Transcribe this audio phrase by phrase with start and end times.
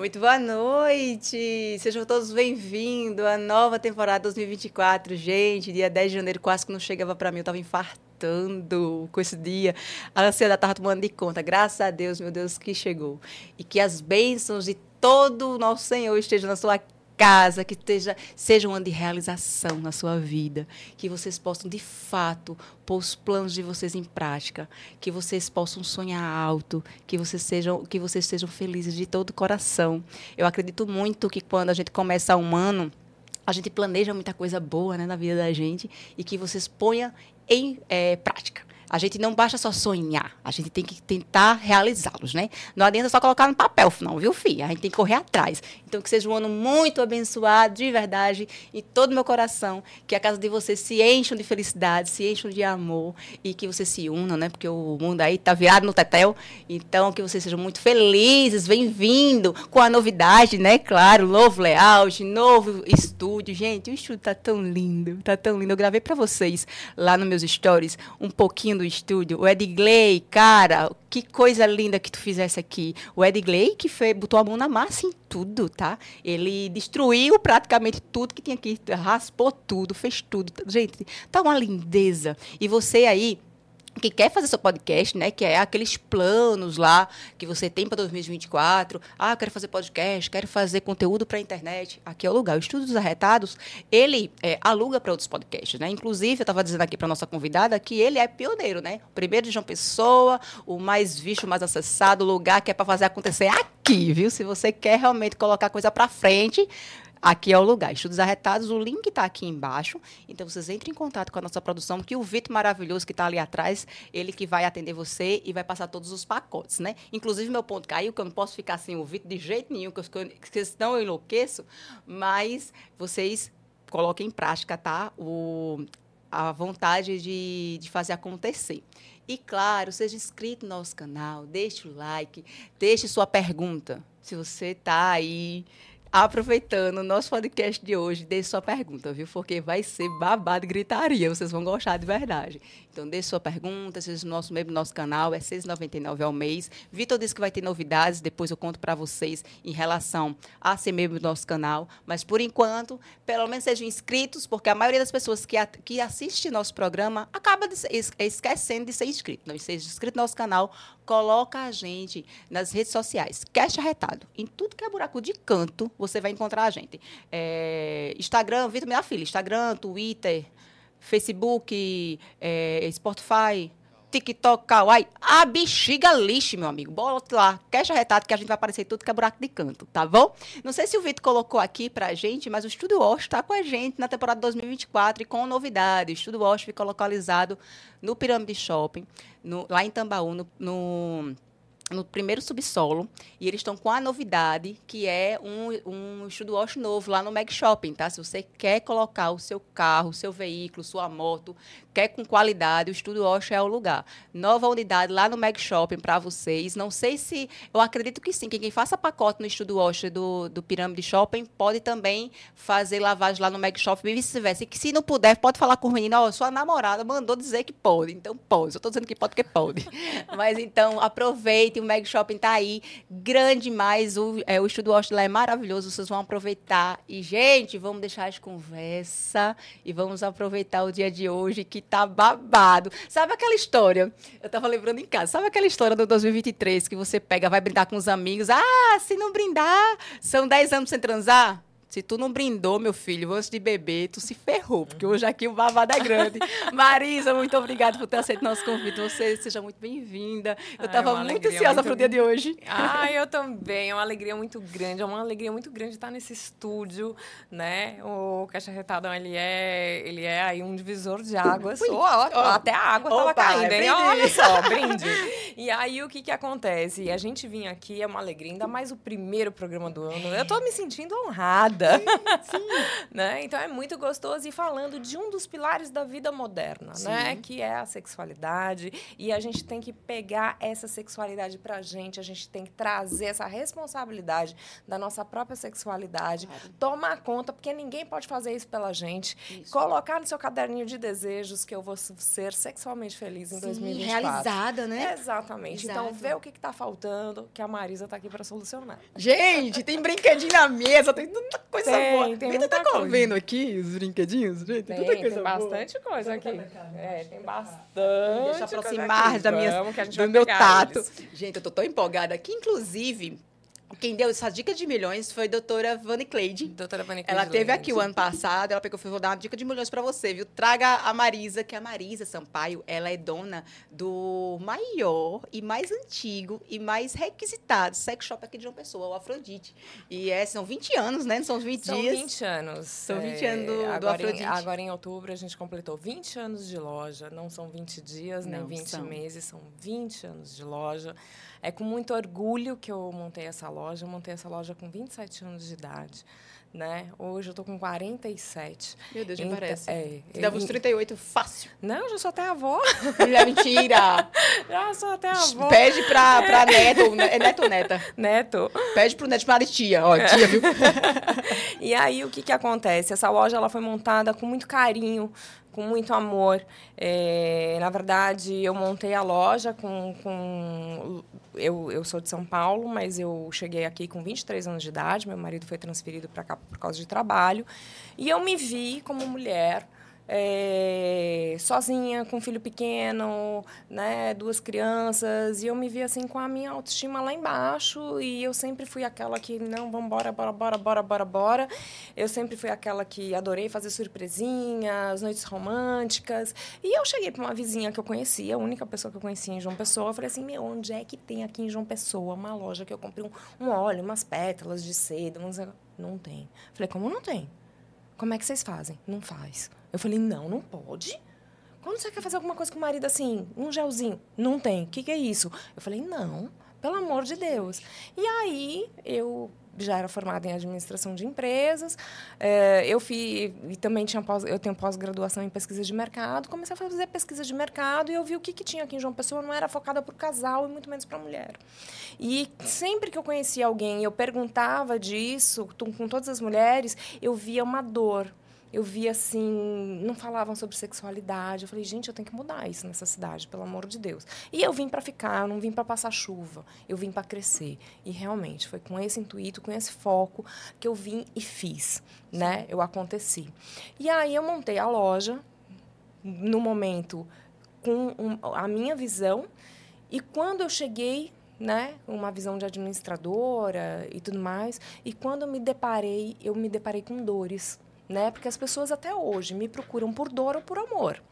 [0.00, 1.78] Muito boa noite!
[1.78, 5.14] Sejam todos bem-vindos à nova temporada 2024.
[5.14, 9.20] Gente, dia 10 de janeiro quase que não chegava para mim, eu estava infartando com
[9.20, 9.74] esse dia.
[10.14, 11.42] A ansiedade estava tomando de conta.
[11.42, 13.20] Graças a Deus, meu Deus, que chegou.
[13.58, 16.78] E que as bênçãos de todo o nosso Senhor estejam na sua
[17.20, 21.78] casa, que esteja, seja um ano de realização na sua vida, que vocês possam de
[21.78, 24.66] fato pôr os planos de vocês em prática,
[24.98, 29.34] que vocês possam sonhar alto, que vocês sejam, que vocês sejam felizes de todo o
[29.34, 30.02] coração.
[30.34, 32.90] Eu acredito muito que quando a gente começa um ano,
[33.46, 37.12] a gente planeja muita coisa boa né, na vida da gente e que vocês ponham
[37.46, 38.62] em é, prática.
[38.90, 42.50] A gente não basta só sonhar, a gente tem que tentar realizá-los, né?
[42.74, 44.64] Não adianta só colocar no papel, não, viu, filha?
[44.64, 45.62] A gente tem que correr atrás.
[45.86, 50.20] Então, que seja um ano muito abençoado, de verdade, em todo meu coração, que a
[50.20, 54.10] casa de vocês se encham de felicidade, se encham de amor e que vocês se
[54.10, 54.48] unam, né?
[54.48, 56.34] Porque o mundo aí tá virado no tetel.
[56.68, 60.78] Então, que vocês sejam muito felizes, bem-vindo com a novidade, né?
[60.78, 63.54] Claro, novo layout, novo estúdio.
[63.54, 65.72] Gente, o estúdio tá tão lindo, tá tão lindo.
[65.72, 69.40] Eu gravei para vocês lá nos meus stories um pouquinho do estúdio.
[69.40, 72.94] O Edgley, cara, que coisa linda que tu fizesse aqui.
[73.14, 75.98] O Edgley que fez, botou a mão na massa em tudo, tá?
[76.24, 80.52] Ele destruiu praticamente tudo que tinha aqui, raspou tudo, fez tudo.
[80.66, 82.36] Gente, tá uma lindeza.
[82.58, 83.38] E você aí
[84.00, 87.96] que quer fazer seu podcast, né, que é aqueles planos lá que você tem para
[87.96, 89.00] 2024.
[89.18, 92.00] Ah, quero fazer podcast, quero fazer conteúdo para a internet.
[92.04, 92.56] Aqui é o lugar.
[92.56, 93.56] O Estudo dos Arretados,
[93.92, 95.88] ele é, aluga para outros podcasts, né?
[95.88, 99.00] Inclusive, eu estava dizendo aqui para nossa convidada que ele é pioneiro, né?
[99.10, 102.74] O primeiro de João Pessoa, o mais visto, o mais acessado, o lugar que é
[102.74, 104.30] para fazer acontecer aqui, viu?
[104.30, 106.66] Se você quer realmente colocar coisa para frente,
[107.22, 107.92] Aqui é o lugar.
[107.92, 110.00] Estudos Arretados, o link está aqui embaixo.
[110.26, 113.26] Então, vocês entrem em contato com a nossa produção, que o Vitor maravilhoso que está
[113.26, 116.96] ali atrás, ele que vai atender você e vai passar todos os pacotes, né?
[117.12, 119.90] Inclusive, meu ponto caiu, que eu não posso ficar sem o Vitor de jeito nenhum,
[119.90, 120.04] que eu,
[120.80, 121.62] eu enlouqueço.
[122.06, 123.52] Mas vocês
[123.90, 125.12] coloquem em prática, tá?
[125.18, 125.84] O,
[126.32, 128.82] a vontade de, de fazer acontecer.
[129.28, 132.44] E, claro, seja inscrito no nosso canal, deixe o like,
[132.78, 134.02] deixe sua pergunta.
[134.22, 135.64] Se você está aí
[136.12, 139.28] Aproveitando o nosso podcast de hoje, deixe sua pergunta, viu?
[139.32, 142.60] Porque vai ser babado e gritaria, vocês vão gostar de verdade.
[142.92, 146.32] Então, deixe sua pergunta, seja no nosso membro do nosso canal, é R$ 6,99 ao
[146.32, 146.68] mês.
[146.90, 150.90] Vitor disse que vai ter novidades, depois eu conto para vocês em relação a ser
[150.90, 151.88] membro do nosso canal.
[152.04, 156.50] Mas, por enquanto, pelo menos sejam inscritos, porque a maioria das pessoas que, que assiste
[156.50, 157.76] nosso programa acaba de,
[158.18, 159.44] esquecendo de ser inscrito.
[159.44, 160.74] Então, seja inscrito no nosso canal,
[161.10, 163.44] coloca a gente nas redes sociais.
[163.52, 164.28] Cash arretado.
[164.38, 167.00] Em tudo que é buraco de canto, você vai encontrar a gente.
[167.32, 170.44] É, Instagram, Vitor Minha Filha, Instagram, Twitter,
[171.00, 173.72] Facebook, é, Spotify,
[174.10, 176.90] TikTok, Kawaii, a bexiga lixe, meu amigo.
[176.90, 179.86] Bota lá, queixa retado que a gente vai aparecer tudo que é buraco de canto,
[179.86, 180.34] tá bom?
[180.64, 183.52] Não sei se o Vitor colocou aqui pra gente, mas o Estúdio Wash está com
[183.52, 186.12] a gente na temporada 2024 e com novidade.
[186.12, 187.56] O Estúdio Wash fica localizado
[188.02, 189.06] no Pirâmide Shopping,
[189.42, 191.36] no, lá em Tambaú, no, no
[191.90, 193.08] no primeiro subsolo
[193.40, 197.32] e eles estão com a novidade que é um, um estudo wash novo lá no
[197.32, 198.08] Meg Shopping, tá?
[198.08, 201.54] Se você quer colocar o seu carro, o seu veículo, sua moto,
[201.94, 204.04] quer com qualidade, o Estudo Wash é o lugar.
[204.32, 206.76] Nova unidade lá no Meg Shopping para vocês.
[206.76, 210.48] Não sei se, eu acredito que sim, que quem faça pacote no Estudo Wash do,
[210.48, 214.64] do Pirâmide Shopping pode também fazer lavagem lá no Meg Shopping e vice-versa.
[214.64, 217.34] E que se não puder, pode falar com o menino, ó, oh, sua namorada mandou
[217.34, 218.74] dizer que pode, então pode.
[218.74, 219.86] Eu estou dizendo que pode porque pode.
[220.36, 224.16] Mas então, aproveite o Meg Shopping tá aí, grande demais.
[224.16, 227.00] O, é, o Estúdio Wash lá é maravilhoso, vocês vão aproveitar.
[227.08, 232.06] E, gente, vamos deixar as conversa e vamos aproveitar o dia de hoje, que tá
[232.06, 232.90] babado.
[233.08, 234.12] Sabe aquela história?
[234.42, 235.32] Eu tava lembrando em casa.
[235.32, 238.50] Sabe aquela história do 2023 que você pega, vai brindar com os amigos?
[238.50, 241.62] Ah, se não brindar, são 10 anos sem transar?
[241.90, 245.48] Se tu não brindou, meu filho, antes de beber, tu se ferrou, porque hoje aqui
[245.48, 246.38] o babado é grande.
[246.72, 249.00] Marisa, muito obrigada por ter aceito nosso convite.
[249.00, 250.56] Você seja muito bem-vinda.
[250.78, 252.56] Eu estava ah, muito ansiosa para o dia de hoje.
[252.64, 253.90] Ah, eu também.
[253.90, 255.02] É uma alegria muito grande.
[255.02, 257.16] É uma alegria muito grande estar nesse estúdio,
[257.50, 257.98] né?
[258.04, 261.80] O Caixa Retadão, ele é, ele é aí um divisor de águas.
[261.80, 263.90] Oh, oh, até a água estava caindo, hein?
[263.90, 265.06] Olha só, brinde.
[265.56, 267.10] E aí, o que que acontece?
[267.10, 270.28] A gente vinha aqui, é uma alegria, ainda mais o primeiro programa do ano.
[270.28, 271.98] Eu estou me sentindo honrada vida.
[271.98, 273.06] Sim, sim.
[273.10, 273.42] né?
[273.42, 277.08] Então é muito gostoso e falando de um dos pilares da vida moderna, sim.
[277.08, 277.36] né?
[277.36, 278.92] Que é a sexualidade.
[279.18, 283.26] E a gente tem que pegar essa sexualidade pra gente, a gente tem que trazer
[283.26, 284.54] essa responsabilidade
[284.86, 286.68] da nossa própria sexualidade, claro.
[286.78, 289.36] tomar conta, porque ninguém pode fazer isso pela gente.
[289.50, 289.72] Isso.
[289.72, 294.10] Colocar no seu caderninho de desejos que eu vou ser sexualmente feliz em Sim, 2024.
[294.10, 295.14] realizada, né?
[295.14, 295.84] Exatamente.
[295.84, 296.08] Então, Exato.
[296.10, 298.98] Então, vê o que está faltando, que a Marisa está aqui para solucionar.
[299.16, 301.26] Gente, tem brinquedinho na mesa, tem
[301.70, 302.36] coisa tem, boa.
[302.36, 303.08] Tem Ainda tá coisa.
[303.08, 304.82] vendo aqui os brinquedinhos, gente?
[304.82, 306.14] Tem, tem, tem bastante boa.
[306.14, 306.60] coisa aqui.
[306.96, 308.44] É, tem bastante.
[308.44, 310.98] Deixa aproximar da minha, do meu tato.
[310.98, 311.12] Eles.
[311.32, 313.38] Gente, eu tô tão empolgada aqui, inclusive
[313.98, 316.68] quem deu essa dica de milhões foi a doutora Vani Cleide.
[316.68, 317.40] Doutora Vani Cleide.
[317.40, 319.90] Ela teve aqui o ano passado, ela pegou e vou dar uma dica de milhões
[319.90, 320.46] para você, viu?
[320.46, 325.90] Traga a Marisa, que é a Marisa Sampaio, ela é dona do maior e mais
[325.90, 329.74] antigo e mais requisitado sex shop aqui de João Pessoa, o Afrodite.
[330.08, 331.42] E é, são 20 anos, né?
[331.42, 332.14] São 20 são dias.
[332.14, 332.86] São 20 anos.
[332.88, 334.42] São 20 é, anos do, agora do Afrodite.
[334.42, 337.30] Em, agora em outubro a gente completou 20 anos de loja.
[337.30, 339.04] Não são 20 dias, Não, nem 20 são.
[339.04, 341.14] meses, são 20 anos de loja.
[341.62, 344.04] É com muito orgulho que eu montei essa loja.
[344.04, 346.24] Eu montei essa loja com 27 anos de idade.
[346.72, 347.08] Né?
[347.18, 348.96] Hoje eu tô com 47.
[349.12, 349.90] Meu Deus, já então, parece.
[349.90, 351.68] É, dava uns 38 fácil.
[351.82, 352.80] Não, eu já sou até avó.
[353.18, 354.30] É mentira!
[354.70, 355.66] já sou até avó.
[355.68, 357.20] Pede pra, pra neto.
[357.20, 358.00] É neto ou neta?
[358.16, 358.70] Neto.
[358.94, 360.06] Pede pro neto chamar tia.
[360.06, 360.62] Ó, tia, viu?
[361.80, 363.12] e aí, o que que acontece?
[363.12, 365.32] Essa loja ela foi montada com muito carinho,
[365.72, 366.64] com muito amor.
[366.96, 370.14] É, na verdade, eu montei a loja com.
[370.22, 371.22] com
[371.54, 375.28] eu, eu sou de São Paulo, mas eu cheguei aqui com 23 anos de idade.
[375.28, 377.66] Meu marido foi transferido para cá por causa de trabalho.
[378.16, 379.86] E eu me vi como mulher
[380.32, 386.38] é, sozinha, com um filho pequeno, né, duas crianças, e eu me vi assim com
[386.38, 390.52] a minha autoestima lá embaixo, e eu sempre fui aquela que, não, vamos bora, bora,
[390.52, 391.68] bora, bora, bora, bora.
[392.16, 397.52] Eu sempre fui aquela que adorei fazer surpresinhas, noites românticas, e eu cheguei para uma
[397.52, 400.28] vizinha que eu conhecia, a única pessoa que eu conhecia em João Pessoa, eu falei
[400.28, 403.26] assim, meu, onde é que tem aqui em João Pessoa uma loja que eu comprei
[403.26, 405.58] um, um óleo, umas pétalas de seda, uns...
[405.98, 406.48] não tem.
[406.72, 407.50] Falei, como não tem?
[408.16, 408.96] Como é que vocês fazem?
[409.08, 409.70] Não faz.
[409.92, 411.20] Eu falei, não, não pode.
[411.82, 414.84] Quando você quer fazer alguma coisa com o marido assim, um gelzinho, não tem.
[414.84, 415.50] O que, que é isso?
[415.74, 416.50] Eu falei, não,
[416.80, 417.80] pelo amor de Deus.
[418.16, 421.96] E aí eu já era formada em administração de empresas.
[422.38, 426.48] É, eu fiz e também tinha pós, eu tenho pós-graduação em pesquisa de mercado.
[426.48, 429.00] Comecei a fazer pesquisa de mercado e eu vi o que, que tinha aqui em
[429.00, 429.42] João Pessoa.
[429.42, 431.54] Não era focada para o casal e muito menos para a mulher.
[432.18, 437.64] E sempre que eu conhecia alguém, eu perguntava disso com todas as mulheres, eu via
[437.64, 438.32] uma dor
[438.72, 441.64] eu vi assim, não falavam sobre sexualidade.
[441.64, 444.26] Eu falei, gente, eu tenho que mudar isso nessa cidade, pelo amor de Deus.
[444.52, 447.78] E eu vim para ficar, eu não vim para passar chuva, eu vim para crescer.
[448.04, 450.44] E realmente foi com esse intuito, com esse foco
[450.78, 452.66] que eu vim e fiz, né?
[452.68, 453.52] Eu aconteci.
[453.98, 455.40] E aí eu montei a loja
[456.22, 457.26] no momento
[457.82, 459.46] com a minha visão
[460.10, 464.80] e quando eu cheguei né, uma visão de administradora e tudo mais.
[465.04, 467.78] E quando eu me deparei, eu me deparei com dores
[468.10, 468.30] né?
[468.30, 471.22] Porque as pessoas até hoje me procuram por dor ou por amor.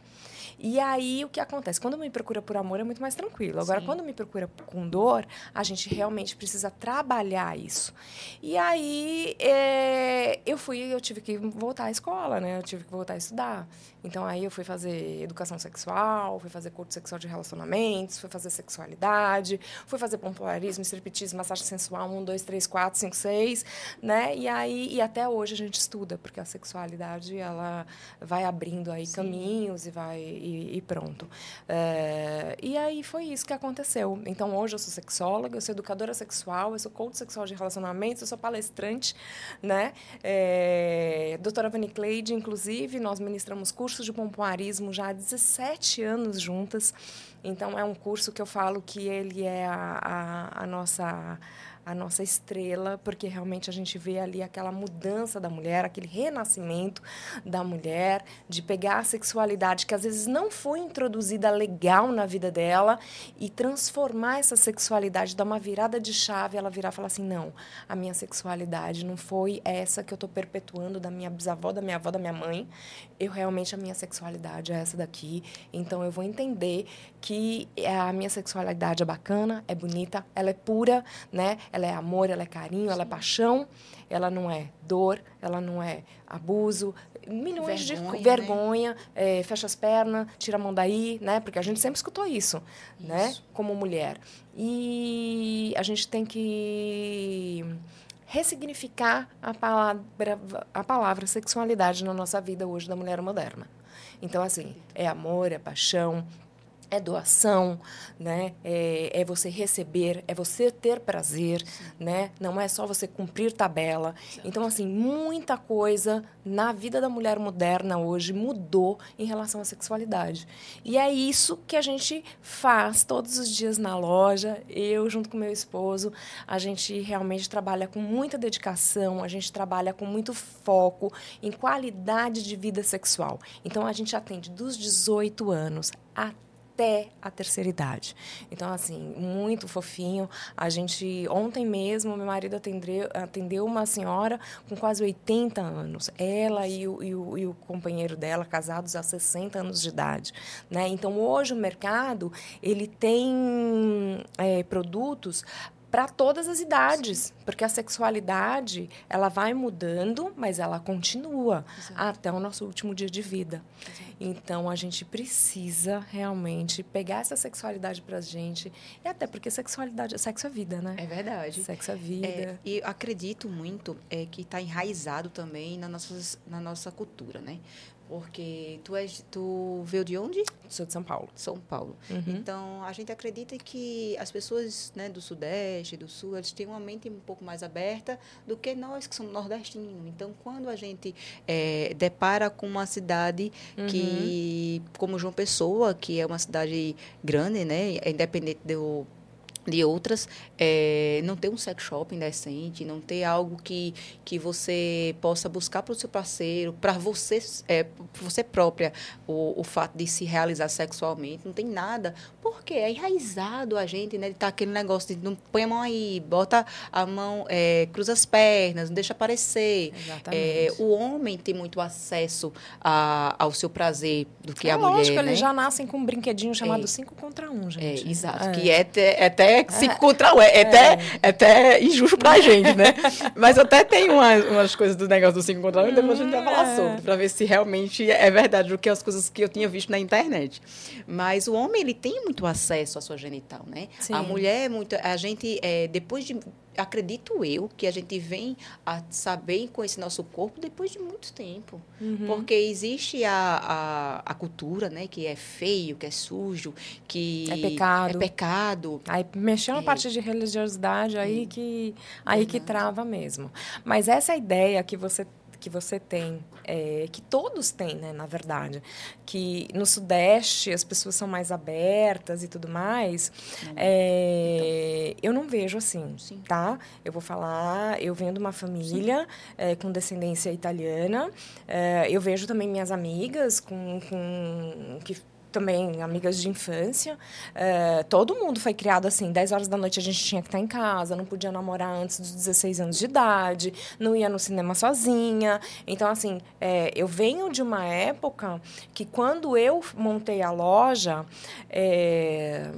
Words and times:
E 0.59 0.81
aí, 0.81 1.25
o 1.25 1.29
que 1.29 1.39
acontece? 1.39 1.81
Quando 1.81 1.97
me 1.97 2.11
procura 2.11 2.43
por 2.43 2.57
amor, 2.57 2.81
é 2.81 2.85
muito 2.85 3.01
mais 3.01 3.15
tranquilo. 3.15 3.61
Agora, 3.61 3.81
Sim. 3.81 3.87
quando 3.87 4.03
me 4.03 4.13
procura 4.13 4.51
com 4.67 4.89
dor, 4.89 5.25
a 5.55 5.63
gente 5.63 5.89
realmente 5.95 6.35
precisa 6.35 6.71
trabalhar 6.71 7.57
isso. 7.57 7.95
E 8.43 8.57
aí, 8.57 9.37
é, 9.39 10.41
eu 10.45 10.59
fui, 10.59 10.79
eu 10.93 11.01
tive 11.01 11.21
que 11.21 11.37
voltar 11.39 11.85
à 11.85 11.91
escola, 11.91 12.41
né? 12.41 12.59
Eu 12.59 12.63
tive 12.63 12.85
que 12.85 12.91
voltar 12.91 13.15
a 13.15 13.17
estudar. 13.17 13.69
Então, 14.03 14.25
aí 14.25 14.45
eu 14.45 14.51
fui 14.51 14.65
fazer 14.65 15.23
educação 15.23 15.59
sexual, 15.59 16.39
fui 16.39 16.51
fazer 16.51 16.71
curso 16.71 16.93
sexual 16.93 17.19
de 17.19 17.27
relacionamentos, 17.27 18.19
fui 18.19 18.29
fazer 18.29 18.51
sexualidade, 18.51 19.61
fui 19.87 19.99
fazer 19.99 20.19
pompoarismo, 20.19 20.83
striptease, 20.83 21.35
massagem 21.35 21.65
sensual, 21.65 22.09
um, 22.09 22.25
dois, 22.25 22.43
três, 22.43 22.67
quatro, 22.67 22.99
cinco, 22.99 23.17
seis, 23.17 23.65
né? 24.03 24.37
E 24.37 24.47
aí, 24.49 24.95
e 24.95 25.01
até 25.01 25.29
hoje 25.29 25.55
a 25.55 25.57
gente 25.57 25.79
estuda, 25.79 26.17
porque 26.17 26.41
a 26.41 26.45
sexualidade, 26.45 27.37
ela 27.37 27.87
vai 28.21 28.45
abrindo 28.45 28.91
aí 28.91 29.07
Sim. 29.07 29.15
caminhos 29.15 29.87
e 29.87 29.91
vai 29.91 30.21
e, 30.49 30.77
e 30.79 30.83
pronto. 30.83 31.29
É, 31.69 32.57
e 32.63 32.77
aí 32.77 33.03
foi 33.03 33.25
isso 33.25 33.45
que 33.47 33.53
aconteceu. 33.53 34.21
Então, 34.27 34.57
hoje 34.57 34.75
eu 34.75 34.79
sou 34.79 34.93
sexóloga, 34.93 35.57
eu 35.57 35.61
sou 35.61 35.73
educadora 35.73 36.15
sexual, 36.15 36.73
eu 36.73 36.79
sou 36.79 36.91
coach 36.91 37.17
sexual 37.17 37.47
de 37.47 37.55
relacionamentos, 37.55 38.23
eu 38.23 38.27
sou 38.27 38.39
palestrante, 38.39 39.15
né? 39.63 39.93
É, 40.23 41.39
doutora 41.43 41.69
Vani 41.69 41.89
Cleide, 41.89 42.35
inclusive, 42.35 42.99
nós 42.99 43.21
ministramos 43.21 43.71
cursos 43.71 44.05
de 44.05 44.13
pompoarismo 44.13 44.93
já 44.93 45.09
há 45.09 45.13
17 45.13 46.03
anos 46.03 46.41
juntas. 46.41 46.95
Então, 47.45 47.79
é 47.79 47.85
um 47.85 47.95
curso 47.95 48.33
que 48.33 48.43
eu 48.43 48.47
falo 48.47 48.83
que 48.85 49.07
ele 49.07 49.45
é 49.45 49.67
a, 49.67 50.01
a, 50.03 50.63
a 50.65 50.67
nossa 50.67 51.39
a 51.89 51.95
nossa 51.95 52.23
estrela, 52.23 53.01
porque 53.03 53.27
realmente 53.27 53.71
a 53.71 53.73
gente 53.73 53.97
vê 53.97 54.19
ali 54.19 54.43
aquela 54.43 54.71
mudança 54.71 55.41
da 55.41 55.49
mulher, 55.49 55.87
aquele 55.87 56.07
renascimento 56.07 57.03
da 57.47 57.65
mulher, 57.65 58.23
de 58.47 58.61
pegar 58.61 58.99
a 58.99 59.05
sexualidade 59.05 59.87
que 59.87 59.95
às 59.95 60.03
vezes 60.03 60.27
não 60.27 60.51
foi 60.51 60.81
introduzida 60.81 61.51
legal 61.51 62.09
na 62.09 62.27
vida 62.27 62.51
dela 62.51 62.99
e 63.41 63.49
transformar 63.49 64.39
essa 64.39 64.55
sexualidade, 64.55 65.35
dar 65.35 65.45
uma 65.45 65.59
virada 65.59 65.99
de 65.99 66.13
chave, 66.13 66.59
ela 66.59 66.69
virar 66.69 66.91
e 66.91 66.93
falar 66.93 67.07
assim: 67.07 67.23
não, 67.23 67.55
a 67.89 67.97
minha 67.97 68.13
sexualidade 68.13 69.07
não 69.07 69.17
foi 69.17 69.63
essa 69.65 70.05
que 70.05 70.13
eu 70.13 70.17
estou 70.17 70.29
perpetuando 70.29 71.01
da 71.01 71.11
minha 71.11 71.31
bisavó, 71.31 71.73
da 71.73 71.81
minha 71.81 71.97
avó, 71.97 72.11
da 72.11 72.19
minha 72.19 72.35
mãe. 72.35 72.69
Eu 73.19 73.33
realmente, 73.33 73.75
a 73.75 73.79
minha 73.79 73.95
sexualidade 73.95 74.73
é 74.73 74.77
essa 74.77 74.97
daqui. 74.97 75.43
Então 75.73 76.05
eu 76.05 76.11
vou 76.11 76.23
entender 76.23 76.87
que 77.19 77.67
a 77.87 78.13
minha 78.13 78.29
sexualidade 78.29 79.03
é 79.03 79.07
bacana, 79.07 79.65
é 79.67 79.75
bonita, 79.75 80.25
ela 80.35 80.51
é 80.51 80.55
pura, 80.55 81.03
né? 81.33 81.57
É 81.87 81.93
amor, 81.93 82.31
ela 82.31 82.43
é 82.43 82.47
carinho, 82.47 82.87
Sim. 82.87 82.93
ela 82.93 83.03
é 83.03 83.07
paixão, 83.07 83.67
ela 84.09 84.31
não 84.31 84.51
é 84.51 84.69
dor, 84.83 85.21
ela 85.41 85.61
não 85.61 85.83
é 85.83 86.03
abuso, 86.27 86.95
milhões 87.27 87.87
vergonha, 87.87 88.17
de 88.17 88.23
vergonha, 88.25 88.95
né? 88.95 88.99
é, 89.15 89.43
fecha 89.43 89.67
as 89.67 89.75
pernas, 89.75 90.27
tira 90.39 90.57
a 90.57 90.61
mão 90.61 90.73
daí, 90.73 91.19
né? 91.21 91.41
Porque 91.41 91.59
a 91.59 91.63
gente 91.63 91.79
sempre 91.81 91.97
escutou 91.97 92.27
isso, 92.27 92.63
né? 92.99 93.29
isso. 93.29 93.41
né? 93.41 93.47
Como 93.53 93.75
mulher. 93.75 94.19
E 94.57 95.75
a 95.77 95.83
gente 95.83 96.09
tem 96.09 96.25
que 96.25 97.65
ressignificar 98.27 99.29
a 99.43 99.55
palavra, 99.55 100.39
a 100.73 100.85
palavra 100.85 101.27
sexualidade 101.27 102.05
na 102.05 102.13
nossa 102.13 102.41
vida 102.41 102.67
hoje 102.67 102.89
da 102.89 102.97
mulher 102.97 103.21
moderna. 103.23 103.69
Então, 104.21 104.43
assim, 104.43 104.75
é 104.95 105.07
amor, 105.07 105.53
é 105.53 105.59
paixão, 105.59 106.27
é 106.91 106.99
doação, 107.01 107.79
né? 108.19 108.55
É, 108.65 109.21
é, 109.21 109.25
você 109.25 109.49
receber, 109.49 110.25
é 110.27 110.35
você 110.35 110.71
ter 110.71 111.01
prazer, 111.01 111.65
Sim. 111.67 111.85
né? 112.01 112.31
Não 112.41 112.61
é 112.61 112.67
só 112.67 112.87
você 112.87 113.07
cumprir 113.07 113.53
tabela. 113.53 114.15
Exato. 114.33 114.49
Então, 114.49 114.65
assim, 114.65 114.87
muita 114.87 115.57
coisa 115.57 116.25
na 116.45 116.73
vida 116.73 117.01
da 117.01 117.09
mulher 117.09 117.39
moderna 117.39 117.99
hoje 117.99 118.33
mudou 118.33 118.99
em 119.19 119.25
relação 119.25 119.61
à 119.61 119.65
sexualidade. 119.65 120.47
E 120.85 120.97
é 120.97 121.13
isso 121.13 121.59
que 121.67 121.77
a 121.77 121.83
gente 121.83 122.25
faz 122.41 123.05
todos 123.05 123.39
os 123.39 123.49
dias 123.49 123.77
na 123.77 123.97
loja. 123.99 124.63
Eu, 124.69 125.09
junto 125.11 125.29
com 125.29 125.37
meu 125.37 125.53
esposo, 125.53 126.13
a 126.47 126.59
gente 126.59 127.01
realmente 127.01 127.49
trabalha 127.51 127.87
com 127.87 128.01
muita 128.01 128.39
dedicação, 128.39 129.23
a 129.23 129.29
gente 129.29 129.53
trabalha 129.53 129.93
com 129.93 130.07
muito 130.07 130.33
foco 130.33 131.13
em 131.43 131.53
qualidade 131.53 132.43
de 132.43 132.57
vida 132.57 132.83
sexual. 132.83 133.39
Então, 133.65 133.87
a 133.87 133.93
gente 133.93 134.17
atende 134.17 134.51
dos 134.51 134.77
18 134.77 135.51
anos 135.51 135.93
até 136.15 136.48
até 136.79 137.09
a 137.21 137.29
terceira 137.29 137.69
idade. 137.69 138.15
Então, 138.53 138.73
assim, 138.73 138.97
muito 139.17 139.67
fofinho. 139.67 140.31
A 140.57 140.71
gente, 140.71 141.27
ontem 141.29 141.67
mesmo, 141.67 142.17
meu 142.17 142.25
marido 142.25 142.55
atendeu, 142.55 143.09
atendeu 143.13 143.67
uma 143.67 143.85
senhora 143.85 144.39
com 144.69 144.77
quase 144.77 145.03
80 145.03 145.61
anos. 145.61 146.09
Ela 146.17 146.69
e 146.69 146.87
o, 146.87 147.03
e 147.03 147.15
o, 147.17 147.39
e 147.39 147.47
o 147.47 147.55
companheiro 147.55 148.17
dela, 148.17 148.45
casados 148.45 148.95
há 148.95 149.03
60 149.03 149.59
anos 149.59 149.83
de 149.83 149.89
idade. 149.89 150.33
Né? 150.71 150.87
Então, 150.87 151.19
hoje 151.19 151.53
o 151.53 151.57
mercado, 151.57 152.33
ele 152.63 152.87
tem 152.87 154.25
é, 154.39 154.63
produtos 154.63 155.45
para 155.99 156.07
todas 156.07 156.47
as 156.47 156.61
idades, 156.61 157.35
porque 157.45 157.65
a 157.65 157.69
sexualidade 157.69 158.89
ela 159.11 159.29
vai 159.29 159.53
mudando, 159.53 160.33
mas 160.37 160.61
ela 160.61 160.79
continua 160.79 161.65
Exato. 161.77 162.01
até 162.01 162.31
o 162.31 162.39
nosso 162.39 162.65
último 162.65 162.95
dia 162.95 163.11
de 163.11 163.21
vida. 163.21 163.65
Exato. 163.83 164.03
Então 164.21 164.71
a 164.71 164.77
gente 164.77 165.05
precisa 165.05 165.99
realmente 165.99 166.85
pegar 166.85 167.23
essa 167.23 167.35
sexualidade 167.35 168.01
para 168.01 168.19
a 168.19 168.21
gente 168.21 168.73
e 169.05 169.09
até 169.09 169.27
porque 169.27 169.51
sexualidade, 169.51 170.17
sexo 170.21 170.47
é 170.47 170.51
vida, 170.51 170.81
né? 170.81 170.95
É 170.99 171.07
verdade. 171.07 171.65
Sexo 171.65 171.91
é 171.91 171.97
vida. 171.97 172.29
É, 172.29 172.59
e 172.65 172.81
acredito 172.85 173.49
muito 173.49 173.97
é 174.09 174.25
que 174.25 174.43
está 174.43 174.61
enraizado 174.61 175.31
também 175.31 175.77
na 175.77 175.89
nossa 175.89 176.39
na 176.47 176.61
nossa 176.61 176.93
cultura, 176.93 177.41
né? 177.41 177.59
Porque 178.09 178.81
tu 178.83 178.97
és, 178.97 179.23
tu 179.31 179.83
veio 179.85 180.05
de 180.05 180.17
onde? 180.17 180.43
Sou 180.69 180.87
de 180.87 180.93
São 180.93 181.03
Paulo. 181.03 181.29
São 181.35 181.59
Paulo. 181.59 181.95
Uhum. 182.11 182.23
Então, 182.27 182.83
a 182.83 182.93
gente 182.93 183.13
acredita 183.13 183.57
que 183.59 184.17
as 184.19 184.31
pessoas 184.31 184.93
né, 184.97 185.09
do 185.11 185.21
Sudeste, 185.21 185.97
do 185.97 186.09
Sul, 186.09 186.37
eles 186.37 186.51
têm 186.53 186.67
uma 186.67 186.81
mente 186.81 187.09
um 187.11 187.21
pouco 187.21 187.45
mais 187.45 187.63
aberta 187.63 188.19
do 188.47 188.57
que 188.57 188.75
nós, 188.75 189.07
que 189.07 189.15
somos 189.15 189.33
nordestinos. 189.33 190.07
Então, 190.07 190.33
quando 190.43 190.69
a 190.71 190.77
gente 190.77 191.15
é, 191.47 191.95
depara 191.99 192.49
com 192.49 192.67
uma 192.67 192.87
cidade 192.87 193.53
uhum. 193.77 193.87
que, 193.87 194.83
como 194.97 195.19
João 195.19 195.33
Pessoa, 195.33 195.93
que 195.93 196.19
é 196.19 196.25
uma 196.25 196.39
cidade 196.39 196.97
grande, 197.23 197.65
né, 197.65 197.97
independente 198.07 198.61
do 198.65 199.07
de 199.69 199.85
outras, 199.85 200.29
é, 200.59 201.21
não 201.25 201.37
ter 201.37 201.49
um 201.49 201.57
sex 201.57 201.83
shopping 201.83 202.19
decente, 202.19 202.85
não 202.85 203.01
ter 203.01 203.25
algo 203.25 203.61
que, 203.63 203.95
que 204.25 204.39
você 204.39 205.15
possa 205.21 205.49
buscar 205.49 205.83
para 205.83 205.93
o 205.93 205.95
seu 205.95 206.09
parceiro, 206.09 206.73
para 206.73 206.93
você, 206.93 207.43
é, 207.69 207.87
você 208.15 208.43
própria, 208.43 208.93
o, 209.27 209.61
o 209.61 209.65
fato 209.65 209.97
de 209.97 210.07
se 210.07 210.25
realizar 210.25 210.69
sexualmente, 210.69 211.43
não 211.45 211.53
tem 211.53 211.67
nada, 211.67 212.15
porque 212.43 212.75
é 212.75 212.91
enraizado 212.91 213.77
a 213.77 213.87
gente, 213.87 214.19
né, 214.19 214.29
de 214.29 214.35
estar 214.35 214.47
tá 214.47 214.49
aquele 214.49 214.73
negócio 214.73 215.15
de 215.15 215.23
não 215.23 215.35
põe 215.35 215.65
a 215.65 215.69
mão 215.69 215.81
aí, 215.81 216.23
bota 216.27 216.65
a 216.91 217.07
mão, 217.07 217.45
é, 217.49 217.89
cruza 217.93 218.13
as 218.13 218.25
pernas, 218.25 218.89
não 218.89 218.95
deixa 218.95 219.13
aparecer. 219.13 219.93
É, 220.31 220.69
o 220.79 220.91
homem 220.91 221.37
tem 221.37 221.55
muito 221.55 221.81
acesso 221.81 222.53
a, 222.81 223.35
ao 223.39 223.53
seu 223.53 223.69
prazer 223.69 224.27
do 224.45 224.55
que 224.55 224.69
é 224.69 224.73
a 224.73 224.77
lógico, 224.77 225.11
mulher, 225.11 225.23
né? 225.23 225.31
eles 225.31 225.39
já 225.39 225.53
nascem 225.53 225.87
com 225.87 225.99
um 225.99 226.05
brinquedinho 226.05 226.55
chamado 226.55 226.87
5 226.87 227.15
é. 227.17 227.21
contra 227.21 227.51
1, 227.51 227.55
um, 227.55 227.71
gente. 227.71 228.07
É, 228.07 228.11
exato, 228.11 228.51
que 228.53 228.71
é 228.71 228.81
até, 228.81 229.58
até 229.61 229.87
é 229.87 229.89
é. 229.89 229.95
contra 229.95 230.35
um. 230.35 230.41
É, 230.41 230.49
é, 230.49 230.63
até, 230.63 230.99
é 231.23 231.29
até 231.29 231.83
injusto 231.83 232.17
pra 232.17 232.41
gente, 232.41 232.75
né? 232.75 232.95
Mas 233.37 233.59
até 233.59 233.85
tem 233.85 234.11
umas, 234.11 234.45
umas 234.45 234.75
coisas 234.75 234.97
do 234.97 235.09
negócio 235.09 235.35
do 235.35 235.43
cinco 235.43 235.61
contra 235.61 235.83
um 235.83 235.89
e 235.89 235.93
depois 235.93 236.21
a 236.21 236.25
gente 236.25 236.33
vai 236.33 236.45
falar 236.45 236.73
é. 236.73 236.77
sobre, 236.77 237.03
pra 237.03 237.17
ver 237.17 237.29
se 237.29 237.45
realmente 237.45 238.11
é 238.11 238.31
verdade 238.31 238.69
do 238.69 238.79
que 238.79 238.89
as 238.89 239.03
coisas 239.03 239.29
que 239.29 239.43
eu 239.43 239.49
tinha 239.49 239.69
visto 239.69 239.91
na 239.91 239.99
internet. 239.99 240.61
Mas 241.07 241.49
o 241.49 241.55
homem, 241.55 241.83
ele 241.83 241.95
tem 241.95 242.23
muito 242.25 242.47
acesso 242.47 242.99
à 242.99 243.01
sua 243.01 243.17
genital, 243.17 243.65
né? 243.67 243.89
Sim. 244.01 244.15
A 244.15 244.23
mulher 244.23 244.67
é 244.67 244.69
muito. 244.69 244.97
A 245.03 245.17
gente, 245.17 245.59
é, 245.63 245.89
depois 245.89 246.25
de 246.25 246.39
acredito 246.79 247.45
eu 247.45 247.69
que 247.77 247.87
a 247.87 247.91
gente 247.91 248.19
vem 248.19 248.57
a 248.87 249.03
saber 249.11 249.65
e 249.65 249.69
conhecer 249.69 250.01
nosso 250.01 250.23
corpo 250.25 250.61
depois 250.61 250.91
de 250.91 250.99
muito 250.99 251.33
tempo. 251.33 251.81
Uhum. 252.01 252.27
Porque 252.27 252.55
existe 252.55 253.25
a, 253.25 253.33
a, 253.35 254.23
a, 254.25 254.35
cultura, 254.35 254.89
né? 254.89 255.07
Que 255.07 255.27
é 255.27 255.37
feio, 255.37 255.97
que 255.97 256.07
é 256.07 256.11
sujo, 256.11 256.75
que... 257.07 257.47
É 257.51 257.57
pecado. 257.57 258.17
É 258.17 258.19
pecado. 258.19 259.01
Aí 259.07 259.27
mexeu 259.35 259.75
na 259.75 259.81
é. 259.81 259.85
parte 259.85 260.11
de 260.11 260.21
religiosidade, 260.21 261.19
aí, 261.19 261.47
que, 261.47 261.95
aí 262.25 262.47
que 262.47 262.61
trava 262.61 263.05
mesmo. 263.05 263.51
Mas 263.85 264.09
essa 264.09 264.37
ideia 264.37 264.83
que 264.83 264.97
você 264.97 265.27
que 265.61 265.69
você 265.69 265.99
tem, 265.99 266.45
é, 266.65 267.09
que 267.11 267.21
todos 267.21 267.71
têm, 267.71 267.97
né, 267.97 268.13
na 268.13 268.27
verdade, 268.27 268.83
que 269.27 269.69
no 269.75 269.85
Sudeste 269.85 270.73
as 270.73 270.85
pessoas 270.85 271.15
são 271.15 271.27
mais 271.27 271.51
abertas 271.51 272.43
e 272.43 272.49
tudo 272.49 272.69
mais, 272.69 273.33
é, 273.77 275.11
então. 275.11 275.21
eu 275.23 275.33
não 275.33 275.49
vejo 275.49 275.79
assim, 275.79 276.15
Sim. 276.19 276.43
tá? 276.47 276.79
Eu 277.05 277.13
vou 277.13 277.23
falar, 277.23 278.01
eu 278.03 278.15
venho 278.15 278.33
de 278.33 278.39
uma 278.39 278.53
família 278.53 279.27
é, 279.57 279.75
com 279.75 279.91
descendência 279.91 280.53
italiana, 280.53 281.31
é, 281.67 282.07
eu 282.11 282.21
vejo 282.21 282.47
também 282.47 282.69
minhas 282.69 282.91
amigas 282.91 283.61
com, 283.61 284.01
com 284.09 284.99
que 285.05 285.17
também 285.59 286.03
amigas 286.03 286.41
de 286.41 286.49
infância. 286.49 287.19
É, 287.55 288.05
todo 288.05 288.35
mundo 288.37 288.61
foi 288.61 288.73
criado 288.73 289.07
assim, 289.07 289.33
10 289.33 289.53
horas 289.53 289.69
da 289.69 289.77
noite 289.77 289.99
a 289.99 290.03
gente 290.03 290.23
tinha 290.25 290.41
que 290.41 290.49
estar 290.49 290.59
em 290.59 290.67
casa, 290.67 291.17
não 291.17 291.25
podia 291.25 291.51
namorar 291.51 291.91
antes 291.91 292.21
dos 292.21 292.33
16 292.33 292.81
anos 292.81 292.99
de 292.99 293.05
idade, 293.05 293.75
não 293.99 294.15
ia 294.15 294.29
no 294.29 294.39
cinema 294.39 294.75
sozinha. 294.75 295.61
Então, 295.87 296.09
assim, 296.09 296.41
é, 296.61 296.93
eu 296.95 297.09
venho 297.09 297.51
de 297.51 297.61
uma 297.61 297.85
época 297.85 298.61
que 298.95 299.05
quando 299.05 299.57
eu 299.57 299.83
montei 299.97 300.43
a 300.43 300.51
loja. 300.51 301.27
É, 301.69 302.71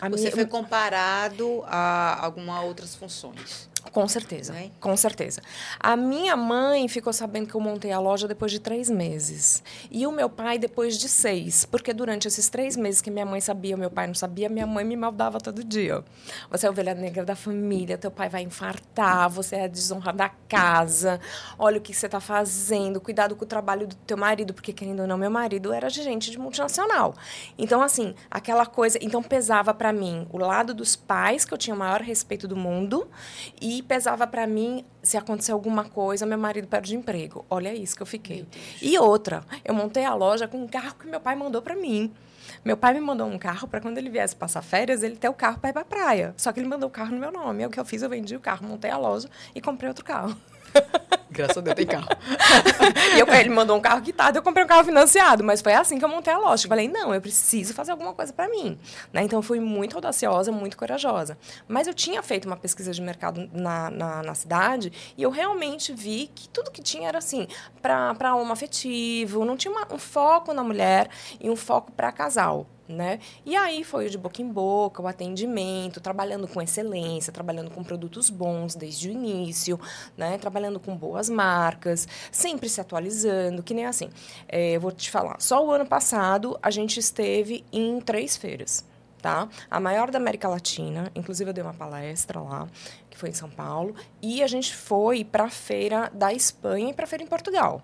a 0.00 0.08
Você 0.08 0.24
minha... 0.24 0.32
foi 0.32 0.46
comparado 0.46 1.64
a 1.66 2.24
algumas 2.24 2.62
outras 2.62 2.94
funções. 2.94 3.68
Com 3.98 4.06
certeza, 4.06 4.52
né? 4.52 4.70
com 4.78 4.96
certeza. 4.96 5.42
A 5.80 5.96
minha 5.96 6.36
mãe 6.36 6.86
ficou 6.86 7.12
sabendo 7.12 7.48
que 7.48 7.56
eu 7.56 7.60
montei 7.60 7.90
a 7.90 7.98
loja 7.98 8.28
depois 8.28 8.52
de 8.52 8.60
três 8.60 8.88
meses. 8.88 9.60
E 9.90 10.06
o 10.06 10.12
meu 10.12 10.30
pai 10.30 10.56
depois 10.56 10.96
de 10.96 11.08
seis. 11.08 11.64
Porque 11.64 11.92
durante 11.92 12.28
esses 12.28 12.48
três 12.48 12.76
meses 12.76 13.00
que 13.00 13.10
minha 13.10 13.26
mãe 13.26 13.40
sabia, 13.40 13.76
meu 13.76 13.90
pai 13.90 14.06
não 14.06 14.14
sabia, 14.14 14.48
minha 14.48 14.68
mãe 14.68 14.84
me 14.84 14.94
maldava 14.94 15.40
todo 15.40 15.64
dia. 15.64 16.04
Você 16.48 16.66
é 16.66 16.68
a 16.68 16.70
ovelha 16.70 16.94
negra 16.94 17.24
da 17.24 17.34
família, 17.34 17.98
teu 17.98 18.08
pai 18.08 18.28
vai 18.28 18.42
infartar, 18.42 19.28
você 19.28 19.56
é 19.56 19.64
a 19.64 19.66
desonra 19.66 20.12
da 20.12 20.28
casa. 20.28 21.18
Olha 21.58 21.78
o 21.78 21.80
que 21.80 21.92
você 21.92 22.06
está 22.06 22.20
fazendo, 22.20 23.00
cuidado 23.00 23.34
com 23.34 23.44
o 23.44 23.48
trabalho 23.48 23.84
do 23.88 23.96
teu 23.96 24.16
marido, 24.16 24.54
porque 24.54 24.72
querendo 24.72 25.00
ou 25.00 25.08
não, 25.08 25.18
meu 25.18 25.30
marido 25.30 25.72
era 25.72 25.90
gerente 25.90 26.30
de 26.30 26.38
multinacional. 26.38 27.16
Então, 27.58 27.82
assim, 27.82 28.14
aquela 28.30 28.64
coisa. 28.64 28.96
Então, 29.02 29.24
pesava 29.24 29.74
para 29.74 29.92
mim 29.92 30.24
o 30.30 30.38
lado 30.38 30.72
dos 30.72 30.94
pais, 30.94 31.44
que 31.44 31.52
eu 31.52 31.58
tinha 31.58 31.74
o 31.74 31.78
maior 31.78 32.00
respeito 32.00 32.46
do 32.46 32.54
mundo, 32.54 33.10
e 33.60 33.87
pesava 33.88 34.26
para 34.26 34.46
mim 34.46 34.84
se 35.02 35.16
acontecer 35.16 35.50
alguma 35.50 35.84
coisa, 35.84 36.26
meu 36.26 36.38
marido 36.38 36.68
perde 36.68 36.94
emprego. 36.94 37.44
Olha 37.48 37.74
isso 37.74 37.96
que 37.96 38.02
eu 38.02 38.06
fiquei. 38.06 38.46
E 38.82 38.98
outra, 38.98 39.42
eu 39.64 39.74
montei 39.74 40.04
a 40.04 40.14
loja 40.14 40.46
com 40.46 40.62
um 40.62 40.68
carro 40.68 40.94
que 40.94 41.06
meu 41.08 41.20
pai 41.20 41.34
mandou 41.34 41.62
para 41.62 41.74
mim. 41.74 42.12
Meu 42.64 42.76
pai 42.76 42.92
me 42.94 43.00
mandou 43.00 43.26
um 43.26 43.38
carro 43.38 43.66
para 43.66 43.80
quando 43.80 43.98
ele 43.98 44.10
viesse 44.10 44.36
passar 44.36 44.62
férias, 44.62 45.02
ele 45.02 45.16
ter 45.16 45.28
o 45.28 45.34
carro 45.34 45.58
para 45.58 45.70
ir 45.70 45.72
para 45.72 45.84
praia. 45.84 46.34
Só 46.36 46.52
que 46.52 46.60
ele 46.60 46.68
mandou 46.68 46.88
o 46.88 46.92
carro 46.92 47.12
no 47.12 47.18
meu 47.18 47.32
nome. 47.32 47.62
É 47.62 47.66
o 47.66 47.70
que 47.70 47.80
eu 47.80 47.84
fiz, 47.84 48.02
eu 48.02 48.10
vendi 48.10 48.36
o 48.36 48.40
carro, 48.40 48.66
montei 48.66 48.90
a 48.90 48.98
loja 48.98 49.28
e 49.54 49.60
comprei 49.60 49.88
outro 49.88 50.04
carro. 50.04 50.36
Graças 51.30 51.58
a 51.58 51.60
Deus 51.60 51.76
tem 51.76 51.86
carro. 51.86 52.08
e 53.14 53.20
eu, 53.20 53.26
ele 53.34 53.50
mandou 53.50 53.76
um 53.76 53.80
carro 53.80 54.00
quitado, 54.02 54.38
eu 54.38 54.42
comprei 54.42 54.64
um 54.64 54.66
carro 54.68 54.84
financiado. 54.84 55.44
Mas 55.44 55.60
foi 55.60 55.74
assim 55.74 55.98
que 55.98 56.04
eu 56.04 56.08
montei 56.08 56.32
a 56.32 56.38
loja. 56.38 56.64
Eu 56.64 56.68
falei, 56.68 56.88
não, 56.88 57.14
eu 57.14 57.20
preciso 57.20 57.74
fazer 57.74 57.90
alguma 57.90 58.14
coisa 58.14 58.32
para 58.32 58.48
mim. 58.48 58.78
Né? 59.12 59.22
Então, 59.22 59.42
fui 59.42 59.60
muito 59.60 59.96
audaciosa, 59.96 60.50
muito 60.50 60.76
corajosa. 60.76 61.38
Mas 61.66 61.86
eu 61.86 61.94
tinha 61.94 62.22
feito 62.22 62.46
uma 62.46 62.56
pesquisa 62.56 62.92
de 62.92 63.02
mercado 63.02 63.48
na, 63.52 63.90
na, 63.90 64.22
na 64.22 64.34
cidade 64.34 64.92
e 65.16 65.22
eu 65.22 65.30
realmente 65.30 65.92
vi 65.92 66.30
que 66.34 66.48
tudo 66.48 66.70
que 66.70 66.82
tinha 66.82 67.08
era 67.08 67.18
assim, 67.18 67.46
para 67.82 68.34
homem 68.34 68.52
afetivo, 68.52 69.44
não 69.44 69.56
tinha 69.56 69.70
uma, 69.70 69.86
um 69.92 69.98
foco 69.98 70.52
na 70.52 70.62
mulher 70.62 71.08
e 71.40 71.50
um 71.50 71.56
foco 71.56 71.92
para 71.92 72.10
casal 72.10 72.66
né? 72.88 73.20
E 73.44 73.54
aí 73.54 73.84
foi 73.84 74.08
de 74.08 74.16
boca 74.16 74.40
em 74.40 74.48
boca, 74.48 75.02
o 75.02 75.06
atendimento, 75.06 76.00
trabalhando 76.00 76.48
com 76.48 76.60
excelência, 76.62 77.32
trabalhando 77.32 77.70
com 77.70 77.84
produtos 77.84 78.30
bons 78.30 78.74
desde 78.74 79.08
o 79.08 79.12
início, 79.12 79.78
né? 80.16 80.38
Trabalhando 80.38 80.80
com 80.80 80.96
boas 81.18 81.28
marcas, 81.28 82.06
sempre 82.30 82.68
se 82.68 82.80
atualizando, 82.80 83.62
que 83.62 83.74
nem 83.74 83.86
assim. 83.86 84.08
É, 84.48 84.76
eu 84.76 84.80
vou 84.80 84.92
te 84.92 85.10
falar, 85.10 85.36
só 85.40 85.64
o 85.66 85.70
ano 85.72 85.84
passado 85.84 86.56
a 86.62 86.70
gente 86.70 87.00
esteve 87.00 87.64
em 87.72 88.00
três 88.00 88.36
feiras. 88.36 88.86
Tá? 89.20 89.48
A 89.68 89.80
maior 89.80 90.12
da 90.12 90.18
América 90.18 90.48
Latina, 90.48 91.10
inclusive 91.12 91.50
eu 91.50 91.52
dei 91.52 91.64
uma 91.64 91.74
palestra 91.74 92.40
lá, 92.40 92.68
que 93.18 93.20
foi 93.20 93.30
em 93.30 93.34
São 93.34 93.50
Paulo, 93.50 93.96
e 94.22 94.44
a 94.44 94.46
gente 94.46 94.74
foi 94.74 95.24
para 95.24 95.44
a 95.44 95.50
feira 95.50 96.08
da 96.14 96.32
Espanha 96.32 96.90
e 96.90 96.94
para 96.94 97.04
a 97.04 97.08
feira 97.08 97.24
em 97.24 97.26
Portugal. 97.26 97.82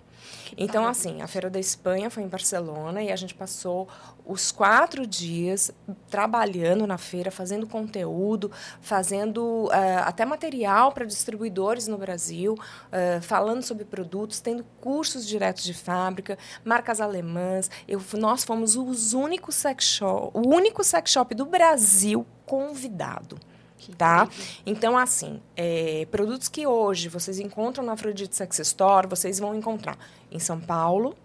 Então, 0.57 0.87
assim, 0.87 1.21
a 1.21 1.27
Feira 1.27 1.49
da 1.49 1.59
Espanha 1.59 2.09
foi 2.09 2.23
em 2.23 2.27
Barcelona 2.27 3.03
e 3.03 3.11
a 3.11 3.15
gente 3.15 3.35
passou 3.35 3.87
os 4.25 4.51
quatro 4.51 5.05
dias 5.05 5.71
trabalhando 6.09 6.87
na 6.87 6.97
feira, 6.97 7.29
fazendo 7.29 7.67
conteúdo, 7.67 8.49
fazendo 8.81 9.65
uh, 9.65 9.71
até 10.05 10.25
material 10.25 10.93
para 10.93 11.05
distribuidores 11.05 11.87
no 11.87 11.97
Brasil, 11.97 12.53
uh, 12.53 13.21
falando 13.21 13.61
sobre 13.61 13.85
produtos, 13.85 14.39
tendo 14.39 14.63
cursos 14.79 15.27
diretos 15.27 15.63
de 15.63 15.73
fábrica, 15.73 16.37
marcas 16.63 17.01
alemãs. 17.01 17.69
Eu, 17.87 18.01
nós 18.13 18.43
fomos 18.43 18.75
os 18.75 19.13
únicos 19.13 19.55
sex 19.55 19.83
shop, 19.83 20.31
o 20.33 20.47
único 20.47 20.83
sex 20.83 21.11
shop 21.11 21.35
do 21.35 21.45
Brasil 21.45 22.25
convidado 22.45 23.37
tá? 23.91 24.29
Então, 24.65 24.97
assim, 24.97 25.41
é, 25.55 26.07
produtos 26.09 26.47
que 26.47 26.65
hoje 26.65 27.09
vocês 27.09 27.39
encontram 27.39 27.83
na 27.83 27.93
Afrodite 27.93 28.35
Sex 28.35 28.59
Store, 28.59 29.07
vocês 29.07 29.39
vão 29.39 29.55
encontrar 29.55 29.97
em 30.31 30.39
São 30.39 30.59
Paulo, 30.59 31.15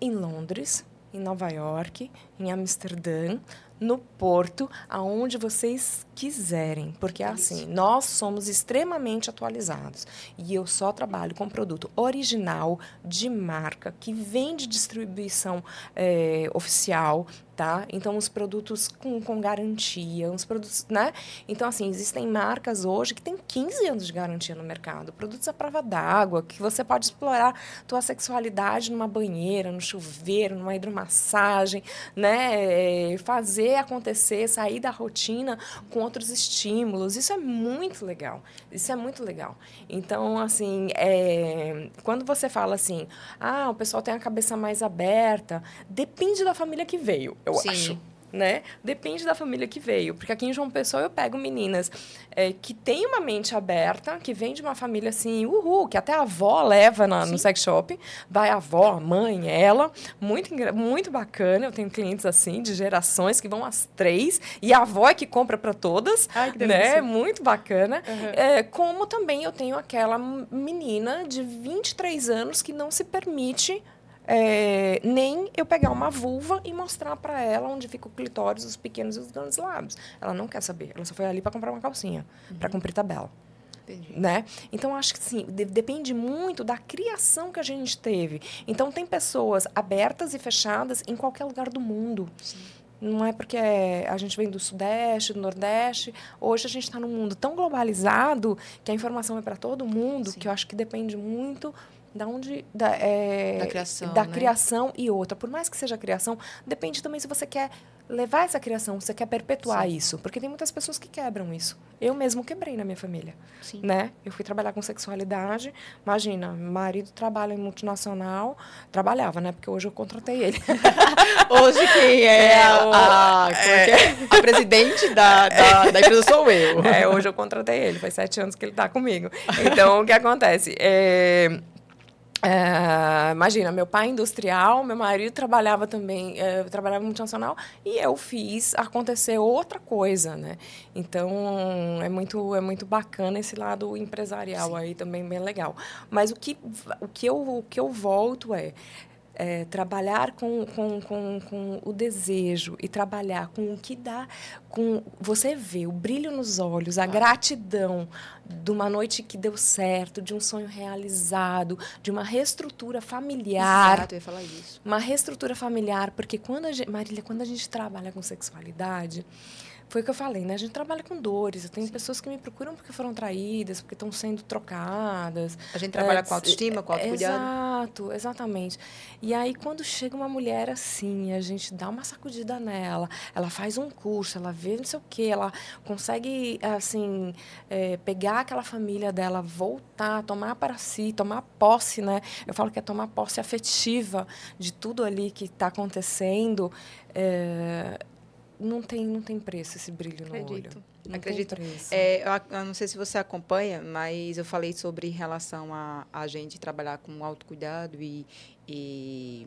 em 0.00 0.10
Londres, 0.10 0.84
em 1.12 1.20
Nova 1.20 1.48
York, 1.48 2.10
em 2.38 2.52
Amsterdã, 2.52 3.38
no 3.80 3.98
Porto, 3.98 4.70
aonde 4.88 5.38
vocês 5.38 6.06
quiserem, 6.18 6.92
porque 6.98 7.22
é 7.22 7.28
assim, 7.28 7.64
nós 7.66 8.04
somos 8.06 8.48
extremamente 8.48 9.30
atualizados 9.30 10.04
e 10.36 10.52
eu 10.52 10.66
só 10.66 10.90
trabalho 10.90 11.32
com 11.32 11.48
produto 11.48 11.88
original 11.94 12.80
de 13.04 13.30
marca 13.30 13.94
que 14.00 14.12
vem 14.12 14.56
de 14.56 14.66
distribuição 14.66 15.62
é, 15.94 16.50
oficial, 16.52 17.24
tá? 17.58 17.84
Então, 17.88 18.16
os 18.16 18.28
produtos 18.28 18.86
com, 18.86 19.20
com 19.20 19.40
garantia, 19.40 20.30
uns 20.30 20.44
produtos, 20.44 20.86
né? 20.88 21.12
Então, 21.48 21.68
assim, 21.68 21.88
existem 21.88 22.24
marcas 22.24 22.84
hoje 22.84 23.14
que 23.14 23.20
têm 23.20 23.36
15 23.36 23.86
anos 23.88 24.06
de 24.06 24.12
garantia 24.12 24.54
no 24.54 24.62
mercado. 24.62 25.12
Produtos 25.12 25.48
à 25.48 25.52
prova 25.52 25.82
d'água, 25.82 26.42
que 26.42 26.62
você 26.62 26.84
pode 26.84 27.06
explorar 27.06 27.60
tua 27.84 28.00
sexualidade 28.00 28.92
numa 28.92 29.08
banheira, 29.08 29.72
no 29.72 29.80
chuveiro, 29.80 30.54
numa 30.56 30.76
hidromassagem, 30.76 31.82
né? 32.14 33.12
É, 33.12 33.18
fazer 33.18 33.74
acontecer, 33.74 34.48
sair 34.48 34.78
da 34.78 34.90
rotina 34.90 35.58
com 35.90 36.07
outros 36.08 36.30
estímulos. 36.30 37.16
Isso 37.16 37.32
é 37.32 37.36
muito 37.36 38.04
legal. 38.04 38.42
Isso 38.72 38.90
é 38.90 38.96
muito 38.96 39.22
legal. 39.22 39.56
Então, 39.88 40.38
assim, 40.38 40.88
é, 40.94 41.90
quando 42.02 42.24
você 42.24 42.48
fala 42.48 42.74
assim, 42.74 43.06
ah, 43.38 43.70
o 43.70 43.74
pessoal 43.74 44.02
tem 44.02 44.14
a 44.14 44.18
cabeça 44.18 44.56
mais 44.56 44.82
aberta, 44.82 45.62
depende 45.88 46.44
da 46.44 46.54
família 46.54 46.84
que 46.84 46.98
veio 46.98 47.36
eu 47.44 47.54
Sim. 47.54 47.68
acho 47.68 47.98
né? 48.32 48.62
Depende 48.82 49.24
da 49.24 49.34
família 49.34 49.66
que 49.66 49.80
veio. 49.80 50.14
Porque 50.14 50.32
aqui 50.32 50.46
em 50.46 50.52
João 50.52 50.70
Pessoa 50.70 51.02
eu 51.02 51.10
pego 51.10 51.38
meninas 51.38 51.90
é, 52.30 52.52
que 52.52 52.74
têm 52.74 53.06
uma 53.06 53.20
mente 53.20 53.54
aberta, 53.54 54.18
que 54.18 54.34
vem 54.34 54.54
de 54.54 54.62
uma 54.62 54.74
família 54.74 55.10
assim, 55.10 55.46
uhul, 55.46 55.88
que 55.88 55.96
até 55.96 56.12
a 56.12 56.22
avó 56.22 56.62
leva 56.62 57.06
na, 57.06 57.26
no 57.26 57.38
sex 57.38 57.62
shop. 57.62 57.98
Vai 58.30 58.50
a 58.50 58.56
avó, 58.56 58.92
a 58.92 59.00
mãe, 59.00 59.48
ela. 59.50 59.90
Muito, 60.20 60.54
muito 60.74 61.10
bacana. 61.10 61.66
Eu 61.66 61.72
tenho 61.72 61.90
clientes 61.90 62.26
assim, 62.26 62.62
de 62.62 62.74
gerações, 62.74 63.40
que 63.40 63.48
vão 63.48 63.64
às 63.64 63.88
três. 63.96 64.40
E 64.60 64.72
a 64.72 64.78
avó 64.78 65.08
é 65.08 65.14
que 65.14 65.26
compra 65.26 65.56
para 65.56 65.74
todas. 65.74 66.28
Ai, 66.34 66.52
que 66.52 66.66
né? 66.66 67.00
Muito 67.00 67.42
bacana. 67.42 68.02
Uhum. 68.06 68.28
É, 68.34 68.62
como 68.62 69.06
também 69.06 69.44
eu 69.44 69.52
tenho 69.52 69.76
aquela 69.76 70.18
menina 70.18 71.24
de 71.26 71.42
23 71.42 72.28
anos 72.28 72.62
que 72.62 72.72
não 72.72 72.90
se 72.90 73.04
permite 73.04 73.82
é, 74.30 75.00
nem 75.02 75.50
eu 75.56 75.64
pegar 75.64 75.90
uma 75.90 76.10
vulva 76.10 76.60
e 76.62 76.72
mostrar 76.74 77.16
para 77.16 77.40
ela 77.40 77.66
onde 77.66 77.88
fica 77.88 78.06
o 78.06 78.10
clitóris, 78.10 78.62
os 78.62 78.76
pequenos 78.76 79.16
e 79.16 79.20
os 79.20 79.30
grandes 79.30 79.56
lábios. 79.56 79.96
Ela 80.20 80.34
não 80.34 80.46
quer 80.46 80.62
saber. 80.62 80.92
Ela 80.94 81.04
só 81.06 81.14
foi 81.14 81.24
ali 81.24 81.40
para 81.40 81.50
comprar 81.50 81.72
uma 81.72 81.80
calcinha, 81.80 82.26
uhum. 82.50 82.58
para 82.58 82.68
cumprir 82.68 82.92
tabela. 82.92 83.30
Entendi. 83.84 84.12
Né? 84.20 84.44
Então, 84.70 84.94
acho 84.94 85.14
que 85.14 85.20
sim, 85.20 85.46
de, 85.48 85.64
depende 85.64 86.12
muito 86.12 86.62
da 86.62 86.76
criação 86.76 87.50
que 87.50 87.58
a 87.58 87.62
gente 87.62 87.96
teve. 87.96 88.42
Então, 88.66 88.92
tem 88.92 89.06
pessoas 89.06 89.66
abertas 89.74 90.34
e 90.34 90.38
fechadas 90.38 91.02
em 91.08 91.16
qualquer 91.16 91.46
lugar 91.46 91.70
do 91.70 91.80
mundo. 91.80 92.28
Sim. 92.42 92.58
Não 93.00 93.24
é 93.24 93.32
porque 93.32 93.56
a 93.56 94.16
gente 94.18 94.36
vem 94.36 94.50
do 94.50 94.58
Sudeste, 94.58 95.32
do 95.32 95.40
Nordeste. 95.40 96.12
Hoje 96.40 96.66
a 96.66 96.68
gente 96.68 96.82
está 96.82 96.98
num 96.98 97.08
mundo 97.08 97.34
tão 97.34 97.54
globalizado 97.54 98.58
que 98.84 98.90
a 98.90 98.94
informação 98.94 99.38
é 99.38 99.42
para 99.42 99.56
todo 99.56 99.86
mundo, 99.86 100.32
sim. 100.32 100.38
que 100.38 100.48
eu 100.48 100.52
acho 100.52 100.66
que 100.66 100.74
depende 100.74 101.16
muito 101.16 101.72
da 102.18 102.26
onde 102.26 102.64
da, 102.74 102.90
é, 102.96 103.58
da 103.58 103.66
criação, 103.66 104.12
da 104.12 104.24
né? 104.24 104.32
criação 104.32 104.92
e 104.96 105.10
outra. 105.10 105.36
Por 105.36 105.48
mais 105.48 105.68
que 105.68 105.76
seja 105.76 105.96
criação, 105.96 106.36
depende 106.66 107.02
também 107.02 107.20
se 107.20 107.26
você 107.26 107.46
quer 107.46 107.70
levar 108.08 108.44
essa 108.44 108.58
criação, 108.58 108.98
você 108.98 109.12
quer 109.12 109.26
perpetuar 109.26 109.82
Sim. 109.82 109.96
isso, 109.96 110.18
porque 110.18 110.40
tem 110.40 110.48
muitas 110.48 110.70
pessoas 110.70 110.98
que 110.98 111.08
quebram 111.08 111.52
isso. 111.52 111.78
Eu 112.00 112.14
mesmo 112.14 112.42
quebrei 112.42 112.76
na 112.76 112.84
minha 112.84 112.96
família, 112.96 113.34
Sim. 113.60 113.80
né? 113.82 114.10
Eu 114.24 114.32
fui 114.32 114.44
trabalhar 114.44 114.72
com 114.72 114.80
sexualidade. 114.80 115.74
Imagina, 116.06 116.52
marido 116.52 117.10
trabalha 117.10 117.52
em 117.52 117.58
multinacional, 117.58 118.56
trabalhava, 118.90 119.40
né? 119.40 119.52
Porque 119.52 119.68
hoje 119.68 119.88
eu 119.88 119.92
contratei 119.92 120.42
ele. 120.42 120.58
hoje 121.50 121.86
quem 121.92 122.22
é, 122.22 122.52
é 122.52 122.62
a, 122.62 123.46
a, 123.46 123.50
é, 123.52 123.90
é, 123.90 124.16
a 124.30 124.40
presidente 124.40 125.08
da, 125.10 125.48
da, 125.48 125.90
da, 125.90 126.00
empresa 126.00 126.22
sou 126.22 126.50
eu. 126.50 126.82
É, 126.84 127.06
hoje 127.06 127.28
eu 127.28 127.32
contratei 127.34 127.78
ele, 127.78 127.98
faz 127.98 128.14
sete 128.14 128.40
anos 128.40 128.54
que 128.54 128.64
ele 128.64 128.72
está 128.72 128.88
comigo. 128.88 129.30
Então, 129.70 130.00
o 130.00 130.06
que 130.06 130.12
acontece? 130.12 130.74
É, 130.78 131.60
é, 132.42 133.32
imagina, 133.32 133.72
meu 133.72 133.86
pai 133.86 134.06
é 134.06 134.10
industrial, 134.10 134.84
meu 134.84 134.96
marido 134.96 135.32
trabalhava 135.32 135.86
também, 135.86 136.38
é, 136.40 136.62
trabalhava 136.64 137.04
multinacional, 137.04 137.56
e 137.84 137.98
eu 137.98 138.16
fiz 138.16 138.74
acontecer 138.76 139.38
outra 139.38 139.80
coisa, 139.80 140.36
né? 140.36 140.56
Então, 140.94 142.00
é 142.02 142.08
muito, 142.08 142.54
é 142.54 142.60
muito 142.60 142.86
bacana 142.86 143.38
esse 143.38 143.56
lado 143.56 143.96
empresarial 143.96 144.70
Sim. 144.70 144.76
aí 144.76 144.94
também, 144.94 145.26
bem 145.26 145.40
legal. 145.40 145.76
Mas 146.10 146.30
o 146.30 146.36
que, 146.36 146.56
o 147.00 147.08
que, 147.08 147.26
eu, 147.26 147.36
o 147.36 147.64
que 147.68 147.80
eu 147.80 147.90
volto 147.90 148.54
é, 148.54 148.72
é, 149.38 149.64
trabalhar 149.66 150.32
com, 150.32 150.66
com, 150.66 151.00
com, 151.00 151.40
com 151.48 151.80
o 151.84 151.92
desejo 151.92 152.76
e 152.82 152.88
trabalhar 152.88 153.48
com 153.48 153.72
o 153.72 153.78
que 153.78 153.94
dá, 153.94 154.26
com 154.68 155.02
você 155.20 155.54
vê 155.54 155.86
o 155.86 155.92
brilho 155.92 156.32
nos 156.32 156.58
olhos, 156.58 156.98
a 156.98 157.06
gratidão 157.06 158.08
de 158.44 158.70
uma 158.70 158.90
noite 158.90 159.22
que 159.22 159.38
deu 159.38 159.56
certo, 159.56 160.20
de 160.20 160.34
um 160.34 160.40
sonho 160.40 160.66
realizado, 160.66 161.78
de 162.02 162.10
uma 162.10 162.24
reestrutura 162.24 163.00
familiar. 163.00 163.98
Exato, 163.98 164.14
eu 164.14 164.16
ia 164.16 164.22
falar 164.22 164.42
isso. 164.42 164.80
Uma 164.84 164.98
reestrutura 164.98 165.54
familiar, 165.54 166.10
porque 166.10 166.36
quando 166.36 166.66
a 166.66 166.72
gente, 166.72 166.90
Marília, 166.90 167.22
quando 167.22 167.42
a 167.42 167.44
gente 167.44 167.68
trabalha 167.68 168.10
com 168.10 168.20
sexualidade, 168.20 169.24
foi 169.88 170.02
o 170.02 170.04
que 170.04 170.10
eu 170.10 170.14
falei, 170.14 170.44
né? 170.44 170.54
A 170.54 170.58
gente 170.58 170.70
trabalha 170.70 171.02
com 171.02 171.20
dores. 171.20 171.64
Eu 171.64 171.70
tenho 171.70 171.86
Sim. 171.86 171.92
pessoas 171.92 172.20
que 172.20 172.28
me 172.28 172.36
procuram 172.36 172.74
porque 172.74 172.92
foram 172.92 173.14
traídas, 173.14 173.80
porque 173.80 173.94
estão 173.94 174.12
sendo 174.12 174.42
trocadas. 174.42 175.56
A 175.72 175.78
gente 175.78 175.92
trabalha 175.92 176.18
é, 176.18 176.22
com 176.22 176.34
autoestima, 176.34 176.82
com 176.82 176.92
autocuidado. 176.92 177.34
Exato, 177.34 178.12
exatamente. 178.12 178.78
E 179.22 179.32
aí, 179.32 179.54
quando 179.54 179.82
chega 179.82 180.14
uma 180.14 180.28
mulher 180.28 180.68
assim, 180.68 181.32
a 181.32 181.40
gente 181.40 181.72
dá 181.72 181.88
uma 181.88 182.04
sacudida 182.04 182.60
nela, 182.60 183.08
ela 183.34 183.48
faz 183.48 183.78
um 183.78 183.90
curso, 183.90 184.38
ela 184.38 184.52
vê 184.52 184.76
não 184.76 184.84
sei 184.84 184.98
o 184.98 185.02
quê, 185.08 185.24
ela 185.24 185.52
consegue, 185.84 186.58
assim, 186.62 187.34
é, 187.70 187.96
pegar 187.98 188.40
aquela 188.40 188.62
família 188.62 189.10
dela, 189.10 189.40
voltar, 189.40 190.22
tomar 190.22 190.56
para 190.56 190.76
si, 190.76 191.12
tomar 191.12 191.42
posse, 191.58 192.02
né? 192.02 192.20
Eu 192.46 192.52
falo 192.52 192.70
que 192.70 192.78
é 192.78 192.82
tomar 192.82 193.08
posse 193.08 193.40
afetiva 193.40 194.26
de 194.58 194.72
tudo 194.72 195.02
ali 195.02 195.30
que 195.30 195.46
está 195.46 195.68
acontecendo. 195.68 196.70
É, 197.14 197.98
não 198.58 198.82
tem, 198.82 199.06
não 199.06 199.22
tem 199.22 199.38
preço 199.38 199.76
esse 199.76 199.90
brilho 199.90 200.26
no 200.26 200.34
Acredito. 200.34 200.76
olho. 200.76 200.84
Não 201.06 201.16
Acredito. 201.16 201.54
É, 201.90 202.22
eu, 202.22 202.58
eu, 202.58 202.64
não 202.64 202.74
sei 202.74 202.88
se 202.88 202.96
você 202.96 203.18
acompanha, 203.18 203.80
mas 203.82 204.36
eu 204.36 204.44
falei 204.44 204.72
sobre 204.72 205.08
relação 205.08 205.72
a, 205.72 206.06
a 206.12 206.26
gente 206.26 206.58
trabalhar 206.58 206.98
com 206.98 207.24
autocuidado 207.24 208.02
e, 208.02 208.26
e, 208.66 209.46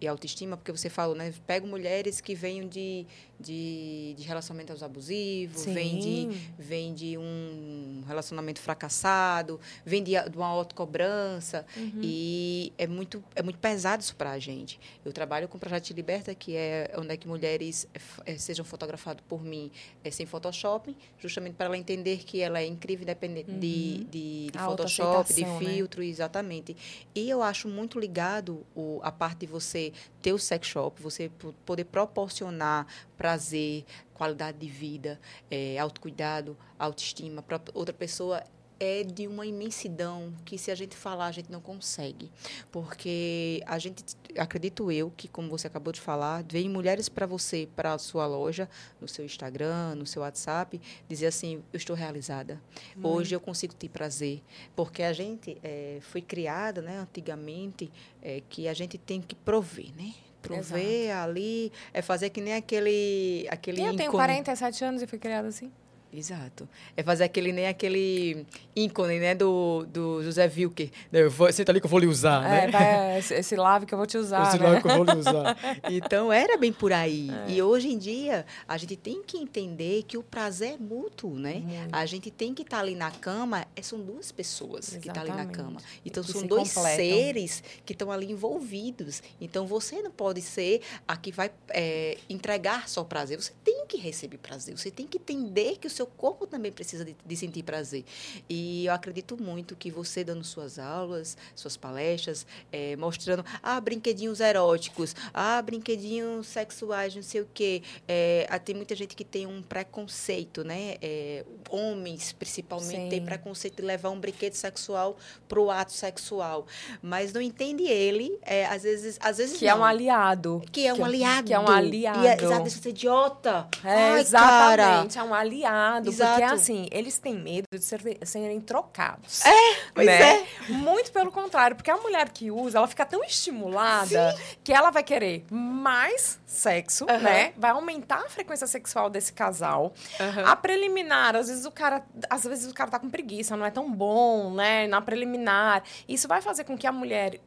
e 0.00 0.06
autoestima, 0.06 0.56
porque 0.56 0.72
você 0.72 0.90
falou, 0.90 1.14
né? 1.14 1.32
Pego 1.46 1.66
mulheres 1.66 2.20
que 2.20 2.34
venham 2.34 2.68
de 2.68 3.06
de, 3.42 4.14
de 4.16 4.22
relacionamentos 4.22 4.82
abusivos, 4.82 5.64
vem 5.66 5.98
de, 5.98 6.28
vem 6.58 6.94
de 6.94 7.18
um 7.18 8.04
relacionamento 8.06 8.60
fracassado, 8.60 9.60
vem 9.84 10.02
de, 10.02 10.12
de 10.30 10.36
uma 10.36 10.46
autocobrança. 10.46 11.66
Uhum. 11.76 12.00
E 12.02 12.72
é 12.78 12.86
muito, 12.86 13.22
é 13.34 13.42
muito 13.42 13.58
pesado 13.58 14.02
isso 14.02 14.14
para 14.16 14.30
a 14.30 14.38
gente. 14.38 14.80
Eu 15.04 15.12
trabalho 15.12 15.48
com 15.48 15.56
o 15.56 15.60
Projeto 15.60 15.86
de 15.86 15.92
Liberta, 15.94 16.34
que 16.34 16.56
é 16.56 16.94
onde 16.96 17.12
é 17.12 17.16
que 17.16 17.26
mulheres 17.26 17.86
é, 18.24 18.36
sejam 18.36 18.64
fotografadas 18.64 19.22
por 19.28 19.42
mim 19.42 19.70
é, 20.04 20.10
sem 20.10 20.24
Photoshop, 20.24 20.96
justamente 21.18 21.54
para 21.54 21.66
ela 21.66 21.76
entender 21.76 22.18
que 22.24 22.40
ela 22.40 22.60
é 22.60 22.66
incrível, 22.66 23.02
independente 23.02 23.50
uhum. 23.50 23.58
de, 23.58 24.04
de, 24.04 24.50
de 24.50 24.58
Photoshop, 24.58 25.34
de 25.34 25.44
né? 25.44 25.58
filtro, 25.58 26.00
né? 26.00 26.06
exatamente. 26.06 26.76
E 27.14 27.28
eu 27.28 27.42
acho 27.42 27.68
muito 27.68 27.98
ligado 27.98 28.64
o, 28.74 29.00
a 29.02 29.10
parte 29.10 29.40
de 29.40 29.46
você 29.46 29.92
ter 30.20 30.32
o 30.32 30.38
sex 30.38 30.66
shop, 30.66 31.02
você 31.02 31.30
poder 31.66 31.84
proporcionar 31.84 32.86
prazer, 33.22 33.84
qualidade 34.12 34.58
de 34.58 34.66
vida, 34.66 35.20
é, 35.48 35.78
autocuidado, 35.78 36.58
autoestima 36.76 37.40
para 37.40 37.60
outra 37.72 37.94
pessoa 37.94 38.42
é 38.80 39.04
de 39.04 39.28
uma 39.28 39.46
imensidão 39.46 40.34
que 40.44 40.58
se 40.58 40.72
a 40.72 40.74
gente 40.74 40.96
falar 40.96 41.26
a 41.26 41.30
gente 41.30 41.48
não 41.48 41.60
consegue, 41.60 42.32
porque 42.72 43.62
a 43.64 43.78
gente 43.78 44.02
acredito 44.36 44.90
eu 44.90 45.12
que 45.16 45.28
como 45.28 45.48
você 45.48 45.68
acabou 45.68 45.92
de 45.92 46.00
falar, 46.00 46.42
vem 46.50 46.68
mulheres 46.68 47.08
para 47.08 47.24
você, 47.24 47.68
para 47.76 47.92
a 47.92 47.98
sua 47.98 48.26
loja, 48.26 48.68
no 49.00 49.06
seu 49.06 49.24
Instagram, 49.24 49.94
no 49.94 50.04
seu 50.04 50.22
WhatsApp, 50.22 50.80
dizer 51.08 51.28
assim, 51.28 51.62
eu 51.72 51.76
estou 51.76 51.94
realizada. 51.94 52.60
Hum. 52.96 53.06
Hoje 53.06 53.36
eu 53.36 53.40
consigo 53.40 53.72
ter 53.72 53.88
prazer, 53.88 54.42
porque 54.74 55.04
a 55.04 55.12
gente 55.12 55.56
é, 55.62 55.98
foi 56.00 56.22
criada, 56.22 56.82
né, 56.82 56.98
antigamente, 56.98 57.88
é, 58.20 58.42
que 58.48 58.66
a 58.66 58.74
gente 58.74 58.98
tem 58.98 59.22
que 59.22 59.36
prover, 59.36 59.94
né? 59.94 60.12
Prover 60.42 61.06
Exato. 61.06 61.30
ali, 61.30 61.72
é 61.94 62.02
fazer 62.02 62.30
que 62.30 62.40
nem 62.40 62.54
aquele 62.54 63.46
aquele 63.48 63.80
Eu 63.80 63.96
tenho 63.96 64.10
47 64.10 64.84
anos 64.84 65.02
e 65.02 65.06
fui 65.06 65.18
criada 65.18 65.48
assim. 65.48 65.72
Exato. 66.12 66.68
É 66.94 67.02
fazer 67.02 67.24
aquele 67.24 67.52
nem 67.52 67.66
aquele 67.66 68.44
ícone, 68.76 69.18
né, 69.18 69.34
do, 69.34 69.86
do 69.86 70.22
José 70.22 70.50
Wilker. 70.54 70.90
Eu 71.10 71.30
vou, 71.30 71.50
senta 71.50 71.72
ali 71.72 71.80
que 71.80 71.86
eu 71.86 71.90
vou 71.90 71.98
lhe 71.98 72.06
usar, 72.06 72.44
é, 72.44 72.66
né? 72.66 72.70
Vai, 72.70 73.18
esse, 73.18 73.56
lave 73.56 73.86
que 73.86 73.94
eu 73.94 73.98
vou 73.98 74.06
te 74.06 74.18
usar, 74.18 74.48
Esse 74.48 74.58
né? 74.58 74.68
lave 74.68 74.82
que 74.82 74.88
eu 74.88 74.96
vou 74.96 75.04
lhe 75.04 75.18
usar. 75.18 75.56
então, 75.90 76.30
era 76.30 76.58
bem 76.58 76.72
por 76.72 76.92
aí. 76.92 77.30
É. 77.30 77.52
E 77.52 77.62
hoje 77.62 77.88
em 77.88 77.96
dia, 77.96 78.44
a 78.68 78.76
gente 78.76 78.94
tem 78.94 79.22
que 79.22 79.38
entender 79.38 80.02
que 80.02 80.18
o 80.18 80.22
prazer 80.22 80.74
é 80.74 80.76
mútuo, 80.76 81.38
né? 81.38 81.62
A 81.90 82.04
gente 82.04 82.30
tem 82.30 82.52
que 82.52 82.62
estar 82.62 82.76
tá 82.76 82.82
ali 82.82 82.94
na 82.94 83.10
cama, 83.10 83.66
é, 83.74 83.82
são 83.82 83.98
duas 83.98 84.30
pessoas 84.30 84.88
Exatamente. 84.88 85.02
que 85.02 85.08
estão 85.08 85.24
tá 85.24 85.32
ali 85.32 85.46
na 85.46 85.52
cama. 85.52 85.80
Então, 86.04 86.22
são 86.22 86.46
dois 86.46 86.74
completam. 86.74 86.96
seres 86.96 87.62
que 87.86 87.92
estão 87.92 88.10
ali 88.10 88.30
envolvidos. 88.30 89.22
Então, 89.40 89.66
você 89.66 90.02
não 90.02 90.10
pode 90.10 90.42
ser 90.42 90.82
a 91.08 91.16
que 91.16 91.32
vai 91.32 91.50
é, 91.70 92.18
entregar 92.28 92.88
só 92.88 93.02
prazer. 93.02 93.40
Você 93.40 93.52
tem 93.64 93.86
que 93.86 93.96
receber 93.96 94.38
prazer. 94.38 94.76
Você 94.76 94.90
tem 94.90 95.06
que 95.06 95.16
entender 95.18 95.78
que 95.78 95.86
o 95.86 95.90
seu 95.90 96.01
seu 96.02 96.06
corpo 96.06 96.46
também 96.46 96.72
precisa 96.72 97.04
de, 97.04 97.16
de, 97.24 97.36
sentir 97.36 97.62
prazer. 97.62 98.04
E 98.48 98.86
eu 98.86 98.92
acredito 98.92 99.40
muito 99.40 99.76
que 99.76 99.90
você 99.90 100.24
dando 100.24 100.42
suas 100.42 100.78
aulas, 100.78 101.36
suas 101.54 101.76
palestras, 101.76 102.44
é, 102.72 102.96
mostrando, 102.96 103.44
ah, 103.62 103.80
brinquedinhos 103.80 104.40
eróticos, 104.40 105.14
ah, 105.32 105.62
brinquedinhos 105.62 106.48
sexuais, 106.48 107.14
não 107.14 107.22
sei 107.22 107.42
o 107.42 107.48
quê. 107.54 107.82
É, 108.08 108.46
tem 108.64 108.74
muita 108.74 108.96
gente 108.96 109.14
que 109.14 109.24
tem 109.24 109.46
um 109.46 109.62
preconceito, 109.62 110.64
né? 110.64 110.96
É, 111.00 111.44
homens, 111.70 112.32
principalmente, 112.32 113.10
têm 113.10 113.24
preconceito 113.24 113.76
de 113.76 113.82
levar 113.82 114.10
um 114.10 114.18
brinquedo 114.18 114.54
sexual 114.54 115.16
para 115.48 115.60
o 115.60 115.70
ato 115.70 115.92
sexual. 115.92 116.66
Mas 117.00 117.32
não 117.32 117.40
entende 117.40 117.84
ele, 117.84 118.38
é, 118.42 118.66
às 118.66 118.82
vezes... 118.82 119.18
Às 119.20 119.38
vezes 119.38 119.58
que 119.58 119.66
não. 119.66 119.72
é 119.72 119.74
um 119.76 119.84
aliado. 119.84 120.62
Que 120.72 120.86
é 120.86 120.94
um 120.94 121.04
aliado. 121.04 121.46
Que 121.46 121.54
é 121.54 121.58
um 121.58 121.68
aliado. 121.68 122.24
E 122.24 122.26
é, 122.26 122.42
exato, 122.42 122.66
esse 122.66 122.88
idiota. 122.88 123.68
É, 123.84 124.12
Ai, 124.12 124.20
exatamente, 124.20 125.14
cara. 125.14 125.26
é 125.26 125.30
um 125.30 125.34
aliado 125.34 125.91
errado, 125.92 126.08
Exato. 126.08 126.40
porque 126.40 126.54
assim, 126.54 126.88
eles 126.90 127.18
têm 127.18 127.34
medo 127.34 127.66
de 127.72 127.84
ser, 127.84 128.00
serem 128.22 128.60
trocados. 128.60 129.44
É, 129.44 129.76
pois 129.94 130.06
né? 130.06 130.20
é. 130.22 130.46
Muito 130.68 131.12
pelo 131.12 131.30
contrário, 131.30 131.76
porque 131.76 131.90
a 131.90 131.96
mulher 131.96 132.28
que 132.30 132.50
usa, 132.50 132.78
ela 132.78 132.88
fica 132.88 133.04
tão 133.04 133.22
estimulada 133.24 134.32
Sim. 134.32 134.56
que 134.64 134.72
ela 134.72 134.90
vai 134.90 135.02
querer 135.02 135.44
mais 135.50 136.40
sexo, 136.46 137.04
uhum. 137.08 137.20
né? 137.20 137.52
Vai 137.56 137.70
aumentar 137.70 138.24
a 138.24 138.28
frequência 138.28 138.66
sexual 138.66 139.10
desse 139.10 139.32
casal. 139.32 139.92
Uhum. 140.18 140.46
A 140.46 140.56
preliminar, 140.56 141.36
às 141.36 141.48
vezes 141.48 141.64
o 141.64 141.70
cara, 141.70 142.04
às 142.30 142.44
vezes 142.44 142.70
o 142.70 142.74
cara 142.74 142.90
tá 142.90 142.98
com 142.98 143.10
preguiça, 143.10 143.56
não 143.56 143.66
é 143.66 143.70
tão 143.70 143.90
bom, 143.90 144.52
né? 144.54 144.86
Na 144.86 145.00
preliminar, 145.00 145.82
isso 146.08 146.28
vai 146.28 146.40
fazer 146.40 146.64
com 146.64 146.76
que 146.76 146.86
a 146.86 146.92
mulher 146.92 147.40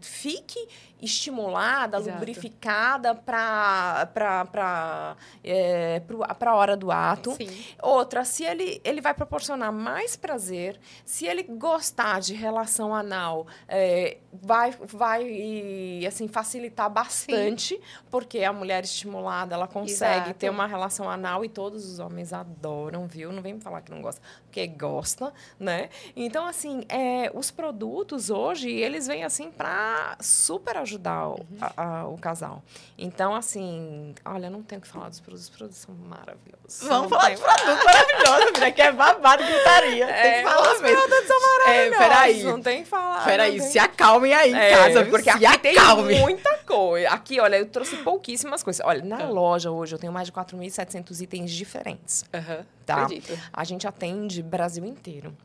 fique 0.00 0.68
estimulada, 1.02 1.98
Exato. 1.98 2.16
lubrificada 2.16 3.12
para 3.14 4.06
é, 5.42 6.00
a 6.40 6.54
hora 6.54 6.76
do 6.76 6.92
ato. 6.92 7.32
Sim. 7.32 7.48
Outra, 7.82 8.24
se 8.24 8.44
ele, 8.44 8.80
ele 8.84 9.00
vai 9.00 9.12
proporcionar 9.12 9.72
mais 9.72 10.14
prazer, 10.14 10.78
se 11.04 11.26
ele 11.26 11.42
gostar 11.42 12.20
de 12.20 12.34
relação 12.34 12.94
anal, 12.94 13.48
é, 13.66 14.18
vai, 14.32 14.70
vai 14.70 16.04
assim, 16.06 16.28
facilitar 16.28 16.88
bastante, 16.88 17.74
Sim. 17.74 17.80
porque 18.08 18.44
a 18.44 18.52
mulher 18.52 18.84
estimulada 18.84 19.56
ela 19.56 19.66
consegue 19.66 20.26
Exato. 20.26 20.38
ter 20.38 20.50
uma 20.50 20.66
relação 20.66 21.10
anal 21.10 21.44
e 21.44 21.48
todos 21.48 21.84
os 21.84 21.98
homens 21.98 22.32
adoram, 22.32 23.08
viu? 23.08 23.32
Não 23.32 23.42
vem 23.42 23.54
me 23.54 23.60
falar 23.60 23.80
que 23.80 23.90
não 23.90 24.00
gosta, 24.00 24.22
porque 24.44 24.68
gosta, 24.68 25.32
né? 25.58 25.90
Então, 26.14 26.46
assim, 26.46 26.84
é, 26.88 27.30
os 27.34 27.50
produtos 27.50 28.30
hoje, 28.30 28.70
eles 28.70 29.08
vêm 29.08 29.24
assim 29.24 29.50
para 29.50 30.16
super 30.20 30.76
ajudar 30.76 30.91
ajudar 30.92 31.28
o, 31.28 31.32
uhum. 31.32 31.58
a, 31.60 32.00
a, 32.00 32.06
o 32.06 32.18
casal. 32.18 32.62
Então, 32.98 33.34
assim, 33.34 34.14
olha, 34.24 34.50
não 34.50 34.62
tenho 34.62 34.80
que 34.80 34.88
falar 34.88 35.08
dos 35.08 35.20
produtos, 35.20 35.48
os 35.48 35.56
produtos 35.56 35.78
são 35.78 35.94
maravilhosos. 35.94 36.88
Vamos 36.88 37.08
falar 37.08 37.30
dos 37.30 37.40
produtos 37.40 37.84
maravilhosos, 37.84 38.60
né? 38.60 38.70
Que 38.70 38.82
é 38.82 38.92
babado 38.92 39.44
gritaria. 39.44 40.02
É, 40.12 40.22
tem 40.22 40.44
que 40.44 40.50
falar 40.50 40.74
os 40.74 40.80
mesmo. 40.80 40.98
produtos 40.98 41.26
são 41.26 41.40
maravilhosos. 41.40 41.92
É, 41.92 41.98
peraí. 41.98 42.42
Não 42.42 42.62
tem 42.62 42.82
que 42.82 42.88
falar. 42.88 43.24
Peraí, 43.24 43.60
se 43.60 43.78
acalmem 43.78 44.34
aí 44.34 44.52
em 44.52 44.56
é, 44.56 44.70
casa, 44.70 45.04
porque 45.06 45.30
aqui 45.30 45.46
acalme. 45.46 46.08
tem 46.14 46.20
muita 46.20 46.58
coisa. 46.58 47.08
Aqui, 47.08 47.40
olha, 47.40 47.56
eu 47.56 47.66
trouxe 47.66 47.96
pouquíssimas 47.98 48.62
coisas. 48.62 48.84
Olha, 48.84 49.02
na 49.02 49.24
uhum. 49.24 49.32
loja 49.32 49.70
hoje 49.70 49.94
eu 49.94 49.98
tenho 49.98 50.12
mais 50.12 50.26
de 50.26 50.32
4.700 50.32 51.20
itens 51.22 51.50
diferentes. 51.50 52.24
Uhum. 52.32 52.64
Tá? 52.84 53.02
Acredito. 53.02 53.38
A 53.52 53.64
gente 53.64 53.86
atende 53.86 54.42
Brasil 54.42 54.84
inteiro. 54.84 55.36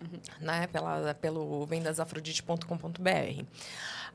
Uhum. 0.00 0.20
Né? 0.40 0.66
Pela, 0.68 1.14
pelo 1.14 1.66
vendasafrodite.com.br. 1.66 3.44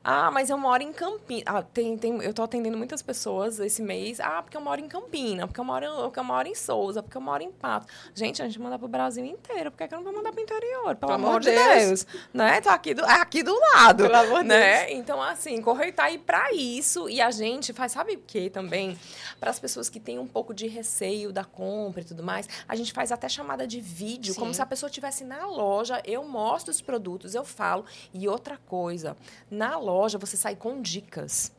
Ah, 0.02 0.30
mas 0.30 0.48
eu 0.48 0.56
moro 0.56 0.82
em 0.82 0.92
Campinas. 0.92 1.44
Ah, 1.46 1.62
tem, 1.62 1.96
tem, 1.96 2.12
eu 2.22 2.30
estou 2.30 2.44
atendendo 2.44 2.76
muitas 2.76 3.02
pessoas 3.02 3.58
esse 3.60 3.82
mês. 3.82 4.18
Ah, 4.18 4.42
porque 4.42 4.56
eu 4.56 4.60
moro 4.60 4.80
em 4.80 4.88
Campinas, 4.88 5.46
porque 5.46 5.60
eu 5.60 5.64
moro, 5.64 5.86
porque 6.04 6.18
eu 6.18 6.24
moro 6.24 6.48
em 6.48 6.54
Souza, 6.54 7.02
porque 7.02 7.16
eu 7.16 7.20
moro 7.20 7.42
em 7.42 7.50
Pato. 7.50 7.86
Gente, 8.14 8.40
a 8.40 8.46
gente 8.46 8.58
manda 8.58 8.78
para 8.78 8.86
o 8.86 8.88
Brasil 8.88 9.24
inteiro. 9.24 9.70
Por 9.70 9.76
que, 9.76 9.84
é 9.84 9.88
que 9.88 9.94
eu 9.94 9.98
não 9.98 10.04
vou 10.04 10.14
mandar 10.14 10.32
para 10.32 10.40
o 10.40 10.42
interior? 10.42 10.96
Pelo, 10.96 10.98
Pelo 10.98 11.12
amor 11.12 11.40
de 11.40 11.50
Deus. 11.50 11.84
Deus. 11.84 12.06
Né? 12.32 12.60
Tô 12.62 12.70
aqui 12.70 12.94
do, 12.94 13.04
é 13.04 13.20
aqui 13.20 13.42
do 13.42 13.54
lado. 13.74 14.04
Pelo 14.04 14.16
amor 14.16 14.42
né? 14.42 14.86
Deus. 14.86 14.98
Então, 14.98 15.20
assim, 15.20 15.60
correio 15.60 15.92
tá 15.92 16.04
aí 16.04 16.16
para 16.16 16.50
isso. 16.52 17.08
E 17.08 17.20
a 17.20 17.30
gente 17.30 17.72
faz, 17.74 17.92
sabe 17.92 18.14
o 18.14 18.18
que 18.26 18.48
também? 18.48 18.98
Para 19.38 19.50
as 19.50 19.58
pessoas 19.58 19.90
que 19.90 20.00
têm 20.00 20.18
um 20.18 20.26
pouco 20.26 20.54
de 20.54 20.66
receio 20.66 21.30
da 21.30 21.44
compra 21.44 22.00
e 22.00 22.04
tudo 22.04 22.22
mais, 22.22 22.48
a 22.66 22.74
gente 22.74 22.92
faz 22.92 23.12
até 23.12 23.28
chamada 23.28 23.66
de 23.66 23.80
vídeo, 23.80 24.32
Sim. 24.32 24.40
como 24.40 24.54
se 24.54 24.62
a 24.62 24.66
pessoa 24.66 24.88
estivesse 24.88 25.24
na 25.24 25.46
loja. 25.46 26.00
Eu 26.06 26.24
mostro 26.24 26.70
os 26.70 26.80
produtos, 26.80 27.34
eu 27.34 27.44
falo. 27.44 27.84
E 28.14 28.26
outra 28.26 28.56
coisa, 28.56 29.14
na 29.50 29.76
loja, 29.76 29.89
loja, 29.90 30.18
você 30.18 30.36
sai 30.36 30.56
com 30.56 30.80
dicas. 30.80 31.52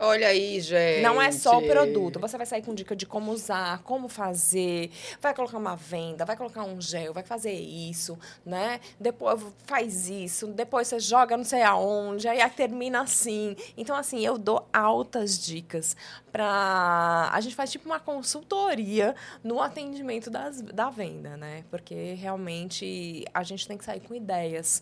Olha 0.00 0.28
aí, 0.28 0.60
gente. 0.60 1.02
Não 1.02 1.20
é 1.20 1.32
só 1.32 1.58
o 1.58 1.66
produto. 1.66 2.20
Você 2.20 2.36
vai 2.36 2.46
sair 2.46 2.62
com 2.62 2.72
dica 2.72 2.94
de 2.94 3.04
como 3.04 3.32
usar, 3.32 3.82
como 3.82 4.08
fazer. 4.08 4.92
Vai 5.20 5.34
colocar 5.34 5.58
uma 5.58 5.74
venda, 5.74 6.24
vai 6.24 6.36
colocar 6.36 6.62
um 6.62 6.80
gel, 6.80 7.12
vai 7.12 7.24
fazer 7.24 7.52
isso, 7.52 8.16
né? 8.46 8.78
Depois 9.00 9.42
faz 9.66 10.08
isso, 10.08 10.46
depois 10.46 10.86
você 10.86 11.00
joga 11.00 11.36
não 11.36 11.44
sei 11.44 11.62
aonde, 11.62 12.28
aí 12.28 12.48
termina 12.50 13.00
assim. 13.00 13.56
Então, 13.76 13.96
assim, 13.96 14.24
eu 14.24 14.38
dou 14.38 14.68
altas 14.72 15.36
dicas 15.44 15.96
para 16.30 17.30
A 17.32 17.40
gente 17.40 17.56
faz 17.56 17.72
tipo 17.72 17.86
uma 17.86 17.98
consultoria 17.98 19.16
no 19.42 19.60
atendimento 19.60 20.30
das, 20.30 20.60
da 20.60 20.90
venda, 20.90 21.36
né? 21.36 21.64
Porque 21.70 22.14
realmente 22.14 23.24
a 23.34 23.42
gente 23.42 23.66
tem 23.66 23.76
que 23.76 23.84
sair 23.84 24.00
com 24.00 24.14
ideias 24.14 24.80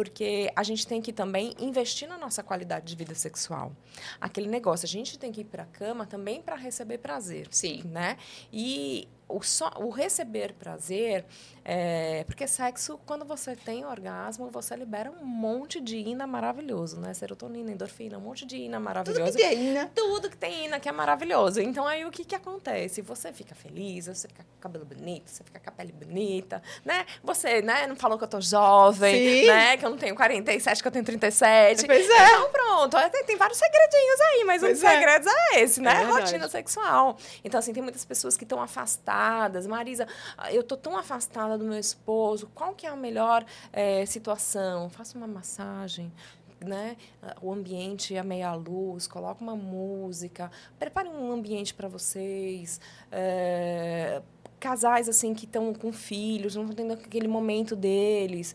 porque 0.00 0.50
a 0.56 0.62
gente 0.62 0.86
tem 0.86 1.02
que 1.02 1.12
também 1.12 1.52
investir 1.58 2.08
na 2.08 2.16
nossa 2.16 2.42
qualidade 2.42 2.86
de 2.86 2.96
vida 2.96 3.14
sexual. 3.14 3.70
Aquele 4.18 4.48
negócio, 4.48 4.86
a 4.86 4.88
gente 4.88 5.18
tem 5.18 5.30
que 5.30 5.42
ir 5.42 5.44
para 5.44 5.64
a 5.64 5.66
cama 5.66 6.06
também 6.06 6.40
para 6.40 6.56
receber 6.56 6.96
prazer. 6.96 7.48
Sim. 7.50 7.82
Né? 7.84 8.16
E 8.50 9.06
o, 9.30 9.42
só, 9.42 9.70
o 9.76 9.90
receber 9.90 10.52
prazer 10.54 11.24
é, 11.64 12.24
porque 12.24 12.46
sexo, 12.46 12.98
quando 13.04 13.24
você 13.24 13.54
tem 13.54 13.84
orgasmo, 13.84 14.50
você 14.50 14.74
libera 14.74 15.10
um 15.10 15.24
monte 15.24 15.80
de 15.80 15.98
ina 15.98 16.26
maravilhoso, 16.26 16.98
né? 16.98 17.12
Serotonina, 17.12 17.70
endorfina, 17.70 18.16
um 18.16 18.22
monte 18.22 18.46
de 18.46 18.56
ina 18.56 18.80
maravilhoso. 18.80 19.32
Tudo 19.32 19.36
que 19.36 19.42
tem 19.42 19.70
ina. 19.70 19.90
Tudo 19.94 20.30
que 20.30 20.36
tem 20.36 20.64
ina, 20.66 20.80
que 20.80 20.88
é 20.88 20.92
maravilhoso. 20.92 21.60
Então, 21.60 21.86
aí, 21.86 22.04
o 22.04 22.10
que 22.10 22.24
que 22.24 22.34
acontece? 22.34 23.02
Você 23.02 23.32
fica 23.32 23.54
feliz, 23.54 24.06
você 24.06 24.26
fica 24.26 24.42
com 24.42 24.56
o 24.56 24.60
cabelo 24.60 24.84
bonito, 24.86 25.30
você 25.30 25.44
fica 25.44 25.60
com 25.60 25.68
a 25.68 25.72
pele 25.72 25.92
bonita, 25.92 26.62
né? 26.84 27.04
Você, 27.22 27.60
né, 27.60 27.86
não 27.86 27.94
falou 27.94 28.16
que 28.16 28.24
eu 28.24 28.28
tô 28.28 28.40
jovem, 28.40 29.42
Sim. 29.42 29.46
né? 29.46 29.76
Que 29.76 29.84
eu 29.84 29.90
não 29.90 29.98
tenho 29.98 30.16
47, 30.16 30.80
que 30.82 30.88
eu 30.88 30.92
tenho 30.92 31.04
37. 31.04 31.86
Pois 31.86 32.08
é. 32.08 32.26
Então, 32.26 32.50
pronto. 32.50 32.96
Tem, 33.10 33.24
tem 33.24 33.36
vários 33.36 33.58
segredinhos 33.58 34.20
aí, 34.20 34.44
mas 34.44 34.60
pois 34.62 34.72
um 34.72 34.74
dos 34.74 34.84
é. 34.84 34.94
segredos 34.96 35.28
é 35.28 35.60
esse, 35.60 35.80
né? 35.80 36.02
É 36.02 36.04
Rotina 36.04 36.48
sexual. 36.48 37.18
Então, 37.44 37.58
assim, 37.58 37.72
tem 37.72 37.82
muitas 37.82 38.04
pessoas 38.04 38.36
que 38.36 38.44
estão 38.44 38.62
afastadas. 38.62 39.19
Marisa, 39.66 40.06
eu 40.50 40.62
tô 40.62 40.76
tão 40.76 40.96
afastada 40.96 41.58
do 41.58 41.64
meu 41.64 41.78
esposo, 41.78 42.50
qual 42.54 42.74
que 42.74 42.86
é 42.86 42.90
a 42.90 42.96
melhor 42.96 43.44
é, 43.72 44.04
situação? 44.06 44.88
Faça 44.90 45.16
uma 45.16 45.26
massagem, 45.26 46.12
né? 46.60 46.96
O 47.40 47.52
ambiente 47.52 48.16
a 48.16 48.24
meia 48.24 48.54
luz, 48.54 49.06
coloca 49.06 49.42
uma 49.42 49.56
música, 49.56 50.50
prepare 50.78 51.08
um 51.08 51.32
ambiente 51.32 51.74
para 51.74 51.88
vocês. 51.88 52.80
É, 53.10 54.22
casais 54.58 55.08
assim 55.08 55.34
que 55.34 55.46
estão 55.46 55.72
com 55.72 55.90
filhos, 55.92 56.54
não 56.54 56.64
estão 56.64 56.76
tendo 56.76 56.92
aquele 56.92 57.26
momento 57.26 57.74
deles 57.74 58.54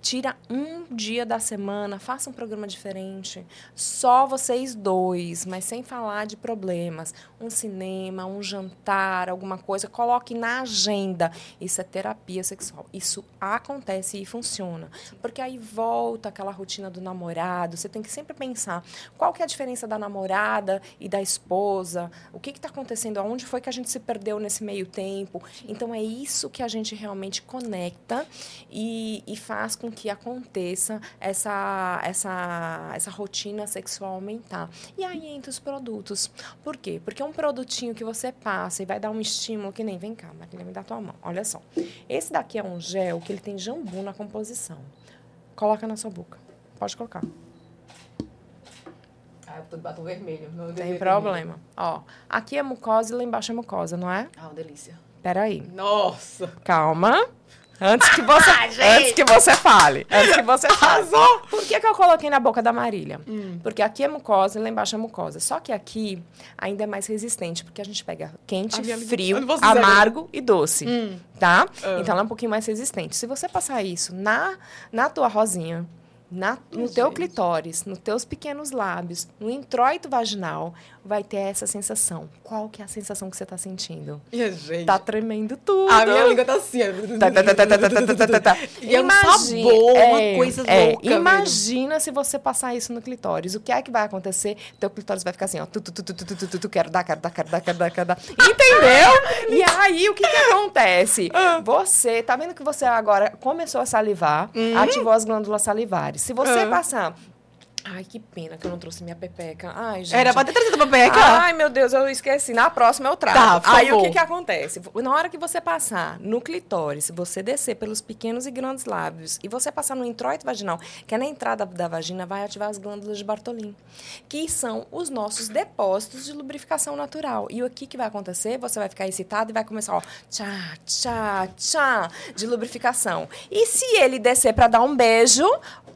Tira 0.00 0.36
um 0.50 0.84
dia 0.94 1.24
da 1.24 1.38
semana, 1.38 1.98
faça 1.98 2.30
um 2.30 2.32
programa 2.32 2.66
diferente. 2.66 3.44
Só 3.74 4.26
vocês 4.26 4.74
dois, 4.74 5.44
mas 5.44 5.64
sem 5.64 5.82
falar 5.82 6.26
de 6.26 6.36
problemas. 6.36 7.14
Um 7.40 7.50
cinema, 7.50 8.26
um 8.26 8.42
jantar, 8.42 9.28
alguma 9.28 9.58
coisa. 9.58 9.88
Coloque 9.88 10.34
na 10.34 10.62
agenda. 10.62 11.30
Isso 11.60 11.80
é 11.80 11.84
terapia 11.84 12.42
sexual. 12.42 12.86
Isso 12.92 13.24
acontece 13.40 14.20
e 14.20 14.26
funciona. 14.26 14.90
Porque 15.20 15.40
aí 15.40 15.58
volta 15.58 16.28
aquela 16.28 16.50
rotina 16.50 16.90
do 16.90 17.00
namorado. 17.00 17.76
Você 17.76 17.88
tem 17.88 18.02
que 18.02 18.10
sempre 18.10 18.34
pensar 18.34 18.84
qual 19.16 19.32
que 19.32 19.42
é 19.42 19.44
a 19.44 19.48
diferença 19.48 19.86
da 19.86 19.98
namorada 19.98 20.82
e 20.98 21.08
da 21.08 21.20
esposa. 21.22 22.10
O 22.32 22.40
que 22.40 22.50
está 22.50 22.68
acontecendo? 22.68 23.18
Aonde 23.18 23.44
foi 23.44 23.60
que 23.60 23.68
a 23.68 23.72
gente 23.72 23.90
se 23.90 24.00
perdeu 24.00 24.38
nesse 24.38 24.64
meio 24.64 24.86
tempo? 24.86 25.42
Então, 25.68 25.94
é 25.94 26.02
isso 26.02 26.50
que 26.50 26.62
a 26.62 26.68
gente 26.68 26.94
realmente 26.94 27.42
conecta 27.42 28.26
e, 28.70 29.22
e 29.26 29.36
faz 29.36 29.75
com 29.76 29.90
que 29.90 30.10
aconteça 30.10 31.00
essa, 31.20 32.00
essa, 32.02 32.90
essa 32.94 33.10
rotina 33.10 33.66
sexual 33.66 34.14
aumentar. 34.14 34.68
E 34.96 35.04
aí 35.04 35.26
entra 35.26 35.50
os 35.50 35.58
produtos. 35.58 36.30
Por 36.64 36.76
quê? 36.76 37.00
Porque 37.04 37.22
é 37.22 37.24
um 37.24 37.32
produtinho 37.32 37.94
que 37.94 38.04
você 38.04 38.32
passa 38.32 38.82
e 38.82 38.86
vai 38.86 38.98
dar 38.98 39.10
um 39.10 39.20
estímulo 39.20 39.72
que 39.72 39.84
nem, 39.84 39.98
vem 39.98 40.14
cá, 40.14 40.32
Marília, 40.38 40.64
me 40.64 40.72
dá 40.72 40.82
tua 40.82 41.00
mão. 41.00 41.14
Olha 41.22 41.44
só. 41.44 41.60
Esse 42.08 42.32
daqui 42.32 42.58
é 42.58 42.64
um 42.64 42.80
gel 42.80 43.20
que 43.20 43.32
ele 43.32 43.40
tem 43.40 43.58
jambu 43.58 44.02
na 44.02 44.12
composição. 44.12 44.78
Coloca 45.54 45.86
na 45.86 45.96
sua 45.96 46.10
boca. 46.10 46.38
Pode 46.78 46.96
colocar. 46.96 47.22
Ah, 49.46 49.62
eu 49.70 49.78
batom 49.78 50.02
vermelho. 50.02 50.50
Não 50.52 50.72
tem 50.72 50.98
problema. 50.98 51.32
Vermelho. 51.32 51.60
Ó, 51.76 52.02
aqui 52.28 52.58
é 52.58 52.62
mucosa 52.62 53.14
e 53.14 53.16
lá 53.16 53.24
embaixo 53.24 53.52
é 53.52 53.54
mucosa, 53.54 53.96
não 53.96 54.10
é? 54.10 54.28
Ah, 54.36 54.46
uma 54.46 54.54
delícia. 54.54 54.98
Peraí. 55.22 55.62
Nossa! 55.72 56.48
Calma. 56.62 57.26
Antes 57.80 58.08
que 58.10 58.22
você, 58.22 58.50
ah, 58.50 58.96
antes 58.96 59.12
que 59.12 59.24
você 59.24 59.52
fale. 59.52 60.06
Antes 60.10 60.36
que 60.36 60.42
você 60.42 60.68
fale. 60.68 61.06
Por 61.50 61.62
que, 61.64 61.78
que 61.78 61.86
eu 61.86 61.94
coloquei 61.94 62.30
na 62.30 62.40
boca 62.40 62.62
da 62.62 62.72
Marília? 62.72 63.20
Hum. 63.28 63.58
Porque 63.62 63.82
aqui 63.82 64.04
é 64.04 64.08
mucosa 64.08 64.58
e 64.58 64.62
lá 64.62 64.68
embaixo 64.68 64.94
é 64.94 64.98
mucosa. 64.98 65.40
Só 65.40 65.60
que 65.60 65.72
aqui 65.72 66.22
ainda 66.56 66.84
é 66.84 66.86
mais 66.86 67.06
resistente, 67.06 67.64
porque 67.64 67.80
a 67.80 67.84
gente 67.84 68.04
pega 68.04 68.32
quente, 68.46 68.82
frio, 69.06 69.38
amargo 69.60 70.28
e 70.32 70.40
doce. 70.40 70.86
Hum. 70.86 71.18
Tá? 71.38 71.66
Hum. 71.84 72.00
Então 72.00 72.12
ela 72.12 72.22
é 72.22 72.24
um 72.24 72.28
pouquinho 72.28 72.50
mais 72.50 72.64
resistente. 72.66 73.14
Se 73.14 73.26
você 73.26 73.48
passar 73.48 73.82
isso 73.82 74.14
na, 74.14 74.56
na 74.90 75.10
tua 75.10 75.28
rosinha, 75.28 75.86
na, 76.30 76.58
no 76.72 76.88
teu 76.88 77.10
clitóris, 77.12 77.84
nos 77.84 77.98
teus 77.98 78.24
pequenos 78.24 78.72
lábios, 78.72 79.28
no 79.38 79.48
introito 79.48 80.08
vaginal, 80.08 80.74
vai 81.04 81.22
ter 81.22 81.36
essa 81.36 81.66
sensação. 81.66 82.28
Qual 82.42 82.68
que 82.68 82.82
é 82.82 82.84
a 82.84 82.88
sensação 82.88 83.30
que 83.30 83.36
você 83.36 83.44
está 83.44 83.56
sentindo? 83.56 84.20
Gente. 84.32 84.84
Tá 84.84 84.98
tremendo 84.98 85.56
tudo. 85.56 85.90
A 85.90 86.04
minha 86.04 86.24
língua 86.26 86.44
tá 86.44 86.54
assim. 86.54 86.80
Tá, 87.18 87.30
tá, 87.30 88.40
tá, 88.40 88.58
e 88.82 88.94
é 88.94 89.00
um 89.00 89.08
sabor, 89.08 89.96
é, 89.96 90.04
uma 90.08 90.36
coisa 90.36 90.62
é, 90.66 90.86
louca. 90.90 91.06
Imagina 91.06 92.00
se 92.00 92.10
você 92.10 92.38
passar 92.38 92.74
isso 92.74 92.92
no 92.92 93.00
clitóris. 93.00 93.54
O 93.54 93.60
que 93.60 93.70
é 93.70 93.80
que 93.80 93.90
vai 93.90 94.02
acontecer? 94.02 94.56
Teu 94.80 94.90
clitóris 94.90 95.22
vai 95.22 95.32
ficar 95.32 95.44
assim, 95.44 95.60
ó. 95.60 95.66
Tu, 95.66 95.80
tu, 95.80 95.92
tu, 95.92 96.02
tu, 96.02 96.14
tu, 96.14 96.24
tu, 96.24 96.48
tu, 96.48 96.58
tu, 96.58 96.68
quero 96.68 96.90
dar, 96.90 97.04
quero 97.04 97.20
dar, 97.20 97.30
quero 97.30 97.48
dar, 97.48 97.60
quero 97.60 97.78
dar, 97.78 97.90
quero 97.90 98.08
dar. 98.08 98.18
Entendeu? 98.32 99.56
e 99.56 99.62
aí, 99.62 100.08
o 100.08 100.14
que 100.14 100.26
que 100.26 100.36
acontece? 100.36 101.30
Você, 101.62 102.22
tá 102.22 102.36
vendo 102.36 102.54
que 102.54 102.64
você 102.64 102.84
agora 102.84 103.32
começou 103.40 103.80
a 103.80 103.86
salivar, 103.86 104.50
ativou 104.76 105.12
as 105.12 105.24
glândulas 105.24 105.62
salivares. 105.62 106.15
Se 106.18 106.32
você 106.32 106.66
passar 106.66 107.14
Ai, 107.88 108.02
que 108.02 108.18
pena 108.18 108.56
que 108.56 108.66
eu 108.66 108.70
não 108.70 108.78
trouxe 108.78 109.04
minha 109.04 109.14
pepeca. 109.14 109.72
Ai, 109.72 110.04
gente. 110.04 110.18
Era 110.18 110.32
pra 110.32 110.44
ter 110.44 110.52
trazido 110.52 110.74
a 110.74 110.86
pepeca. 110.86 111.20
Ai, 111.20 111.52
meu 111.52 111.70
Deus, 111.70 111.92
eu 111.92 112.08
esqueci. 112.08 112.52
Na 112.52 112.68
próxima 112.68 113.08
eu 113.08 113.16
trago. 113.16 113.38
Tá, 113.38 113.76
Aí 113.76 113.86
favor. 113.86 114.00
o 114.00 114.04
que 114.04 114.10
que 114.10 114.18
acontece? 114.18 114.82
Na 114.96 115.14
hora 115.14 115.28
que 115.28 115.38
você 115.38 115.60
passar 115.60 116.18
no 116.18 116.40
clitóris, 116.40 117.12
você 117.14 117.44
descer 117.44 117.76
pelos 117.76 118.00
pequenos 118.00 118.44
e 118.44 118.50
grandes 118.50 118.86
lábios 118.86 119.38
e 119.40 119.46
você 119.46 119.70
passar 119.70 119.94
no 119.94 120.04
introito 120.04 120.44
vaginal, 120.44 120.80
que 121.06 121.14
é 121.14 121.18
na 121.18 121.26
entrada 121.26 121.64
da 121.64 121.86
vagina, 121.86 122.26
vai 122.26 122.44
ativar 122.44 122.68
as 122.68 122.76
glândulas 122.76 123.18
de 123.18 123.24
Bartolin, 123.24 123.74
que 124.28 124.48
são 124.50 124.84
os 124.90 125.08
nossos 125.08 125.48
depósitos 125.48 126.24
de 126.24 126.32
lubrificação 126.32 126.96
natural. 126.96 127.46
E 127.50 127.62
o 127.62 127.70
que 127.70 127.86
que 127.86 127.96
vai 127.96 128.08
acontecer? 128.08 128.58
Você 128.58 128.80
vai 128.80 128.88
ficar 128.88 129.06
excitado 129.06 129.52
e 129.52 129.54
vai 129.54 129.64
começar, 129.64 129.94
ó, 129.94 130.02
tchá, 130.28 130.74
tchá, 130.84 131.48
tchá, 131.56 132.10
de 132.34 132.48
lubrificação. 132.48 133.28
E 133.48 133.64
se 133.66 133.84
ele 133.98 134.18
descer 134.18 134.52
para 134.54 134.66
dar 134.66 134.82
um 134.82 134.96
beijo, 134.96 135.46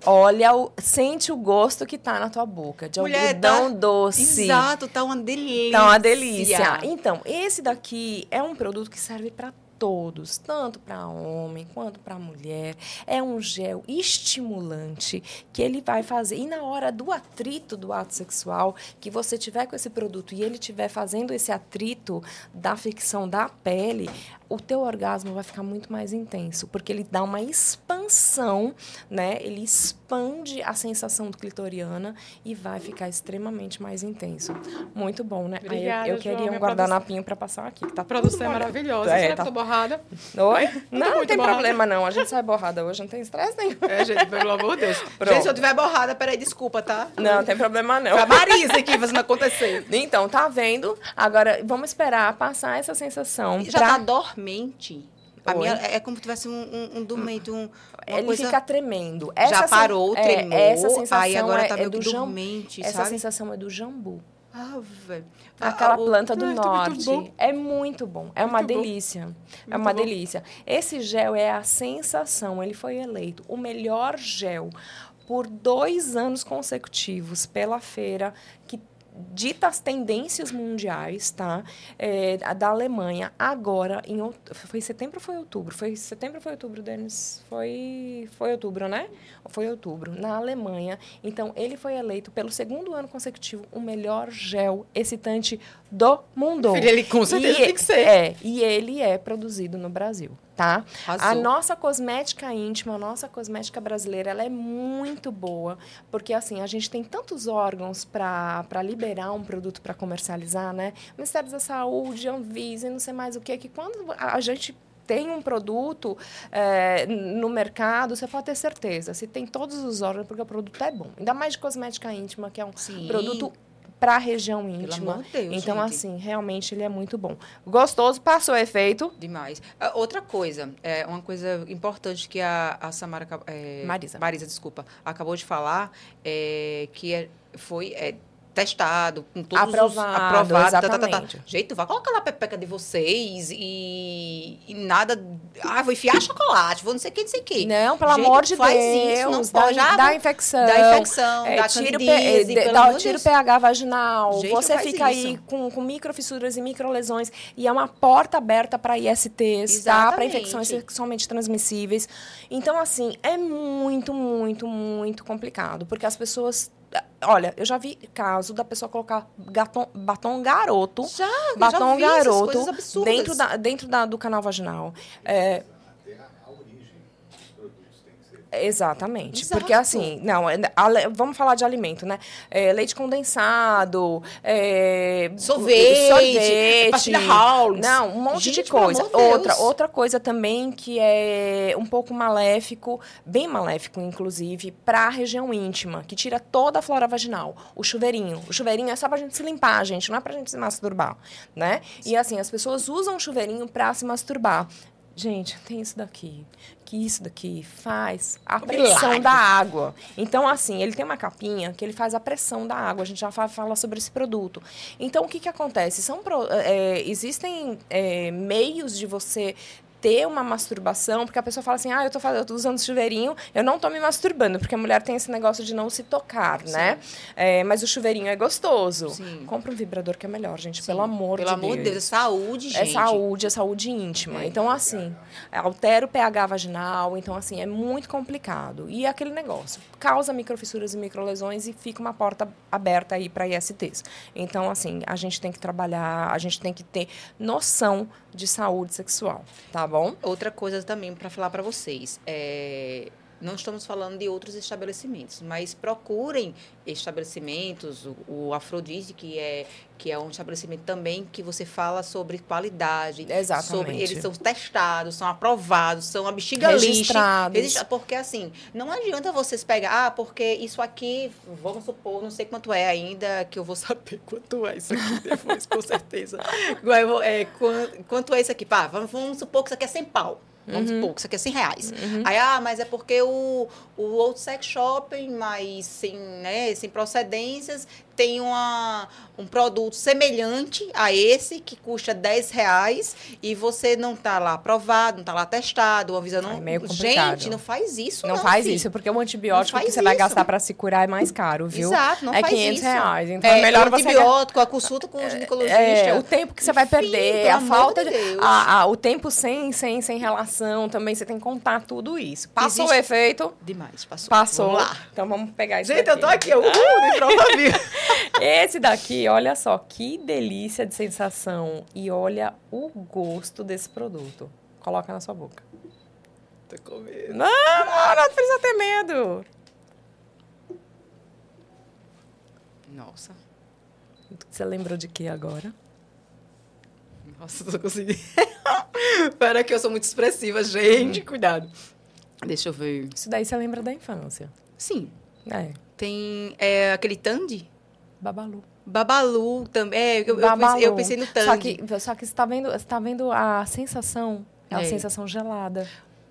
olha, 0.05 0.55
o, 0.55 0.73
sente 0.79 1.33
o 1.33 1.37
gosto 1.37 1.87
que 1.87 1.99
tá 1.99 2.19
na 2.19 2.29
tua 2.31 2.47
boca, 2.47 2.89
de 2.89 3.01
Mulher, 3.01 3.29
algodão 3.29 3.73
tá, 3.73 3.79
doce. 3.79 4.45
Exato, 4.45 4.89
tá 4.89 5.03
uma 5.05 5.17
delícia. 5.17 5.79
Tá 5.79 5.85
uma 5.85 5.99
delícia. 5.99 6.79
Então, 6.83 7.21
esse 7.25 7.63
daqui 7.63 8.27
é 8.31 8.43
um 8.43 8.55
produto 8.55 8.91
que 8.91 8.99
serve 8.99 9.31
para 9.31 9.53
todos, 9.81 10.37
tanto 10.37 10.79
para 10.79 11.09
homem 11.09 11.67
quanto 11.73 11.99
para 12.01 12.19
mulher. 12.19 12.77
É 13.07 13.23
um 13.23 13.41
gel 13.41 13.83
estimulante 13.89 15.23
que 15.55 15.63
ele 15.63 15.81
vai 15.81 16.03
fazer. 16.03 16.37
E 16.37 16.47
na 16.47 16.63
hora 16.63 16.93
do 16.93 17.11
atrito 17.11 17.79
do 17.79 17.91
ato 17.91 18.15
sexual, 18.15 18.77
que 19.01 19.11
você 19.11 19.39
tiver 19.39 19.67
com 19.67 19.75
esse 19.75 19.89
produto 19.89 20.35
e 20.35 20.43
ele 20.43 20.55
estiver 20.55 20.89
fazendo 20.89 21.33
esse 21.33 21.51
atrito 21.51 22.23
da 22.53 22.77
fricção 22.77 23.27
da 23.27 23.49
pele, 23.49 24.11
o 24.51 24.59
teu 24.59 24.81
orgasmo 24.81 25.33
vai 25.33 25.45
ficar 25.45 25.63
muito 25.63 25.93
mais 25.93 26.13
intenso, 26.13 26.67
porque 26.67 26.93
ele 26.93 27.07
dá 27.09 27.23
uma 27.23 27.41
expansão, 27.41 28.75
né? 29.09 29.39
Ele 29.41 29.63
expande 29.63 30.61
a 30.63 30.75
sensação 30.75 31.31
clitoriana 31.31 32.17
e 32.45 32.53
vai 32.53 32.81
ficar 32.81 33.09
extremamente 33.09 33.81
mais 33.81 34.03
intenso. 34.03 34.53
Muito 34.93 35.23
bom, 35.23 35.47
né? 35.47 35.61
Obrigada, 35.65 36.03
Aí 36.03 36.11
eu, 36.11 36.17
eu 36.17 36.21
queria 36.21 36.51
um 36.51 36.57
guardanapinho 36.57 37.23
para 37.23 37.37
passar 37.37 37.69
aqui, 37.69 37.87
que 37.87 37.93
tá 37.93 38.03
produção 38.03 38.45
é 38.45 38.51
maravilhosa. 38.51 39.15
É, 39.15 39.21
Será 39.21 39.37
tá... 39.37 39.45
que 39.45 39.49
tô 39.51 39.55
borrada? 39.55 40.03
Oi? 40.37 40.69
Não, 40.91 41.19
não 41.19 41.27
tem 41.27 41.37
borrada. 41.37 41.55
problema 41.55 41.87
não. 41.87 42.05
A 42.05 42.11
gente 42.11 42.29
sai 42.29 42.43
borrada 42.43 42.85
hoje, 42.85 43.01
não 43.01 43.09
tem 43.09 43.21
estresse 43.21 43.57
nenhum. 43.57 43.77
É, 43.83 44.05
gente, 44.05 44.27
pelo 44.27 44.51
amor 44.51 44.75
de 44.75 44.87
Deus. 44.87 44.99
Pronto. 45.17 45.33
Gente, 45.33 45.43
se 45.43 45.49
eu 45.49 45.55
tiver 45.55 45.73
borrada, 45.73 46.15
peraí, 46.15 46.37
desculpa, 46.37 46.83
tá? 46.83 47.07
Não, 47.17 47.37
não 47.37 47.45
tem 47.45 47.57
problema 47.57 48.01
não. 48.01 48.11
Foi 48.13 48.21
a 48.21 48.27
Marisa 48.27 48.79
aqui 48.79 48.99
fazendo 48.99 49.21
acontecer. 49.21 49.87
Então, 49.93 50.29
tá 50.29 50.49
vendo? 50.49 50.99
Agora, 51.17 51.61
vamos 51.65 51.91
esperar 51.91 52.33
passar 52.35 52.79
essa 52.79 52.95
sensação. 52.95 53.63
Já 53.65 53.79
pra... 53.79 53.89
tá 53.89 53.99
dormindo 53.99 54.40
mente. 54.41 55.09
A 55.45 55.55
minha, 55.55 55.75
é, 55.75 55.97
é 55.97 56.01
como 56.01 56.17
se 56.17 56.23
tivesse 56.23 56.49
um, 56.49 56.53
um, 56.53 56.99
um 56.99 57.05
dormente, 57.05 57.51
um, 57.51 57.69
Ele 58.07 58.25
coisa... 58.25 58.45
fica 58.45 58.61
tremendo. 58.61 59.33
Essa 59.35 59.61
Já 59.61 59.69
parou, 59.69 60.15
é, 60.17 60.23
tremou, 60.23 60.59
essa 60.59 60.91
sensação 60.91 61.19
aí 61.19 61.37
agora 61.37 61.67
tá 61.67 61.75
é, 61.75 61.79
meio 61.79 61.87
é 61.87 61.91
do 61.91 61.99
dormente, 61.99 62.85
Essa 62.85 63.05
sensação 63.07 63.53
é 63.53 63.57
do 63.57 63.71
jambu. 63.71 64.23
Ah, 64.53 64.81
velho. 64.83 65.25
Aquela 65.61 65.95
ah, 65.95 65.97
planta 65.97 66.35
do 66.35 66.47
norte. 66.47 67.09
Muito 67.09 67.33
é 67.39 67.53
muito 67.53 68.07
bom. 68.07 68.33
É 68.35 68.43
muito 68.43 68.51
uma 68.51 68.63
delícia. 68.63 69.27
Bom. 69.27 69.35
É 69.71 69.77
uma 69.77 69.93
bom. 69.93 70.01
delícia. 70.03 70.43
Esse 70.67 71.01
gel 71.01 71.37
é 71.37 71.53
a 71.53 71.63
sensação. 71.63 72.63
Ele 72.63 72.75
foi 72.75 72.97
eleito 72.97 73.45
o 73.47 73.57
melhor 73.57 74.19
gel 74.19 74.71
por 75.31 75.47
dois 75.47 76.17
anos 76.17 76.43
consecutivos 76.43 77.47
pela 77.47 77.79
feira 77.79 78.35
dita 79.33 79.67
as 79.67 79.81
tendências 79.81 80.51
mundiais, 80.53 81.31
tá? 81.31 81.65
É, 81.99 82.37
da 82.55 82.69
Alemanha, 82.69 83.33
agora, 83.39 84.03
em 84.07 84.19
foi 84.53 84.81
setembro 84.81 85.17
ou 85.17 85.21
foi 85.21 85.37
outubro? 85.37 85.75
Foi 85.75 85.97
setembro 85.97 86.37
ou 86.37 86.43
foi 86.43 86.53
outubro, 86.53 86.83
Denis? 86.83 87.45
Foi, 87.49 88.29
foi 88.33 88.53
outubro, 88.53 88.89
né? 88.89 89.09
Foi 89.47 89.69
outubro, 89.69 90.13
na 90.13 90.37
Alemanha. 90.37 90.99
Então, 91.23 91.53
ele 91.57 91.77
foi 91.77 91.95
eleito 91.95 92.31
pelo 92.31 92.51
segundo 92.51 92.95
ano 92.95 93.09
consecutivo 93.09 93.65
o 93.73 93.81
melhor 93.81 94.31
gel 94.31 94.87
excitante 94.95 95.61
do 95.91 96.21
mundo. 96.35 96.75
Ele 96.77 97.05
com 97.05 97.25
certeza 97.25 97.59
e, 97.59 97.65
tem 97.65 97.75
que 97.75 97.83
ser. 97.83 97.99
É, 97.99 98.37
e 98.43 98.63
ele 98.63 99.01
é 99.01 99.19
produzido 99.19 99.77
no 99.77 99.89
Brasil 99.89 100.31
tá? 100.61 100.85
A 101.07 101.35
nossa 101.35 101.75
cosmética 101.75 102.53
íntima, 102.53 102.97
a 102.97 102.99
nossa 102.99 103.27
cosmética 103.27 103.81
brasileira, 103.81 104.31
ela 104.31 104.45
é 104.45 104.51
muito 104.51 105.33
boa, 105.33 105.79
porque 106.11 106.35
assim, 106.35 106.61
a 106.61 106.67
gente 106.67 106.91
tem 106.91 107.03
tantos 107.03 107.47
órgãos 107.47 108.05
para 108.05 108.83
liberar 108.85 109.33
um 109.33 109.43
produto 109.43 109.81
para 109.81 109.95
comercializar, 109.95 110.75
né? 110.75 110.93
Ministério 111.17 111.51
da 111.51 111.59
Saúde, 111.59 112.29
Anvisa, 112.29 112.91
não 112.91 112.99
sei 112.99 113.15
mais 113.15 113.37
o 113.37 113.41
que, 113.41 113.57
que 113.57 113.71
quando 113.71 114.13
a 114.19 114.39
gente 114.41 114.77
tem 115.07 115.31
um 115.31 115.41
produto 115.41 116.17
é, 116.53 117.07
no 117.07 117.49
mercado, 117.49 118.15
você 118.15 118.29
pode 118.29 118.45
ter 118.45 118.55
certeza. 118.55 119.15
Se 119.15 119.27
tem 119.27 119.47
todos 119.47 119.79
os 119.79 120.03
órgãos, 120.03 120.27
porque 120.27 120.43
o 120.43 120.47
produto 120.47 120.85
é 120.85 120.93
bom. 120.93 121.11
Ainda 121.19 121.35
mais 121.35 121.55
de 121.55 121.59
cosmética 121.59 122.13
íntima, 122.13 122.51
que 122.51 122.61
é 122.61 122.65
um 122.65 122.71
Sim. 122.77 123.09
produto 123.09 123.53
para 124.01 124.17
a 124.17 124.19
região 124.19 124.69
íntima. 124.69 125.23
Deus, 125.31 125.63
então, 125.63 125.77
gente. 125.77 125.95
assim, 125.95 126.17
realmente 126.17 126.75
ele 126.75 126.83
é 126.83 126.89
muito 126.89 127.19
bom. 127.19 127.37
Gostoso, 127.67 128.21
passou 128.21 128.57
efeito. 128.57 129.13
Demais. 129.19 129.59
Uh, 129.59 129.91
outra 129.95 130.23
coisa, 130.23 130.73
é 130.83 131.07
uma 131.07 131.21
coisa 131.21 131.65
importante 131.69 132.27
que 132.27 132.41
a, 132.41 132.79
a 132.81 132.91
Samara. 132.91 133.29
É, 133.47 133.85
Marisa. 133.85 134.19
Marisa, 134.19 134.47
desculpa, 134.47 134.87
acabou 135.05 135.37
de 135.37 135.45
falar, 135.45 135.93
é, 136.25 136.89
que 136.95 137.13
é, 137.13 137.29
foi. 137.55 137.93
É, 137.93 138.15
testado, 138.55 139.25
com 139.33 139.43
todos 139.43 139.63
Aprovado, 139.65 140.11
os 140.11 140.21
aprovados. 140.23 140.71
Tá, 140.73 140.81
tá, 140.81 140.89
tá, 140.89 140.99
tá. 140.99 141.07
exatamente. 141.09 141.43
Gente, 141.47 141.75
vai 141.75 141.87
colocar 141.87 142.11
lá 142.11 142.19
a 142.19 142.23
pepeca 142.23 142.59
de 142.59 142.67
vocês 142.67 143.51
e, 143.51 144.59
e 144.67 144.75
nada. 144.75 145.23
Ah, 145.63 145.83
vou 145.83 145.93
enfiar 145.93 146.21
chocolate, 146.21 146.83
vou 146.85 146.93
não 146.93 146.99
sei 147.01 147.11
o 147.11 147.15
que, 147.15 147.23
não 147.23 147.29
sei 147.29 147.41
o 147.41 147.45
que. 147.45 147.67
Não, 147.67 147.97
pelo 147.99 148.15
Gente, 148.15 148.27
amor 148.27 148.45
de 148.45 148.57
faz 148.57 148.75
Deus, 148.75 149.19
isso, 149.21 149.31
não 149.31 149.43
dá, 149.43 149.61
pode. 149.63 149.79
Ah, 149.79 149.97
dá 149.97 150.15
infecção. 150.15 150.67
Dá 150.67 150.93
infecção, 150.93 151.47
É, 151.47 151.57
dá 151.57 151.69
tira, 151.69 151.91
candidíase, 151.93 152.55
pelo 152.55 152.73
dá- 152.73 152.95
tira 152.95 153.19
o 153.19 153.21
pH 153.21 153.59
vaginal, 153.59 154.41
Gente, 154.41 154.51
você 154.51 154.79
fica 154.79 155.13
isso. 155.13 155.27
aí 155.29 155.39
com, 155.47 155.71
com 155.71 155.81
microfissuras 155.81 156.57
e 156.57 156.61
microlesões 156.63 157.31
e 157.57 157.67
é 157.67 157.73
uma 157.73 157.87
porta 157.89 158.39
aberta 158.39 158.79
para 158.79 158.99
ISTs, 158.99 159.85
tá? 159.85 160.13
Para 160.13 160.25
Exatamente. 160.25 160.37
infecções 160.37 160.69
sexualmente 160.69 161.29
transmissíveis. 161.29 162.09
Então, 162.51 162.79
assim, 162.79 163.15
é 163.23 163.37
muito, 163.39 164.13
muito, 164.13 164.67
muito 164.67 165.25
complicado, 165.25 165.87
porque 165.87 166.05
as 166.07 166.17
pessoas... 166.17 166.71
Olha, 167.23 167.53
eu 167.57 167.67
já 167.67 167.77
vi 167.77 167.97
caso 168.15 168.55
da 168.55 168.65
pessoa 168.65 168.89
colocar 168.89 169.29
gatom- 169.39 169.89
batom 169.95 170.43
garoto, 170.43 171.07
Já, 171.07 171.29
batom 171.59 171.79
já 171.91 171.97
vi 171.97 172.03
essas 172.05 172.25
garoto 172.25 172.69
absurdas. 172.71 173.15
dentro, 173.15 173.37
da, 173.37 173.57
dentro 173.57 173.89
da, 173.89 174.07
do 174.07 174.17
canal 174.17 174.41
vaginal. 174.41 174.95
É, 175.23 175.57
Até 176.03 176.15
a, 176.15 176.27
a 176.47 176.51
origem 176.51 176.79
dos 177.31 177.41
produtos 177.57 178.01
tem 178.05 178.15
que 178.15 178.25
ser. 178.25 178.40
Exatamente. 178.53 179.43
Exato. 179.43 179.61
Porque 179.61 179.73
assim, 179.73 180.21
não, 180.23 180.49
é- 180.49 180.59
vamos 181.13 181.37
falar 181.37 181.55
de 181.55 181.65
alimento, 181.65 182.05
né? 182.05 182.19
É, 182.51 182.73
leite 182.73 182.95
condensado, 182.95 184.23
é, 184.43 185.31
Sorvete, 185.37 186.09
sorvete 186.09 186.91
pastilha 186.91 187.21
Howl's. 187.21 187.81
Não, 187.81 188.09
um 188.17 188.21
monte 188.21 188.45
Gente, 188.45 188.65
de 188.65 188.71
coisa. 188.71 189.03
Deus. 189.03 189.15
Outra, 189.15 189.57
outra 189.57 189.89
coisa 189.89 190.19
também 190.19 190.73
que 190.73 190.99
é 191.01 191.75
um 191.79 191.87
pouco 191.87 192.13
maléfico, 192.13 193.01
bem 193.25 193.47
maléfico, 193.47 194.01
inclusive, 194.01 194.73
para 194.85 195.07
a 195.07 195.11
região 195.11 195.53
íntima, 195.55 196.03
que 196.07 196.17
tira 196.17 196.41
toda 196.41 196.79
a 196.81 196.83
flora 196.83 197.07
vaginal. 197.07 197.55
O 197.77 197.83
chuveirinho. 197.85 198.43
O 198.49 198.53
chuveirinho 198.53 198.91
é 198.91 198.97
só 198.97 199.09
pra 199.09 199.19
gente 199.19 199.37
se 199.37 199.43
limpar, 199.43 199.85
gente, 199.85 200.11
não 200.11 200.17
é 200.19 200.21
pra 200.21 200.33
gente 200.33 200.51
se 200.51 200.57
masturbar, 200.57 201.17
né? 201.55 201.81
E 202.05 202.17
assim, 202.17 202.39
as 202.41 202.51
pessoas 202.51 202.89
usam 202.89 203.17
o 203.17 203.21
chuveirinho 203.21 203.69
pra 203.69 203.93
se 203.95 204.05
masturbar. 204.05 204.67
Gente, 205.15 205.59
tem 205.67 205.81
isso 205.81 205.99
daqui. 205.99 206.47
Que 206.91 207.07
isso 207.07 207.23
daqui 207.23 207.63
faz 207.63 208.37
a 208.45 208.59
pressão 208.59 209.21
da 209.21 209.31
água. 209.31 209.95
Então, 210.19 210.49
assim, 210.49 210.83
ele 210.83 210.93
tem 210.93 211.05
uma 211.05 211.17
capinha 211.17 211.73
que 211.73 211.85
ele 211.85 211.93
faz 211.93 212.17
a 212.17 212.19
pressão 212.19 212.67
da 212.67 212.75
água. 212.75 213.03
A 213.05 213.07
gente 213.07 213.21
já 213.21 213.31
fa- 213.31 213.47
fala 213.47 213.77
sobre 213.77 213.97
esse 214.01 214.11
produto. 214.11 214.61
Então, 214.99 215.25
o 215.25 215.29
que, 215.29 215.39
que 215.39 215.49
acontece? 215.49 216.03
São 216.03 216.19
pro- 216.19 216.49
é, 216.51 217.01
existem 217.09 217.79
é, 217.89 218.33
meios 218.33 218.99
de 218.99 219.07
você 219.07 219.55
ter 220.01 220.27
uma 220.27 220.43
masturbação, 220.43 221.27
porque 221.27 221.39
a 221.39 221.43
pessoa 221.43 221.63
fala 221.63 221.77
assim, 221.77 221.93
ah, 221.93 222.05
eu 222.05 222.11
tô, 222.11 222.19
eu 222.29 222.45
tô 222.45 222.55
usando 222.55 222.81
chuveirinho, 222.81 223.37
eu 223.55 223.63
não 223.63 223.79
tô 223.79 223.91
me 223.91 224.01
masturbando, 224.01 224.59
porque 224.59 224.75
a 224.75 224.79
mulher 224.79 225.03
tem 225.03 225.17
esse 225.17 225.31
negócio 225.31 225.65
de 225.65 225.75
não 225.75 225.91
se 225.91 226.03
tocar, 226.03 226.63
né? 226.65 226.99
É, 227.37 227.63
mas 227.65 227.83
o 227.83 227.87
chuveirinho 227.87 228.27
é 228.27 228.37
gostoso. 228.37 229.11
Sim. 229.11 229.45
Compra 229.47 229.71
um 229.71 229.75
vibrador 229.75 230.17
que 230.17 230.27
é 230.27 230.29
melhor, 230.29 230.59
gente, 230.59 230.81
Sim, 230.81 230.87
pelo 230.87 231.03
amor 231.03 231.39
Pelo 231.39 231.49
de 231.49 231.55
amor 231.55 231.77
de 231.77 231.83
Deus. 231.83 231.95
Deus, 231.95 232.05
é 232.05 232.09
saúde, 232.09 232.69
gente. 232.71 232.91
É 232.91 232.93
saúde, 232.93 233.47
é 233.47 233.51
saúde 233.51 233.91
íntima. 233.91 234.43
É. 234.43 234.47
Então, 234.47 234.71
assim, 234.71 235.15
altera 235.53 236.07
o 236.07 236.09
pH 236.09 236.47
vaginal. 236.47 237.17
Então, 237.17 237.35
assim, 237.35 237.61
é 237.61 237.67
muito 237.67 238.09
complicado. 238.09 238.89
E 238.89 239.05
é 239.05 239.09
aquele 239.09 239.31
negócio, 239.31 239.81
causa 239.99 240.33
microfissuras 240.33 240.95
e 240.95 240.97
microlesões 240.97 241.67
e 241.67 241.73
fica 241.73 242.01
uma 242.01 242.15
porta 242.15 242.49
aberta 242.71 243.15
aí 243.15 243.29
para 243.29 243.47
ISTs. 243.47 244.05
Então, 244.35 244.71
assim, 244.71 245.03
a 245.07 245.17
gente 245.17 245.41
tem 245.41 245.53
que 245.53 245.59
trabalhar, 245.59 246.31
a 246.31 246.39
gente 246.39 246.61
tem 246.61 246.73
que 246.73 246.83
ter 246.83 247.09
noção 247.39 248.09
de 248.35 248.47
saúde 248.47 248.95
sexual, 248.95 249.45
tá 249.73 249.87
bom? 249.87 250.15
Outra 250.23 250.51
coisa 250.51 250.83
também 250.83 251.15
para 251.15 251.31
falar 251.31 251.51
para 251.51 251.63
vocês. 251.63 252.21
É, 252.27 253.11
não 253.41 253.55
estamos 253.55 253.87
falando 253.87 254.19
de 254.19 254.29
outros 254.29 254.55
estabelecimentos, 254.55 255.41
mas 255.43 255.73
procurem 255.75 256.55
estabelecimentos, 256.87 258.07
o, 258.07 258.17
o 258.29 258.55
Afrodite, 258.55 259.13
que 259.13 259.39
é, 259.39 259.67
que 259.99 260.11
é 260.11 260.19
um 260.19 260.31
estabelecimento 260.31 260.83
também 260.83 261.29
que 261.31 261.43
você 261.43 261.65
fala 261.65 262.03
sobre 262.03 262.39
qualidade. 262.39 263.27
Exatamente. 263.31 263.69
Sobre, 263.71 263.97
eles 264.01 264.21
são 264.23 264.33
testados, 264.33 265.15
são 265.15 265.27
aprovados, 265.27 266.07
são 266.07 266.27
a 266.27 266.33
bexiga 266.33 266.73
lixa. 266.73 266.87
Registrados. 266.87 267.83
Porque 267.89 268.15
assim, 268.15 268.53
não 268.73 268.91
adianta 268.91 269.33
vocês 269.33 269.63
pegar, 269.65 270.07
ah, 270.07 270.11
porque 270.11 270.55
isso 270.55 270.81
aqui, 270.81 271.31
vamos 271.63 271.85
supor, 271.85 272.23
não 272.23 272.31
sei 272.31 272.47
quanto 272.47 272.73
é 272.73 272.87
ainda, 272.89 273.45
que 273.51 273.59
eu 273.59 273.65
vou 273.65 273.77
saber 273.77 274.21
quanto 274.27 274.67
é 274.67 274.77
isso 274.77 274.93
aqui 274.95 275.21
depois, 275.21 275.67
com 275.67 275.81
certeza. 275.83 276.39
É, 277.23 277.45
quan- 277.45 277.89
quanto 278.09 278.35
é 278.35 278.41
isso 278.41 278.51
aqui? 278.53 278.65
Pá, 278.65 278.87
vamos, 278.87 279.11
vamos 279.11 279.39
supor 279.39 279.63
que 279.63 279.69
isso 279.69 279.75
aqui 279.75 279.85
é 279.85 279.89
100 279.89 280.05
pau. 280.07 280.41
Vamos 280.71 280.91
supor 280.91 281.15
que 281.15 281.21
isso 281.21 281.27
aqui 281.27 281.37
é 281.37 281.39
100 281.39 281.53
reais. 281.53 281.93
Aí, 282.25 282.37
ah, 282.37 282.61
mas 282.61 282.81
é 282.81 282.85
porque 282.85 283.21
o, 283.23 283.69
o 283.97 284.03
Old 284.03 284.39
Sex 284.39 284.67
Shopping, 284.67 285.31
mas 285.31 285.87
sem, 285.87 286.17
né, 286.17 286.75
sem 286.75 286.89
procedências, 286.89 287.87
tem 288.21 288.39
uma, 288.39 289.09
um 289.39 289.47
produto 289.47 289.95
semelhante 289.97 290.87
a 290.93 291.11
esse, 291.11 291.59
que 291.59 291.75
custa 291.75 292.13
10 292.13 292.51
reais, 292.51 293.17
e 293.43 293.55
você 293.55 293.97
não 293.97 294.15
tá 294.15 294.39
lá 294.39 294.53
aprovado, 294.53 295.17
não 295.19 295.25
tá 295.25 295.33
lá 295.33 295.47
testado, 295.47 296.15
a 296.15 296.21
Visa 296.21 296.43
não... 296.43 296.53
É 296.53 296.61
meio 296.61 296.83
complicado. 296.83 297.39
Gente, 297.41 297.49
não 297.49 297.59
faz 297.59 297.97
isso 297.97 298.27
Não, 298.27 298.35
não, 298.37 298.43
faz 298.43 298.65
filho. 298.67 298.77
isso, 298.77 298.91
porque 298.91 299.09
o 299.09 299.19
antibiótico 299.19 299.81
que 299.81 299.91
você 299.91 300.03
vai 300.03 300.13
isso. 300.13 300.19
gastar 300.23 300.45
para 300.45 300.59
se 300.61 300.75
curar 300.75 301.05
é 301.05 301.07
mais 301.07 301.31
caro, 301.31 301.67
viu? 301.67 301.89
Exato, 301.89 302.27
não 302.27 302.35
é 302.35 302.43
faz 302.43 302.53
500 302.53 302.77
isso. 302.77 302.85
reais. 302.85 303.31
Então 303.31 303.51
é, 303.51 303.63
melhor 303.63 303.87
o 303.87 303.91
você 303.91 304.03
antibiótico, 304.03 304.61
a 304.61 304.67
consulta 304.67 305.09
com 305.09 305.25
o 305.25 305.31
ginecologista. 305.31 305.79
É, 305.79 306.19
o 306.19 306.23
tempo 306.23 306.53
que 306.53 306.63
você 306.63 306.75
vai 306.75 306.85
perder, 306.85 307.49
a 307.49 307.61
falta 307.63 308.05
de 308.05 308.11
de. 308.11 308.17
Deus. 308.19 308.39
a- 308.43 308.81
a- 308.81 308.87
o 308.87 308.97
tempo 308.97 309.31
sem, 309.31 309.73
sem, 309.73 310.03
sem 310.03 310.19
relação 310.19 310.91
também, 310.91 311.15
você 311.15 311.25
tem 311.25 311.37
que 311.39 311.43
contar 311.43 311.81
tudo 311.87 312.19
isso. 312.19 312.51
Passou 312.51 312.85
o 312.85 312.93
Existe- 312.93 313.01
efeito, 313.15 313.51
Demais, 313.63 314.05
passou. 314.05 314.29
passou. 314.29 314.67
Vamos 314.73 314.83
lá. 314.83 314.97
Então 315.11 315.27
vamos 315.27 315.51
pegar 315.53 315.81
esse 315.81 315.95
Gente, 315.95 316.07
eu 316.09 316.17
tô 316.21 316.27
daqui. 316.27 316.53
aqui, 316.53 316.67
eu, 316.67 316.71
de 316.71 317.17
prova 317.17 317.57
viva. 317.57 317.81
Esse 318.41 318.79
daqui, 318.79 319.29
olha 319.29 319.55
só, 319.55 319.77
que 319.79 320.19
delícia 320.19 320.87
de 320.87 320.95
sensação. 320.95 321.85
E 321.95 322.11
olha 322.11 322.55
o 322.71 322.89
gosto 322.89 323.63
desse 323.63 323.89
produto. 323.89 324.51
Coloca 324.81 325.13
na 325.13 325.21
sua 325.21 325.35
boca. 325.35 325.63
Tô 326.69 326.77
com 326.83 327.01
medo. 327.01 327.35
Não, 327.35 327.47
não, 327.47 328.17
não 328.17 328.35
precisa 328.35 328.59
ter 328.61 328.73
medo. 328.75 329.45
Nossa. 332.89 333.33
Você 334.49 334.65
lembrou 334.65 334.97
de 334.97 335.09
que 335.09 335.29
agora? 335.29 335.73
Nossa, 337.39 337.65
tô 337.65 337.79
conseguindo. 337.79 338.19
Pera 339.39 339.65
que 339.65 339.73
eu 339.73 339.79
sou 339.79 339.91
muito 339.91 340.05
expressiva, 340.05 340.63
gente. 340.63 341.23
Cuidado. 341.23 341.71
Deixa 342.47 342.69
eu 342.69 342.73
ver. 342.73 343.09
Isso 343.15 343.29
daí 343.29 343.45
você 343.45 343.57
lembra 343.57 343.83
da 343.83 343.93
infância. 343.93 344.51
Sim. 344.77 345.11
É, 345.51 345.73
Tem 345.97 346.55
é, 346.59 346.93
aquele 346.93 347.17
Tandy? 347.17 347.69
Babalu. 348.21 348.63
Babalu 348.87 349.69
também. 349.69 349.99
É, 349.99 350.21
eu, 350.21 350.25
eu 350.27 350.37
Babalu. 350.41 350.73
pensei, 350.75 350.89
eu 350.89 350.95
pensei 350.95 351.17
no 351.17 351.27
Tandy. 351.27 351.47
Só 351.47 351.57
que, 351.57 352.01
só 352.01 352.15
que 352.15 352.27
você 352.27 352.35
tá 352.35 352.45
vendo, 352.47 352.71
você 352.71 352.85
tá 352.85 352.99
vendo 352.99 353.31
a 353.33 353.65
sensação, 353.67 354.45
é 354.69 354.75
a 354.75 354.81
É. 354.83 354.85
sensação 354.85 355.27
gelada. 355.27 355.87